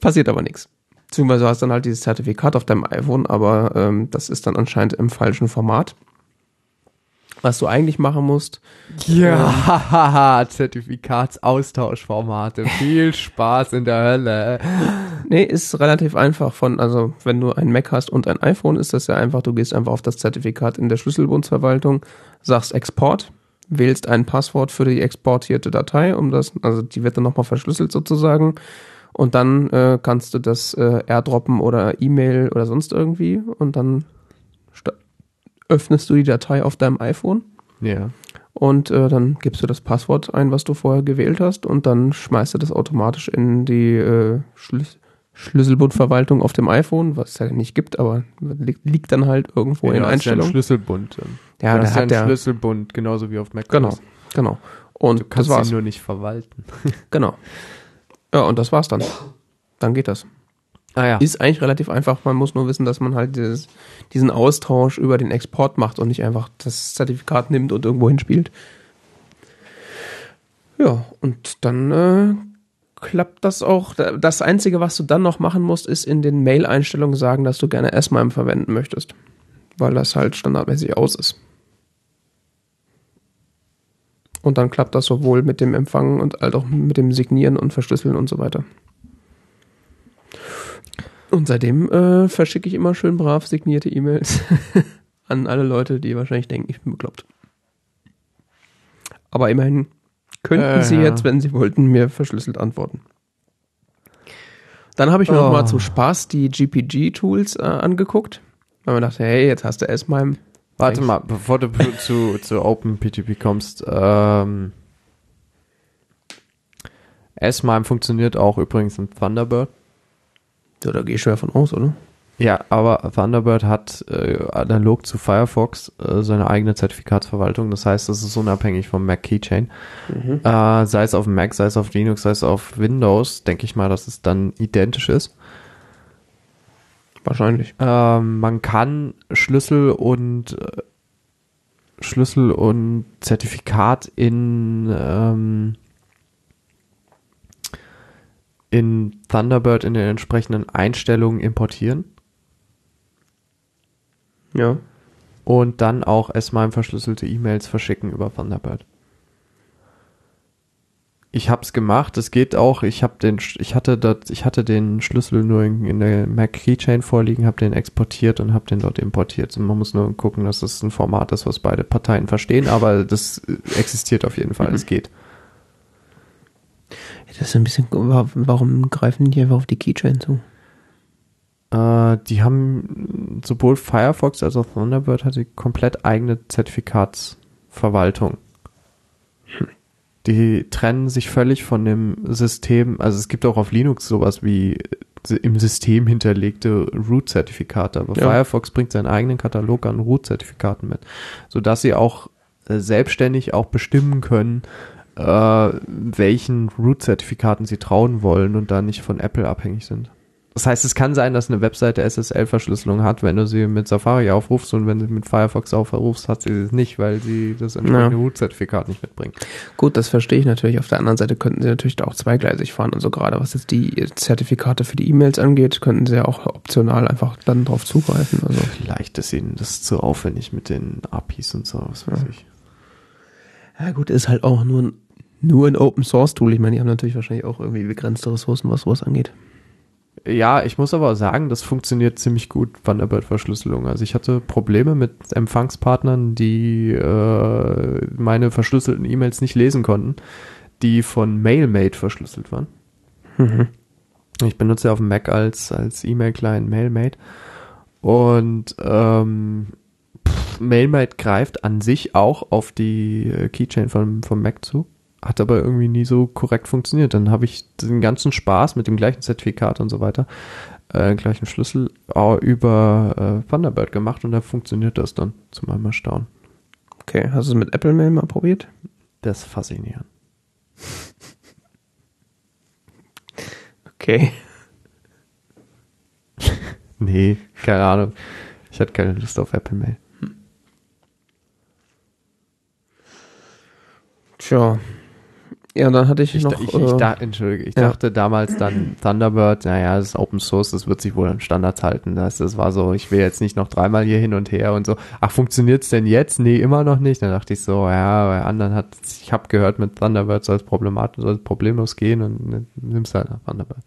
Passiert 0.00 0.28
aber 0.28 0.42
nichts. 0.42 0.68
Beziehungsweise 1.08 1.46
hast 1.46 1.60
dann 1.60 1.72
halt 1.72 1.84
dieses 1.84 2.00
Zertifikat 2.00 2.56
auf 2.56 2.64
deinem 2.64 2.84
iPhone, 2.84 3.26
aber 3.26 3.72
ähm, 3.74 4.10
das 4.10 4.30
ist 4.30 4.46
dann 4.46 4.56
anscheinend 4.56 4.94
im 4.94 5.10
falschen 5.10 5.48
Format. 5.48 5.94
Was 7.42 7.58
du 7.58 7.66
eigentlich 7.66 7.98
machen 7.98 8.24
musst, 8.24 8.60
Ja, 9.06 10.44
Zertifikatsaustauschformate. 10.48 12.66
Viel 12.66 13.12
Spaß 13.14 13.72
in 13.72 13.84
der 13.84 14.04
Hölle. 14.04 14.58
Nee, 15.28 15.42
ist 15.42 15.80
relativ 15.80 16.14
einfach 16.14 16.52
von, 16.52 16.78
also 16.78 17.12
wenn 17.24 17.40
du 17.40 17.52
ein 17.52 17.72
Mac 17.72 17.90
hast 17.90 18.10
und 18.10 18.28
ein 18.28 18.40
iPhone, 18.42 18.76
ist 18.76 18.92
das 18.92 19.08
ja 19.08 19.16
einfach, 19.16 19.42
du 19.42 19.52
gehst 19.52 19.74
einfach 19.74 19.92
auf 19.92 20.02
das 20.02 20.18
Zertifikat 20.18 20.78
in 20.78 20.88
der 20.88 20.96
Schlüsselbundsverwaltung, 20.96 22.04
sagst 22.42 22.74
Export, 22.74 23.32
wählst 23.68 24.08
ein 24.08 24.24
Passwort 24.24 24.70
für 24.70 24.84
die 24.84 25.00
exportierte 25.00 25.70
Datei, 25.70 26.14
um 26.14 26.30
das, 26.30 26.52
also 26.62 26.82
die 26.82 27.02
wird 27.02 27.16
dann 27.16 27.24
nochmal 27.24 27.44
verschlüsselt 27.44 27.90
sozusagen 27.90 28.54
und 29.12 29.34
dann 29.34 29.68
äh, 29.70 29.98
kannst 30.02 30.34
du 30.34 30.38
das 30.38 30.74
äh, 30.74 31.02
airdroppen 31.06 31.60
oder 31.60 32.00
E-Mail 32.00 32.48
oder 32.48 32.66
sonst 32.66 32.92
irgendwie 32.92 33.42
und 33.58 33.76
dann 33.76 34.04
öffnest 35.68 36.08
du 36.10 36.14
die 36.14 36.22
Datei 36.24 36.62
auf 36.62 36.76
deinem 36.76 37.00
iPhone 37.00 37.42
Ja. 37.80 38.10
und 38.52 38.90
äh, 38.90 39.08
dann 39.08 39.36
gibst 39.40 39.62
du 39.62 39.66
das 39.66 39.80
Passwort 39.80 40.34
ein, 40.34 40.50
was 40.50 40.64
du 40.64 40.74
vorher 40.74 41.02
gewählt 41.02 41.40
hast 41.40 41.66
und 41.66 41.86
dann 41.86 42.12
schmeißt 42.12 42.54
du 42.54 42.58
das 42.58 42.72
automatisch 42.72 43.28
in 43.28 43.64
die 43.64 43.96
äh, 43.96 44.40
Schlüs 44.54 44.98
Schlüsselbundverwaltung 45.34 46.42
auf 46.42 46.52
dem 46.52 46.68
iPhone, 46.68 47.16
was 47.16 47.30
es 47.30 47.38
ja 47.38 47.46
nicht 47.50 47.74
gibt, 47.74 47.98
aber 47.98 48.22
liegt, 48.40 48.84
liegt 48.84 49.12
dann 49.12 49.24
halt 49.26 49.48
irgendwo 49.56 49.86
in 49.88 49.94
ist 49.94 50.00
ja 50.00 50.06
ein 50.06 50.12
Einstellungen. 50.12 50.50
Schlüsselbund. 50.50 51.16
ähm. 51.22 51.38
Ja, 51.62 51.74
ein 51.74 51.94
hat 51.94 52.10
der, 52.10 52.24
Schlüsselbund, 52.24 52.92
genauso 52.92 53.30
wie 53.30 53.38
auf 53.38 53.54
Mac. 53.54 53.66
genau, 53.70 53.96
genau. 54.34 54.58
Und 54.92 55.20
Du 55.20 55.24
kannst 55.24 55.48
das 55.50 55.56
war's. 55.56 55.68
ihn 55.68 55.72
nur 55.72 55.82
nicht 55.82 56.00
verwalten. 56.02 56.64
Genau. 57.10 57.34
Ja, 58.34 58.42
und 58.42 58.58
das 58.58 58.72
war's 58.72 58.88
dann. 58.88 59.02
Dann 59.78 59.94
geht 59.94 60.06
das. 60.08 60.26
Ah 60.94 61.06
ja. 61.06 61.16
Ist 61.18 61.40
eigentlich 61.40 61.62
relativ 61.62 61.88
einfach. 61.88 62.24
Man 62.24 62.36
muss 62.36 62.54
nur 62.54 62.66
wissen, 62.66 62.84
dass 62.84 63.00
man 63.00 63.14
halt 63.14 63.36
dieses, 63.36 63.68
diesen 64.12 64.30
Austausch 64.30 64.98
über 64.98 65.18
den 65.18 65.30
Export 65.30 65.78
macht 65.78 65.98
und 65.98 66.08
nicht 66.08 66.22
einfach 66.22 66.48
das 66.58 66.94
Zertifikat 66.94 67.50
nimmt 67.50 67.72
und 67.72 67.84
irgendwo 67.84 68.08
hinspielt. 68.08 68.50
Ja, 70.78 71.04
und 71.20 71.64
dann 71.64 71.92
äh, 71.92 72.34
klappt 73.00 73.44
das 73.44 73.62
auch. 73.62 73.94
Das 73.94 74.42
Einzige, 74.42 74.80
was 74.80 74.96
du 74.96 75.02
dann 75.02 75.22
noch 75.22 75.38
machen 75.38 75.62
musst, 75.62 75.86
ist 75.86 76.04
in 76.04 76.22
den 76.22 76.42
Mail-Einstellungen 76.42 77.16
sagen, 77.16 77.44
dass 77.44 77.58
du 77.58 77.68
gerne 77.68 77.92
S-MIME 77.92 78.30
verwenden 78.30 78.72
möchtest. 78.72 79.14
Weil 79.78 79.94
das 79.94 80.16
halt 80.16 80.36
standardmäßig 80.36 80.96
aus 80.96 81.14
ist. 81.14 81.38
Und 84.42 84.58
dann 84.58 84.70
klappt 84.70 84.94
das 84.94 85.06
sowohl 85.06 85.42
mit 85.42 85.60
dem 85.60 85.72
Empfangen 85.72 86.20
und 86.20 86.42
als 86.42 86.54
auch 86.54 86.66
mit 86.66 86.96
dem 86.96 87.12
Signieren 87.12 87.56
und 87.56 87.72
Verschlüsseln 87.72 88.16
und 88.16 88.28
so 88.28 88.38
weiter. 88.38 88.64
Und 91.32 91.48
seitdem 91.48 91.90
äh, 91.90 92.28
verschicke 92.28 92.68
ich 92.68 92.74
immer 92.74 92.94
schön 92.94 93.16
brav 93.16 93.46
signierte 93.46 93.88
E-Mails 93.88 94.40
an 95.26 95.46
alle 95.46 95.62
Leute, 95.62 95.98
die 95.98 96.14
wahrscheinlich 96.14 96.46
denken, 96.48 96.68
ich 96.70 96.80
bin 96.82 96.92
bekloppt. 96.92 97.24
Aber 99.30 99.48
immerhin 99.50 99.86
könnten 100.42 100.80
Äh, 100.80 100.84
sie 100.84 100.96
ja. 100.96 101.02
jetzt, 101.04 101.24
wenn 101.24 101.40
sie 101.40 101.52
wollten, 101.52 101.86
mir 101.86 102.10
verschlüsselt 102.10 102.58
antworten. 102.58 103.00
Dann 104.96 105.10
habe 105.10 105.22
ich 105.22 105.30
mir 105.30 105.36
noch 105.36 105.48
Oh. 105.48 105.52
mal 105.52 105.64
zum 105.64 105.80
Spaß 105.80 106.28
die 106.28 106.50
GPG-Tools 106.50 107.56
äh, 107.56 107.62
angeguckt, 107.62 108.42
weil 108.84 108.94
man 108.94 109.02
dachte, 109.02 109.24
hey, 109.24 109.46
jetzt 109.46 109.64
hast 109.64 109.80
du 109.80 109.88
S-MIME. 109.88 110.36
Warte 110.76 111.00
mal, 111.00 111.20
bevor 111.20 111.58
du 111.58 111.70
zu, 111.98 112.38
zu 112.42 112.62
OpenPTP 112.62 113.38
kommst, 113.40 113.82
ähm, 113.86 114.72
S-MIME 117.36 117.84
funktioniert 117.84 118.36
auch 118.36 118.58
übrigens 118.58 118.98
in 118.98 119.08
Thunderbird. 119.10 119.70
Ja, 120.84 120.92
da 120.92 121.02
gehe 121.02 121.16
ich 121.16 121.22
schwer 121.22 121.36
von 121.36 121.50
aus, 121.50 121.72
oder? 121.72 121.92
Ja, 122.38 122.64
aber 122.70 123.12
Thunderbird 123.14 123.62
hat 123.62 124.04
äh, 124.08 124.38
analog 124.52 125.06
zu 125.06 125.18
Firefox 125.18 125.92
äh, 125.98 126.22
seine 126.22 126.48
eigene 126.48 126.74
Zertifikatsverwaltung. 126.74 127.70
Das 127.70 127.86
heißt, 127.86 128.08
das 128.08 128.22
ist 128.22 128.36
unabhängig 128.36 128.88
vom 128.88 129.06
Mac 129.06 129.22
Keychain. 129.22 129.70
Mhm. 130.08 130.40
Äh, 130.42 130.86
sei 130.86 131.04
es 131.04 131.14
auf 131.14 131.26
Mac, 131.26 131.54
sei 131.54 131.66
es 131.66 131.76
auf 131.76 131.92
Linux, 131.92 132.22
sei 132.22 132.30
es 132.30 132.42
auf 132.42 132.78
Windows, 132.78 133.44
denke 133.44 133.64
ich 133.64 133.76
mal, 133.76 133.88
dass 133.88 134.08
es 134.08 134.22
dann 134.22 134.54
identisch 134.58 135.08
ist. 135.08 135.36
Wahrscheinlich. 137.24 137.74
Ähm, 137.78 138.40
man 138.40 138.62
kann 138.62 139.14
Schlüssel 139.30 139.90
und 139.90 140.58
äh, 140.58 140.82
Schlüssel 142.00 142.50
und 142.50 143.04
Zertifikat 143.20 144.10
in 144.16 144.92
ähm, 144.92 145.74
in 148.72 149.20
Thunderbird 149.28 149.84
in 149.84 149.94
den 149.94 150.08
entsprechenden 150.08 150.68
Einstellungen 150.68 151.40
importieren 151.40 152.04
Ja. 154.54 154.78
und 155.44 155.80
dann 155.80 156.02
auch 156.02 156.34
erstmal 156.34 156.72
verschlüsselte 156.72 157.26
E-Mails 157.26 157.66
verschicken 157.66 158.10
über 158.10 158.34
Thunderbird. 158.34 158.84
Ich 161.34 161.48
hab's 161.48 161.72
gemacht, 161.72 162.18
es 162.18 162.30
geht 162.30 162.54
auch, 162.56 162.82
ich 162.82 163.02
hab 163.02 163.18
den 163.20 163.38
ich 163.58 163.74
hatte 163.74 163.96
dort 163.96 164.28
ich 164.28 164.44
hatte 164.44 164.64
den 164.64 165.00
Schlüssel 165.00 165.42
nur 165.44 165.64
in, 165.64 165.84
in 165.86 165.98
der 165.98 166.26
Mac 166.26 166.52
Keychain 166.52 167.00
vorliegen, 167.00 167.46
habe 167.46 167.56
den 167.56 167.72
exportiert 167.72 168.38
und 168.40 168.52
habe 168.52 168.66
den 168.66 168.80
dort 168.80 168.98
importiert. 168.98 169.56
Und 169.56 169.66
man 169.66 169.78
muss 169.78 169.94
nur 169.94 170.14
gucken, 170.14 170.44
dass 170.44 170.60
das 170.60 170.82
ein 170.82 170.90
Format 170.90 171.32
ist, 171.32 171.46
was 171.46 171.58
beide 171.58 171.84
Parteien 171.84 172.26
verstehen, 172.26 172.68
aber 172.68 173.04
das 173.04 173.38
existiert 173.78 174.26
auf 174.26 174.36
jeden 174.36 174.52
Fall, 174.52 174.68
Mhm. 174.68 174.74
es 174.74 174.84
geht. 174.84 175.10
Das 177.38 177.48
ist 177.48 177.56
ein 177.56 177.64
bisschen, 177.64 177.86
warum 177.90 178.90
greifen 178.90 179.30
die 179.30 179.40
einfach 179.40 179.56
auf 179.56 179.66
die 179.66 179.78
Keychain 179.78 180.20
zu? 180.20 180.38
Äh, 181.70 182.18
die 182.26 182.42
haben 182.42 183.40
sowohl 183.44 183.76
Firefox 183.76 184.42
als 184.42 184.56
auch 184.56 184.66
Thunderbird 184.66 185.24
hat 185.24 185.36
die 185.36 185.46
komplett 185.46 186.04
eigene 186.04 186.46
Zertifikatsverwaltung. 186.48 188.36
Die 190.26 190.68
trennen 190.70 191.08
sich 191.08 191.30
völlig 191.30 191.64
von 191.64 191.84
dem 191.84 192.16
System, 192.28 193.00
also 193.00 193.18
es 193.18 193.26
gibt 193.28 193.44
auch 193.44 193.56
auf 193.56 193.72
Linux 193.72 194.06
sowas 194.06 194.42
wie 194.42 194.74
äh, 195.28 195.34
im 195.42 195.58
System 195.58 196.06
hinterlegte 196.06 196.86
Root-Zertifikate, 196.94 198.00
aber 198.00 198.14
Ja. 198.16 198.30
Firefox 198.30 198.70
bringt 198.70 198.92
seinen 198.92 199.06
eigenen 199.08 199.36
Katalog 199.38 199.84
an 199.86 199.98
Root-Zertifikaten 199.98 200.88
mit, 200.88 201.00
sodass 201.48 201.82
sie 201.82 201.94
auch 201.94 202.28
äh, 202.68 202.78
selbstständig 202.78 203.52
auch 203.52 203.66
bestimmen 203.66 204.20
können, 204.20 204.62
äh, 205.16 205.70
welchen 205.86 206.68
Root-Zertifikaten 206.78 207.66
sie 207.66 207.76
trauen 207.78 208.22
wollen 208.22 208.56
und 208.56 208.70
da 208.70 208.82
nicht 208.82 209.02
von 209.02 209.20
Apple 209.20 209.48
abhängig 209.48 209.86
sind. 209.86 210.10
Das 210.54 210.66
heißt, 210.66 210.84
es 210.84 210.94
kann 210.94 211.14
sein, 211.14 211.32
dass 211.32 211.48
eine 211.50 211.62
Webseite 211.62 212.02
SSL-Verschlüsselung 212.02 213.02
hat, 213.02 213.22
wenn 213.22 213.36
du 213.36 213.46
sie 213.46 213.66
mit 213.66 213.88
Safari 213.88 214.30
aufrufst 214.30 214.74
und 214.74 214.86
wenn 214.86 214.98
du 214.98 215.06
mit 215.06 215.26
Firefox 215.26 215.72
aufrufst, 215.72 216.28
hat 216.28 216.42
sie 216.42 216.50
es 216.50 216.72
nicht, 216.72 216.98
weil 216.98 217.20
sie 217.22 217.56
das 217.58 217.74
entsprechende 217.76 218.14
Ja. 218.16 218.22
Root-Zertifikat 218.22 218.86
nicht 218.88 219.00
mitbringt. 219.00 219.34
Gut, 219.78 219.96
das 219.96 220.10
verstehe 220.10 220.38
ich 220.38 220.44
natürlich. 220.44 220.78
Auf 220.78 220.88
der 220.88 220.98
anderen 220.98 221.16
Seite 221.16 221.36
könnten 221.36 221.62
sie 221.62 221.68
natürlich 221.68 221.96
da 221.96 222.04
auch 222.04 222.14
zweigleisig 222.14 222.74
fahren. 222.74 222.92
Also 222.92 223.08
gerade 223.08 223.40
was 223.40 223.54
jetzt 223.54 223.70
die 223.70 223.94
Zertifikate 224.14 224.84
für 224.84 224.96
die 224.96 225.08
E-Mails 225.08 225.38
angeht, 225.38 225.80
könnten 225.80 226.04
sie 226.04 226.16
ja 226.16 226.26
auch 226.26 226.44
optional 226.44 227.08
einfach 227.08 227.36
dann 227.46 227.64
drauf 227.64 227.86
zugreifen. 227.86 228.40
Also 228.46 228.60
Vielleicht 228.60 229.16
ist 229.16 229.32
ihnen 229.32 229.54
das 229.56 229.80
zu 229.82 230.00
aufwendig 230.00 230.52
mit 230.52 230.68
den 230.68 231.00
APIs 231.10 231.54
und 231.54 231.66
so, 231.66 231.82
was 231.88 232.06
weiß 232.06 232.20
Ja. 232.20 232.26
ich. 232.28 232.44
Ja 233.80 233.90
gut, 233.92 234.10
ist 234.10 234.28
halt 234.28 234.44
auch 234.44 234.64
nur 234.64 234.82
ein, 234.82 234.92
nur 235.42 235.66
ein 235.66 235.76
Open 235.76 236.04
Source 236.04 236.34
Tool. 236.34 236.52
Ich 236.52 236.60
meine, 236.60 236.76
die 236.76 236.80
haben 236.80 236.86
natürlich 236.86 237.14
wahrscheinlich 237.14 237.44
auch 237.44 237.60
irgendwie 237.60 237.84
begrenzte 237.84 238.32
Ressourcen, 238.32 238.70
was 238.70 238.82
sowas 238.82 239.02
angeht. 239.02 239.32
Ja, 240.26 240.62
ich 240.62 240.78
muss 240.78 240.94
aber 240.94 241.16
sagen, 241.16 241.48
das 241.48 241.62
funktioniert 241.62 242.18
ziemlich 242.18 242.48
gut, 242.48 242.84
Thunderbird-Verschlüsselung. 242.84 243.88
Also 243.88 244.04
ich 244.04 244.14
hatte 244.14 244.40
Probleme 244.40 244.94
mit 244.94 245.12
Empfangspartnern, 245.32 246.34
die 246.34 246.92
äh, 246.92 248.06
meine 248.16 248.50
verschlüsselten 248.50 249.04
E-Mails 249.04 249.40
nicht 249.40 249.56
lesen 249.56 249.82
konnten, 249.82 250.16
die 250.82 251.02
von 251.02 251.42
MailMate 251.42 251.98
verschlüsselt 251.98 252.52
waren. 252.52 252.68
Mhm. 253.38 253.68
Ich 254.44 254.58
benutze 254.58 254.88
ja 254.88 254.92
auf 254.92 254.98
dem 254.98 255.08
Mac 255.08 255.28
als, 255.28 255.72
als 255.72 256.04
E-Mail-Client 256.04 256.68
MailMate. 256.68 257.18
Und 258.00 258.76
ähm, 258.80 259.68
pff, 260.26 260.60
MailMate 260.60 261.16
greift 261.16 261.64
an 261.64 261.80
sich 261.80 262.14
auch 262.14 262.52
auf 262.52 262.70
die 262.70 263.48
Keychain 263.52 263.88
vom, 263.88 264.22
vom 264.22 264.42
Mac 264.42 264.64
zu. 264.64 264.86
Hat 265.24 265.40
aber 265.40 265.58
irgendwie 265.58 265.88
nie 265.88 266.04
so 266.04 266.26
korrekt 266.26 266.66
funktioniert. 266.68 267.14
Dann 267.14 267.30
habe 267.30 267.44
ich 267.44 267.64
den 267.76 268.00
ganzen 268.00 268.32
Spaß 268.32 268.76
mit 268.76 268.86
dem 268.88 268.96
gleichen 268.96 269.22
Zertifikat 269.22 269.80
und 269.80 269.88
so 269.88 270.00
weiter, 270.00 270.26
äh, 270.92 271.14
gleichen 271.14 271.46
Schlüssel 271.46 271.90
über 272.40 273.42
äh, 273.44 273.48
Thunderbird 273.48 273.92
gemacht 273.92 274.24
und 274.24 274.32
da 274.32 274.40
funktioniert 274.40 274.98
das 274.98 275.14
dann 275.14 275.34
zu 275.52 275.66
meinem 275.66 275.86
Erstaunen. 275.86 276.26
Okay, 277.00 277.30
hast 277.32 277.46
du 277.48 277.52
es 277.52 277.58
mit 277.58 277.74
Apple 277.74 277.92
Mail 277.92 278.10
mal 278.10 278.26
probiert? 278.26 278.68
Das 279.22 279.38
ist 279.40 279.46
faszinierend. 279.46 280.06
Okay. 284.02 284.32
Nee, 286.98 287.36
keine 287.62 287.84
Ahnung. 287.84 288.12
Ich 288.70 288.80
hatte 288.80 288.92
keine 288.92 289.12
Lust 289.12 289.38
auf 289.38 289.52
Apple 289.52 289.76
Mail. 289.76 289.96
Tja. 294.38 294.78
Ja, 295.74 295.88
dann 295.90 296.06
hatte 296.06 296.22
ich, 296.22 296.34
Ich, 296.34 296.44
noch. 296.44 296.52
ich, 296.60 296.68
ich, 296.68 296.74
äh, 296.74 296.96
da, 296.98 297.14
Entschuldige, 297.14 297.64
ich 297.64 297.74
ja. 297.74 297.88
dachte 297.88 298.12
damals 298.12 298.56
dann 298.58 298.94
Thunderbird, 299.00 299.64
naja, 299.64 299.96
das 299.96 300.08
ist 300.08 300.16
Open 300.16 300.38
Source, 300.38 300.70
das 300.72 300.86
wird 300.86 301.00
sich 301.00 301.14
wohl 301.16 301.28
an 301.28 301.40
Standards 301.40 301.82
halten. 301.82 302.14
Das, 302.14 302.36
das 302.38 302.58
war 302.58 302.72
so, 302.72 302.92
ich 302.92 303.10
will 303.10 303.20
jetzt 303.20 303.40
nicht 303.40 303.56
noch 303.56 303.68
dreimal 303.68 304.04
hier 304.04 304.18
hin 304.18 304.34
und 304.34 304.52
her 304.52 304.74
und 304.74 304.84
so. 304.84 304.96
Ach, 305.22 305.30
funktioniert's 305.30 305.88
denn 305.88 306.04
jetzt? 306.06 306.38
Nee, 306.40 306.56
immer 306.56 306.84
noch 306.84 306.98
nicht. 306.98 307.22
Dann 307.22 307.30
dachte 307.30 307.54
ich 307.54 307.62
so, 307.62 307.88
ja, 307.88 308.26
bei 308.28 308.42
anderen 308.42 308.74
hat, 308.74 308.88
ich 309.22 309.32
habe 309.32 309.48
gehört, 309.48 309.78
mit 309.78 309.96
Thunderbird 309.98 310.44
soll 310.44 310.56
es 310.56 310.62
problematisch, 310.62 311.22
soll 311.22 311.34
es 311.36 311.42
problemlos 311.42 311.96
gehen 311.96 312.20
und 312.20 312.46
ne, 312.50 312.64
nimmst 312.76 313.14
halt 313.14 313.30
nach 313.30 313.40
Thunderbird. 313.46 313.80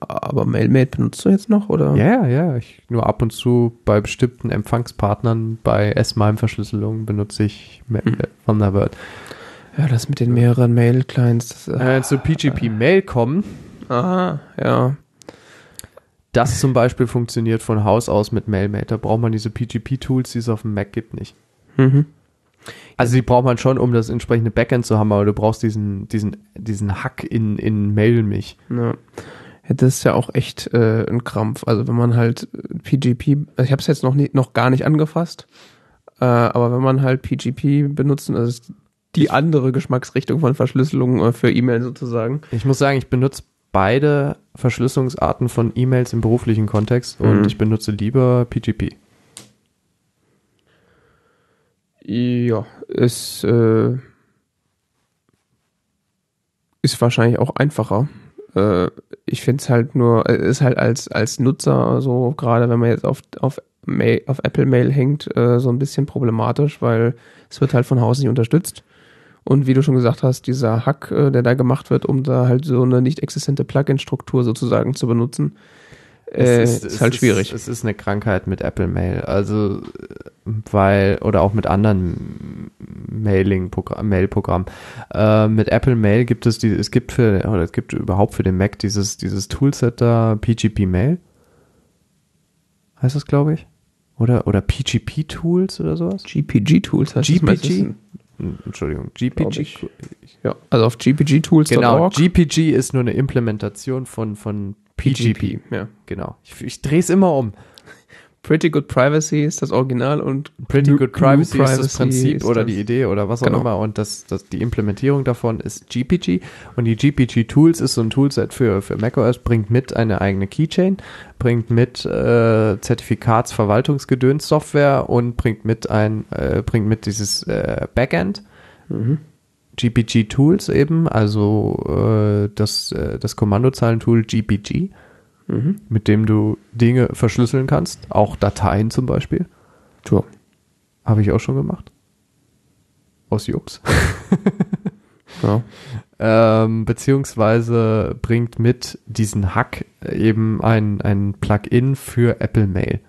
aber 0.00 0.46
MailMate 0.46 0.96
benutzt 0.96 1.24
du 1.24 1.28
jetzt 1.28 1.48
noch, 1.48 1.68
oder? 1.68 1.94
Ja, 1.94 2.26
ja, 2.26 2.26
ja. 2.26 2.56
Ich 2.56 2.82
nur 2.88 3.06
ab 3.06 3.22
und 3.22 3.32
zu 3.32 3.78
bei 3.84 4.00
bestimmten 4.00 4.50
Empfangspartnern 4.50 5.58
bei 5.62 5.92
S-MIME-Verschlüsselungen 5.92 7.06
benutze 7.06 7.44
ich 7.44 7.84
Ma- 7.86 8.00
Hm. 8.00 8.16
Äh. 9.78 9.82
Ja, 9.82 9.88
das 9.88 10.08
mit 10.08 10.20
den 10.20 10.34
mehreren 10.34 10.74
Mail-Clients. 10.74 11.68
Wenn 11.68 11.80
äh, 11.80 11.86
wir 11.86 11.94
jetzt 11.96 12.08
zu 12.08 12.18
PGP-Mail 12.18 13.02
kommen, 13.02 13.44
Ah, 13.88 14.38
ja. 14.62 14.96
Das 16.32 16.60
zum 16.60 16.72
Beispiel 16.72 17.06
funktioniert 17.06 17.62
von 17.62 17.84
Haus 17.84 18.08
aus 18.08 18.32
mit 18.32 18.48
MailMate. 18.48 18.86
Da 18.86 18.96
braucht 18.96 19.20
man 19.20 19.32
diese 19.32 19.50
PGP-Tools, 19.50 20.32
die 20.32 20.38
es 20.38 20.48
auf 20.48 20.62
dem 20.62 20.74
Mac 20.74 20.92
gibt, 20.92 21.14
nicht. 21.14 21.34
Mhm. 21.76 22.06
Also 22.96 23.14
die 23.14 23.22
braucht 23.22 23.44
man 23.44 23.56
schon, 23.56 23.78
um 23.78 23.92
das 23.92 24.10
entsprechende 24.10 24.50
Backend 24.50 24.84
zu 24.84 24.98
haben, 24.98 25.12
aber 25.12 25.24
du 25.24 25.32
brauchst 25.32 25.62
diesen, 25.62 26.06
diesen, 26.08 26.36
diesen 26.56 27.02
Hack 27.02 27.24
in, 27.24 27.56
in 27.56 27.94
Mailmich. 27.94 28.58
Ja. 28.68 28.90
ja, 28.90 28.94
das 29.68 29.96
ist 29.96 30.04
ja 30.04 30.14
auch 30.14 30.34
echt 30.34 30.72
äh, 30.74 31.06
ein 31.08 31.24
Krampf. 31.24 31.64
Also 31.66 31.88
wenn 31.88 31.94
man 31.94 32.14
halt 32.14 32.48
äh, 32.52 32.78
PGP, 32.78 33.48
also 33.56 33.64
ich 33.64 33.72
habe 33.72 33.80
es 33.80 33.86
jetzt 33.86 34.02
noch 34.02 34.14
nie, 34.14 34.28
noch 34.34 34.52
gar 34.52 34.68
nicht 34.68 34.84
angefasst, 34.84 35.46
äh, 36.20 36.26
aber 36.26 36.72
wenn 36.72 36.82
man 36.82 37.00
halt 37.00 37.22
PGP 37.22 37.94
benutzt, 37.94 38.28
also 38.30 38.60
die 39.18 39.30
andere 39.30 39.72
Geschmacksrichtung 39.72 40.40
von 40.40 40.54
Verschlüsselung 40.54 41.20
äh, 41.20 41.32
für 41.32 41.50
E-Mail 41.50 41.82
sozusagen. 41.82 42.40
Ich 42.50 42.64
muss 42.64 42.78
sagen, 42.78 42.98
ich 42.98 43.08
benutze 43.08 43.42
beide 43.72 44.36
Verschlüsselungsarten 44.54 45.48
von 45.48 45.72
E-Mails 45.74 46.12
im 46.12 46.20
beruflichen 46.20 46.66
Kontext 46.66 47.20
und 47.20 47.40
Mhm. 47.40 47.44
ich 47.46 47.58
benutze 47.58 47.90
lieber 47.92 48.46
PGP. 48.48 48.94
Ja, 52.04 52.64
ist, 52.88 53.44
äh, 53.44 53.96
ist 56.82 57.00
wahrscheinlich 57.00 57.38
auch 57.38 57.54
einfacher. 57.56 58.08
Äh, 58.54 58.88
ich 59.26 59.42
finde 59.42 59.60
es 59.62 59.68
halt 59.68 59.94
nur, 59.94 60.28
äh, 60.28 60.48
ist 60.48 60.62
halt 60.62 60.78
als, 60.78 61.08
als 61.08 61.38
Nutzer 61.38 62.00
so, 62.00 62.32
gerade 62.36 62.68
wenn 62.70 62.78
man 62.78 62.88
jetzt 62.90 63.04
auf, 63.04 63.20
auf, 63.40 63.60
Mail, 63.84 64.22
auf 64.26 64.38
Apple 64.42 64.64
Mail 64.66 64.90
hängt, 64.90 65.34
äh, 65.36 65.58
so 65.60 65.68
ein 65.70 65.78
bisschen 65.78 66.06
problematisch, 66.06 66.80
weil 66.80 67.14
es 67.50 67.60
wird 67.60 67.74
halt 67.74 67.84
von 67.86 68.00
Haus 68.00 68.18
nicht 68.20 68.28
unterstützt. 68.28 68.82
Und 69.48 69.66
wie 69.66 69.72
du 69.72 69.80
schon 69.80 69.94
gesagt 69.94 70.22
hast, 70.22 70.46
dieser 70.46 70.84
Hack, 70.84 71.10
äh, 71.10 71.30
der 71.30 71.42
da 71.42 71.54
gemacht 71.54 71.88
wird, 71.88 72.04
um 72.04 72.22
da 72.22 72.46
halt 72.48 72.66
so 72.66 72.82
eine 72.82 73.00
nicht 73.00 73.20
existente 73.20 73.64
Plugin-Struktur 73.64 74.44
sozusagen 74.44 74.92
zu 74.92 75.06
benutzen, 75.06 75.56
äh, 76.30 76.64
ist, 76.64 77.00
halt 77.00 77.14
schwierig. 77.14 77.54
Es 77.54 77.66
ist 77.66 77.82
eine 77.82 77.94
Krankheit 77.94 78.46
mit 78.46 78.60
Apple 78.60 78.88
Mail. 78.88 79.22
Also, 79.22 79.80
weil, 80.70 81.16
oder 81.22 81.40
auch 81.40 81.54
mit 81.54 81.66
anderen 81.66 82.70
Mail-Programmen. 83.10 84.66
Äh, 85.14 85.48
mit 85.48 85.68
Apple 85.70 85.96
Mail 85.96 86.26
gibt 86.26 86.44
es 86.44 86.58
die, 86.58 86.68
es 86.68 86.90
gibt 86.90 87.12
für, 87.12 87.48
oder 87.48 87.62
es 87.62 87.72
gibt 87.72 87.94
überhaupt 87.94 88.34
für 88.34 88.42
den 88.42 88.58
Mac 88.58 88.78
dieses, 88.78 89.16
dieses 89.16 89.48
Toolset 89.48 89.98
da, 90.02 90.36
PGP 90.38 90.80
Mail. 90.80 91.16
Heißt 93.00 93.16
das, 93.16 93.24
glaube 93.24 93.54
ich? 93.54 93.66
Oder, 94.18 94.46
oder 94.46 94.60
PGP 94.60 95.26
Tools 95.26 95.80
oder 95.80 95.96
sowas? 95.96 96.24
GPG-Tools 96.24 97.16
heißt 97.16 97.30
das 97.30 97.40
meistens. 97.40 97.68
GPG? 97.70 97.94
Entschuldigung, 98.38 99.10
GPG. 99.14 99.60
ich. 99.60 99.86
Ja, 100.44 100.56
also 100.70 100.84
auf 100.84 100.98
gpgtools.org. 100.98 101.68
Genau, 101.68 102.08
GPG 102.10 102.70
ist 102.70 102.94
nur 102.94 103.00
eine 103.00 103.12
Implementation 103.12 104.06
von, 104.06 104.36
von 104.36 104.76
PGP. 104.96 105.60
Ja. 105.70 105.88
Genau. 106.06 106.36
Ich, 106.44 106.62
ich 106.62 106.82
drehe 106.82 107.00
es 107.00 107.10
immer 107.10 107.34
um. 107.34 107.52
Pretty 108.42 108.70
Good 108.70 108.88
Privacy 108.88 109.42
ist 109.44 109.60
das 109.62 109.70
Original 109.72 110.20
und 110.20 110.50
Pretty 110.68 110.92
Good 110.96 111.12
Privacy, 111.12 111.42
ist 111.42 111.58
das 111.58 111.76
Privacy 111.76 111.96
Prinzip 111.98 112.36
ist 112.36 112.44
oder 112.44 112.64
das- 112.64 112.72
die 112.72 112.80
Idee 112.80 113.04
oder 113.06 113.28
was 113.28 113.42
auch 113.42 113.46
Genau. 113.46 113.60
immer 113.60 113.78
und 113.78 113.98
das, 113.98 114.24
das, 114.26 114.48
die 114.48 114.60
Implementierung 114.62 115.24
davon 115.24 115.60
ist 115.60 115.88
GPG 115.90 116.40
und 116.76 116.84
die 116.86 116.96
GPG 116.96 117.44
Tools 117.44 117.80
ist 117.80 117.94
so 117.94 118.00
ein 118.00 118.10
Toolset 118.10 118.54
für, 118.54 118.80
für 118.80 118.96
macOS, 118.96 119.38
bringt 119.38 119.70
mit 119.70 119.94
eine 119.96 120.20
eigene 120.20 120.46
Keychain, 120.46 120.96
bringt 121.38 121.70
mit 121.70 122.04
äh, 122.06 122.80
Zertifikatsverwaltungsgedöns-Software 122.80 125.08
und 125.08 125.36
bringt 125.36 125.64
mit 125.64 125.90
ein, 125.90 126.24
äh, 126.30 126.62
bringt 126.62 126.86
mit 126.86 127.06
dieses 127.06 127.42
äh, 127.44 127.86
Backend, 127.94 128.42
Mhm. 128.90 129.18
GPG 129.76 130.24
Tools 130.24 130.70
eben, 130.70 131.06
also 131.06 131.76
äh, 131.86 132.48
das, 132.54 132.90
äh, 132.92 133.18
das 133.18 133.36
Kommandozeilentool 133.36 134.22
GPG, 134.24 134.88
Mhm. 135.48 135.80
mit 135.88 136.08
dem 136.08 136.26
du 136.26 136.58
Dinge 136.72 137.08
verschlüsseln 137.12 137.66
kannst, 137.66 138.10
auch 138.10 138.36
Dateien 138.36 138.90
zum 138.90 139.06
Beispiel. 139.06 139.46
Sure. 140.06 140.24
Habe 141.04 141.22
ich 141.22 141.32
auch 141.32 141.40
schon 141.40 141.56
gemacht. 141.56 141.90
Aus 143.30 143.46
Jux. 143.46 143.80
Ja. 145.42 145.62
ähm, 146.18 146.84
beziehungsweise 146.84 148.16
bringt 148.20 148.58
mit 148.58 148.98
diesen 149.06 149.54
Hack 149.54 149.84
eben 150.04 150.60
ein, 150.64 151.00
ein 151.00 151.34
Plugin 151.34 151.94
für 151.94 152.40
Apple 152.40 152.66
Mail. 152.66 153.00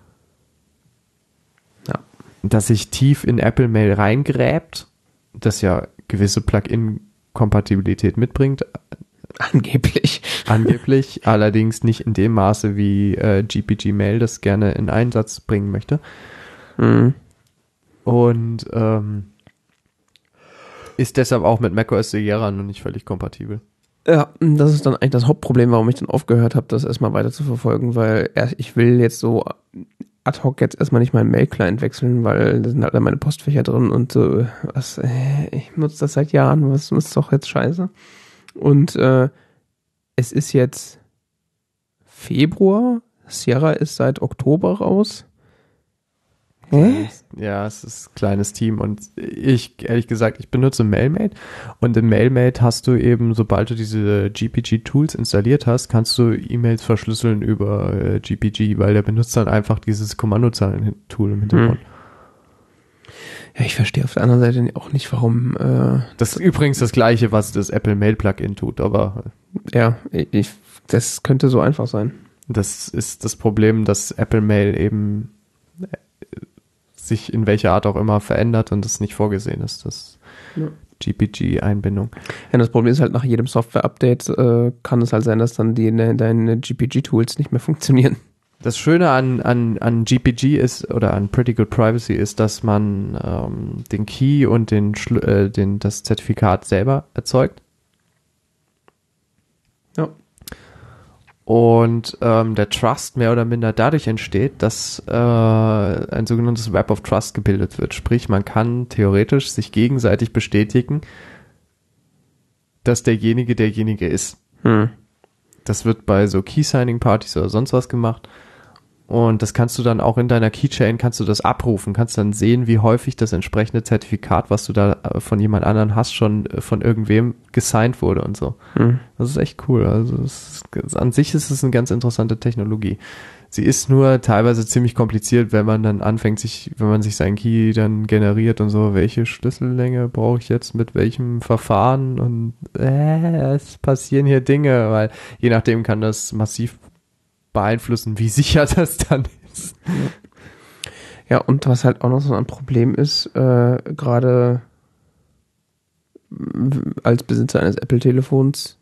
Ja. 1.87 1.99
Das 2.43 2.67
sich 2.67 2.89
tief 2.89 3.23
in 3.23 3.39
Apple 3.39 3.67
Mail 3.67 3.93
reingräbt, 3.93 4.87
das 5.33 5.61
ja 5.61 5.87
gewisse 6.07 6.41
Plugin-Kompatibilität 6.41 8.17
mitbringt, 8.17 8.65
Angeblich. 9.39 10.18
Angeblich, 10.49 11.27
allerdings 11.27 11.83
nicht 11.83 12.01
in 12.01 12.13
dem 12.13 12.33
Maße, 12.33 12.75
wie 12.75 13.15
äh, 13.15 13.43
GPG 13.43 13.93
Mail 13.93 14.19
das 14.19 14.41
gerne 14.41 14.73
in 14.73 14.89
Einsatz 14.89 15.39
bringen 15.39 15.71
möchte. 15.71 15.99
Mhm. 16.77 17.13
Und 18.03 18.65
ähm, 18.73 19.25
ist 20.97 21.17
deshalb 21.17 21.43
auch 21.43 21.59
mit 21.59 21.73
macOS 21.73 22.11
Sierra 22.11 22.51
noch 22.51 22.63
nicht 22.63 22.81
völlig 22.81 23.05
kompatibel. 23.05 23.61
Ja, 24.07 24.33
das 24.39 24.73
ist 24.73 24.85
dann 24.85 24.95
eigentlich 24.95 25.11
das 25.11 25.27
Hauptproblem, 25.27 25.71
warum 25.71 25.89
ich 25.89 25.95
dann 25.95 26.09
aufgehört 26.09 26.55
habe, 26.55 26.67
das 26.69 26.83
erstmal 26.83 27.13
weiter 27.13 27.31
zu 27.31 27.43
verfolgen, 27.43 27.95
weil 27.95 28.29
ich 28.57 28.75
will 28.75 28.99
jetzt 28.99 29.19
so 29.19 29.45
ad 30.23 30.43
hoc 30.43 30.61
jetzt 30.61 30.79
erstmal 30.79 30.99
nicht 30.99 31.13
meinen 31.13 31.31
Mail-Client 31.31 31.81
wechseln, 31.81 32.23
weil 32.23 32.61
da 32.61 32.69
sind 32.69 32.83
halt 32.83 32.93
meine 32.93 33.17
Postfächer 33.17 33.63
drin 33.63 33.91
und 33.91 34.11
so, 34.11 34.45
was, 34.73 34.97
äh, 34.97 35.47
ich 35.51 35.75
nutze 35.75 35.99
das 35.99 36.13
seit 36.13 36.31
Jahren, 36.31 36.71
was 36.71 36.91
ist 36.91 37.15
doch 37.15 37.31
jetzt 37.31 37.49
scheiße. 37.49 37.89
Und 38.55 38.95
äh, 38.95 39.29
es 40.19 40.33
ist 40.33 40.51
jetzt 40.51 40.99
Februar, 42.03 43.01
Sierra 43.25 43.71
ist 43.71 43.95
seit 43.95 44.21
Oktober 44.21 44.79
raus. 44.79 45.25
Hä? 46.71 47.07
Ja, 47.37 47.65
es 47.65 47.83
ist 47.83 48.09
ein 48.09 48.15
kleines 48.15 48.53
Team 48.53 48.79
und 48.79 49.01
ich, 49.15 49.81
ehrlich 49.81 50.07
gesagt, 50.07 50.39
ich 50.39 50.49
benutze 50.49 50.83
Mailmate 50.83 51.35
und 51.79 51.97
im 51.97 52.09
Mailmate 52.09 52.61
hast 52.61 52.85
du 52.85 52.95
eben, 52.95 53.33
sobald 53.33 53.71
du 53.71 53.75
diese 53.75 54.29
GPG-Tools 54.29 55.15
installiert 55.15 55.65
hast, 55.65 55.87
kannst 55.87 56.17
du 56.19 56.33
E-Mails 56.33 56.83
verschlüsseln 56.83 57.41
über 57.41 57.93
äh, 57.93 58.19
GPG, 58.19 58.77
weil 58.77 58.93
der 58.93 59.01
benutzt 59.01 59.35
dann 59.35 59.47
einfach 59.47 59.79
dieses 59.79 60.17
Kommandozeilen-Tool 60.17 61.31
im 61.31 61.39
Hintergrund. 61.39 61.79
Ja, 63.57 63.65
ich 63.65 63.75
verstehe 63.75 64.03
auf 64.03 64.13
der 64.13 64.23
anderen 64.23 64.41
Seite 64.41 64.71
auch 64.75 64.91
nicht, 64.91 65.11
warum 65.11 65.55
äh, 65.57 66.01
Das 66.17 66.35
ist 66.35 66.41
übrigens 66.41 66.79
das 66.79 66.91
gleiche, 66.91 67.31
was 67.31 67.51
das 67.51 67.69
Apple 67.69 67.95
Mail 67.95 68.15
Plugin 68.15 68.55
tut, 68.55 68.79
aber 68.81 69.23
ja, 69.73 69.97
ich, 70.11 70.49
das 70.87 71.23
könnte 71.23 71.49
so 71.49 71.59
einfach 71.61 71.87
sein. 71.87 72.13
das 72.47 72.87
ist 72.87 73.23
das 73.25 73.35
Problem, 73.35 73.85
dass 73.85 74.11
Apple 74.11 74.41
Mail 74.41 74.79
eben 74.79 75.31
äh, 75.81 75.87
sich 76.95 77.33
in 77.33 77.47
welcher 77.47 77.71
Art 77.73 77.85
auch 77.85 77.95
immer 77.95 78.19
verändert 78.19 78.71
und 78.71 78.85
das 78.85 78.99
nicht 78.99 79.15
vorgesehen 79.15 79.61
ist, 79.61 79.85
das 79.85 80.17
Ja. 80.55 80.67
GPG-Einbindung. 80.99 82.09
Ja, 82.51 82.59
das 82.59 82.69
Problem 82.69 82.91
ist 82.91 82.99
halt, 82.99 83.13
nach 83.13 83.23
jedem 83.23 83.47
Software-Update 83.47 84.29
äh, 84.29 84.71
kann 84.83 85.01
es 85.01 85.13
halt 85.13 85.23
sein, 85.23 85.39
dass 85.39 85.53
dann 85.53 85.73
die, 85.73 85.91
ne, 85.91 86.13
deine 86.15 86.57
GPG-Tools 86.57 87.37
nicht 87.39 87.51
mehr 87.51 87.61
funktionieren. 87.61 88.17
Das 88.61 88.77
Schöne 88.77 89.09
an, 89.09 89.39
an, 89.39 89.77
an 89.77 90.03
GPG 90.03 90.57
ist 90.57 90.91
oder 90.91 91.13
an 91.13 91.29
Pretty 91.29 91.53
Good 91.53 91.69
Privacy 91.69 92.13
ist, 92.13 92.41
dass 92.41 92.61
man 92.61 93.17
ähm, 93.23 93.83
den 93.89 94.05
Key 94.05 94.45
und 94.45 94.71
den, 94.71 94.93
äh, 95.21 95.49
den 95.49 95.79
das 95.79 96.03
Zertifikat 96.03 96.65
selber 96.65 97.05
erzeugt. 97.13 97.61
Ja. 99.95 100.09
Und 101.45 102.17
ähm, 102.19 102.55
der 102.55 102.69
Trust 102.69 103.15
mehr 103.15 103.31
oder 103.31 103.45
minder 103.45 103.71
dadurch 103.71 104.07
entsteht, 104.07 104.61
dass 104.61 105.01
äh, 105.07 105.13
ein 105.13 106.27
sogenanntes 106.27 106.73
Web 106.73 106.91
of 106.91 106.99
Trust 106.99 107.35
gebildet 107.35 107.79
wird. 107.79 107.93
Sprich, 107.93 108.27
man 108.27 108.43
kann 108.43 108.89
theoretisch 108.89 109.51
sich 109.51 109.71
gegenseitig 109.71 110.33
bestätigen, 110.33 110.99
dass 112.83 113.03
derjenige 113.03 113.55
derjenige 113.55 114.07
ist. 114.07 114.37
Hm. 114.63 114.89
Das 115.63 115.85
wird 115.85 116.05
bei 116.05 116.27
so 116.27 116.41
Key-Signing-Partys 116.41 117.37
oder 117.37 117.47
sonst 117.49 117.71
was 117.71 117.87
gemacht. 117.87 118.27
Und 119.09 119.41
das 119.41 119.55
kannst 119.55 119.75
du 119.79 119.81
dann 119.81 120.01
auch 120.01 120.19
in 120.19 120.27
deiner 120.27 120.51
Keychain, 120.51 120.99
kannst 120.99 121.19
du 121.19 121.23
das 121.23 121.41
abrufen, 121.41 121.93
kannst 121.93 122.15
dann 122.19 122.31
sehen, 122.31 122.67
wie 122.67 122.77
häufig 122.77 123.15
das 123.15 123.33
entsprechende 123.33 123.81
Zertifikat, 123.81 124.51
was 124.51 124.67
du 124.67 124.71
da 124.71 124.97
äh, 125.01 125.19
von 125.19 125.39
jemand 125.39 125.65
anderen 125.65 125.95
hast, 125.95 126.13
schon 126.13 126.45
äh, 126.45 126.61
von 126.61 126.81
irgendwem 126.81 127.33
gesigned 127.51 128.03
wurde 128.03 128.21
und 128.21 128.37
so. 128.37 128.53
Hm. 128.75 128.99
Das 129.17 129.31
ist 129.31 129.37
echt 129.37 129.67
cool. 129.67 129.87
Also 129.87 130.15
ist, 130.17 130.61
an 130.95 131.11
sich 131.11 131.33
ist 131.33 131.49
es 131.49 131.63
eine 131.63 131.71
ganz 131.71 131.89
interessante 131.89 132.39
Technologie. 132.39 132.99
Sie 133.49 133.65
ist 133.65 133.89
nur 133.89 134.21
teilweise 134.21 134.63
ziemlich 134.63 134.93
kompliziert, 134.93 135.51
wenn 135.51 135.65
man 135.65 135.81
dann 135.81 136.03
anfängt, 136.03 136.39
sich, 136.39 136.69
wenn 136.77 136.89
man 136.89 137.01
sich 137.01 137.15
seinen 137.15 137.35
Key 137.35 137.73
dann 137.73 138.05
generiert 138.05 138.61
und 138.61 138.69
so, 138.69 138.93
welche 138.93 139.25
Schlüssellänge 139.25 140.07
brauche 140.07 140.37
ich 140.37 140.49
jetzt 140.49 140.75
mit 140.75 140.93
welchem 140.93 141.41
Verfahren 141.41 142.19
und 142.19 142.53
äh, 142.77 143.55
es 143.55 143.79
passieren 143.79 144.27
hier 144.27 144.41
Dinge, 144.41 144.91
weil 144.91 145.09
je 145.39 145.49
nachdem 145.49 145.81
kann 145.81 145.99
das 145.99 146.31
massiv 146.31 146.77
beeinflussen, 147.59 148.17
wie 148.19 148.29
sicher 148.29 148.65
das 148.75 148.97
dann 148.97 149.25
ist. 149.53 149.75
Ja, 151.29 151.39
und 151.39 151.67
was 151.67 151.83
halt 151.83 152.01
auch 152.01 152.09
noch 152.09 152.21
so 152.21 152.33
ein 152.33 152.45
Problem 152.45 152.95
ist, 152.95 153.27
äh, 153.35 153.77
gerade 153.95 154.61
als 157.03 157.23
Besitzer 157.23 157.59
eines 157.59 157.75
Apple-Telefons, 157.77 158.77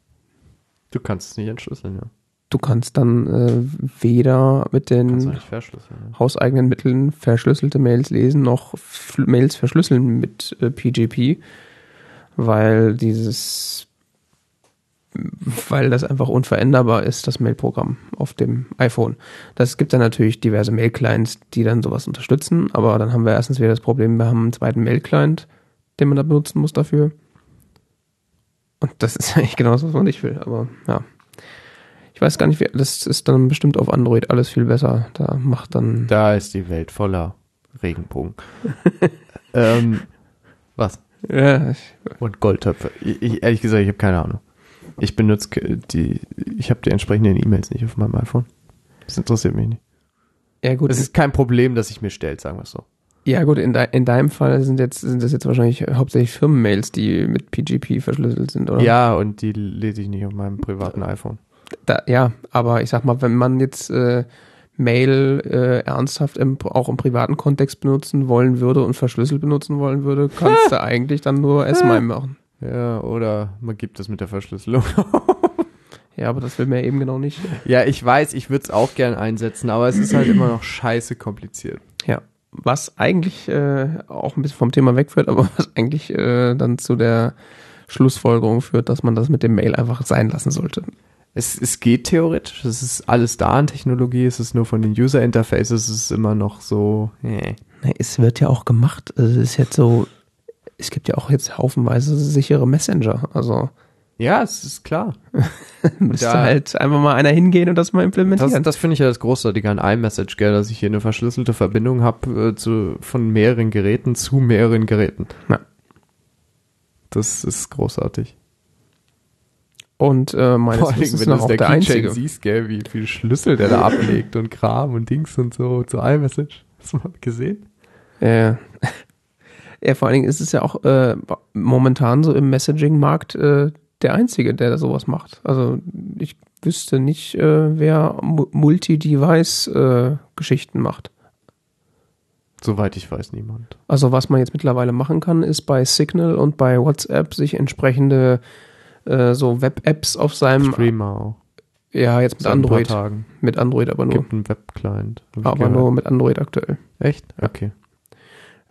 Du 0.91 0.99
kannst 1.01 1.31
es 1.31 1.37
nicht 1.37 1.49
entschlüsseln, 1.49 1.95
ja. 1.95 2.03
du 2.49 2.57
kannst 2.57 2.95
dann 2.97 3.27
äh, 3.27 3.63
weder 4.01 4.67
mit 4.71 4.89
den. 4.89 5.19
Ja. 5.19 6.19
hauseigenen 6.19 6.69
Mitteln 6.69 7.11
verschlüsselte 7.11 7.77
Mails 7.77 8.09
lesen, 8.09 8.41
noch 8.41 8.73
Mails 9.17 9.57
verschlüsseln 9.57 10.19
mit 10.19 10.55
äh, 10.61 10.71
PGP, 10.71 11.41
weil 12.37 12.95
dieses, 12.95 13.86
weil 15.69 15.89
das 15.89 16.03
einfach 16.03 16.27
unveränderbar 16.27 17.03
ist, 17.03 17.27
das 17.27 17.39
Mailprogramm 17.39 17.97
auf 18.15 18.33
dem 18.33 18.67
iPhone. 18.77 19.15
Das 19.55 19.77
gibt 19.77 19.93
dann 19.93 19.99
natürlich 19.99 20.39
diverse 20.39 20.71
Mail-Clients, 20.71 21.39
die 21.53 21.63
dann 21.63 21.83
sowas 21.83 22.07
unterstützen, 22.07 22.69
aber 22.73 22.97
dann 22.99 23.13
haben 23.13 23.25
wir 23.25 23.33
erstens 23.33 23.59
wieder 23.59 23.69
das 23.69 23.79
Problem, 23.79 24.17
wir 24.17 24.25
haben 24.25 24.43
einen 24.43 24.53
zweiten 24.53 24.83
Mail-Client, 24.83 25.47
den 25.99 26.09
man 26.09 26.17
da 26.17 26.23
benutzen 26.23 26.59
muss 26.59 26.73
dafür. 26.73 27.11
Und 28.79 28.91
das 28.99 29.15
ist 29.15 29.37
eigentlich 29.37 29.55
genau 29.55 29.71
das, 29.71 29.83
was 29.83 29.93
man 29.93 30.03
nicht 30.03 30.23
will, 30.23 30.39
aber 30.39 30.67
ja. 30.87 31.03
Ich 32.13 32.21
weiß 32.21 32.39
gar 32.39 32.47
nicht, 32.47 32.59
wie, 32.59 32.67
das 32.73 33.05
ist 33.05 33.27
dann 33.27 33.47
bestimmt 33.47 33.77
auf 33.77 33.93
Android 33.93 34.31
alles 34.31 34.49
viel 34.49 34.65
besser. 34.65 35.07
Da 35.13 35.35
macht 35.35 35.75
dann 35.75 36.07
Da 36.07 36.33
ist 36.33 36.55
die 36.55 36.67
Welt 36.67 36.89
voller 36.89 37.35
Regenbogen. 37.83 38.33
ähm, 39.53 40.01
was? 40.75 40.99
Ja, 41.29 41.69
ich, 41.69 41.95
Und 42.19 42.39
Goldtöpfe. 42.39 42.89
Ich, 43.01 43.21
ich, 43.21 43.43
ehrlich 43.43 43.61
gesagt, 43.61 43.81
ich 43.81 43.87
habe 43.87 43.99
keine 43.99 44.19
Ahnung. 44.23 44.39
Ich 44.99 45.15
benutze 45.15 45.49
die, 45.91 46.19
ich 46.57 46.69
habe 46.69 46.81
die 46.83 46.91
entsprechenden 46.91 47.37
E-Mails 47.37 47.71
nicht 47.71 47.85
auf 47.85 47.97
meinem 47.97 48.15
iPhone. 48.15 48.45
Das 49.05 49.17
interessiert 49.17 49.55
mich 49.55 49.67
nicht. 49.67 49.81
ja 50.63 50.75
gut, 50.75 50.89
Das 50.89 50.99
ist 50.99 51.13
kein 51.13 51.31
Problem, 51.31 51.75
das 51.75 51.87
sich 51.89 52.01
mir 52.01 52.09
stellt, 52.09 52.41
sagen 52.41 52.57
wir 52.57 52.63
es 52.63 52.71
so. 52.71 52.83
ja 53.25 53.43
gut, 53.43 53.57
in, 53.57 53.73
de, 53.73 53.87
in 53.91 54.05
deinem 54.05 54.29
Fall 54.29 54.61
sind 54.63 54.79
jetzt 54.79 55.01
sind 55.01 55.21
das 55.21 55.31
jetzt 55.31 55.45
wahrscheinlich 55.45 55.83
hauptsächlich 55.93 56.31
Firmenmails, 56.31 56.91
die 56.91 57.27
mit 57.27 57.51
PGP 57.51 58.01
verschlüsselt 58.01 58.51
sind, 58.51 58.69
oder? 58.69 58.81
Ja, 58.81 59.13
und 59.15 59.41
die 59.41 59.51
lese 59.53 60.01
ich 60.01 60.09
nicht 60.09 60.25
auf 60.25 60.33
meinem 60.33 60.57
privaten 60.57 61.03
iPhone. 61.03 61.37
Da, 61.85 62.01
ja, 62.07 62.31
aber 62.51 62.81
ich 62.81 62.89
sag 62.89 63.03
mal, 63.05 63.21
wenn 63.21 63.35
man 63.35 63.59
jetzt 63.59 63.89
äh, 63.89 64.23
Mail 64.77 65.41
äh, 65.45 65.79
ernsthaft 65.85 66.37
im, 66.37 66.57
auch 66.63 66.87
im 66.87 66.97
privaten 66.97 67.35
Kontext 67.35 67.81
benutzen 67.81 68.27
wollen 68.27 68.59
würde 68.59 68.83
und 68.83 68.93
verschlüsselt 68.93 69.41
benutzen 69.41 69.79
wollen 69.79 70.03
würde, 70.03 70.29
kannst 70.29 70.59
du 70.71 70.81
eigentlich 70.81 71.21
dann 71.21 71.35
nur 71.35 71.67
S-MIME 71.67 72.01
machen. 72.01 72.37
Ja, 72.61 73.01
oder 73.01 73.53
man 73.61 73.77
gibt 73.77 73.99
es 73.99 74.09
mit 74.09 74.19
der 74.19 74.27
Verschlüsselung. 74.27 74.83
Ja, 76.17 76.29
aber 76.29 76.41
das 76.41 76.57
will 76.57 76.65
man 76.65 76.79
ja 76.79 76.85
eben 76.85 76.99
genau 76.99 77.19
nicht. 77.19 77.39
ja, 77.65 77.85
ich 77.85 78.03
weiß, 78.03 78.33
ich 78.33 78.49
würde 78.49 78.63
es 78.63 78.71
auch 78.71 78.95
gern 78.95 79.13
einsetzen, 79.13 79.69
aber 79.69 79.87
es 79.87 79.97
ist 79.97 80.15
halt 80.15 80.27
immer 80.27 80.47
noch 80.47 80.63
scheiße 80.63 81.15
kompliziert. 81.15 81.79
Ja, 82.07 82.23
was 82.51 82.97
eigentlich 82.97 83.47
äh, 83.47 83.87
auch 84.07 84.35
ein 84.35 84.41
bisschen 84.41 84.57
vom 84.57 84.71
Thema 84.71 84.95
wegführt, 84.95 85.29
aber 85.29 85.47
was 85.57 85.75
eigentlich 85.75 86.11
äh, 86.11 86.55
dann 86.55 86.79
zu 86.79 86.95
der 86.95 87.35
Schlussfolgerung 87.87 88.61
führt, 88.61 88.89
dass 88.89 89.03
man 89.03 89.13
das 89.13 89.29
mit 89.29 89.43
dem 89.43 89.53
Mail 89.53 89.75
einfach 89.75 90.03
sein 90.07 90.29
lassen 90.29 90.49
sollte. 90.49 90.83
Es, 91.35 91.55
es 91.61 91.79
geht 91.79 92.05
theoretisch, 92.05 92.65
es 92.65 92.81
ist 92.81 93.07
alles 93.07 93.37
da 93.37 93.49
an 93.49 93.67
Technologie, 93.67 94.25
es 94.25 94.39
ist 94.39 94.55
nur 94.55 94.65
von 94.65 94.81
den 94.81 94.93
User 94.93 95.21
Interfaces, 95.21 95.87
es 95.87 95.89
ist 95.89 96.11
immer 96.11 96.33
noch 96.33 96.61
so, 96.61 97.11
äh. 97.21 97.53
Nee, 97.83 97.93
es 97.99 98.17
wird 98.17 98.39
ja 98.39 98.47
auch 98.47 98.65
gemacht. 98.65 99.13
Also 99.17 99.39
es 99.39 99.51
ist 99.51 99.57
jetzt 99.57 99.75
so, 99.75 100.07
es 100.77 100.89
gibt 100.91 101.07
ja 101.07 101.15
auch 101.15 101.29
jetzt 101.29 101.57
haufenweise 101.57 102.15
sichere 102.17 102.67
Messenger. 102.67 103.29
Also 103.33 103.69
Ja, 104.17 104.41
es 104.43 104.63
ist 104.63 104.83
klar. 104.83 105.13
müsste 105.99 106.25
Da- 106.27 106.41
halt 106.43 106.75
einfach 106.79 106.99
mal 106.99 107.15
einer 107.15 107.29
hingehen 107.29 107.69
und 107.69 107.75
das 107.75 107.93
mal 107.93 108.03
implementieren. 108.03 108.51
Das, 108.51 108.61
das 108.61 108.75
finde 108.75 108.93
ich 108.93 108.99
ja 108.99 109.07
das 109.07 109.19
Großartige 109.19 109.69
an 109.69 109.77
iMessage, 109.79 110.37
gell, 110.37 110.51
dass 110.51 110.69
ich 110.71 110.79
hier 110.79 110.89
eine 110.89 111.01
verschlüsselte 111.01 111.53
Verbindung 111.53 112.01
habe 112.01 112.49
äh, 112.49 112.55
zu, 112.55 112.97
von 113.01 113.29
mehreren 113.31 113.69
Geräten 113.71 114.15
zu 114.15 114.37
mehreren 114.37 114.85
Geräten. 114.85 115.27
Ja. 115.49 115.59
Das 117.09 117.43
ist 117.43 117.69
großartig. 117.69 118.35
und 119.97 120.33
äh, 120.35 120.57
meines 120.57 120.79
Vor 120.81 120.93
allem, 120.93 121.19
wenn 121.19 121.29
du 121.29 121.33
auch 121.35 121.47
der 121.47 121.57
der 121.57 121.69
einzige. 121.69 122.11
siehst, 122.11 122.41
gell, 122.41 122.67
wie 122.69 122.81
viel 122.87 123.07
Schlüssel 123.07 123.55
der 123.57 123.69
da 123.69 123.81
ablegt 123.81 124.35
und 124.35 124.51
Kram 124.51 124.93
und 124.93 125.09
Dings 125.09 125.37
und 125.37 125.53
so 125.53 125.83
zu 125.83 125.97
iMessage. 125.99 126.65
Hast 126.79 126.93
du 126.93 126.97
mal 126.97 127.11
gesehen? 127.21 127.65
Ja. 128.19 128.57
Ja, 129.83 129.95
vor 129.95 130.07
allen 130.07 130.15
Dingen 130.15 130.27
ist 130.29 130.41
es 130.41 130.51
ja 130.51 130.61
auch 130.61 130.83
äh, 130.83 131.15
momentan 131.53 132.23
so 132.23 132.33
im 132.33 132.49
Messaging-Markt 132.49 133.35
äh, 133.35 133.71
der 134.01 134.13
Einzige, 134.13 134.53
der 134.53 134.69
da 134.71 134.77
sowas 134.77 135.07
macht. 135.07 135.39
Also 135.43 135.79
ich 136.19 136.35
wüsste 136.61 136.99
nicht, 136.99 137.35
äh, 137.35 137.79
wer 137.79 138.17
Mu- 138.21 138.47
Multi-Device-Geschichten 138.51 140.79
macht. 140.81 141.11
Soweit 142.61 142.97
ich 142.97 143.09
weiß, 143.11 143.33
niemand. 143.33 143.77
Also 143.87 144.11
was 144.11 144.29
man 144.29 144.39
jetzt 144.39 144.53
mittlerweile 144.53 144.91
machen 144.91 145.19
kann, 145.19 145.43
ist 145.43 145.61
bei 145.61 145.85
Signal 145.85 146.35
und 146.35 146.57
bei 146.57 146.79
WhatsApp 146.79 147.35
sich 147.35 147.53
entsprechende 147.53 148.39
äh, 149.05 149.35
so 149.35 149.61
Web-Apps 149.61 150.17
auf 150.17 150.33
seinem, 150.33 150.71
Streamer 150.71 151.21
auch. 151.21 151.35
ja 151.91 152.19
jetzt 152.19 152.33
mit 152.33 152.41
Seit 152.43 152.53
Android, 152.53 152.89
mit 153.41 153.57
Android 153.59 153.89
aber 153.91 154.05
nur, 154.05 154.15
Gibt 154.15 154.33
einen 154.33 154.49
Web-Client. 154.49 155.21
Aber 155.43 155.69
nur 155.69 155.91
mit 155.91 156.07
Android 156.07 156.39
aktuell. 156.39 156.77
Echt? 156.99 157.25
Okay. 157.39 157.71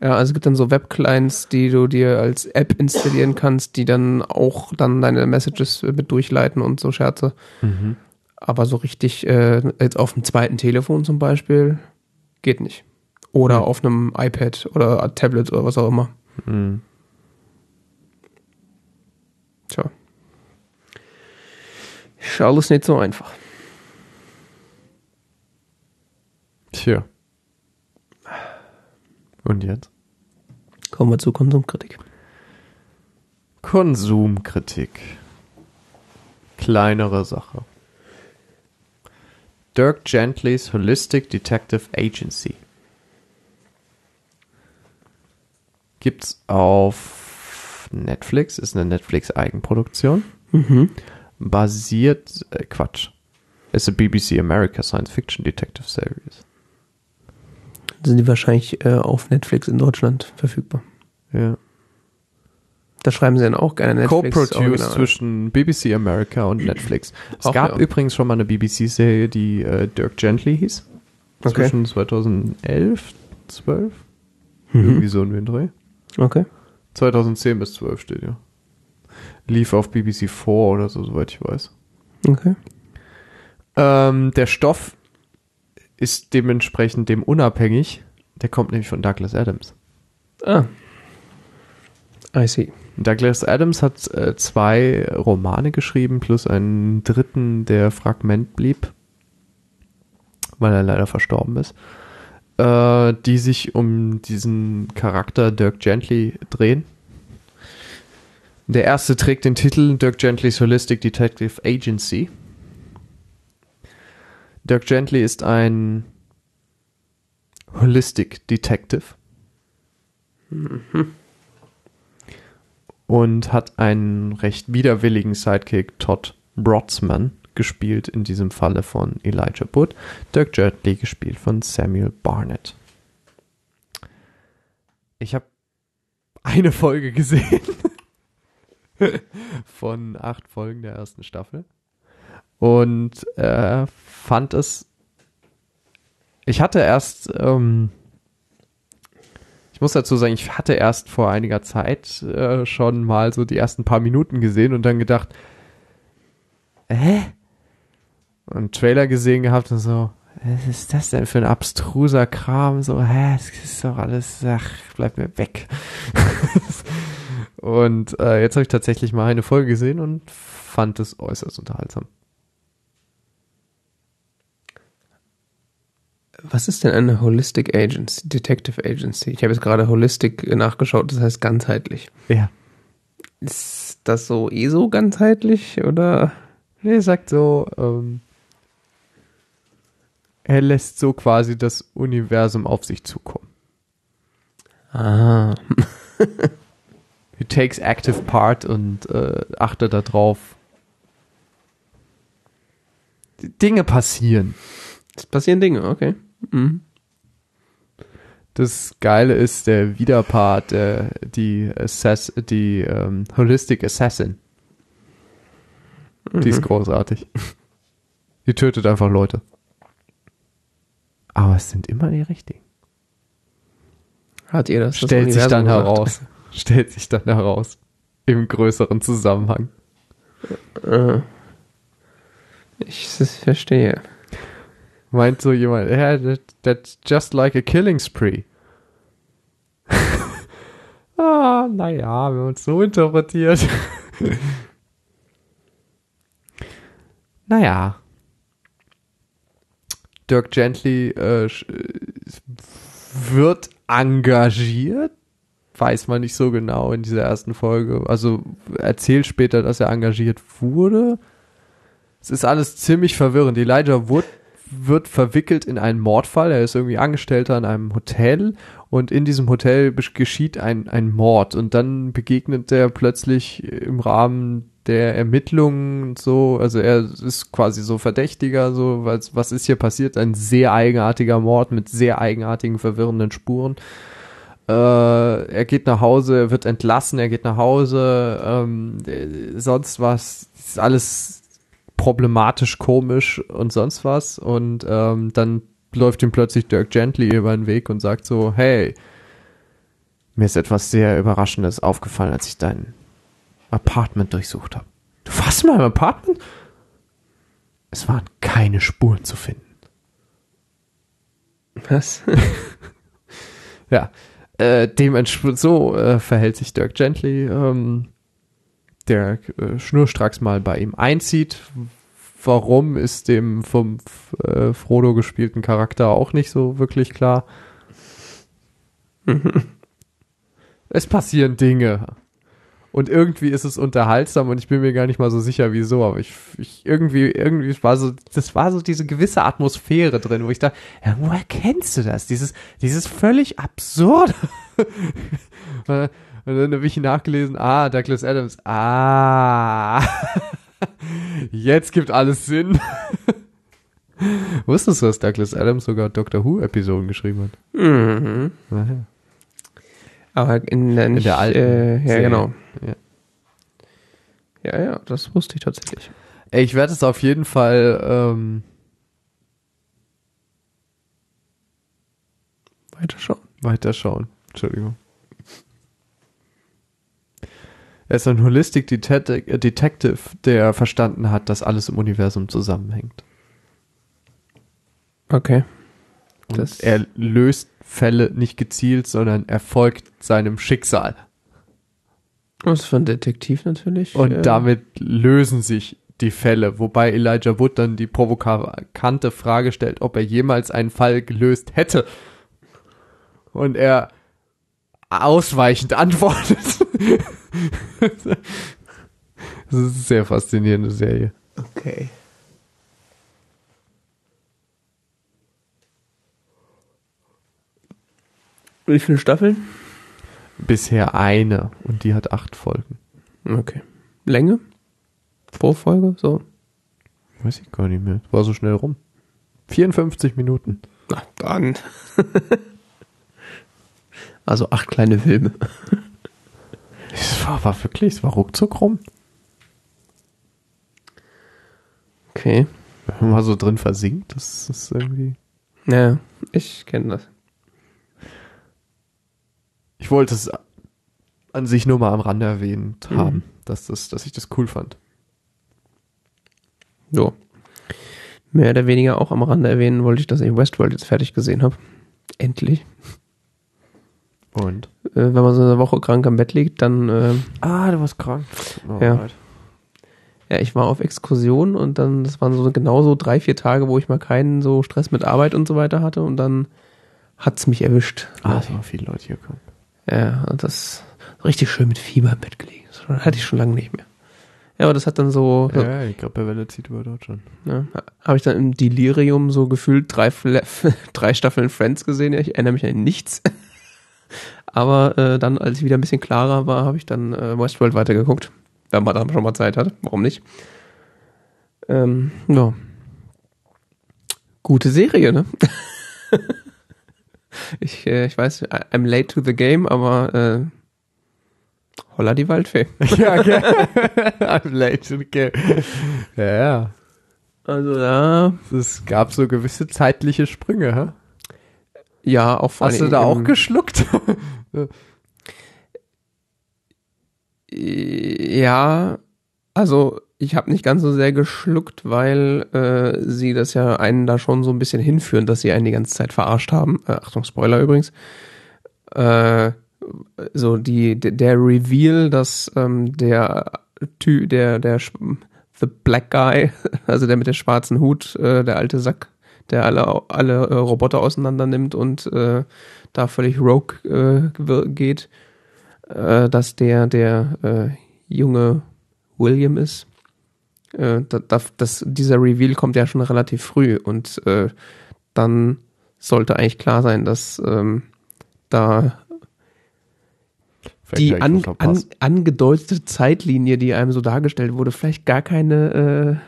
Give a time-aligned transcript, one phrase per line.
[0.01, 3.87] Ja, also es gibt dann so Web-Clients, die du dir als App installieren kannst, die
[3.87, 7.33] dann auch dann deine Messages mit durchleiten und so Scherze.
[7.63, 7.97] Mhm.
[8.37, 11.79] Aber so richtig äh, jetzt auf dem zweiten Telefon zum Beispiel
[12.43, 12.85] geht nicht.
[13.33, 13.63] Oder Hm.
[13.63, 16.11] auf einem iPad oder Tablet oder was auch immer.
[16.45, 16.83] Mhm.
[19.69, 19.91] Tja.
[22.21, 23.31] Ist alles nicht so einfach.
[26.73, 27.05] Tja.
[29.47, 29.91] Und jetzt?
[30.91, 31.99] Kommen wir zur Konsumkritik.
[33.63, 34.91] Konsumkritik.
[36.57, 37.65] Kleinere Sache.
[39.77, 42.55] Dirk Gentlys Holistic Detective Agency.
[46.01, 50.25] Gibt's auf Netflix, ist eine Netflix-Eigenproduktion.
[50.51, 50.91] Mhm.
[51.39, 53.11] Basiert, äh, Quatsch.
[53.71, 56.45] Ist eine BBC America Science Fiction Detective Series.
[58.07, 60.83] Sind die wahrscheinlich äh, auf Netflix in Deutschland verfügbar.
[61.33, 61.57] Ja.
[63.03, 64.51] Da schreiben sie dann auch gerne Netflix.
[64.51, 67.13] Co-produced zwischen BBC America und Netflix.
[67.39, 67.79] Es Ach, gab ja.
[67.79, 70.87] übrigens schon mal eine BBC-Serie, die äh, Dirk Gently hieß.
[71.41, 71.55] Okay.
[71.55, 73.13] Zwischen 2011,
[73.49, 73.93] 12,
[74.73, 74.85] Mhm.
[74.85, 75.69] irgendwie so in den Dreh.
[76.19, 76.45] Okay.
[76.95, 78.37] 2010 bis 12 steht ja.
[79.47, 81.71] Lief auf BBC 4 oder so, soweit ich weiß.
[82.29, 82.55] Okay.
[83.77, 84.97] Ähm, der Stoff
[85.97, 88.03] ist dementsprechend dem unabhängig.
[88.37, 89.75] Der kommt nämlich von Douglas Adams.
[90.45, 90.65] Ah.
[92.35, 92.73] I see.
[92.99, 98.93] Douglas Adams hat äh, zwei Romane geschrieben, plus einen dritten, der Fragment blieb,
[100.59, 101.75] weil er leider verstorben ist,
[102.59, 106.85] äh, die sich um diesen Charakter Dirk Gently drehen.
[108.67, 112.29] Der erste trägt den Titel Dirk Gentlys Holistic Detective Agency.
[114.67, 116.05] Dirk Gently ist ein
[117.73, 119.15] Holistic Detective.
[123.07, 129.95] und hat einen recht widerwilligen Sidekick Todd Brodsman gespielt, in diesem Falle von Elijah Wood,
[130.35, 132.75] Dirk Gently gespielt von Samuel Barnett.
[135.21, 135.47] Ich habe
[136.43, 137.61] eine Folge gesehen
[139.65, 141.65] von acht Folgen der ersten Staffel
[142.59, 143.87] und äh,
[144.27, 144.87] fand es.
[146.45, 147.91] Ich hatte erst ähm,
[149.77, 153.59] ich muss dazu sagen, ich hatte erst vor einiger Zeit äh, schon mal so die
[153.59, 155.29] ersten paar Minuten gesehen und dann gedacht,
[156.89, 157.21] hä?
[158.47, 160.09] Und einen Trailer gesehen gehabt und so,
[160.43, 162.83] was ist das denn für ein abstruser Kram?
[162.83, 165.69] So, hä, es ist doch alles, ach, bleib mir weg.
[167.57, 172.07] und äh, jetzt habe ich tatsächlich mal eine Folge gesehen und fand es äußerst unterhaltsam.
[176.51, 179.31] Was ist denn eine Holistic Agency, Detective Agency?
[179.31, 182.09] Ich habe jetzt gerade Holistic nachgeschaut, das heißt ganzheitlich.
[182.29, 182.51] Ja.
[183.41, 186.33] Ist das so eh so ganzheitlich oder?
[186.83, 188.21] Er sagt so, ähm,
[190.45, 193.49] er lässt so quasi das Universum auf sich zukommen.
[194.93, 195.55] Ah.
[197.39, 200.57] He takes active part und äh, achtet darauf.
[203.61, 204.55] Dinge passieren.
[205.17, 206.15] Es passieren Dinge, okay.
[206.51, 206.83] Mhm.
[208.55, 214.39] Das Geile ist der Widerpart, äh, die, Assass die ähm, Holistic Assassin.
[216.33, 217.27] Die ist großartig.
[218.47, 219.43] Die tötet einfach Leute.
[221.35, 222.61] Aber es sind immer die richtigen.
[224.49, 224.99] Hat ihr das?
[224.99, 225.87] das Stellt sich Universum dann gesagt?
[225.87, 226.21] heraus.
[226.53, 227.79] Stellt sich dann heraus.
[228.25, 229.69] Im größeren Zusammenhang.
[230.83, 231.21] Äh.
[232.79, 234.01] Ich verstehe.
[235.11, 238.45] Meint so jemand, yeah, that, that's just like a killing spree.
[241.17, 243.67] ah, naja, wir haben uns so interpretiert.
[247.47, 248.01] naja.
[250.29, 251.49] Dirk Gently äh, äh,
[253.31, 255.13] wird engagiert.
[255.79, 258.05] Weiß man nicht so genau in dieser ersten Folge.
[258.09, 258.43] Also
[258.79, 261.19] erzählt später, dass er engagiert wurde.
[262.21, 263.57] Es ist alles ziemlich verwirrend.
[263.59, 264.25] Elijah Wood
[264.71, 266.53] wird verwickelt in einen Mordfall.
[266.53, 268.55] Er ist irgendwie Angestellter in einem Hotel
[268.91, 274.71] und in diesem Hotel geschieht ein, ein Mord und dann begegnet er plötzlich im Rahmen
[274.87, 279.77] der Ermittlungen und so, also er ist quasi so Verdächtiger, so, was, was ist hier
[279.77, 280.17] passiert?
[280.17, 283.77] Ein sehr eigenartiger Mord mit sehr eigenartigen, verwirrenden Spuren.
[284.69, 290.01] Äh, er geht nach Hause, er wird entlassen, er geht nach Hause, ähm, äh, sonst
[290.01, 291.43] was, ist alles
[291.97, 294.39] problematisch, komisch und sonst was.
[294.39, 295.63] Und ähm, dann
[295.95, 298.95] läuft ihm plötzlich Dirk Gently über den Weg und sagt so, hey,
[300.35, 302.95] mir ist etwas sehr Überraschendes aufgefallen, als ich dein
[303.71, 304.87] Apartment durchsucht habe.
[305.25, 306.39] Du warst in meinem Apartment?
[307.91, 309.63] Es waren keine Spuren zu finden.
[311.89, 312.23] Was?
[313.91, 314.11] Ja,
[314.59, 318.09] äh, dementsprechend so äh, verhält sich Dirk Gently, ähm,
[319.09, 321.61] der äh, schnurstracks mal bei ihm einzieht.
[322.43, 323.99] Warum ist dem vom
[324.43, 327.45] äh, Frodo gespielten Charakter auch nicht so wirklich klar.
[330.89, 332.07] es passieren Dinge.
[332.97, 336.03] Und irgendwie ist es unterhaltsam und ich bin mir gar nicht mal so sicher, wieso,
[336.03, 340.47] aber ich, ich irgendwie, irgendwie es war so, das war so diese gewisse Atmosphäre drin,
[340.47, 342.27] wo ich dachte, ja, woher kennst du das?
[342.27, 344.33] Dieses, dieses völlig absurde.
[346.47, 350.01] und dann habe ich nachgelesen, ah, Douglas Adams, ah,
[351.51, 352.79] jetzt gibt alles Sinn.
[354.67, 357.81] Wusstest du, dass Douglas Adams sogar Doctor Who-Episoden geschrieben hat?
[357.81, 358.53] mhm.
[358.71, 359.05] Naja.
[360.33, 362.23] Aber in der, nicht, der alten Äh, ja, Serie.
[362.23, 362.53] genau.
[362.87, 362.95] Ja.
[364.73, 366.11] Ja, ja, das wusste ich tatsächlich.
[366.51, 368.63] Ey, Ich werde es auf jeden Fall ähm,
[372.99, 373.41] Weiterschauen.
[373.63, 374.27] weiterschauen.
[374.49, 374.97] Entschuldigung.
[378.09, 383.25] Er ist ein Holistic Detective, äh, Detective, der verstanden hat, dass alles im Universum zusammenhängt.
[385.29, 385.65] Okay.
[386.49, 391.17] Und Das- er löst Fälle nicht gezielt, sondern er folgt seinem Schicksal.
[392.65, 394.15] Das ist für ein Detektiv natürlich.
[394.17, 400.01] Und äh, damit lösen sich die Fälle, wobei Elijah Wood dann die provokante Frage stellt,
[400.01, 402.07] ob er jemals einen Fall gelöst hätte.
[403.53, 404.09] Und er
[405.11, 406.59] ausweichend antwortet.
[408.01, 408.37] das ist
[409.73, 411.33] eine sehr faszinierende Serie.
[411.57, 412.09] Okay.
[418.87, 419.57] Wie viele Staffeln?
[420.59, 422.99] Bisher eine und die hat acht Folgen.
[423.45, 423.83] Okay.
[424.25, 424.61] Länge?
[425.51, 426.15] Pro Folge?
[426.19, 426.43] So.
[427.43, 428.21] Weiß ich gar nicht mehr.
[428.31, 428.97] War so schnell rum.
[429.69, 430.81] 54 Minuten.
[431.11, 431.75] Na, dann.
[434.47, 435.53] also acht kleine Filme.
[437.19, 438.99] Es war, war wirklich, es war ruckzuck rum.
[442.31, 442.67] Okay.
[443.07, 445.35] Wenn man mal so drin versinkt, das ist irgendwie.
[445.87, 446.19] Ja,
[446.53, 447.29] ich kenne das.
[449.99, 450.51] Ich wollte es
[451.53, 453.17] an sich nur mal am Rande erwähnt Mhm.
[453.17, 454.97] haben, dass, das, dass ich das cool fand.
[457.13, 457.33] So.
[458.53, 461.63] Mehr oder weniger auch am Rande erwähnen wollte ich, dass ich Westworld jetzt fertig gesehen
[461.63, 461.77] habe.
[462.39, 462.85] Endlich.
[464.63, 464.89] Und?
[465.07, 468.19] Äh, wenn man so eine Woche krank am Bett liegt, dann, äh, Ah, du warst
[468.19, 468.45] krank.
[468.89, 469.27] Oh, Ja.
[470.49, 473.89] ja, ich war auf Exkursion und dann, das waren so genau so drei, vier Tage,
[473.89, 476.69] wo ich mal keinen so Stress mit Arbeit und so weiter hatte und dann
[477.39, 478.29] hat's mich erwischt.
[478.43, 479.59] Ah, es waren viele Leute hier krank.
[480.11, 481.03] Ja, und das
[481.45, 482.85] richtig schön mit Fieber im Bett gelegen.
[482.89, 484.07] Das hatte ich schon lange nicht mehr.
[484.79, 487.41] Ja, aber das hat dann so, Ja, ich glaube, der Welle zieht über Deutschland.
[487.65, 487.87] ne,
[488.23, 490.31] habe ich dann im Delirium so gefühlt drei,
[491.13, 492.33] drei Staffeln Friends gesehen.
[492.35, 493.43] Ja, ich erinnere mich an nichts.
[494.77, 497.95] Aber äh, dann, als ich wieder ein bisschen klarer war, habe ich dann äh, Westworld
[497.95, 498.53] weitergeguckt.
[498.91, 499.95] Wenn man dann schon mal Zeit hat.
[500.03, 500.43] Warum nicht?
[501.89, 502.75] Ähm, ja.
[504.63, 505.47] Gute Serie, ne?
[507.81, 510.65] ich, äh, ich weiß, I'm late to the game, aber äh,
[512.19, 512.87] holla die Waldfee.
[513.17, 513.61] ja, okay.
[514.41, 515.53] I'm late, okay.
[516.37, 516.91] Ja, ja.
[517.65, 521.09] Also da, Es gab so gewisse zeitliche Sprünge, hä?
[522.29, 523.45] ja, auch vor Hast du da auch im-
[524.77, 524.89] geschluckt?
[527.71, 529.19] Ja,
[529.75, 534.39] also ich habe nicht ganz so sehr geschluckt, weil äh, sie das ja einen da
[534.39, 537.03] schon so ein bisschen hinführen, dass sie einen die ganze Zeit verarscht haben.
[537.07, 538.13] Äh, Achtung, Spoiler übrigens.
[539.15, 539.73] Äh,
[540.55, 543.73] so die der Reveal, dass ähm, der
[544.19, 544.99] Ty, der der
[545.79, 546.71] The Black Guy,
[547.07, 549.29] also der mit dem schwarzen Hut, äh, der alte Sack,
[549.71, 552.65] der alle alle äh, Roboter auseinander nimmt und äh,
[553.17, 555.29] da völlig rogue äh, geht,
[556.09, 557.89] äh, dass der der äh,
[558.29, 558.83] junge
[559.39, 560.07] William ist.
[560.93, 564.69] Äh, das, das, dieser Reveal kommt ja schon relativ früh und äh,
[565.35, 565.79] dann
[566.19, 568.03] sollte eigentlich klar sein, dass ähm,
[568.69, 569.19] da
[571.17, 576.41] die an, an, angedeutete Zeitlinie, die einem so dargestellt wurde, vielleicht gar keine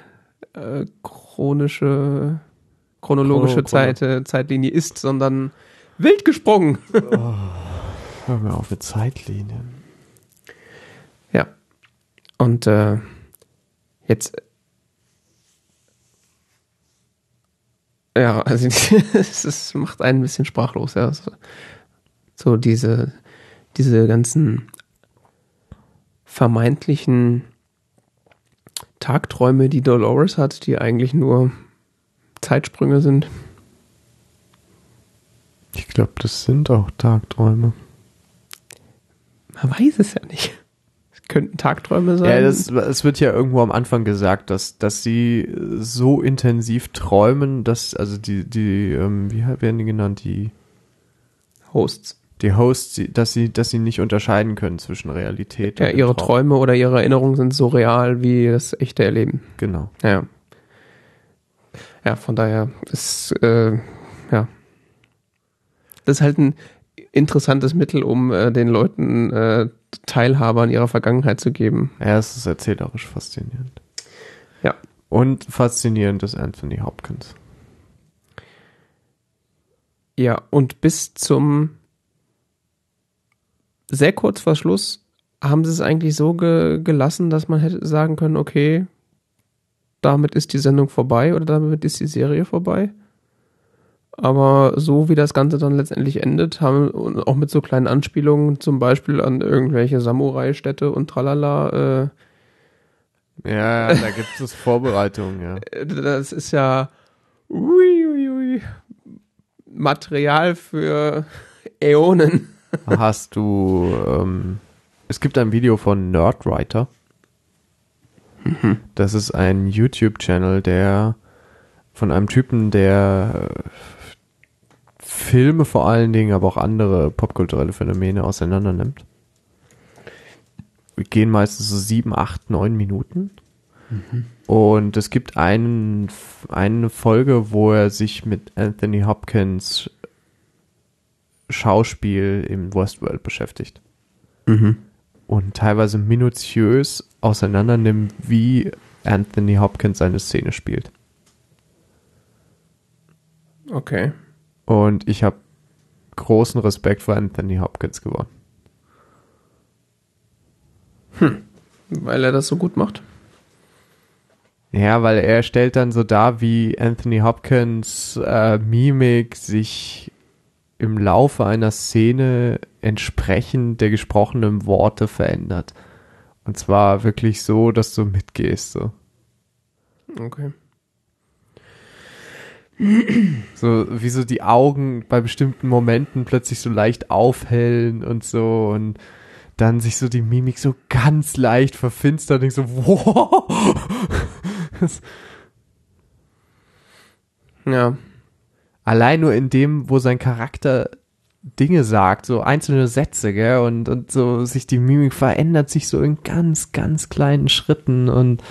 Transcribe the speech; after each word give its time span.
äh, 0.54 0.60
äh, 0.60 0.86
chronische, 1.02 2.40
chronologische 3.00 3.62
Chrono, 3.62 3.68
Zeit, 3.68 3.98
Chrono. 3.98 4.24
Zeitlinie 4.24 4.70
ist, 4.70 4.98
sondern 4.98 5.52
wild 5.98 6.24
gesprungen. 6.24 6.78
oh, 6.92 7.34
hör 8.26 8.38
mir 8.38 8.54
auf 8.54 8.70
mit 8.70 8.82
Zeitlinien. 8.82 9.74
Ja. 11.32 11.48
Und 12.38 12.66
äh, 12.66 12.98
jetzt 14.06 14.36
ja, 18.16 18.40
also 18.42 18.66
es 19.12 19.74
macht 19.74 20.02
einen 20.02 20.18
ein 20.18 20.22
bisschen 20.22 20.44
sprachlos, 20.44 20.94
ja. 20.94 21.12
So 22.34 22.56
diese 22.56 23.12
diese 23.76 24.06
ganzen 24.08 24.70
vermeintlichen 26.24 27.44
Tagträume, 29.00 29.68
die 29.68 29.80
Dolores 29.80 30.36
hat, 30.38 30.66
die 30.66 30.78
eigentlich 30.78 31.14
nur 31.14 31.52
Zeitsprünge 32.40 33.00
sind. 33.00 33.28
Ich 35.74 35.88
glaube, 35.88 36.12
das 36.20 36.44
sind 36.44 36.70
auch 36.70 36.90
Tagträume. 36.98 37.72
Man 39.54 39.70
weiß 39.70 39.98
es 39.98 40.14
ja 40.14 40.22
nicht. 40.26 40.52
Es 41.12 41.22
könnten 41.28 41.56
Tagträume 41.56 42.16
sein. 42.16 42.30
Ja, 42.30 42.40
das, 42.40 42.70
es 42.70 43.04
wird 43.04 43.20
ja 43.20 43.32
irgendwo 43.32 43.60
am 43.60 43.72
Anfang 43.72 44.04
gesagt, 44.04 44.50
dass, 44.50 44.78
dass 44.78 45.02
sie 45.02 45.48
so 45.78 46.22
intensiv 46.22 46.88
träumen, 46.88 47.64
dass, 47.64 47.94
also 47.94 48.16
die, 48.16 48.48
die, 48.48 48.92
ähm, 48.92 49.30
wie 49.30 49.44
werden 49.46 49.78
die 49.78 49.84
genannt? 49.84 50.24
Die 50.24 50.50
Hosts 51.74 52.18
die 52.42 52.54
Hosts, 52.54 53.00
dass 53.12 53.32
sie, 53.32 53.52
dass 53.52 53.70
sie 53.70 53.78
nicht 53.78 54.00
unterscheiden 54.00 54.54
können 54.54 54.78
zwischen 54.78 55.10
Realität 55.10 55.80
ja, 55.80 55.88
und 55.88 55.96
ihre 55.96 56.14
Traum. 56.14 56.26
Träume 56.26 56.56
oder 56.56 56.74
ihre 56.74 56.98
Erinnerungen 56.98 57.36
sind 57.36 57.54
so 57.54 57.66
real 57.68 58.22
wie 58.22 58.46
das 58.48 58.78
echte 58.78 59.04
Erleben. 59.04 59.40
Genau. 59.56 59.90
Ja. 60.02 60.24
Ja, 62.04 62.16
von 62.16 62.36
daher 62.36 62.70
ist 62.90 63.32
äh, 63.42 63.78
ja 64.30 64.48
das 66.09 66.18
ist 66.18 66.22
halt 66.22 66.39
ein 66.39 66.55
interessantes 67.12 67.74
Mittel, 67.74 68.02
um 68.02 68.32
äh, 68.32 68.51
den 68.51 68.68
Leuten 68.68 69.30
äh, 69.30 69.68
Teilhabe 70.06 70.62
an 70.62 70.70
ihrer 70.70 70.89
Vergangenheit 70.89 71.40
zu 71.40 71.52
geben. 71.52 71.90
Ja, 72.01 72.18
es 72.18 72.36
ist 72.36 72.47
erzählerisch 72.47 73.06
faszinierend. 73.06 73.82
Ja. 74.62 74.74
Und 75.10 75.44
faszinierend 75.44 76.22
ist 76.22 76.35
Anthony 76.35 76.78
Hopkins. 76.78 77.35
Ja, 80.16 80.43
und 80.51 80.80
bis 80.80 81.14
zum 81.14 81.70
sehr 83.90 84.12
kurz 84.12 84.40
vor 84.40 84.56
Schluss 84.56 85.05
haben 85.43 85.64
sie 85.64 85.70
es 85.70 85.80
eigentlich 85.80 86.16
so 86.16 86.35
ge 86.35 86.80
gelassen, 86.82 87.30
dass 87.30 87.48
man 87.48 87.60
hätte 87.60 87.86
sagen 87.86 88.16
können, 88.16 88.36
okay, 88.36 88.86
damit 90.01 90.35
ist 90.35 90.52
die 90.52 90.59
Sendung 90.59 90.89
vorbei 90.89 91.35
oder 91.35 91.44
damit 91.44 91.85
ist 91.85 92.01
die 92.01 92.06
Serie 92.06 92.44
vorbei. 92.44 92.90
Aber 94.20 94.72
so 94.76 95.08
wie 95.08 95.14
das 95.14 95.32
Ganze 95.32 95.58
dann 95.58 95.76
letztendlich 95.76 96.22
endet, 96.22 96.60
haben 96.60 96.90
auch 97.20 97.36
mit 97.36 97.50
so 97.50 97.60
kleinen 97.60 97.86
Anspielungen 97.86 98.58
zum 98.58 98.80
Beispiel 98.80 99.20
an 99.20 99.40
irgendwelche 99.40 100.00
Samurai-Städte 100.00 100.90
und 100.90 101.08
tralala. 101.08 102.10
Äh, 103.44 103.48
ja, 103.48 103.94
da 103.94 104.10
gibt 104.10 104.40
es 104.40 104.52
Vorbereitungen, 104.52 105.40
ja. 105.40 105.84
Das 105.84 106.32
ist 106.32 106.50
ja 106.50 106.88
ui, 107.48 108.06
ui, 108.06 108.28
ui, 108.28 108.62
Material 109.72 110.56
für 110.56 111.24
Äonen 111.80 112.48
hast 112.86 113.36
du, 113.36 113.94
ähm, 114.06 114.58
es 115.08 115.20
gibt 115.20 115.38
ein 115.38 115.52
Video 115.52 115.76
von 115.76 116.10
Nerdwriter. 116.10 116.88
Mhm. 118.44 118.78
Das 118.94 119.14
ist 119.14 119.30
ein 119.30 119.66
YouTube-Channel, 119.66 120.62
der 120.62 121.14
von 121.92 122.12
einem 122.12 122.28
Typen, 122.28 122.70
der 122.70 123.48
äh, 123.50 123.68
Filme 125.18 125.64
vor 125.64 125.88
allen 125.88 126.12
Dingen, 126.12 126.32
aber 126.32 126.46
auch 126.46 126.56
andere 126.56 127.10
popkulturelle 127.10 127.72
Phänomene 127.72 128.24
auseinander 128.24 128.72
nimmt. 128.72 129.04
Wir 130.96 131.04
gehen 131.04 131.30
meistens 131.30 131.68
so 131.68 131.76
sieben, 131.76 132.16
acht, 132.16 132.50
neun 132.50 132.76
Minuten. 132.76 133.30
Mhm. 133.90 134.26
Und 134.46 134.96
es 134.96 135.10
gibt 135.10 135.36
einen, 135.36 136.08
eine 136.48 136.88
Folge, 136.88 137.50
wo 137.50 137.72
er 137.72 137.90
sich 137.90 138.24
mit 138.24 138.52
Anthony 138.56 139.02
Hopkins 139.02 139.90
Schauspiel 141.50 142.46
im 142.48 142.74
Westworld 142.74 143.22
beschäftigt. 143.22 143.80
Mhm. 144.46 144.78
Und 145.26 145.54
teilweise 145.54 145.98
minutiös 145.98 147.08
auseinander 147.20 147.76
nimmt, 147.76 148.14
wie 148.18 148.70
Anthony 149.04 149.56
Hopkins 149.56 149.98
seine 149.98 150.20
Szene 150.20 150.52
spielt. 150.52 150.90
Okay. 153.70 154.12
Und 154.68 155.08
ich 155.08 155.22
habe 155.22 155.36
großen 156.16 156.60
Respekt 156.60 157.00
vor 157.00 157.16
Anthony 157.16 157.56
Hopkins 157.56 158.02
gewonnen. 158.02 158.28
Hm. 161.12 161.44
Weil 161.88 162.22
er 162.22 162.32
das 162.32 162.48
so 162.48 162.56
gut 162.56 162.76
macht. 162.76 163.02
Ja, 164.70 165.02
weil 165.02 165.16
er 165.24 165.42
stellt 165.42 165.74
dann 165.74 165.90
so 165.90 166.02
dar, 166.02 166.42
wie 166.42 166.78
Anthony 166.78 167.20
Hopkins 167.20 168.20
äh, 168.22 168.58
Mimik 168.58 169.36
sich 169.36 170.12
im 170.76 170.98
Laufe 170.98 171.46
einer 171.46 171.70
Szene 171.70 172.60
entsprechend 172.82 173.80
der 173.80 173.88
gesprochenen 173.88 174.66
Worte 174.66 175.08
verändert. 175.08 175.72
Und 176.44 176.58
zwar 176.58 177.04
wirklich 177.04 177.42
so, 177.42 177.72
dass 177.72 177.94
du 177.94 178.04
mitgehst. 178.04 178.72
So. 178.72 178.92
Okay. 180.20 180.52
So, 183.55 183.86
wie 183.90 184.09
so 184.09 184.24
die 184.24 184.42
Augen 184.42 185.05
bei 185.09 185.20
bestimmten 185.20 185.68
Momenten 185.68 186.24
plötzlich 186.24 186.60
so 186.60 186.70
leicht 186.70 187.10
aufhellen 187.10 188.05
und 188.05 188.22
so 188.22 188.70
und 188.72 188.98
dann 189.56 189.80
sich 189.80 189.96
so 189.96 190.09
die 190.09 190.22
Mimik 190.22 190.59
so 190.59 190.76
ganz 190.88 191.36
leicht 191.36 191.74
verfinstert 191.74 192.42
und 192.42 192.52
so, 192.52 192.64
wow. 192.68 193.48
ja 197.66 197.96
allein 198.88 199.20
nur 199.20 199.34
in 199.34 199.50
dem, 199.50 199.90
wo 199.90 199.98
sein 199.98 200.18
Charakter 200.18 200.90
Dinge 201.42 201.84
sagt, 201.84 202.26
so 202.26 202.40
einzelne 202.40 202.88
Sätze, 202.88 203.32
gell, 203.32 203.59
und, 203.59 203.88
und 203.88 204.10
so 204.10 204.44
sich 204.44 204.66
die 204.66 204.78
Mimik 204.78 205.12
verändert 205.12 205.68
sich 205.68 205.88
so 205.88 206.02
in 206.02 206.22
ganz, 206.24 206.72
ganz 206.72 207.10
kleinen 207.10 207.48
Schritten 207.48 208.09
und 208.09 208.42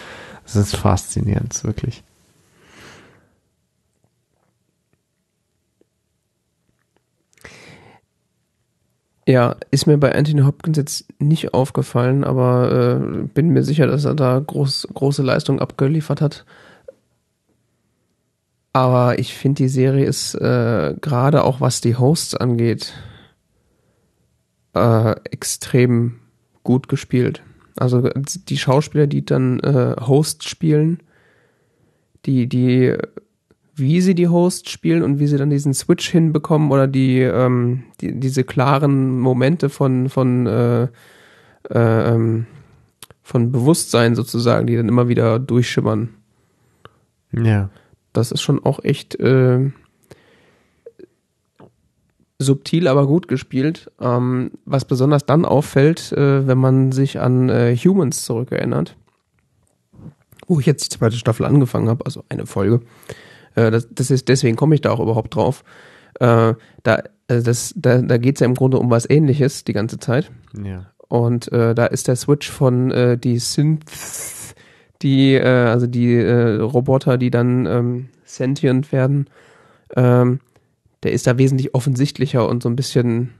es 0.45 0.55
ist 0.55 0.75
faszinierend, 0.75 1.63
wirklich. 1.63 2.03
Ja, 9.27 9.57
ist 9.71 9.87
mir 9.87 9.97
bei 9.97 10.15
Anthony 10.15 10.43
Hopkins 10.43 10.77
jetzt 10.77 11.05
nicht 11.19 11.53
aufgefallen, 11.53 12.23
aber 12.23 13.01
äh, 13.01 13.27
bin 13.33 13.49
mir 13.49 13.63
sicher, 13.63 13.85
dass 13.85 14.05
er 14.05 14.15
da 14.15 14.39
groß, 14.39 14.87
große 14.93 15.21
Leistung 15.21 15.59
abgeliefert 15.59 16.21
hat. 16.21 16.45
Aber 18.71 19.19
ich 19.19 19.33
finde, 19.33 19.63
die 19.63 19.67
Serie 19.67 20.05
ist 20.05 20.33
äh, 20.35 20.95
gerade 21.01 21.43
auch 21.43 21.59
was 21.59 21.81
die 21.81 21.97
Hosts 21.97 22.35
angeht, 22.35 22.93
äh, 24.73 25.11
extrem 25.25 26.19
gut 26.63 26.87
gespielt. 26.87 27.43
Also 27.75 28.09
die 28.47 28.57
Schauspieler, 28.57 29.07
die 29.07 29.25
dann 29.25 29.59
äh, 29.59 29.95
Host 29.99 30.47
spielen, 30.47 31.03
die, 32.25 32.47
die, 32.47 32.95
wie 33.77 34.01
sie 34.01 34.15
die 34.15 34.27
Host 34.27 34.69
spielen 34.69 35.03
und 35.03 35.19
wie 35.19 35.27
sie 35.27 35.37
dann 35.37 35.51
diesen 35.51 35.73
Switch 35.73 36.09
hinbekommen 36.09 36.71
oder 36.71 36.87
die, 36.87 37.19
ähm, 37.21 37.83
die 38.01 38.19
diese 38.19 38.43
klaren 38.43 39.19
Momente 39.19 39.69
von, 39.69 40.09
von, 40.09 40.47
äh, 40.47 40.83
äh, 40.83 40.89
ähm, 42.13 42.47
von 43.21 43.51
Bewusstsein 43.51 44.15
sozusagen, 44.15 44.65
die 44.65 44.75
dann 44.75 44.89
immer 44.89 45.09
wieder 45.09 45.37
durchschimmern. 45.37 46.09
Ja. 47.31 47.69
Das 48.13 48.31
ist 48.31 48.41
schon 48.41 48.63
auch 48.65 48.83
echt 48.83 49.19
äh, 49.19 49.69
subtil, 52.39 52.87
aber 52.87 53.05
gut 53.05 53.27
gespielt. 53.27 53.91
Ähm, 53.99 54.51
was 54.65 54.85
besonders 54.85 55.25
dann 55.25 55.45
auffällt, 55.45 56.11
äh, 56.13 56.47
wenn 56.47 56.57
man 56.57 56.91
sich 56.91 57.19
an 57.19 57.49
äh, 57.49 57.75
Humans 57.75 58.23
zurückerinnert, 58.23 58.95
wo 60.47 60.59
ich 60.59 60.65
jetzt 60.65 60.85
die 60.85 60.97
zweite 60.97 61.17
Staffel 61.17 61.45
angefangen 61.45 61.89
habe, 61.89 62.05
also 62.05 62.23
eine 62.29 62.47
Folge. 62.47 62.81
Äh, 63.57 63.71
das, 63.71 63.87
das 63.91 64.11
ist 64.11 64.29
deswegen 64.29 64.55
komme 64.55 64.75
ich 64.75 64.81
da 64.81 64.91
auch 64.91 64.99
überhaupt 64.99 65.35
drauf. 65.35 65.63
Äh, 66.19 66.53
da 66.83 67.03
das, 67.27 67.73
da, 67.75 68.01
da 68.01 68.17
geht 68.17 68.37
es 68.37 68.39
ja 68.39 68.45
im 68.45 68.53
Grunde 68.53 68.79
um 68.79 68.89
was 68.89 69.09
Ähnliches 69.09 69.65
die 69.65 69.73
ganze 69.73 69.99
Zeit. 69.99 70.31
Ja. 70.63 70.85
Und 71.09 71.51
äh, 71.51 71.75
da 71.75 71.85
ist 71.87 72.07
der 72.07 72.15
Switch 72.15 72.49
von 72.49 73.19
die 73.21 73.39
Synth, 73.39 73.83
die, 75.01 75.33
äh, 75.33 75.45
also 75.45 75.87
die 75.87 76.17
Roboter, 76.21 77.17
die 77.17 77.29
dann 77.29 77.65
ähm, 77.65 78.09
sentient 78.23 78.93
werden, 78.93 79.27
ähm, 79.95 80.39
der 81.03 81.11
ist 81.11 81.27
da 81.27 81.37
wesentlich 81.37 81.75
offensichtlicher 81.75 82.47
und 82.47 82.63
so 82.63 82.69
ein 82.69 82.75
bisschen 82.75 83.33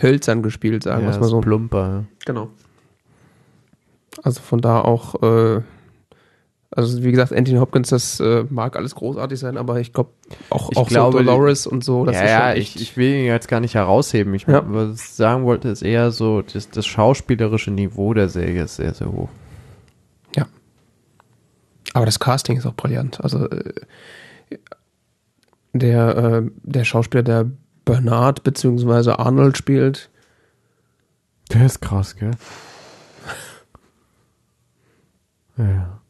hölzern 0.00 0.42
gespielt, 0.42 0.82
sagen 0.82 1.02
wir 1.02 1.10
ja, 1.10 1.14
es 1.14 1.20
mal 1.20 1.28
so. 1.28 1.40
Plumper. 1.40 2.04
Genau. 2.24 2.48
Also 4.22 4.40
von 4.40 4.60
da 4.60 4.80
auch, 4.80 5.22
äh, 5.22 5.62
also 6.74 7.02
wie 7.02 7.10
gesagt, 7.10 7.32
Anthony 7.32 7.58
Hopkins, 7.58 7.90
das 7.90 8.18
äh, 8.20 8.44
mag 8.50 8.76
alles 8.76 8.94
großartig 8.94 9.38
sein, 9.38 9.56
aber 9.56 9.78
ich 9.80 9.92
glaub, 9.92 10.12
auch, 10.50 10.70
Ich 10.70 10.76
auch 10.76 10.88
glaube, 10.88 11.18
so 11.18 11.24
Dolores 11.24 11.66
und 11.66 11.84
so, 11.84 12.04
das 12.04 12.16
ja, 12.16 12.22
ist 12.22 12.30
ja, 12.30 12.54
ich, 12.54 12.80
ich 12.80 12.96
will 12.96 13.14
ihn 13.14 13.26
jetzt 13.26 13.48
gar 13.48 13.60
nicht 13.60 13.74
herausheben. 13.74 14.34
Ich, 14.34 14.46
Ja. 14.46 14.62
Was 14.66 15.00
ich 15.00 15.08
sagen 15.10 15.44
wollte, 15.44 15.68
ist 15.68 15.82
eher 15.82 16.10
so, 16.10 16.42
das, 16.42 16.70
das 16.70 16.86
schauspielerische 16.86 17.70
Niveau 17.70 18.14
der 18.14 18.28
Serie 18.28 18.64
ist 18.64 18.76
sehr, 18.76 18.94
sehr 18.94 19.12
hoch. 19.12 19.28
Aber 21.94 22.06
das 22.06 22.18
Casting 22.18 22.56
ist 22.56 22.66
auch 22.66 22.74
brillant. 22.74 23.22
Also 23.22 23.48
äh, 23.48 23.74
der, 25.72 26.16
äh, 26.16 26.50
der 26.62 26.84
Schauspieler, 26.84 27.22
der 27.22 27.50
Bernard 27.84 28.42
bzw. 28.44 29.12
Arnold 29.12 29.56
spielt, 29.58 30.10
Der 31.52 31.66
ist 31.66 31.80
krass, 31.80 32.16
gell? 32.16 32.30
Ja. 35.58 36.01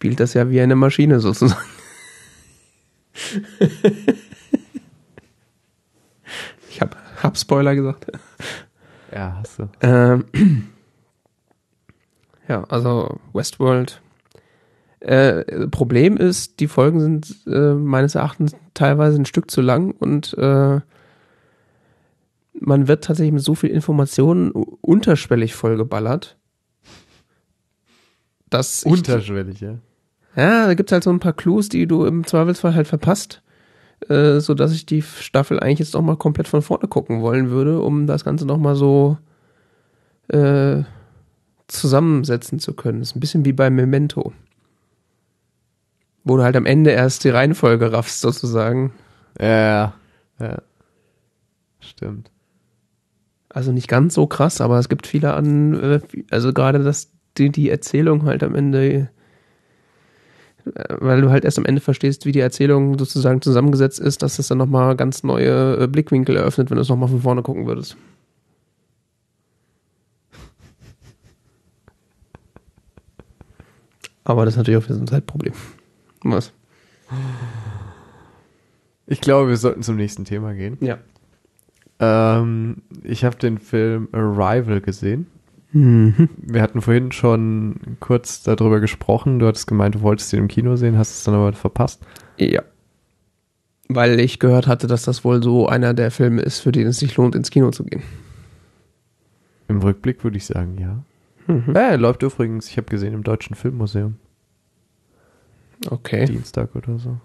Spielt 0.00 0.18
das 0.18 0.32
ja 0.32 0.48
wie 0.48 0.62
eine 0.62 0.76
Maschine 0.76 1.20
sozusagen. 1.20 1.60
ich 6.70 6.80
hab, 6.80 6.96
hab 7.22 7.36
Spoiler 7.36 7.74
gesagt. 7.74 8.06
Ja, 9.12 9.36
hast 9.38 9.58
du. 9.58 9.68
Ähm, 9.82 10.24
ja, 12.48 12.64
also 12.70 13.20
Westworld. 13.34 14.00
Äh, 15.00 15.66
Problem 15.68 16.16
ist, 16.16 16.60
die 16.60 16.68
Folgen 16.68 17.00
sind 17.00 17.36
äh, 17.46 17.74
meines 17.74 18.14
Erachtens 18.14 18.56
teilweise 18.72 19.18
ein 19.20 19.26
Stück 19.26 19.50
zu 19.50 19.60
lang 19.60 19.90
und 19.90 20.32
äh, 20.38 20.80
man 22.54 22.88
wird 22.88 23.04
tatsächlich 23.04 23.32
mit 23.34 23.42
so 23.42 23.54
viel 23.54 23.68
Informationen 23.70 24.50
unterschwellig 24.50 25.54
vollgeballert. 25.54 26.38
Dass 28.48 28.82
ich- 28.86 28.90
Unterschwellig, 28.92 29.60
ja. 29.60 29.76
Ja, 30.36 30.66
da 30.66 30.74
gibt's 30.74 30.92
halt 30.92 31.04
so 31.04 31.10
ein 31.10 31.20
paar 31.20 31.32
Clues, 31.32 31.68
die 31.68 31.86
du 31.86 32.04
im 32.04 32.26
Zweifelsfall 32.26 32.74
halt 32.74 32.86
verpasst, 32.86 33.42
äh, 34.08 34.40
so 34.40 34.54
dass 34.54 34.72
ich 34.72 34.86
die 34.86 35.02
Staffel 35.02 35.60
eigentlich 35.60 35.80
jetzt 35.80 35.94
noch 35.94 36.02
mal 36.02 36.16
komplett 36.16 36.48
von 36.48 36.62
vorne 36.62 36.88
gucken 36.88 37.20
wollen 37.20 37.50
würde, 37.50 37.80
um 37.80 38.06
das 38.06 38.24
Ganze 38.24 38.46
noch 38.46 38.58
mal 38.58 38.76
so 38.76 39.18
äh, 40.28 40.82
zusammensetzen 41.66 42.58
zu 42.58 42.74
können. 42.74 43.02
ist 43.02 43.16
ein 43.16 43.20
bisschen 43.20 43.44
wie 43.44 43.52
bei 43.52 43.70
Memento, 43.70 44.32
wo 46.24 46.36
du 46.36 46.42
halt 46.42 46.56
am 46.56 46.66
Ende 46.66 46.90
erst 46.90 47.24
die 47.24 47.30
Reihenfolge 47.30 47.92
raffst 47.92 48.20
sozusagen. 48.20 48.92
Ja, 49.40 49.94
ja. 50.38 50.62
Stimmt. 51.80 52.30
Also 53.48 53.72
nicht 53.72 53.88
ganz 53.88 54.14
so 54.14 54.26
krass, 54.26 54.60
aber 54.60 54.78
es 54.78 54.88
gibt 54.88 55.06
viele 55.06 55.34
an, 55.34 55.74
äh, 55.74 56.00
also 56.30 56.52
gerade 56.52 56.84
das 56.84 57.10
die, 57.36 57.50
die 57.50 57.70
Erzählung 57.70 58.24
halt 58.24 58.42
am 58.42 58.54
Ende, 58.54 59.10
weil 60.64 61.20
du 61.20 61.30
halt 61.30 61.44
erst 61.44 61.58
am 61.58 61.64
Ende 61.64 61.80
verstehst, 61.80 62.26
wie 62.26 62.32
die 62.32 62.40
Erzählung 62.40 62.98
sozusagen 62.98 63.42
zusammengesetzt 63.42 64.00
ist, 64.00 64.22
dass 64.22 64.38
es 64.38 64.48
dann 64.48 64.58
nochmal 64.58 64.96
ganz 64.96 65.22
neue 65.22 65.76
äh, 65.82 65.86
Blickwinkel 65.86 66.36
eröffnet, 66.36 66.70
wenn 66.70 66.76
du 66.76 66.82
es 66.82 66.88
nochmal 66.88 67.08
von 67.08 67.22
vorne 67.22 67.42
gucken 67.42 67.66
würdest. 67.66 67.96
Aber 74.24 74.44
das 74.44 74.54
ist 74.54 74.58
natürlich 74.58 74.78
auch 74.78 74.84
wieder 74.84 74.94
so 74.94 75.00
ein 75.00 75.08
Zeitproblem. 75.08 75.54
Was? 76.22 76.52
Ich 79.06 79.20
glaube, 79.20 79.48
wir 79.48 79.56
sollten 79.56 79.82
zum 79.82 79.96
nächsten 79.96 80.24
Thema 80.24 80.54
gehen. 80.54 80.78
Ja. 80.80 80.98
Ähm, 81.98 82.82
ich 83.02 83.24
habe 83.24 83.36
den 83.36 83.58
Film 83.58 84.08
Arrival 84.12 84.80
gesehen. 84.80 85.26
Mhm. 85.72 86.28
Wir 86.36 86.62
hatten 86.62 86.82
vorhin 86.82 87.12
schon 87.12 87.96
kurz 88.00 88.42
darüber 88.42 88.80
gesprochen. 88.80 89.38
Du 89.38 89.46
hattest 89.46 89.66
gemeint, 89.66 89.94
du 89.94 90.00
wolltest 90.02 90.32
ihn 90.32 90.40
im 90.40 90.48
Kino 90.48 90.76
sehen, 90.76 90.98
hast 90.98 91.10
es 91.10 91.24
dann 91.24 91.34
aber 91.34 91.52
verpasst. 91.52 92.02
Ja. 92.38 92.62
Weil 93.88 94.20
ich 94.20 94.38
gehört 94.38 94.66
hatte, 94.66 94.86
dass 94.86 95.02
das 95.02 95.24
wohl 95.24 95.42
so 95.42 95.68
einer 95.68 95.94
der 95.94 96.10
Filme 96.10 96.42
ist, 96.42 96.60
für 96.60 96.72
den 96.72 96.86
es 96.86 96.98
sich 96.98 97.16
lohnt, 97.16 97.34
ins 97.34 97.50
Kino 97.50 97.70
zu 97.70 97.84
gehen. 97.84 98.02
Im 99.68 99.80
Rückblick 99.80 100.24
würde 100.24 100.36
ich 100.36 100.46
sagen, 100.46 100.78
ja. 100.78 101.04
Mhm. 101.46 101.74
Äh, 101.74 101.96
läuft 101.96 102.22
übrigens, 102.22 102.68
ich 102.68 102.76
habe 102.76 102.88
gesehen, 102.88 103.14
im 103.14 103.22
Deutschen 103.22 103.54
Filmmuseum. 103.54 104.16
Okay. 105.88 106.26
Dienstag 106.26 106.74
oder 106.74 106.98
so. 106.98 107.18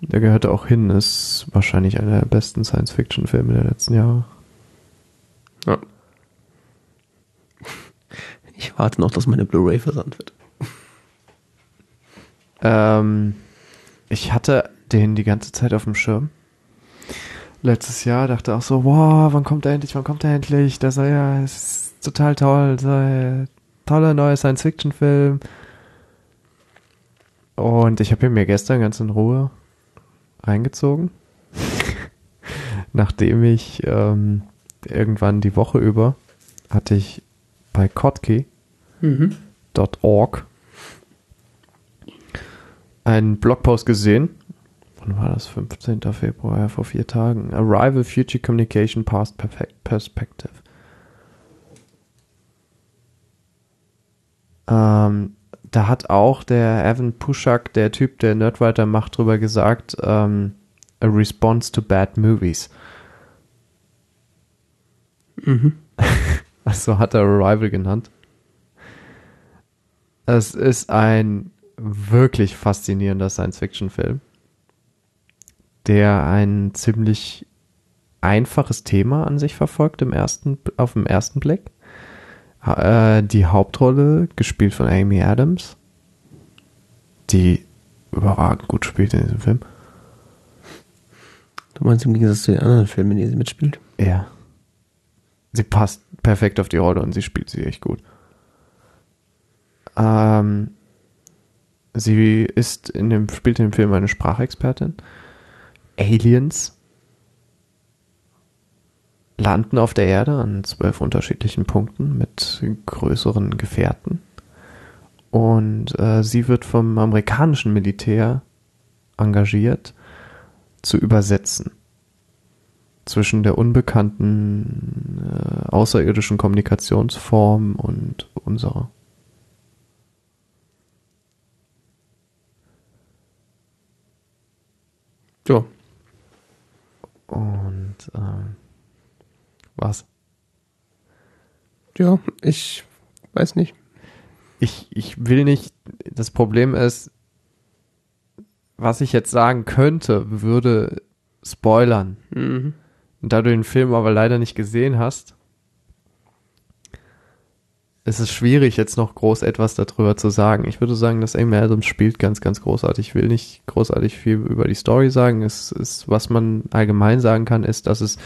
Der 0.00 0.20
gehört 0.20 0.46
auch 0.46 0.66
hin, 0.66 0.90
ist 0.90 1.46
wahrscheinlich 1.52 1.98
einer 1.98 2.20
der 2.20 2.26
besten 2.26 2.62
Science-Fiction-Filme 2.64 3.54
der 3.54 3.64
letzten 3.64 3.94
Jahre. 3.94 4.24
Ja. 5.66 5.78
Ich 8.58 8.76
warte 8.76 9.00
noch, 9.00 9.12
dass 9.12 9.28
meine 9.28 9.44
Blu-ray 9.44 9.78
versandt 9.78 10.18
wird. 10.18 10.32
Ähm, 12.60 13.36
ich 14.08 14.32
hatte 14.32 14.70
den 14.90 15.14
die 15.14 15.22
ganze 15.22 15.52
Zeit 15.52 15.72
auf 15.72 15.84
dem 15.84 15.94
Schirm. 15.94 16.30
Letztes 17.62 18.04
Jahr 18.04 18.26
dachte 18.26 18.56
auch 18.56 18.62
so, 18.62 18.82
wow, 18.82 19.32
wann 19.32 19.44
kommt 19.44 19.64
er 19.64 19.72
endlich, 19.72 19.94
wann 19.94 20.02
kommt 20.02 20.24
er 20.24 20.34
endlich? 20.34 20.80
Das 20.80 20.96
soll 20.96 21.06
ja, 21.06 21.40
ist 21.40 22.02
total 22.02 22.34
toll, 22.34 22.80
soll, 22.80 23.46
toller 23.86 24.12
neuer 24.12 24.36
Science-Fiction-Film. 24.36 25.38
Und 27.54 28.00
ich 28.00 28.10
habe 28.10 28.26
ihn 28.26 28.34
mir 28.34 28.46
gestern 28.46 28.80
ganz 28.80 28.98
in 28.98 29.10
Ruhe 29.10 29.50
reingezogen. 30.42 31.10
Nachdem 32.92 33.44
ich 33.44 33.86
ähm, 33.86 34.42
irgendwann 34.84 35.40
die 35.40 35.54
Woche 35.54 35.78
über 35.78 36.16
hatte 36.70 36.96
ich 36.96 37.22
bei 37.78 37.86
Kottke.org 37.86 38.56
einen 43.04 43.38
Blogpost 43.38 43.86
gesehen. 43.86 44.30
Wann 44.96 45.16
war 45.16 45.28
das? 45.28 45.46
15. 45.46 46.00
Februar, 46.12 46.58
ja, 46.58 46.66
vor 46.66 46.84
vier 46.84 47.06
Tagen. 47.06 47.54
Arrival 47.54 48.02
Future 48.02 48.42
Communication 48.42 49.04
Past 49.04 49.38
Perfect 49.38 49.84
Perspective. 49.84 50.50
Ähm, 54.66 55.36
da 55.70 55.86
hat 55.86 56.10
auch 56.10 56.42
der 56.42 56.84
Evan 56.84 57.12
Pushak, 57.12 57.72
der 57.74 57.92
Typ, 57.92 58.18
der 58.18 58.34
Nerdwriter 58.34 58.86
macht, 58.86 59.16
drüber 59.16 59.38
gesagt, 59.38 59.96
ähm, 60.02 60.56
a 60.98 61.06
response 61.06 61.70
to 61.70 61.80
bad 61.80 62.16
movies. 62.16 62.70
Mhm. 65.36 65.78
Also 66.68 66.98
hat 66.98 67.14
er 67.14 67.22
Arrival 67.22 67.70
genannt. 67.70 68.10
Es 70.26 70.54
ist 70.54 70.90
ein 70.90 71.50
wirklich 71.78 72.56
faszinierender 72.56 73.30
Science-Fiction-Film, 73.30 74.20
der 75.86 76.26
ein 76.26 76.74
ziemlich 76.74 77.46
einfaches 78.20 78.84
Thema 78.84 79.26
an 79.26 79.38
sich 79.38 79.54
verfolgt 79.54 80.02
im 80.02 80.12
ersten, 80.12 80.58
auf 80.76 80.92
den 80.92 81.06
ersten 81.06 81.40
Blick. 81.40 81.70
Äh, 82.62 83.22
die 83.22 83.46
Hauptrolle, 83.46 84.28
gespielt 84.36 84.74
von 84.74 84.88
Amy 84.88 85.22
Adams, 85.22 85.78
die 87.30 87.64
überragend 88.12 88.68
gut 88.68 88.84
spielt 88.84 89.14
in 89.14 89.22
diesem 89.22 89.40
Film. 89.40 89.60
Du 91.72 91.84
meinst 91.84 92.04
im 92.04 92.12
Gegensatz 92.12 92.42
zu 92.42 92.52
den 92.52 92.60
anderen 92.60 92.86
Filmen, 92.86 93.12
in 93.12 93.16
denen 93.16 93.30
sie 93.30 93.36
mitspielt? 93.36 93.80
Ja. 93.98 94.26
Sie 95.54 95.62
passt 95.62 96.02
perfekt 96.28 96.60
auf 96.60 96.68
die 96.68 96.76
Rolle 96.76 97.00
und 97.00 97.14
sie 97.14 97.22
spielt 97.22 97.48
sie 97.48 97.64
echt 97.64 97.80
gut. 97.80 98.02
Ähm, 99.96 100.72
sie 101.94 102.42
ist 102.42 102.90
in 102.90 103.08
dem, 103.08 103.30
spielt 103.30 103.58
in 103.58 103.68
dem 103.68 103.72
Film 103.72 103.94
eine 103.94 104.08
Sprachexpertin. 104.08 104.92
Aliens. 105.98 106.78
landen 109.38 109.78
auf 109.78 109.94
der 109.94 110.06
Erde 110.06 110.32
an 110.32 110.64
zwölf 110.64 111.00
unterschiedlichen 111.00 111.64
Punkten 111.64 112.18
mit 112.18 112.62
größeren 112.84 113.56
Gefährten. 113.56 114.20
Und 115.30 115.98
äh, 115.98 116.22
sie 116.22 116.46
wird 116.46 116.66
vom 116.66 116.98
amerikanischen 116.98 117.72
Militär 117.72 118.42
engagiert, 119.16 119.94
zu 120.82 120.98
übersetzen 120.98 121.77
zwischen 123.08 123.42
der 123.42 123.58
unbekannten 123.58 125.22
äh, 125.24 125.68
außerirdischen 125.68 126.36
Kommunikationsform 126.36 127.76
und 127.76 128.28
unserer. 128.34 128.90
Ja. 135.48 135.64
Und 137.26 137.96
ähm, 138.14 138.56
was? 139.76 140.06
Ja, 141.96 142.18
ich 142.42 142.84
weiß 143.32 143.56
nicht. 143.56 143.74
Ich, 144.60 144.88
ich 144.90 145.26
will 145.26 145.44
nicht, 145.44 145.72
das 146.04 146.30
Problem 146.30 146.74
ist, 146.74 147.10
was 148.76 149.00
ich 149.00 149.12
jetzt 149.12 149.30
sagen 149.30 149.64
könnte, 149.64 150.42
würde 150.42 151.02
spoilern. 151.42 152.16
Mhm. 152.30 152.74
Da 153.20 153.42
du 153.42 153.50
den 153.50 153.64
Film 153.64 153.94
aber 153.94 154.12
leider 154.12 154.38
nicht 154.38 154.54
gesehen 154.54 154.98
hast, 154.98 155.34
ist 158.04 158.20
es 158.20 158.32
schwierig, 158.32 158.76
jetzt 158.76 158.96
noch 158.96 159.14
groß 159.14 159.42
etwas 159.42 159.74
darüber 159.74 160.16
zu 160.16 160.30
sagen. 160.30 160.66
Ich 160.66 160.80
würde 160.80 160.94
sagen, 160.96 161.20
dass 161.20 161.36
Amy 161.36 161.56
Adams 161.56 161.84
spielt 161.84 162.18
ganz, 162.18 162.40
ganz 162.40 162.62
großartig. 162.62 163.08
Ich 163.08 163.14
will 163.14 163.28
nicht 163.28 163.66
großartig 163.66 164.16
viel 164.16 164.36
über 164.36 164.66
die 164.66 164.74
Story 164.74 165.10
sagen. 165.10 165.42
Es 165.42 165.72
ist, 165.72 166.08
was 166.08 166.30
man 166.30 166.64
allgemein 166.70 167.20
sagen 167.20 167.44
kann, 167.44 167.64
ist, 167.64 167.86
dass 167.86 168.00
es 168.00 168.16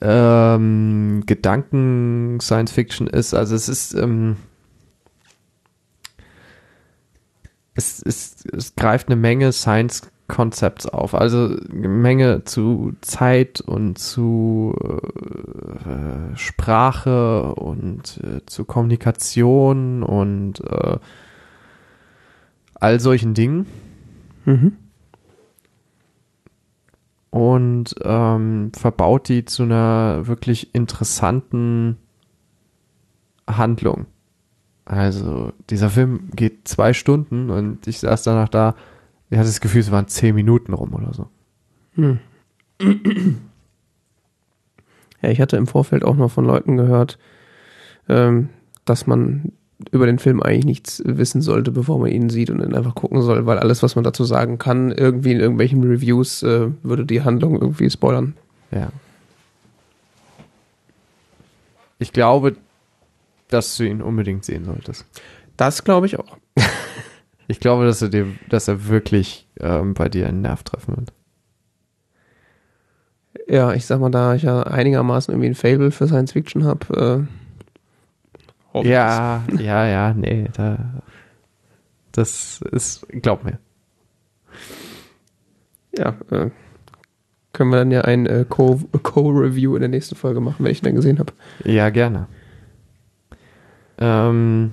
ähm, 0.00 1.22
Gedanken 1.26 2.38
Science 2.40 2.72
Fiction 2.72 3.06
ist. 3.06 3.34
Also 3.34 3.54
es 3.54 3.68
ist 3.68 3.94
ähm, 3.94 4.36
es, 7.74 8.02
es, 8.02 8.44
es 8.52 8.74
greift 8.76 9.08
eine 9.08 9.16
Menge 9.16 9.52
Science 9.52 10.02
Concepts 10.28 10.86
auf. 10.86 11.14
Also 11.14 11.56
eine 11.70 11.88
Menge 11.88 12.44
zu 12.44 12.94
Zeit 13.02 13.60
und 13.60 13.98
zu 13.98 14.74
äh, 15.84 16.36
Sprache 16.36 17.54
und 17.54 18.20
äh, 18.22 18.44
zu 18.46 18.64
Kommunikation 18.64 20.02
und 20.02 20.60
äh, 20.60 20.98
all 22.74 23.00
solchen 23.00 23.34
Dingen. 23.34 23.66
Mhm. 24.44 24.76
Und 27.30 27.94
ähm, 28.02 28.70
verbaut 28.74 29.28
die 29.28 29.44
zu 29.44 29.64
einer 29.64 30.26
wirklich 30.26 30.74
interessanten 30.74 31.98
Handlung. 33.48 34.06
Also 34.84 35.52
dieser 35.70 35.90
Film 35.90 36.30
geht 36.34 36.68
zwei 36.68 36.92
Stunden 36.92 37.50
und 37.50 37.86
ich 37.86 38.00
saß 38.00 38.22
danach 38.22 38.48
da, 38.48 38.74
ich 39.34 39.38
hatte 39.38 39.48
das 39.48 39.60
Gefühl, 39.60 39.80
es 39.80 39.90
waren 39.90 40.06
zehn 40.06 40.32
Minuten 40.32 40.74
rum 40.74 40.94
oder 40.94 41.12
so. 41.12 41.26
Hm. 41.96 42.20
Ja, 45.22 45.28
ich 45.28 45.40
hatte 45.40 45.56
im 45.56 45.66
Vorfeld 45.66 46.04
auch 46.04 46.14
noch 46.14 46.30
von 46.30 46.44
Leuten 46.44 46.76
gehört, 46.76 47.18
ähm, 48.08 48.50
dass 48.84 49.08
man 49.08 49.50
über 49.90 50.06
den 50.06 50.20
Film 50.20 50.40
eigentlich 50.40 50.66
nichts 50.66 51.02
wissen 51.04 51.42
sollte, 51.42 51.72
bevor 51.72 51.98
man 51.98 52.12
ihn 52.12 52.30
sieht 52.30 52.48
und 52.48 52.58
dann 52.58 52.76
einfach 52.76 52.94
gucken 52.94 53.22
soll, 53.22 53.44
weil 53.44 53.58
alles, 53.58 53.82
was 53.82 53.96
man 53.96 54.04
dazu 54.04 54.22
sagen 54.22 54.58
kann, 54.58 54.92
irgendwie 54.92 55.32
in 55.32 55.40
irgendwelchen 55.40 55.82
Reviews, 55.82 56.44
äh, 56.44 56.68
würde 56.84 57.04
die 57.04 57.22
Handlung 57.22 57.60
irgendwie 57.60 57.90
spoilern. 57.90 58.36
Ja. 58.70 58.92
Ich 61.98 62.12
glaube, 62.12 62.54
dass 63.48 63.76
du 63.76 63.82
ihn 63.82 64.00
unbedingt 64.00 64.44
sehen 64.44 64.64
solltest. 64.64 65.06
Das 65.56 65.82
glaube 65.82 66.06
ich 66.06 66.20
auch. 66.20 66.36
Ich 67.46 67.60
glaube, 67.60 67.84
dass 67.84 68.00
er 68.02 68.08
dir, 68.08 68.26
dass 68.48 68.68
er 68.68 68.88
wirklich 68.88 69.46
ähm, 69.60 69.94
bei 69.94 70.08
dir 70.08 70.26
einen 70.28 70.40
Nerv 70.42 70.62
treffen 70.62 70.96
wird. 70.96 71.12
Ja, 73.48 73.72
ich 73.74 73.84
sag 73.86 74.00
mal, 74.00 74.10
da 74.10 74.34
ich 74.34 74.42
ja 74.44 74.62
einigermaßen 74.62 75.32
irgendwie 75.32 75.48
ein 75.50 75.54
Fable 75.54 75.90
für 75.90 76.06
Science 76.06 76.32
Fiction 76.32 76.64
habe, 76.64 77.26
äh, 78.72 78.84
Ja, 78.86 79.42
ja, 79.58 79.86
ja, 79.86 80.14
nee, 80.14 80.48
da, 80.56 81.02
das 82.12 82.60
ist, 82.72 83.06
glaub 83.08 83.44
mir. 83.44 83.58
ja, 85.96 86.16
äh, 86.30 86.50
können 87.52 87.70
wir 87.70 87.76
dann 87.76 87.90
ja 87.92 88.00
ein 88.02 88.26
äh, 88.26 88.44
Co- 88.48 88.80
Co-Review 89.02 89.74
in 89.76 89.80
der 89.80 89.88
nächsten 89.88 90.16
Folge 90.16 90.40
machen, 90.40 90.64
wenn 90.64 90.72
ich 90.72 90.82
ihn 90.82 90.86
dann 90.86 90.96
gesehen 90.96 91.18
habe. 91.20 91.32
Ja, 91.64 91.90
gerne. 91.90 92.26
Ähm, 93.98 94.72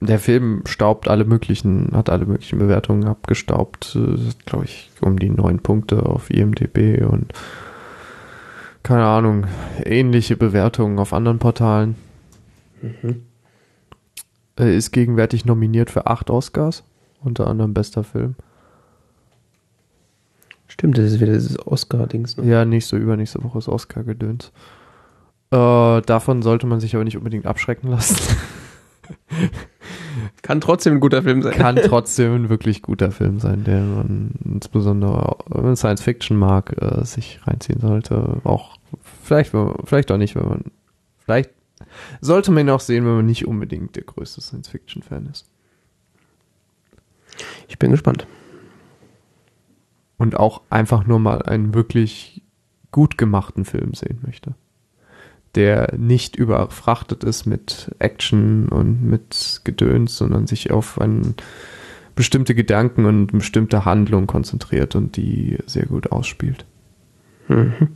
der 0.00 0.18
Film 0.18 0.62
staubt 0.66 1.08
alle 1.08 1.24
möglichen, 1.24 1.90
hat 1.92 2.10
alle 2.10 2.26
möglichen 2.26 2.58
Bewertungen 2.58 3.04
abgestaubt. 3.04 3.98
Glaube 4.44 4.64
ich, 4.64 4.90
um 5.00 5.18
die 5.18 5.30
neun 5.30 5.60
Punkte 5.60 6.04
auf 6.04 6.30
IMDb 6.30 7.02
und 7.02 7.32
keine 8.82 9.04
Ahnung, 9.04 9.46
ähnliche 9.84 10.36
Bewertungen 10.36 10.98
auf 10.98 11.12
anderen 11.12 11.38
Portalen. 11.38 11.96
Er 14.54 14.72
ist 14.72 14.92
gegenwärtig 14.92 15.44
nominiert 15.44 15.90
für 15.90 16.06
acht 16.06 16.30
Oscars, 16.30 16.84
unter 17.20 17.48
anderem 17.48 17.74
bester 17.74 18.04
Film. 18.04 18.36
Stimmt, 20.68 20.98
das 20.98 21.06
ist 21.06 21.20
wieder 21.20 21.32
dieses 21.32 21.66
Oscar-Dings. 21.66 22.36
Ne? 22.36 22.46
Ja, 22.50 22.64
nächste, 22.64 22.96
übernächste 22.96 23.42
Woche 23.42 23.58
ist 23.58 23.68
Oscar-Gedöns. 23.68 24.52
Äh, 25.50 26.02
davon 26.02 26.42
sollte 26.42 26.66
man 26.66 26.80
sich 26.80 26.94
aber 26.94 27.04
nicht 27.04 27.16
unbedingt 27.16 27.46
abschrecken 27.46 27.88
lassen. 27.88 28.18
Kann 30.42 30.60
trotzdem 30.60 30.94
ein 30.94 31.00
guter 31.00 31.22
Film 31.22 31.42
sein. 31.42 31.54
Kann 31.54 31.76
trotzdem 31.84 32.34
ein 32.34 32.48
wirklich 32.48 32.82
guter 32.82 33.10
Film 33.10 33.38
sein, 33.38 33.64
der 33.64 33.80
man 33.80 34.32
insbesondere, 34.44 35.38
wenn 35.48 35.64
man 35.64 35.76
Science 35.76 36.02
Fiction 36.02 36.36
mag, 36.36 36.80
äh, 36.80 37.04
sich 37.04 37.40
reinziehen 37.46 37.80
sollte. 37.80 38.40
Auch 38.44 38.76
vielleicht, 39.22 39.52
vielleicht 39.84 40.10
auch 40.10 40.18
nicht, 40.18 40.34
wenn 40.34 40.48
man, 40.48 40.64
vielleicht 41.18 41.50
sollte 42.20 42.50
man 42.50 42.66
ihn 42.66 42.70
auch 42.70 42.80
sehen, 42.80 43.04
wenn 43.04 43.16
man 43.16 43.26
nicht 43.26 43.46
unbedingt 43.46 43.96
der 43.96 44.04
größte 44.04 44.40
Science 44.40 44.68
Fiction 44.68 45.02
Fan 45.02 45.26
ist. 45.26 45.48
Ich 47.68 47.78
bin 47.78 47.90
gespannt. 47.90 48.26
Und 50.18 50.36
auch 50.36 50.62
einfach 50.70 51.06
nur 51.06 51.18
mal 51.18 51.42
einen 51.42 51.74
wirklich 51.74 52.42
gut 52.90 53.18
gemachten 53.18 53.66
Film 53.66 53.92
sehen 53.92 54.20
möchte. 54.24 54.54
Der 55.56 55.94
nicht 55.96 56.36
überfrachtet 56.36 57.24
ist 57.24 57.46
mit 57.46 57.90
Action 57.98 58.68
und 58.68 59.02
mit 59.02 59.62
Gedöns, 59.64 60.16
sondern 60.16 60.46
sich 60.46 60.70
auf 60.70 61.00
ein 61.00 61.34
bestimmte 62.14 62.54
Gedanken 62.54 63.06
und 63.06 63.28
bestimmte 63.28 63.84
Handlung 63.84 64.26
konzentriert 64.26 64.94
und 64.94 65.16
die 65.16 65.58
sehr 65.66 65.86
gut 65.86 66.12
ausspielt. 66.12 66.64
Mhm. 67.48 67.88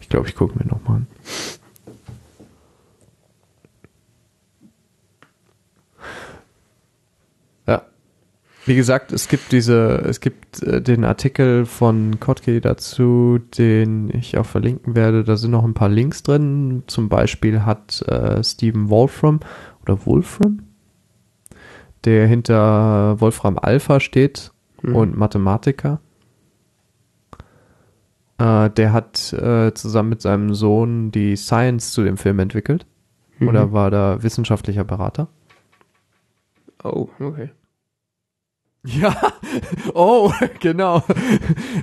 Ich 0.00 0.08
glaube, 0.08 0.28
ich 0.28 0.34
gucke 0.34 0.58
mir 0.58 0.66
nochmal 0.66 0.98
an. 0.98 1.06
Wie 8.66 8.76
gesagt, 8.76 9.10
es 9.12 9.28
gibt 9.28 9.52
diese, 9.52 10.02
es 10.06 10.20
gibt 10.20 10.62
äh, 10.62 10.82
den 10.82 11.04
Artikel 11.04 11.64
von 11.66 12.20
Kottke 12.20 12.60
dazu, 12.60 13.38
den 13.56 14.10
ich 14.14 14.36
auch 14.36 14.44
verlinken 14.46 14.94
werde. 14.94 15.24
Da 15.24 15.36
sind 15.36 15.50
noch 15.50 15.64
ein 15.64 15.74
paar 15.74 15.88
Links 15.88 16.22
drin. 16.22 16.82
Zum 16.86 17.08
Beispiel 17.08 17.64
hat 17.64 18.02
äh, 18.02 18.44
Stephen 18.44 18.90
Wolfram 18.90 19.40
oder 19.82 20.04
Wolfram, 20.04 20.62
der 22.04 22.26
hinter 22.26 23.20
Wolfram 23.20 23.58
Alpha 23.58 23.98
steht 24.00 24.52
Mhm. 24.82 24.96
und 24.96 25.16
Mathematiker. 25.16 26.00
Äh, 28.38 28.70
der 28.70 28.92
hat 28.94 29.32
äh, 29.34 29.74
zusammen 29.74 30.08
mit 30.08 30.22
seinem 30.22 30.54
Sohn 30.54 31.10
die 31.10 31.36
Science 31.36 31.92
zu 31.92 32.02
dem 32.02 32.16
Film 32.16 32.38
entwickelt. 32.38 32.86
Mhm. 33.38 33.48
Oder 33.48 33.72
war 33.72 33.90
da 33.90 34.22
wissenschaftlicher 34.22 34.84
Berater? 34.84 35.28
Oh, 36.82 37.08
okay. 37.20 37.50
Ja, 38.82 39.14
oh, 39.92 40.32
genau. 40.60 41.04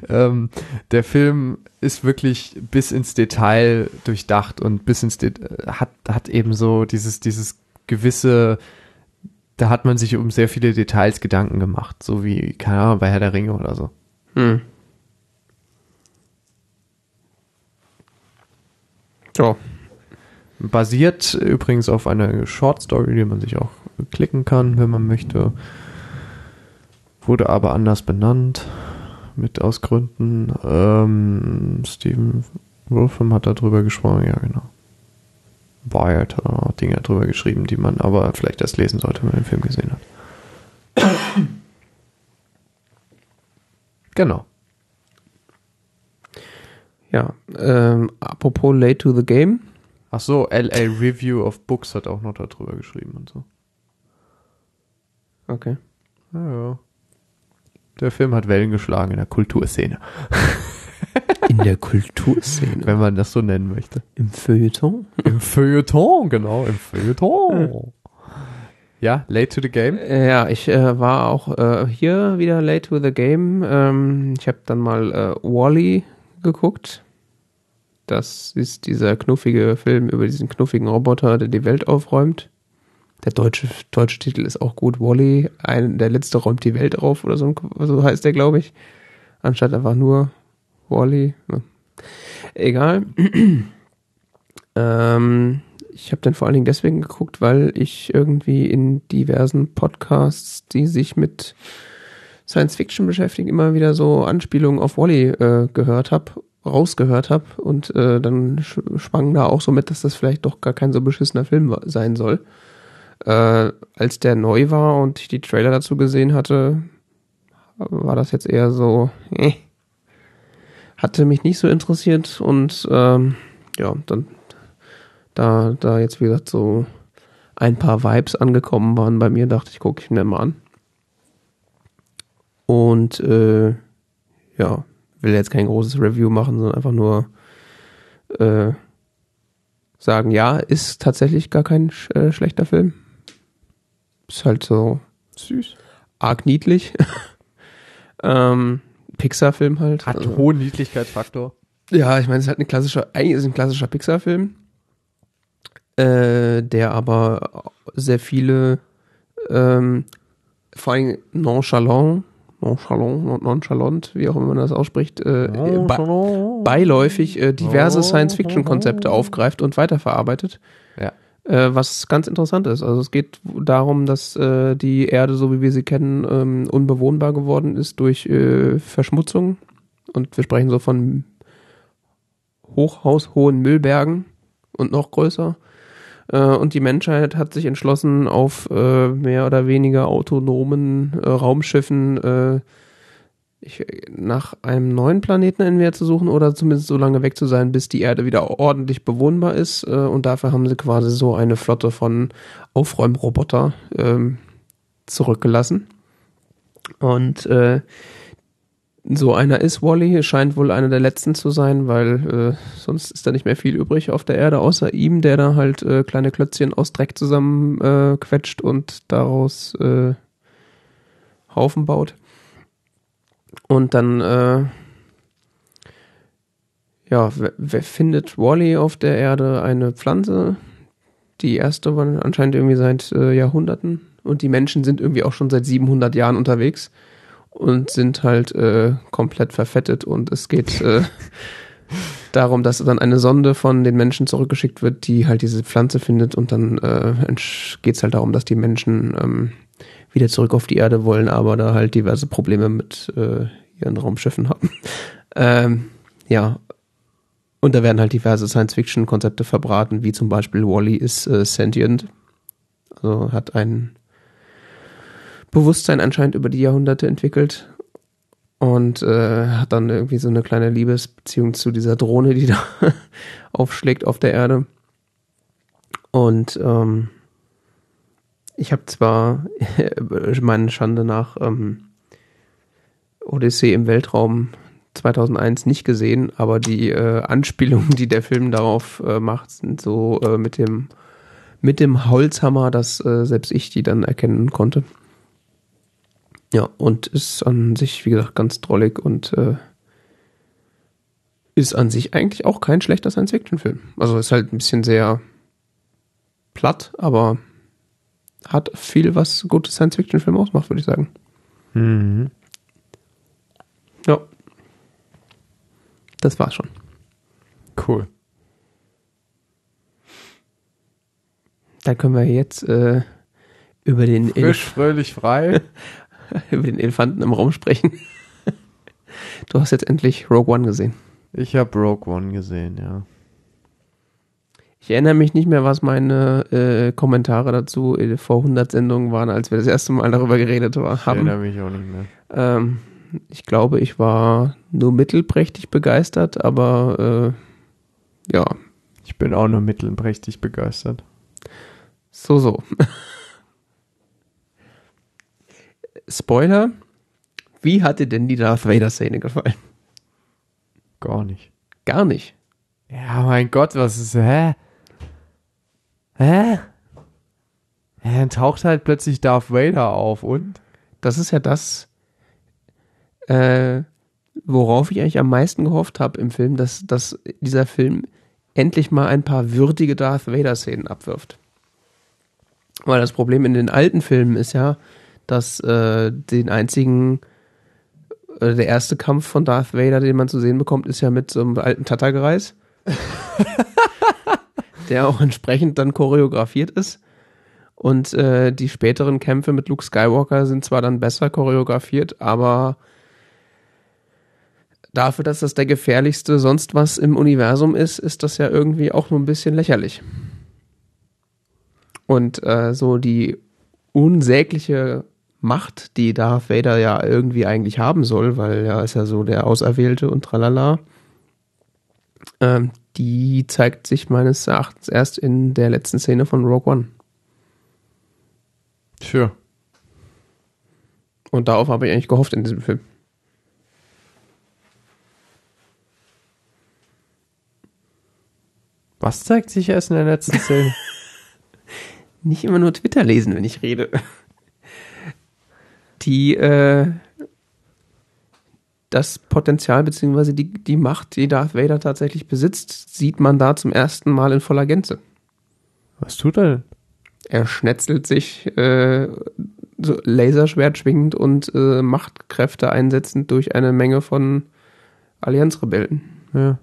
ähm, 0.09 0.49
der 0.91 1.03
Film 1.03 1.59
ist 1.79 2.03
wirklich 2.03 2.57
bis 2.71 2.91
ins 2.91 3.13
Detail 3.13 3.89
durchdacht 4.03 4.61
und 4.61 4.85
bis 4.85 5.03
ins 5.03 5.17
Det 5.17 5.39
hat, 5.67 5.89
hat 6.07 6.27
eben 6.27 6.53
so 6.53 6.85
dieses, 6.85 7.19
dieses 7.19 7.59
gewisse, 7.85 8.57
da 9.57 9.69
hat 9.69 9.85
man 9.85 9.97
sich 9.97 10.15
um 10.15 10.31
sehr 10.31 10.49
viele 10.49 10.73
Details 10.73 11.21
Gedanken 11.21 11.59
gemacht, 11.59 12.01
so 12.01 12.23
wie, 12.23 12.53
keine 12.53 12.79
Ahnung, 12.81 12.99
bei 12.99 13.11
Herr 13.11 13.19
der 13.19 13.33
Ringe 13.33 13.53
oder 13.53 13.75
so. 13.75 13.91
Hm. 14.33 14.61
Ja. 19.37 19.55
Basiert 20.59 21.35
übrigens 21.35 21.89
auf 21.89 22.07
einer 22.07 22.47
Short 22.47 22.81
Story, 22.81 23.13
die 23.13 23.25
man 23.25 23.39
sich 23.39 23.57
auch 23.57 23.69
klicken 24.09 24.45
kann, 24.45 24.79
wenn 24.79 24.89
man 24.89 25.05
möchte. 25.05 25.53
Wurde 27.27 27.49
aber 27.49 27.73
anders 27.73 28.01
benannt, 28.01 28.65
mit 29.35 29.61
aus 29.61 29.81
Gründen. 29.81 30.53
Ähm, 30.63 31.83
Steven 31.85 32.43
Wolfram 32.89 33.33
hat 33.33 33.45
da 33.45 33.53
drüber 33.53 33.83
gesprochen, 33.83 34.25
ja 34.25 34.35
genau. 34.39 34.63
Wired 35.83 36.37
hat 36.37 36.45
auch 36.45 36.71
Dinge 36.73 36.95
drüber 36.95 37.25
geschrieben, 37.25 37.65
die 37.65 37.77
man 37.77 37.97
aber 37.99 38.33
vielleicht 38.33 38.61
erst 38.61 38.77
lesen 38.77 38.99
sollte, 38.99 39.21
wenn 39.21 39.29
man 39.29 39.39
den 39.39 39.45
Film 39.45 39.61
gesehen 39.61 39.91
hat. 39.91 40.01
genau. 44.15 44.45
Ja, 47.11 47.33
ähm, 47.57 48.11
apropos 48.19 48.75
Late 48.75 48.97
to 48.97 49.13
the 49.13 49.25
Game. 49.25 49.61
Ach 50.11 50.19
so, 50.19 50.47
LA 50.49 50.99
Review 50.99 51.43
of 51.43 51.61
Books 51.61 51.95
hat 51.95 52.07
auch 52.07 52.21
noch 52.21 52.33
darüber 52.33 52.75
geschrieben 52.75 53.11
und 53.15 53.29
so. 53.29 53.43
Okay. 55.47 55.77
Ja, 56.33 56.51
ja. 56.51 56.79
Der 57.99 58.11
Film 58.11 58.33
hat 58.35 58.47
Wellen 58.47 58.71
geschlagen 58.71 59.11
in 59.11 59.17
der 59.17 59.25
Kulturszene, 59.25 59.97
In 61.49 61.57
der 61.59 61.77
Kulturszene. 61.77 62.85
wenn 62.85 62.99
man 62.99 63.15
das 63.15 63.31
so 63.31 63.41
nennen 63.41 63.71
möchte. 63.73 64.01
Im 64.15 64.29
Feuilleton. 64.29 65.07
Im 65.23 65.39
Feuilleton, 65.39 66.29
genau, 66.29 66.65
im 66.65 66.75
Feuilleton. 66.75 67.93
Ja, 68.99 69.25
late 69.27 69.49
to 69.55 69.61
the 69.61 69.69
game. 69.69 69.97
Äh, 69.97 70.27
Ja, 70.27 70.47
ich 70.49 70.67
äh, 70.67 70.99
war 70.99 71.27
auch 71.27 71.55
äh, 71.57 71.87
hier 71.87 72.37
wieder 72.39 72.61
late 72.61 72.89
to 72.89 72.99
the 72.99 73.11
game. 73.11 73.63
Ähm, 73.63 74.33
ich 74.39 74.47
habe 74.47 74.57
dann 74.65 74.79
mal 74.79 75.11
äh, 75.13 75.35
Wally 75.43 76.03
geguckt. 76.41 77.03
Das 78.07 78.53
ist 78.55 78.87
dieser 78.87 79.15
knuffige 79.15 79.75
Film 79.75 80.09
über 80.09 80.25
diesen 80.25 80.49
knuffigen 80.49 80.87
Roboter, 80.87 81.37
der 81.37 81.47
die 81.47 81.65
Welt 81.65 81.87
aufräumt. 81.87 82.49
Der 83.25 83.31
deutsche, 83.31 83.67
deutsche 83.91 84.19
Titel 84.19 84.45
ist 84.45 84.61
auch 84.61 84.75
gut. 84.75 84.99
Wally, 84.99 85.49
ein, 85.61 85.97
der 85.97 86.09
letzte 86.09 86.37
räumt 86.37 86.63
die 86.63 86.75
Welt 86.75 86.97
auf 86.97 87.23
oder 87.23 87.37
so, 87.37 87.53
so 87.79 88.03
heißt 88.03 88.23
der, 88.23 88.33
glaube 88.33 88.59
ich. 88.59 88.73
Anstatt 89.41 89.73
einfach 89.73 89.95
nur 89.95 90.31
Wally. 90.89 91.33
Ja. 91.51 91.61
Egal. 92.53 93.05
ähm, 94.75 95.61
ich 95.91 96.11
habe 96.11 96.21
den 96.21 96.35
vor 96.35 96.47
allen 96.47 96.53
Dingen 96.53 96.65
deswegen 96.65 97.01
geguckt, 97.01 97.41
weil 97.41 97.71
ich 97.75 98.13
irgendwie 98.13 98.67
in 98.67 99.07
diversen 99.09 99.73
Podcasts, 99.73 100.67
die 100.67 100.85
sich 100.85 101.15
mit 101.15 101.55
Science 102.47 102.75
Fiction 102.75 103.07
beschäftigen, 103.07 103.49
immer 103.49 103.73
wieder 103.73 103.93
so 103.93 104.23
Anspielungen 104.23 104.79
auf 104.79 104.97
Wally 104.97 105.29
äh, 105.29 105.67
gehört 105.73 106.11
habe, 106.11 106.31
rausgehört 106.65 107.29
habe 107.29 107.45
und 107.57 107.93
äh, 107.95 108.21
dann 108.21 108.59
sch 108.61 108.79
schwang 108.95 109.33
da 109.33 109.45
auch 109.47 109.61
so 109.61 109.71
mit, 109.71 109.89
dass 109.89 110.01
das 110.01 110.15
vielleicht 110.15 110.45
doch 110.45 110.61
gar 110.61 110.73
kein 110.73 110.93
so 110.93 111.01
beschissener 111.01 111.45
Film 111.45 111.75
sein 111.85 112.15
soll. 112.15 112.45
Äh, 113.25 113.71
als 113.95 114.19
der 114.19 114.35
neu 114.35 114.69
war 114.69 115.01
und 115.01 115.19
ich 115.19 115.27
die 115.27 115.41
Trailer 115.41 115.71
dazu 115.71 115.97
gesehen 115.97 116.33
hatte, 116.33 116.83
war 117.77 118.15
das 118.15 118.31
jetzt 118.31 118.47
eher 118.47 118.71
so, 118.71 119.09
eh, 119.31 119.53
hatte 120.97 121.25
mich 121.25 121.43
nicht 121.43 121.59
so 121.59 121.67
interessiert 121.67 122.41
und 122.41 122.87
ähm, 122.91 123.35
ja, 123.77 123.93
dann 124.05 124.27
da, 125.33 125.75
da 125.79 125.99
jetzt 125.99 126.19
wie 126.19 126.25
gesagt 126.25 126.49
so 126.49 126.85
ein 127.55 127.75
paar 127.75 128.03
Vibes 128.03 128.35
angekommen 128.35 128.97
waren 128.97 129.19
bei 129.19 129.29
mir, 129.29 129.47
dachte 129.47 129.71
ich, 129.71 129.79
gucke 129.79 130.01
ich 130.01 130.09
mir 130.09 130.23
mal 130.23 130.39
an. 130.39 130.55
Und 132.65 133.19
äh, 133.19 133.75
ja, 134.57 134.83
will 135.21 135.33
jetzt 135.33 135.51
kein 135.51 135.67
großes 135.67 135.99
Review 135.99 136.29
machen, 136.29 136.57
sondern 136.57 136.75
einfach 136.75 136.91
nur 136.91 137.29
äh, 138.39 138.73
sagen, 139.99 140.31
ja, 140.31 140.57
ist 140.57 141.01
tatsächlich 141.01 141.49
gar 141.49 141.63
kein 141.63 141.91
sch 141.91 142.09
äh, 142.11 142.31
schlechter 142.31 142.65
Film. 142.65 142.93
Ist 144.27 144.45
halt 144.45 144.63
so 144.63 144.99
Süß. 145.35 145.75
arg 146.19 146.45
niedlich. 146.45 146.93
ähm, 148.23 148.81
Pixar-Film 149.17 149.79
halt. 149.79 150.05
Hat 150.05 150.17
Also- 150.17 150.35
hohen 150.37 150.57
Niedlichkeitsfaktor. 150.59 151.53
ja, 151.91 152.19
ich 152.19 152.27
meine, 152.27 152.39
es 152.39 152.45
ist 152.45 152.49
halt 152.49 152.59
ein 152.59 152.67
klassischer, 152.67 153.07
eigentlich 153.13 153.37
ist 153.37 153.45
ein 153.45 153.53
klassischer 153.53 153.87
Pixar-Film, 153.87 154.55
äh, 155.95 156.61
der 156.61 156.91
aber 156.91 157.71
sehr 157.95 158.19
viele, 158.19 158.79
ähm, 159.49 160.05
vor 160.75 160.93
allem 160.93 161.17
nonchalant, 161.31 162.23
nonchalant, 162.61 163.41
nonchalant, 163.43 164.11
wie 164.13 164.27
auch 164.29 164.35
immer 164.35 164.47
man 164.47 164.57
das 164.57 164.71
ausspricht, 164.71 165.19
äh, 165.21 165.47
be 165.51 166.61
beiläufig 166.63 167.39
äh, 167.41 167.53
diverse 167.53 168.03
Science-Fiction-Konzepte 168.03 169.09
aufgreift 169.09 169.61
und 169.61 169.77
weiterverarbeitet. 169.77 170.59
Ja. 170.99 171.13
Äh, 171.47 171.73
was 171.73 172.07
ganz 172.07 172.27
interessant 172.27 172.67
ist. 172.67 172.83
Also 172.83 172.99
es 172.99 173.09
geht 173.09 173.39
darum, 173.43 174.05
dass 174.05 174.35
äh, 174.35 174.75
die 174.75 175.07
Erde, 175.07 175.35
so 175.35 175.51
wie 175.53 175.61
wir 175.61 175.71
sie 175.71 175.83
kennen, 175.83 176.27
ähm, 176.29 176.67
unbewohnbar 176.69 177.31
geworden 177.31 177.77
ist 177.77 178.01
durch 178.01 178.25
äh, 178.25 178.79
Verschmutzung. 178.79 179.57
Und 180.11 180.35
wir 180.35 180.43
sprechen 180.43 180.69
so 180.69 180.79
von 180.79 181.23
hochhaushohen 182.75 183.61
Müllbergen 183.61 184.25
und 184.77 184.91
noch 184.91 185.09
größer. 185.09 185.55
Äh, 186.33 186.37
und 186.37 186.73
die 186.73 186.81
Menschheit 186.81 187.37
hat 187.37 187.53
sich 187.53 187.65
entschlossen, 187.65 188.27
auf 188.27 188.67
äh, 188.69 189.07
mehr 189.07 189.45
oder 189.45 189.67
weniger 189.67 190.09
autonomen 190.09 191.13
äh, 191.23 191.29
Raumschiffen 191.29 192.17
äh, 192.17 192.59
ich, 193.67 193.85
nach 194.15 194.53
einem 194.61 194.89
neuen 194.89 195.21
Planeten 195.21 195.61
entweder 195.61 195.91
zu 195.91 196.05
suchen 196.05 196.27
oder 196.27 196.55
zumindest 196.55 196.87
so 196.87 196.97
lange 196.97 197.21
weg 197.21 197.37
zu 197.37 197.45
sein, 197.45 197.71
bis 197.71 197.89
die 197.89 198.01
Erde 198.01 198.25
wieder 198.25 198.59
ordentlich 198.59 199.05
bewohnbar 199.05 199.55
ist. 199.55 199.83
Äh, 199.83 199.91
und 199.91 200.25
dafür 200.25 200.51
haben 200.51 200.67
sie 200.67 200.75
quasi 200.75 201.09
so 201.09 201.35
eine 201.35 201.55
Flotte 201.55 201.91
von 201.91 202.29
Aufräumroboter 202.73 203.73
ähm, 203.97 204.37
zurückgelassen. 205.05 205.87
Und 206.99 207.45
äh, 207.45 207.81
so 209.09 209.33
einer 209.33 209.61
ist 209.61 209.81
Wally, 209.81 210.21
scheint 210.21 210.57
wohl 210.57 210.71
einer 210.71 210.89
der 210.89 210.99
letzten 210.99 211.33
zu 211.33 211.49
sein, 211.49 211.87
weil 211.87 212.55
äh, 212.55 212.77
sonst 212.77 213.11
ist 213.11 213.25
da 213.25 213.31
nicht 213.31 213.45
mehr 213.45 213.55
viel 213.55 213.75
übrig 213.75 214.11
auf 214.11 214.23
der 214.23 214.37
Erde, 214.37 214.59
außer 214.59 214.93
ihm, 214.93 215.21
der 215.21 215.37
da 215.37 215.55
halt 215.55 215.81
äh, 215.83 216.03
kleine 216.03 216.31
Klötzchen 216.31 216.73
aus 216.73 216.91
Dreck 216.91 217.17
zusammen 217.17 217.79
äh, 217.79 218.17
und 218.61 219.03
daraus 219.07 219.75
äh, 219.75 220.13
Haufen 221.55 221.85
baut. 221.85 222.15
Und 223.67 223.93
dann, 223.93 224.21
äh, 224.21 224.65
ja, 227.09 227.31
wer, 227.57 227.83
findet 227.83 228.37
Wally 228.37 228.77
auf 228.77 228.97
der 228.97 229.17
Erde 229.17 229.61
eine 229.61 229.91
Pflanze? 229.91 230.55
Die 231.41 231.57
erste 231.57 231.95
war 231.95 232.25
anscheinend 232.25 232.55
irgendwie 232.55 232.75
seit 232.75 233.11
äh, 233.11 233.33
Jahrhunderten. 233.33 234.01
Und 234.23 234.41
die 234.41 234.49
Menschen 234.49 234.83
sind 234.83 234.99
irgendwie 234.99 235.23
auch 235.23 235.33
schon 235.33 235.49
seit 235.49 235.65
700 235.65 236.15
Jahren 236.15 236.35
unterwegs 236.35 236.91
und 237.49 237.89
sind 237.89 238.23
halt 238.23 238.53
äh, 238.55 238.93
komplett 239.11 239.53
verfettet. 239.53 240.03
Und 240.03 240.31
es 240.31 240.47
geht 240.47 240.81
äh, 240.81 241.03
darum, 242.31 242.63
dass 242.63 242.79
dann 242.79 242.99
eine 242.99 243.19
Sonde 243.19 243.53
von 243.53 243.83
den 243.83 243.95
Menschen 243.95 244.27
zurückgeschickt 244.27 244.81
wird, 244.81 245.07
die 245.07 245.27
halt 245.27 245.41
diese 245.41 245.63
Pflanze 245.63 245.99
findet. 245.99 246.35
Und 246.35 246.51
dann 246.51 246.77
äh, 246.79 247.13
geht 247.81 247.95
es 247.95 248.03
halt 248.03 248.13
darum, 248.13 248.31
dass 248.31 248.45
die 248.45 248.55
Menschen 248.55 249.15
ähm, 249.21 249.51
wieder 250.11 250.27
zurück 250.27 250.53
auf 250.53 250.67
die 250.67 250.77
Erde 250.77 251.03
wollen, 251.05 251.27
aber 251.27 251.57
da 251.57 251.73
halt 251.73 251.95
diverse 251.95 252.27
Probleme 252.27 252.69
mit 252.69 253.11
äh, 253.15 253.45
ihren 253.79 253.97
Raumschiffen 253.97 254.49
haben. 254.49 254.69
ähm, 255.35 255.89
ja. 256.27 256.59
Und 257.59 257.75
da 257.75 257.83
werden 257.83 257.99
halt 257.99 258.13
diverse 258.13 258.47
Science-Fiction-Konzepte 258.47 259.43
verbraten, 259.43 260.03
wie 260.03 260.11
zum 260.11 260.29
Beispiel 260.29 260.63
Wally 260.63 260.95
ist 260.95 261.27
äh, 261.27 261.43
sentient. 261.43 262.07
Also 262.95 263.31
hat 263.31 263.55
ein 263.55 263.95
Bewusstsein 265.51 265.99
anscheinend 265.99 266.35
über 266.35 266.49
die 266.49 266.59
Jahrhunderte 266.61 267.07
entwickelt 267.07 267.67
und 268.59 269.01
äh, 269.01 269.47
hat 269.47 269.71
dann 269.71 269.89
irgendwie 269.89 270.17
so 270.17 270.27
eine 270.27 270.41
kleine 270.41 270.69
Liebesbeziehung 270.69 271.53
zu 271.53 271.71
dieser 271.71 271.95
Drohne, 271.95 272.33
die 272.33 272.47
da 272.47 272.63
aufschlägt 273.53 274.05
auf 274.05 274.19
der 274.19 274.33
Erde. 274.33 274.65
Und 276.11 276.59
ähm, 276.61 277.09
ich 278.57 278.71
habe 278.71 278.85
zwar 278.85 279.45
meine 280.41 280.69
Schande 280.69 281.05
nach 281.05 281.37
ähm, 281.39 281.85
Odyssee 283.23 283.73
im 283.73 283.87
Weltraum 283.87 284.49
2001 284.95 285.65
nicht 285.67 285.83
gesehen, 285.83 286.31
aber 286.35 286.59
die 286.59 286.89
äh, 286.89 287.21
Anspielungen, 287.21 287.91
die 287.91 288.07
der 288.07 288.23
Film 288.23 288.51
darauf 288.51 289.01
äh, 289.05 289.19
macht, 289.19 289.51
sind 289.51 289.79
so 289.79 290.19
äh, 290.21 290.37
mit 290.37 290.57
dem 290.57 290.89
mit 291.59 291.79
dem 291.79 292.09
Holzhammer, 292.09 292.69
dass 292.69 293.03
äh, 293.03 293.25
selbst 293.25 293.51
ich 293.51 293.69
die 293.71 293.83
dann 293.83 294.03
erkennen 294.03 294.51
konnte. 294.51 294.83
Ja, 296.53 296.69
und 296.77 297.07
ist 297.07 297.43
an 297.43 297.75
sich, 297.75 298.05
wie 298.05 298.11
gesagt, 298.11 298.35
ganz 298.35 298.61
drollig 298.61 298.99
und 298.99 299.33
äh, 299.33 299.55
ist 301.55 301.73
an 301.73 301.89
sich 301.89 302.13
eigentlich 302.13 302.45
auch 302.45 302.61
kein 302.61 302.81
schlechter 302.81 303.09
Science-Fiction-Film. 303.09 303.79
Also 303.97 304.17
ist 304.17 304.31
halt 304.31 304.53
ein 304.53 304.59
bisschen 304.59 304.83
sehr 304.83 305.19
platt, 306.53 306.93
aber 306.99 307.37
hat 308.47 308.71
viel, 308.75 309.15
was 309.15 309.45
gute 309.47 309.71
Science-Fiction-Filme 309.71 310.39
ausmacht, 310.39 310.69
würde 310.69 310.79
ich 310.79 310.85
sagen. 310.85 311.09
Mhm. 311.73 312.31
Ja. 314.05 314.19
Das 316.21 316.39
war's 316.39 316.55
schon. 316.55 316.69
Cool. 317.87 318.07
Da 321.83 321.95
können 321.95 322.15
wir 322.15 322.25
jetzt 322.25 322.63
äh, 322.63 323.01
über 323.83 324.05
den 324.05 324.29
Frisch, 324.29 324.65
fröhlich, 324.65 325.13
frei. 325.13 325.61
über 326.51 326.63
den 326.63 326.79
Elefanten 326.79 327.21
im 327.21 327.33
Raum 327.33 327.51
sprechen. 327.51 327.93
Du 329.49 329.59
hast 329.59 329.71
jetzt 329.71 329.87
endlich 329.89 330.29
Rogue 330.29 330.53
One 330.53 330.67
gesehen. 330.67 330.93
Ich 331.33 331.55
habe 331.55 331.79
Rogue 331.79 332.13
One 332.13 332.33
gesehen, 332.33 332.77
ja. 332.77 333.03
Ich 334.87 334.91
erinnere 334.91 335.15
mich 335.15 335.33
nicht 335.33 335.49
mehr, 335.49 335.65
was 335.65 335.81
meine 335.81 336.45
äh, 336.49 336.93
Kommentare 336.93 337.51
dazu 337.51 337.97
äh, 337.97 338.15
vor 338.15 338.37
100 338.37 338.71
Sendungen 338.71 339.11
waren, 339.11 339.29
als 339.29 339.51
wir 339.51 339.57
das 339.57 339.67
erste 339.67 339.91
Mal 339.91 340.09
darüber 340.11 340.37
geredet 340.37 340.77
war, 340.77 340.93
Ich 340.93 341.05
haben. 341.05 341.27
erinnere 341.27 341.39
mich 341.39 341.59
auch 341.59 341.69
nicht 341.69 341.83
mehr. 341.85 342.05
Ähm, 342.33 342.79
ich 343.27 343.43
glaube, 343.45 343.81
ich 343.81 343.99
war 343.99 344.55
nur 344.71 344.93
mittelprächtig 344.93 345.71
begeistert, 345.71 346.41
aber 346.45 347.33
äh, 348.31 348.33
ja, 348.33 348.45
Ich 349.03 349.17
bin 349.17 349.33
auch 349.33 349.49
nur 349.49 349.59
mittelprächtig 349.59 350.39
begeistert. 350.39 351.03
so, 352.09 352.39
so. 352.39 352.63
Spoiler. 356.07 356.71
Wie 357.61 357.83
hat 357.83 357.99
dir 357.99 358.07
denn 358.07 358.29
die 358.29 358.37
Darth 358.37 358.65
Vader-Szene 358.65 359.19
gefallen? 359.19 359.55
Gar 361.01 361.25
nicht. 361.25 361.51
Gar 361.83 362.05
nicht. 362.05 362.35
Ja, 362.89 363.23
mein 363.23 363.51
Gott, 363.51 363.75
was 363.75 363.97
ist, 363.97 364.15
hä? 364.15 364.53
Hä? 366.17 366.59
Ja, 368.03 368.11
dann 368.19 368.29
taucht 368.29 368.63
halt 368.63 368.83
plötzlich 368.83 369.21
Darth 369.21 369.51
Vader 369.51 369.89
auf 369.89 370.23
und? 370.23 370.61
Das 371.01 371.17
ist 371.17 371.31
ja 371.31 371.39
das, 371.39 371.87
äh, 373.27 373.83
worauf 374.45 374.91
ich 374.91 374.99
eigentlich 374.99 375.19
am 375.19 375.29
meisten 375.29 375.65
gehofft 375.65 375.99
habe 375.99 376.19
im 376.19 376.31
Film, 376.31 376.57
dass, 376.57 376.85
dass 376.85 377.19
dieser 377.41 377.65
Film 377.65 378.03
endlich 378.55 378.91
mal 378.91 379.07
ein 379.07 379.23
paar 379.23 379.51
würdige 379.51 379.95
Darth 379.95 380.27
Vader-Szenen 380.27 380.87
abwirft. 380.87 381.37
Weil 382.85 383.01
das 383.01 383.11
Problem 383.11 383.45
in 383.45 383.53
den 383.53 383.69
alten 383.69 384.01
Filmen 384.01 384.35
ist 384.35 384.53
ja, 384.53 384.77
dass 385.27 385.59
äh, 385.59 386.11
den 386.11 386.49
einzigen, 386.49 387.19
äh, 388.39 388.55
der 388.55 388.67
erste 388.67 388.95
Kampf 388.95 389.27
von 389.27 389.45
Darth 389.45 389.73
Vader, 389.73 389.99
den 389.99 390.15
man 390.15 390.29
zu 390.29 390.39
sehen 390.39 390.57
bekommt, 390.57 390.87
ist 390.87 391.01
ja 391.01 391.11
mit 391.11 391.29
so 391.29 391.41
einem 391.41 391.57
alten 391.57 391.85
Tattergreis. 391.85 392.55
der 394.89 395.07
auch 395.07 395.21
entsprechend 395.21 395.77
dann 395.77 395.93
choreografiert 395.93 396.71
ist. 396.71 396.99
Und 397.75 398.13
äh, 398.15 398.51
die 398.51 398.69
späteren 398.69 399.19
Kämpfe 399.19 399.53
mit 399.53 399.69
Luke 399.69 399.85
Skywalker 399.85 400.47
sind 400.47 400.65
zwar 400.65 400.81
dann 400.81 400.99
besser 400.99 401.29
choreografiert, 401.29 402.19
aber 402.19 402.77
dafür, 404.93 405.23
dass 405.23 405.41
das 405.41 405.53
der 405.53 405.67
gefährlichste 405.67 406.39
sonst 406.39 406.73
was 406.73 406.97
im 406.97 407.15
Universum 407.15 407.75
ist, 407.75 407.99
ist 407.99 408.23
das 408.23 408.39
ja 408.39 408.49
irgendwie 408.49 408.91
auch 408.91 409.11
nur 409.11 409.19
ein 409.19 409.25
bisschen 409.25 409.53
lächerlich. 409.53 410.01
Und 412.07 412.43
äh, 412.43 412.73
so 412.73 412.97
die 412.97 413.37
unsägliche 413.91 415.03
Macht, 415.39 415.97
die 415.97 416.15
Darth 416.15 416.49
Vader 416.49 416.77
ja 416.79 417.03
irgendwie 417.03 417.45
eigentlich 417.45 417.77
haben 417.77 418.03
soll, 418.03 418.37
weil 418.37 418.65
er 418.65 418.83
ist 418.83 418.95
ja 418.95 419.05
so 419.05 419.23
der 419.23 419.45
Auserwählte 419.45 420.09
und 420.09 420.23
tralala, 420.25 420.79
ähm, 422.39 422.71
die 422.97 423.45
zeigt 423.47 423.87
sich 423.87 424.09
meines 424.09 424.47
Erachtens 424.47 424.89
erst 424.89 425.17
in 425.17 425.53
der 425.53 425.69
letzten 425.69 425.99
Szene 425.99 426.25
von 426.25 426.43
Rogue 426.45 426.71
One. 426.71 426.87
Tja. 428.99 429.31
Und 431.29 431.47
darauf 431.47 431.67
habe 431.67 431.87
ich 431.87 431.93
eigentlich 431.93 432.07
gehofft 432.07 432.33
in 432.33 432.43
diesem 432.43 432.61
Film. 432.61 432.79
Was 438.99 439.23
zeigt 439.23 439.51
sich 439.51 439.69
erst 439.69 439.91
in 439.91 439.97
der 439.97 440.05
letzten 440.05 440.39
Szene? 440.39 440.73
Nicht 442.23 442.43
immer 442.43 442.59
nur 442.59 442.73
Twitter 442.73 443.03
lesen, 443.03 443.35
wenn 443.35 443.43
ich 443.43 443.61
rede. 443.61 443.91
Die, 446.01 446.35
äh, 446.35 446.91
das 448.89 449.19
Potenzial 449.19 449.83
beziehungsweise 449.83 450.33
die, 450.33 450.53
die 450.53 450.77
Macht, 450.77 451.15
die 451.15 451.27
Darth 451.27 451.55
Vader 451.55 451.79
tatsächlich 451.79 452.27
besitzt, 452.27 452.95
sieht 452.95 453.19
man 453.19 453.37
da 453.37 453.55
zum 453.55 453.73
ersten 453.73 454.11
Mal 454.11 454.31
in 454.31 454.39
voller 454.39 454.65
Gänze. 454.65 454.99
Was 455.99 456.17
tut 456.17 456.37
er 456.37 456.43
denn? 456.43 456.63
Er 457.29 457.45
schnetzelt 457.45 458.07
sich 458.07 458.45
äh, 458.57 459.09
so 459.77 459.99
Laserschwert 460.03 460.77
schwingend 460.77 461.15
und 461.15 461.51
äh, 461.53 461.81
Machtkräfte 461.81 462.71
einsetzend 462.71 463.29
durch 463.31 463.55
eine 463.55 463.73
Menge 463.73 464.01
von 464.01 464.43
Allianzrebellen. 465.19 466.01
Ja. 466.33 466.59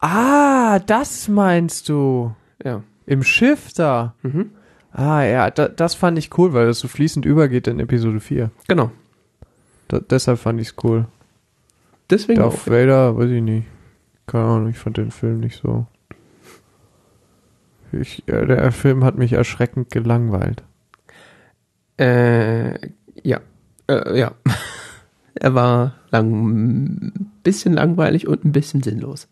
Ah, 0.00 0.78
das 0.80 1.28
meinst 1.28 1.88
du. 1.88 2.34
Ja. 2.62 2.82
Im 3.06 3.22
Schiff 3.22 3.72
da. 3.72 4.14
Mhm. 4.22 4.50
Ah, 4.92 5.22
ja, 5.22 5.50
da, 5.50 5.68
das 5.68 5.94
fand 5.94 6.18
ich 6.18 6.36
cool, 6.36 6.52
weil 6.52 6.66
das 6.66 6.80
so 6.80 6.88
fließend 6.88 7.24
übergeht 7.24 7.68
in 7.68 7.80
Episode 7.80 8.20
4. 8.20 8.50
Genau. 8.68 8.90
Da, 9.90 9.98
deshalb 9.98 10.38
fand 10.38 10.60
ich's 10.60 10.76
cool. 10.84 11.06
Deswegen 12.10 12.40
Darth 12.40 12.54
auch. 12.54 12.66
Vader, 12.66 13.16
weiß 13.16 13.30
ich 13.30 13.42
nicht. 13.42 13.66
Keine 14.26 14.44
Ahnung, 14.44 14.68
ich 14.70 14.78
fand 14.78 14.96
den 14.96 15.10
Film 15.10 15.40
nicht 15.40 15.60
so. 15.60 15.86
Ich, 17.90 18.22
äh, 18.28 18.46
der 18.46 18.70
Film 18.70 19.02
hat 19.02 19.18
mich 19.18 19.32
erschreckend 19.32 19.90
gelangweilt. 19.90 20.62
Äh, 21.98 22.90
ja. 23.24 23.40
Äh, 23.88 24.18
ja. 24.18 24.32
er 25.34 25.54
war 25.54 25.94
lang, 26.12 26.30
ein 26.30 27.32
bisschen 27.42 27.72
langweilig 27.72 28.28
und 28.28 28.44
ein 28.44 28.52
bisschen 28.52 28.84
sinnlos. 28.84 29.26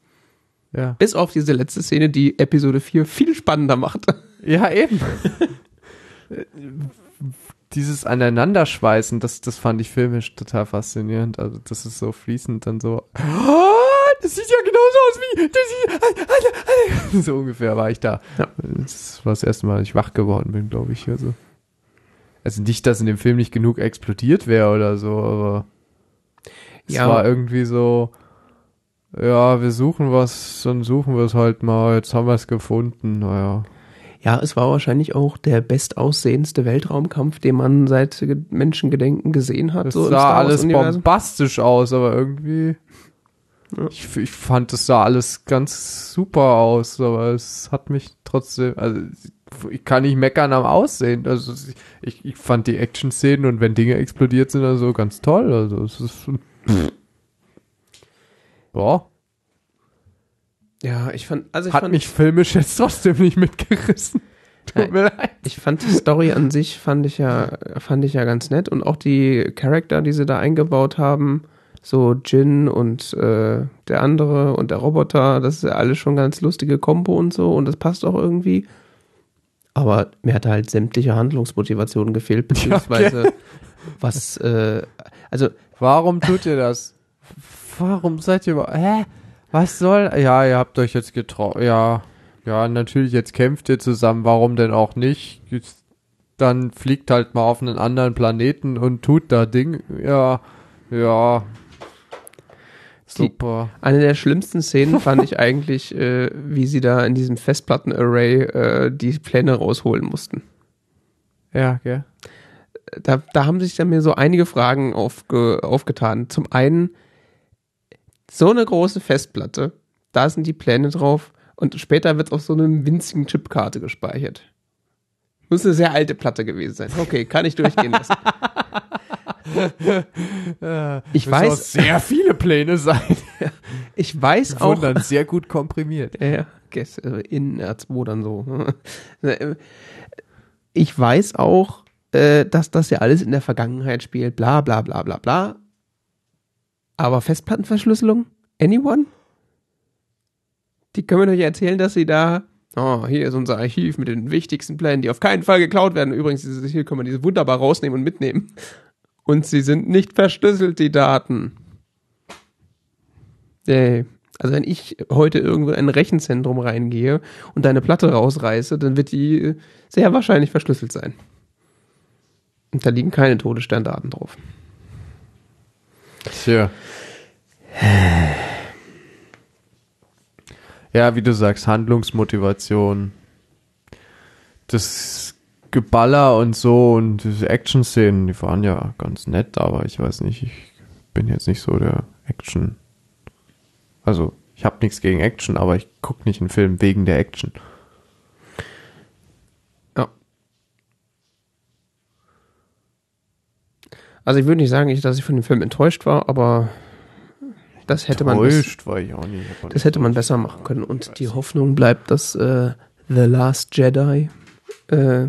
Ja. 0.73 0.97
Bis 0.99 1.15
auf 1.15 1.33
diese 1.33 1.53
letzte 1.53 1.85
Szene, 1.85 2.11
die 2.11 2.37
Episode 2.37 2.81
4 2.81 3.07
viel 3.07 3.37
spannender 3.37 3.77
macht. 3.77 4.07
Ja, 4.43 4.71
eben. 4.73 5.01
Dieses 7.75 8.07
Aneinanderschweißen, 8.07 9.21
das, 9.21 9.41
das 9.43 9.59
fand 9.59 9.81
ich 9.81 9.91
filmisch 9.91 10.35
total 10.35 10.65
faszinierend. 10.65 11.39
Also, 11.39 11.59
das 11.69 11.85
ist 11.85 11.99
so 11.99 12.13
fließend 12.13 12.67
dann 12.67 12.81
so. 12.81 13.03
Oh, 13.15 14.15
das 14.23 14.35
sieht 14.35 14.49
ja 14.49 14.57
genauso 14.65 14.99
aus 15.09 15.21
wie. 15.21 15.49
Das 15.49 17.13
sieht, 17.13 17.25
so 17.25 17.37
ungefähr 17.37 17.77
war 17.77 17.91
ich 17.91 18.01
da. 18.01 18.21
Ja. 18.39 18.49
Das 18.63 19.21
war 19.25 19.33
das 19.33 19.43
erste 19.43 19.67
Mal, 19.67 19.79
dass 19.79 19.89
ich 19.89 19.95
wach 19.95 20.15
geworden 20.15 20.53
bin, 20.53 20.71
glaube 20.71 20.93
ich. 20.93 21.09
Also, 21.09 21.35
also 22.43 22.63
nicht, 22.63 22.87
dass 22.87 23.01
in 23.01 23.07
dem 23.07 23.19
Film 23.19 23.37
nicht 23.37 23.53
genug 23.53 23.79
explodiert 23.79 24.47
wäre 24.47 24.75
oder 24.75 24.97
so, 24.97 25.19
aber 25.19 25.67
es 26.87 26.95
Ja. 26.95 27.09
war 27.09 27.25
irgendwie 27.27 27.67
so. 27.67 28.13
Ja, 29.15 29.61
wir 29.63 29.73
suchen 29.73 30.13
was, 30.13 30.63
dann 30.65 30.85
suchen 30.85 31.17
wir 31.17 31.25
es 31.25 31.35
halt 31.35 31.63
mal. 31.63 31.97
Jetzt 31.97 32.15
haben 32.15 32.27
wir 32.27 32.35
es 32.35 32.47
gefunden. 32.47 33.19
Naja. 33.19 33.65
Ja, 34.21 34.41
es 34.41 34.57
war 34.57 34.69
wahrscheinlich 34.71 35.15
auch 35.15 35.37
der 35.37 35.61
bestaussehendste 35.61 36.65
Weltraumkampf, 36.65 37.39
den 37.39 37.55
man 37.55 37.87
seit 37.87 38.19
Ge- 38.19 38.37
Menschengedenken 38.51 39.33
gesehen 39.33 39.75
hat. 39.75 39.87
Das 39.87 39.95
so 39.95 40.09
sah 40.09 40.35
alles 40.35 40.67
bombastisch 40.67 41.59
aus, 41.61 41.93
aber 41.93 42.15
irgendwie. 42.15 42.77
Ja. 43.77 43.87
Ich, 43.91 44.17
ich 44.17 44.31
fand, 44.31 44.73
das 44.73 44.87
sah 44.87 45.05
alles 45.05 45.45
ganz 45.45 46.13
super 46.13 46.41
aus, 46.55 47.01
aber 47.01 47.29
es 47.35 47.71
hat 47.71 47.91
mich 47.91 48.09
trotzdem. 48.25 48.75
Also, 48.77 49.03
ich 49.71 49.85
kann 49.85 50.03
nicht 50.03 50.17
meckern 50.17 50.53
am 50.53 50.65
Aussehen. 50.65 51.27
Also, 51.27 51.53
ich, 52.03 52.25
ich 52.25 52.37
fand 52.37 52.67
die 52.67 52.77
Action-Szenen 52.77 53.47
und 53.47 53.61
wenn 53.61 53.75
Dinge 53.75 53.95
explodiert 53.95 54.51
sind, 54.51 54.65
also 54.65 54.93
ganz 54.93 55.21
toll. 55.21 55.53
Also, 55.53 55.85
es 55.85 56.01
ist. 56.01 56.27
Boah, 58.73 59.07
Ja, 60.83 61.11
ich 61.13 61.27
fand, 61.27 61.47
also 61.53 61.69
ich 61.69 61.75
hat 61.75 61.83
fand, 61.83 61.93
mich 61.93 62.09
filmisch 62.09 62.55
jetzt 62.55 62.77
trotzdem 62.77 63.17
nicht 63.19 63.37
mitgerissen. 63.37 64.21
Tut 64.67 64.93
mir 64.93 65.05
leid. 65.05 65.31
ich 65.45 65.57
fand 65.57 65.83
die 65.83 65.91
Story 65.91 66.33
an 66.33 66.51
sich 66.51 66.79
fand 66.79 67.07
ich 67.07 67.19
ja, 67.19 67.49
fand 67.79 68.05
ich 68.05 68.13
ja 68.13 68.25
ganz 68.25 68.51
nett 68.51 68.69
und 68.69 68.83
auch 68.83 68.97
die 68.97 69.51
Charakter, 69.55 70.03
die 70.03 70.13
sie 70.13 70.27
da 70.27 70.39
eingebaut 70.39 70.99
haben, 70.99 71.45
so 71.83 72.15
Jin 72.25 72.69
und 72.69 73.15
äh, 73.15 73.63
der 73.89 74.03
andere 74.03 74.57
und 74.57 74.71
der 74.71 74.79
Roboter, 74.79 75.41
das 75.41 75.57
ist 75.57 75.63
ja 75.65 75.71
alles 75.71 75.99
schon 75.99 76.17
ganz 76.17 76.43
lustige 76.43 76.79
Kombo 76.79 77.17
und 77.17 77.33
so 77.33 77.55
und 77.55 77.65
das 77.65 77.77
passt 77.77 78.05
auch 78.05 78.15
irgendwie. 78.15 78.67
Aber 79.75 80.11
mir 80.23 80.35
hat 80.35 80.45
halt 80.45 80.71
sämtliche 80.71 81.15
Handlungsmotivationen 81.15 82.13
gefehlt, 82.13 82.47
beziehungsweise 82.49 83.33
was, 84.01 84.37
äh, 84.39 84.83
also 85.31 85.49
Warum 85.79 86.21
tut 86.21 86.45
ihr 86.47 86.57
das? 86.57 86.95
Warum 87.79 88.19
seid 88.19 88.47
ihr. 88.47 88.67
Hä? 88.73 89.05
Was 89.51 89.79
soll. 89.79 90.11
Ja, 90.17 90.45
ihr 90.45 90.57
habt 90.57 90.79
euch 90.79 90.95
jetzt 90.95 91.15
getraut. 91.15 91.61
Ja. 91.61 92.03
Ja, 92.45 92.67
natürlich, 92.69 93.13
jetzt 93.13 93.35
kämpft 93.35 93.69
ihr 93.69 93.79
zusammen. 93.79 94.25
Warum 94.25 94.57
denn 94.57 94.73
auch 94.73 94.97
nicht? 94.97 95.43
Dann 96.37 96.71
fliegt 96.71 97.11
halt 97.11 97.35
mal 97.35 97.43
auf 97.43 97.61
einen 97.61 97.79
anderen 97.79 98.15
Planeten 98.15 98.79
und 98.79 99.03
tut 99.03 99.31
da 99.33 99.45
Ding. 99.47 99.83
Ja. 100.03 100.41
Ja. 100.91 101.45
Super. 103.07 103.71
Eine 103.81 104.01
der 104.01 104.15
schlimmsten 104.15 104.61
Szenen 104.61 105.01
fand 105.01 105.23
ich 105.25 105.39
eigentlich, 105.39 105.95
äh, 105.95 106.31
wie 106.35 106.67
sie 106.67 106.81
da 106.81 107.05
in 107.05 107.15
diesem 107.15 107.39
Festplatten-Array 107.39 108.43
äh, 108.43 108.91
die 108.91 109.19
Pläne 109.19 109.55
rausholen 109.55 110.05
mussten. 110.05 110.43
Ja, 111.53 111.81
gell? 111.83 112.05
Da, 113.03 113.23
da 113.33 113.47
haben 113.47 113.61
sich 113.61 113.77
dann 113.77 113.89
mir 113.89 114.03
so 114.03 114.15
einige 114.15 114.47
Fragen 114.47 114.95
aufge, 114.95 115.61
aufgetan. 115.63 116.29
Zum 116.29 116.51
einen, 116.53 116.91
so 118.31 118.51
eine 118.51 118.65
große 118.65 119.01
Festplatte, 119.01 119.73
da 120.13 120.29
sind 120.29 120.47
die 120.47 120.53
Pläne 120.53 120.91
drauf 120.91 121.33
und 121.57 121.79
später 121.81 122.17
wird 122.17 122.33
auf 122.33 122.43
so 122.43 122.53
einer 122.53 122.65
winzigen 122.65 123.27
Chipkarte 123.27 123.81
gespeichert. 123.81 124.43
Muss 125.51 125.65
eine 125.65 125.75
sehr 125.75 125.93
alte 125.93 126.15
Platte 126.15 126.45
gewesen 126.45 126.75
sein. 126.75 126.91
Okay, 126.99 127.25
kann 127.25 127.47
ich 127.47 127.55
durchgehen 127.55 127.93
lassen. 127.93 128.15
ich 131.13 131.27
Müssen 131.27 131.35
auch 131.35 131.51
weiß, 131.51 131.73
sehr 131.73 132.01
viele 132.01 132.35
Pläne 132.35 132.77
sein. 132.77 133.17
ich 133.97 134.21
weiß 134.21 134.61
Wurden 134.61 134.63
auch, 134.63 134.81
dann 134.81 135.03
sehr 135.03 135.25
gut 135.25 135.49
komprimiert. 135.49 136.21
Ja, 136.21 136.47
äh, 136.75 137.21
in 137.29 137.61
R2 137.61 138.05
dann 138.05 138.23
so. 138.23 138.67
Ich 140.75 140.97
weiß 140.97 141.35
auch, 141.35 141.85
äh, 142.13 142.45
dass 142.45 142.71
das 142.71 142.91
ja 142.91 142.99
alles 142.99 143.21
in 143.23 143.33
der 143.33 143.41
Vergangenheit 143.41 144.03
spielt, 144.03 144.37
bla 144.37 144.61
bla 144.61 144.83
bla 144.83 145.03
bla 145.03 145.17
bla. 145.17 145.57
Aber 146.99 147.21
Festplattenverschlüsselung? 147.23 148.27
Anyone? 148.61 149.07
Die 150.97 151.07
können 151.07 151.21
mir 151.21 151.27
doch 151.27 151.33
nicht 151.33 151.43
erzählen, 151.43 151.79
dass 151.79 151.95
sie 151.95 152.05
da. 152.05 152.43
Oh, 152.77 153.07
hier 153.07 153.27
ist 153.27 153.35
unser 153.35 153.57
Archiv 153.57 153.99
mit 153.99 154.09
den 154.09 154.31
wichtigsten 154.31 154.77
Plänen, 154.77 155.01
die 155.01 155.11
auf 155.11 155.21
keinen 155.21 155.45
Fall 155.45 155.61
geklaut 155.61 155.95
werden. 155.95 156.13
Übrigens, 156.13 156.43
hier 156.43 156.85
können 156.85 157.01
wir 157.01 157.05
diese 157.05 157.25
wunderbar 157.25 157.59
rausnehmen 157.59 158.01
und 158.01 158.05
mitnehmen. 158.05 158.53
Und 159.25 159.47
sie 159.47 159.61
sind 159.61 159.89
nicht 159.89 160.15
verschlüsselt, 160.15 160.79
die 160.79 160.91
Daten. 160.91 161.53
Ey. 163.67 164.05
Also 164.41 164.55
wenn 164.55 164.65
ich 164.65 164.97
heute 165.11 165.39
irgendwo 165.39 165.71
in 165.71 165.77
ein 165.77 165.89
Rechenzentrum 165.89 166.59
reingehe 166.59 167.21
und 167.55 167.65
deine 167.65 167.81
Platte 167.81 168.13
rausreiße, 168.13 168.79
dann 168.79 168.97
wird 168.97 169.11
die 169.11 169.55
sehr 169.89 170.13
wahrscheinlich 170.13 170.51
verschlüsselt 170.51 170.93
sein. 170.93 171.15
Und 172.73 172.87
da 172.87 172.91
liegen 172.91 173.11
keine 173.11 173.37
Todessterndaten 173.39 174.11
drauf. 174.11 174.37
Tja. 176.25 176.71
Ja, 180.93 181.15
wie 181.15 181.23
du 181.23 181.33
sagst, 181.33 181.67
Handlungsmotivation. 181.67 183.13
Das 184.67 185.35
Geballer 185.71 186.37
und 186.39 186.57
so 186.57 186.95
und 186.95 187.19
diese 187.25 187.49
Action-Szenen, 187.49 188.27
die 188.27 188.43
waren 188.43 188.65
ja 188.65 188.95
ganz 188.99 189.27
nett, 189.27 189.59
aber 189.59 189.85
ich 189.85 189.99
weiß 189.99 190.23
nicht, 190.23 190.43
ich 190.43 190.73
bin 191.13 191.29
jetzt 191.29 191.47
nicht 191.47 191.61
so 191.61 191.77
der 191.79 192.05
Action. 192.27 192.77
Also, 194.03 194.33
ich 194.55 194.65
habe 194.65 194.79
nichts 194.81 195.01
gegen 195.01 195.21
Action, 195.21 195.57
aber 195.57 195.77
ich 195.77 195.89
gucke 196.01 196.23
nicht 196.25 196.41
einen 196.41 196.51
Film 196.51 196.81
wegen 196.81 197.05
der 197.05 197.19
Action. 197.19 197.53
Also 204.29 204.41
ich 204.41 204.47
würde 204.47 204.61
nicht 204.61 204.69
sagen, 204.69 204.91
ich- 204.91 205.01
dass 205.01 205.17
ich 205.17 205.25
von 205.25 205.37
dem 205.37 205.43
Film 205.43 205.63
enttäuscht 205.63 206.05
war, 206.05 206.29
aber 206.29 206.69
das 207.87 208.09
hätte 208.09 208.25
man 208.25 208.37
bess- 208.39 208.63
Täuscht 208.63 208.87
war 208.87 208.99
ich 209.01 209.15
auch 209.15 209.27
nicht. 209.27 209.47
aber 209.63 209.71
das 209.71 209.85
hätte 209.87 210.01
man 210.01 210.13
besser 210.13 210.37
machen 210.37 210.65
können. 210.65 210.85
Und 210.85 211.19
die 211.19 211.29
Hoffnung 211.29 211.75
bleibt, 211.75 212.11
dass 212.11 212.35
äh, 212.35 212.73
The 213.09 213.21
Last 213.23 213.75
Jedi 213.75 214.29
äh, 214.89 215.29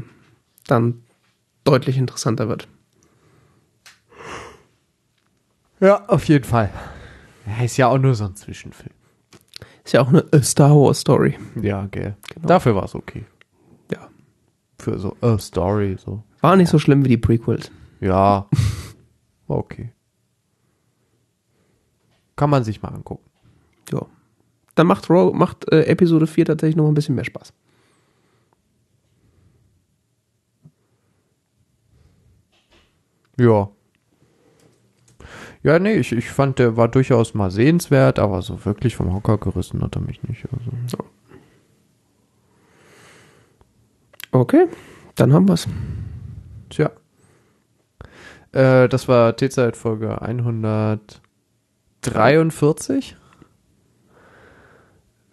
dann 0.68 1.04
deutlich 1.64 1.98
interessanter 1.98 2.50
wird. 2.50 2.68
Ja, 5.80 6.04
auf 6.08 6.26
jeden 6.26 6.44
Fall. 6.44 6.70
Ja, 7.48 7.64
ist 7.64 7.78
ja 7.78 7.88
auch 7.88 7.98
nur 7.98 8.16
so 8.16 8.26
ein 8.26 8.36
Zwischenfilm. 8.36 8.94
Ist 9.86 9.94
ja 9.94 10.02
auch 10.02 10.10
eine 10.10 10.26
äh, 10.34 10.42
Star 10.44 10.72
Wars 10.76 11.00
Story. 11.00 11.38
Ja, 11.62 11.88
gell. 11.90 12.18
Genau. 12.34 12.48
Dafür 12.48 12.76
war 12.76 12.84
es 12.84 12.96
okay. 12.96 13.24
Ja. 13.92 14.10
Für 14.78 15.00
so 15.00 15.16
a 15.22 15.38
Story, 15.40 15.96
so. 16.04 16.24
War 16.42 16.58
nicht 16.58 16.70
so 16.70 16.80
schlimm 16.80 17.06
wie 17.06 17.10
die 17.10 17.18
Prequels. 17.18 17.72
Ja. 18.02 18.48
War 19.50 19.58
okay. 19.58 19.92
Kann 22.36 22.52
man 22.52 22.64
sich 22.64 22.82
mal 22.82 22.90
angucken. 22.90 23.30
Ja. 23.92 24.06
Dann 24.76 24.88
macht, 24.88 25.10
Ro 25.10 25.34
macht 25.34 25.70
äh, 25.74 25.86
Episode 25.86 26.28
4 26.28 26.46
tatsächlich 26.46 26.76
noch 26.78 26.84
mal 26.84 26.92
ein 26.92 26.94
bisschen 26.94 27.16
mehr 27.16 27.26
Spaß. 27.26 27.52
Ja. 33.38 33.70
Ja, 35.64 35.80
nee, 35.80 35.96
ich, 35.96 36.12
ich 36.12 36.30
fand, 36.30 36.60
der 36.60 36.78
war 36.78 36.88
durchaus 36.88 37.34
mal 37.34 37.50
sehenswert, 37.50 38.20
aber 38.20 38.42
so 38.42 38.64
wirklich 38.66 38.96
vom 38.96 39.14
Hocker 39.14 39.38
gerissen 39.38 39.82
hat 39.82 39.96
er 39.96 40.02
mich 40.02 40.22
nicht. 40.24 40.46
Also. 40.54 40.98
Okay, 44.32 44.68
dann 45.16 45.34
haben 45.34 45.48
wir's. 45.48 45.68
Tja. 46.70 46.92
Äh, 48.52 48.90
das 48.90 49.08
war 49.08 49.36
T-Zeit 49.36 49.78
Folge 49.78 50.22
143. 50.22 53.16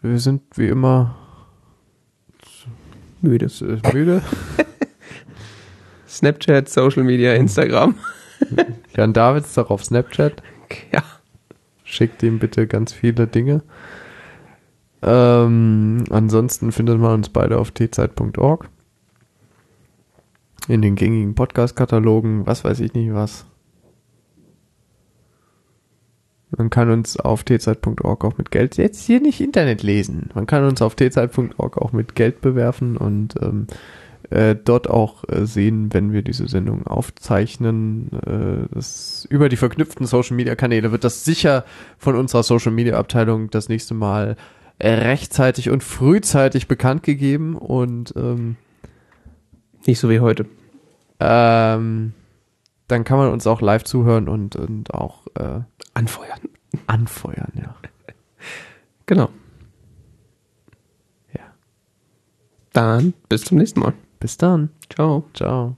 Wir 0.02 0.18
sind 0.18 0.42
wie 0.56 0.68
immer 0.68 1.16
Müde. 3.22 3.50
müde. 3.92 4.22
Snapchat, 6.08 6.68
Social 6.68 7.02
Media, 7.02 7.34
Instagram. 7.34 7.96
Jan 8.96 9.12
Davids 9.12 9.54
doch 9.54 9.70
auf 9.70 9.84
Snapchat. 9.84 10.42
Ja. 10.92 11.02
Schickt 11.84 12.22
ihm 12.22 12.38
bitte 12.38 12.66
ganz 12.66 12.92
viele 12.92 13.26
Dinge. 13.26 13.62
Ähm, 15.02 16.04
ansonsten 16.10 16.72
findet 16.72 16.98
man 16.98 17.14
uns 17.14 17.28
beide 17.28 17.58
auf 17.58 17.72
tzeit.org. 17.72 18.68
In 20.68 20.82
den 20.82 20.96
gängigen 20.96 21.34
Podcast-Katalogen, 21.34 22.46
was 22.46 22.64
weiß 22.64 22.80
ich 22.80 22.92
nicht 22.94 23.14
was. 23.14 23.46
Man 26.56 26.70
kann 26.70 26.90
uns 26.90 27.18
auf 27.18 27.44
tzeit.org 27.44 28.24
auch 28.24 28.38
mit 28.38 28.50
Geld, 28.50 28.76
jetzt 28.76 29.04
hier 29.04 29.20
nicht 29.20 29.40
Internet 29.40 29.82
lesen. 29.82 30.30
Man 30.34 30.46
kann 30.46 30.64
uns 30.64 30.80
auf 30.82 30.96
tzeit.org 30.96 31.78
auch 31.78 31.92
mit 31.92 32.14
Geld 32.14 32.40
bewerfen 32.40 32.96
und 32.96 33.34
ähm, 33.42 33.66
äh, 34.30 34.56
dort 34.56 34.88
auch 34.88 35.24
äh, 35.28 35.46
sehen, 35.46 35.92
wenn 35.92 36.12
wir 36.12 36.22
diese 36.22 36.48
Sendung 36.48 36.86
aufzeichnen. 36.86 38.10
Äh, 38.26 38.74
das, 38.74 39.26
über 39.30 39.48
die 39.48 39.56
verknüpften 39.56 40.06
Social 40.06 40.36
Media 40.36 40.56
Kanäle 40.56 40.90
wird 40.90 41.04
das 41.04 41.24
sicher 41.24 41.64
von 41.98 42.16
unserer 42.16 42.42
Social 42.42 42.72
Media 42.72 42.98
Abteilung 42.98 43.50
das 43.50 43.68
nächste 43.68 43.94
Mal 43.94 44.36
rechtzeitig 44.80 45.70
und 45.70 45.82
frühzeitig 45.82 46.68
bekannt 46.68 47.02
gegeben 47.02 47.56
und 47.56 48.12
ähm, 48.16 48.56
Nicht 49.86 49.98
so 50.00 50.08
wie 50.10 50.20
heute. 50.20 50.46
ähm, 51.20 52.12
dann 52.88 53.04
kann 53.04 53.18
man 53.18 53.32
uns 53.32 53.46
auch 53.46 53.60
live 53.60 53.84
zuhören 53.84 54.28
und, 54.28 54.54
und 54.56 54.94
auch 54.94 55.26
äh, 55.34 55.60
Anfeuern. 55.94 56.40
anfeuern, 56.86 57.52
ja. 57.54 57.74
Genau. 59.06 59.28
Ja. 61.32 61.42
Dann 62.72 63.14
bis 63.28 63.44
zum 63.44 63.58
nächsten 63.58 63.80
Mal. 63.80 63.92
Bis 64.18 64.36
dann. 64.36 64.70
Ciao. 64.90 65.24
Ciao. 65.32 65.76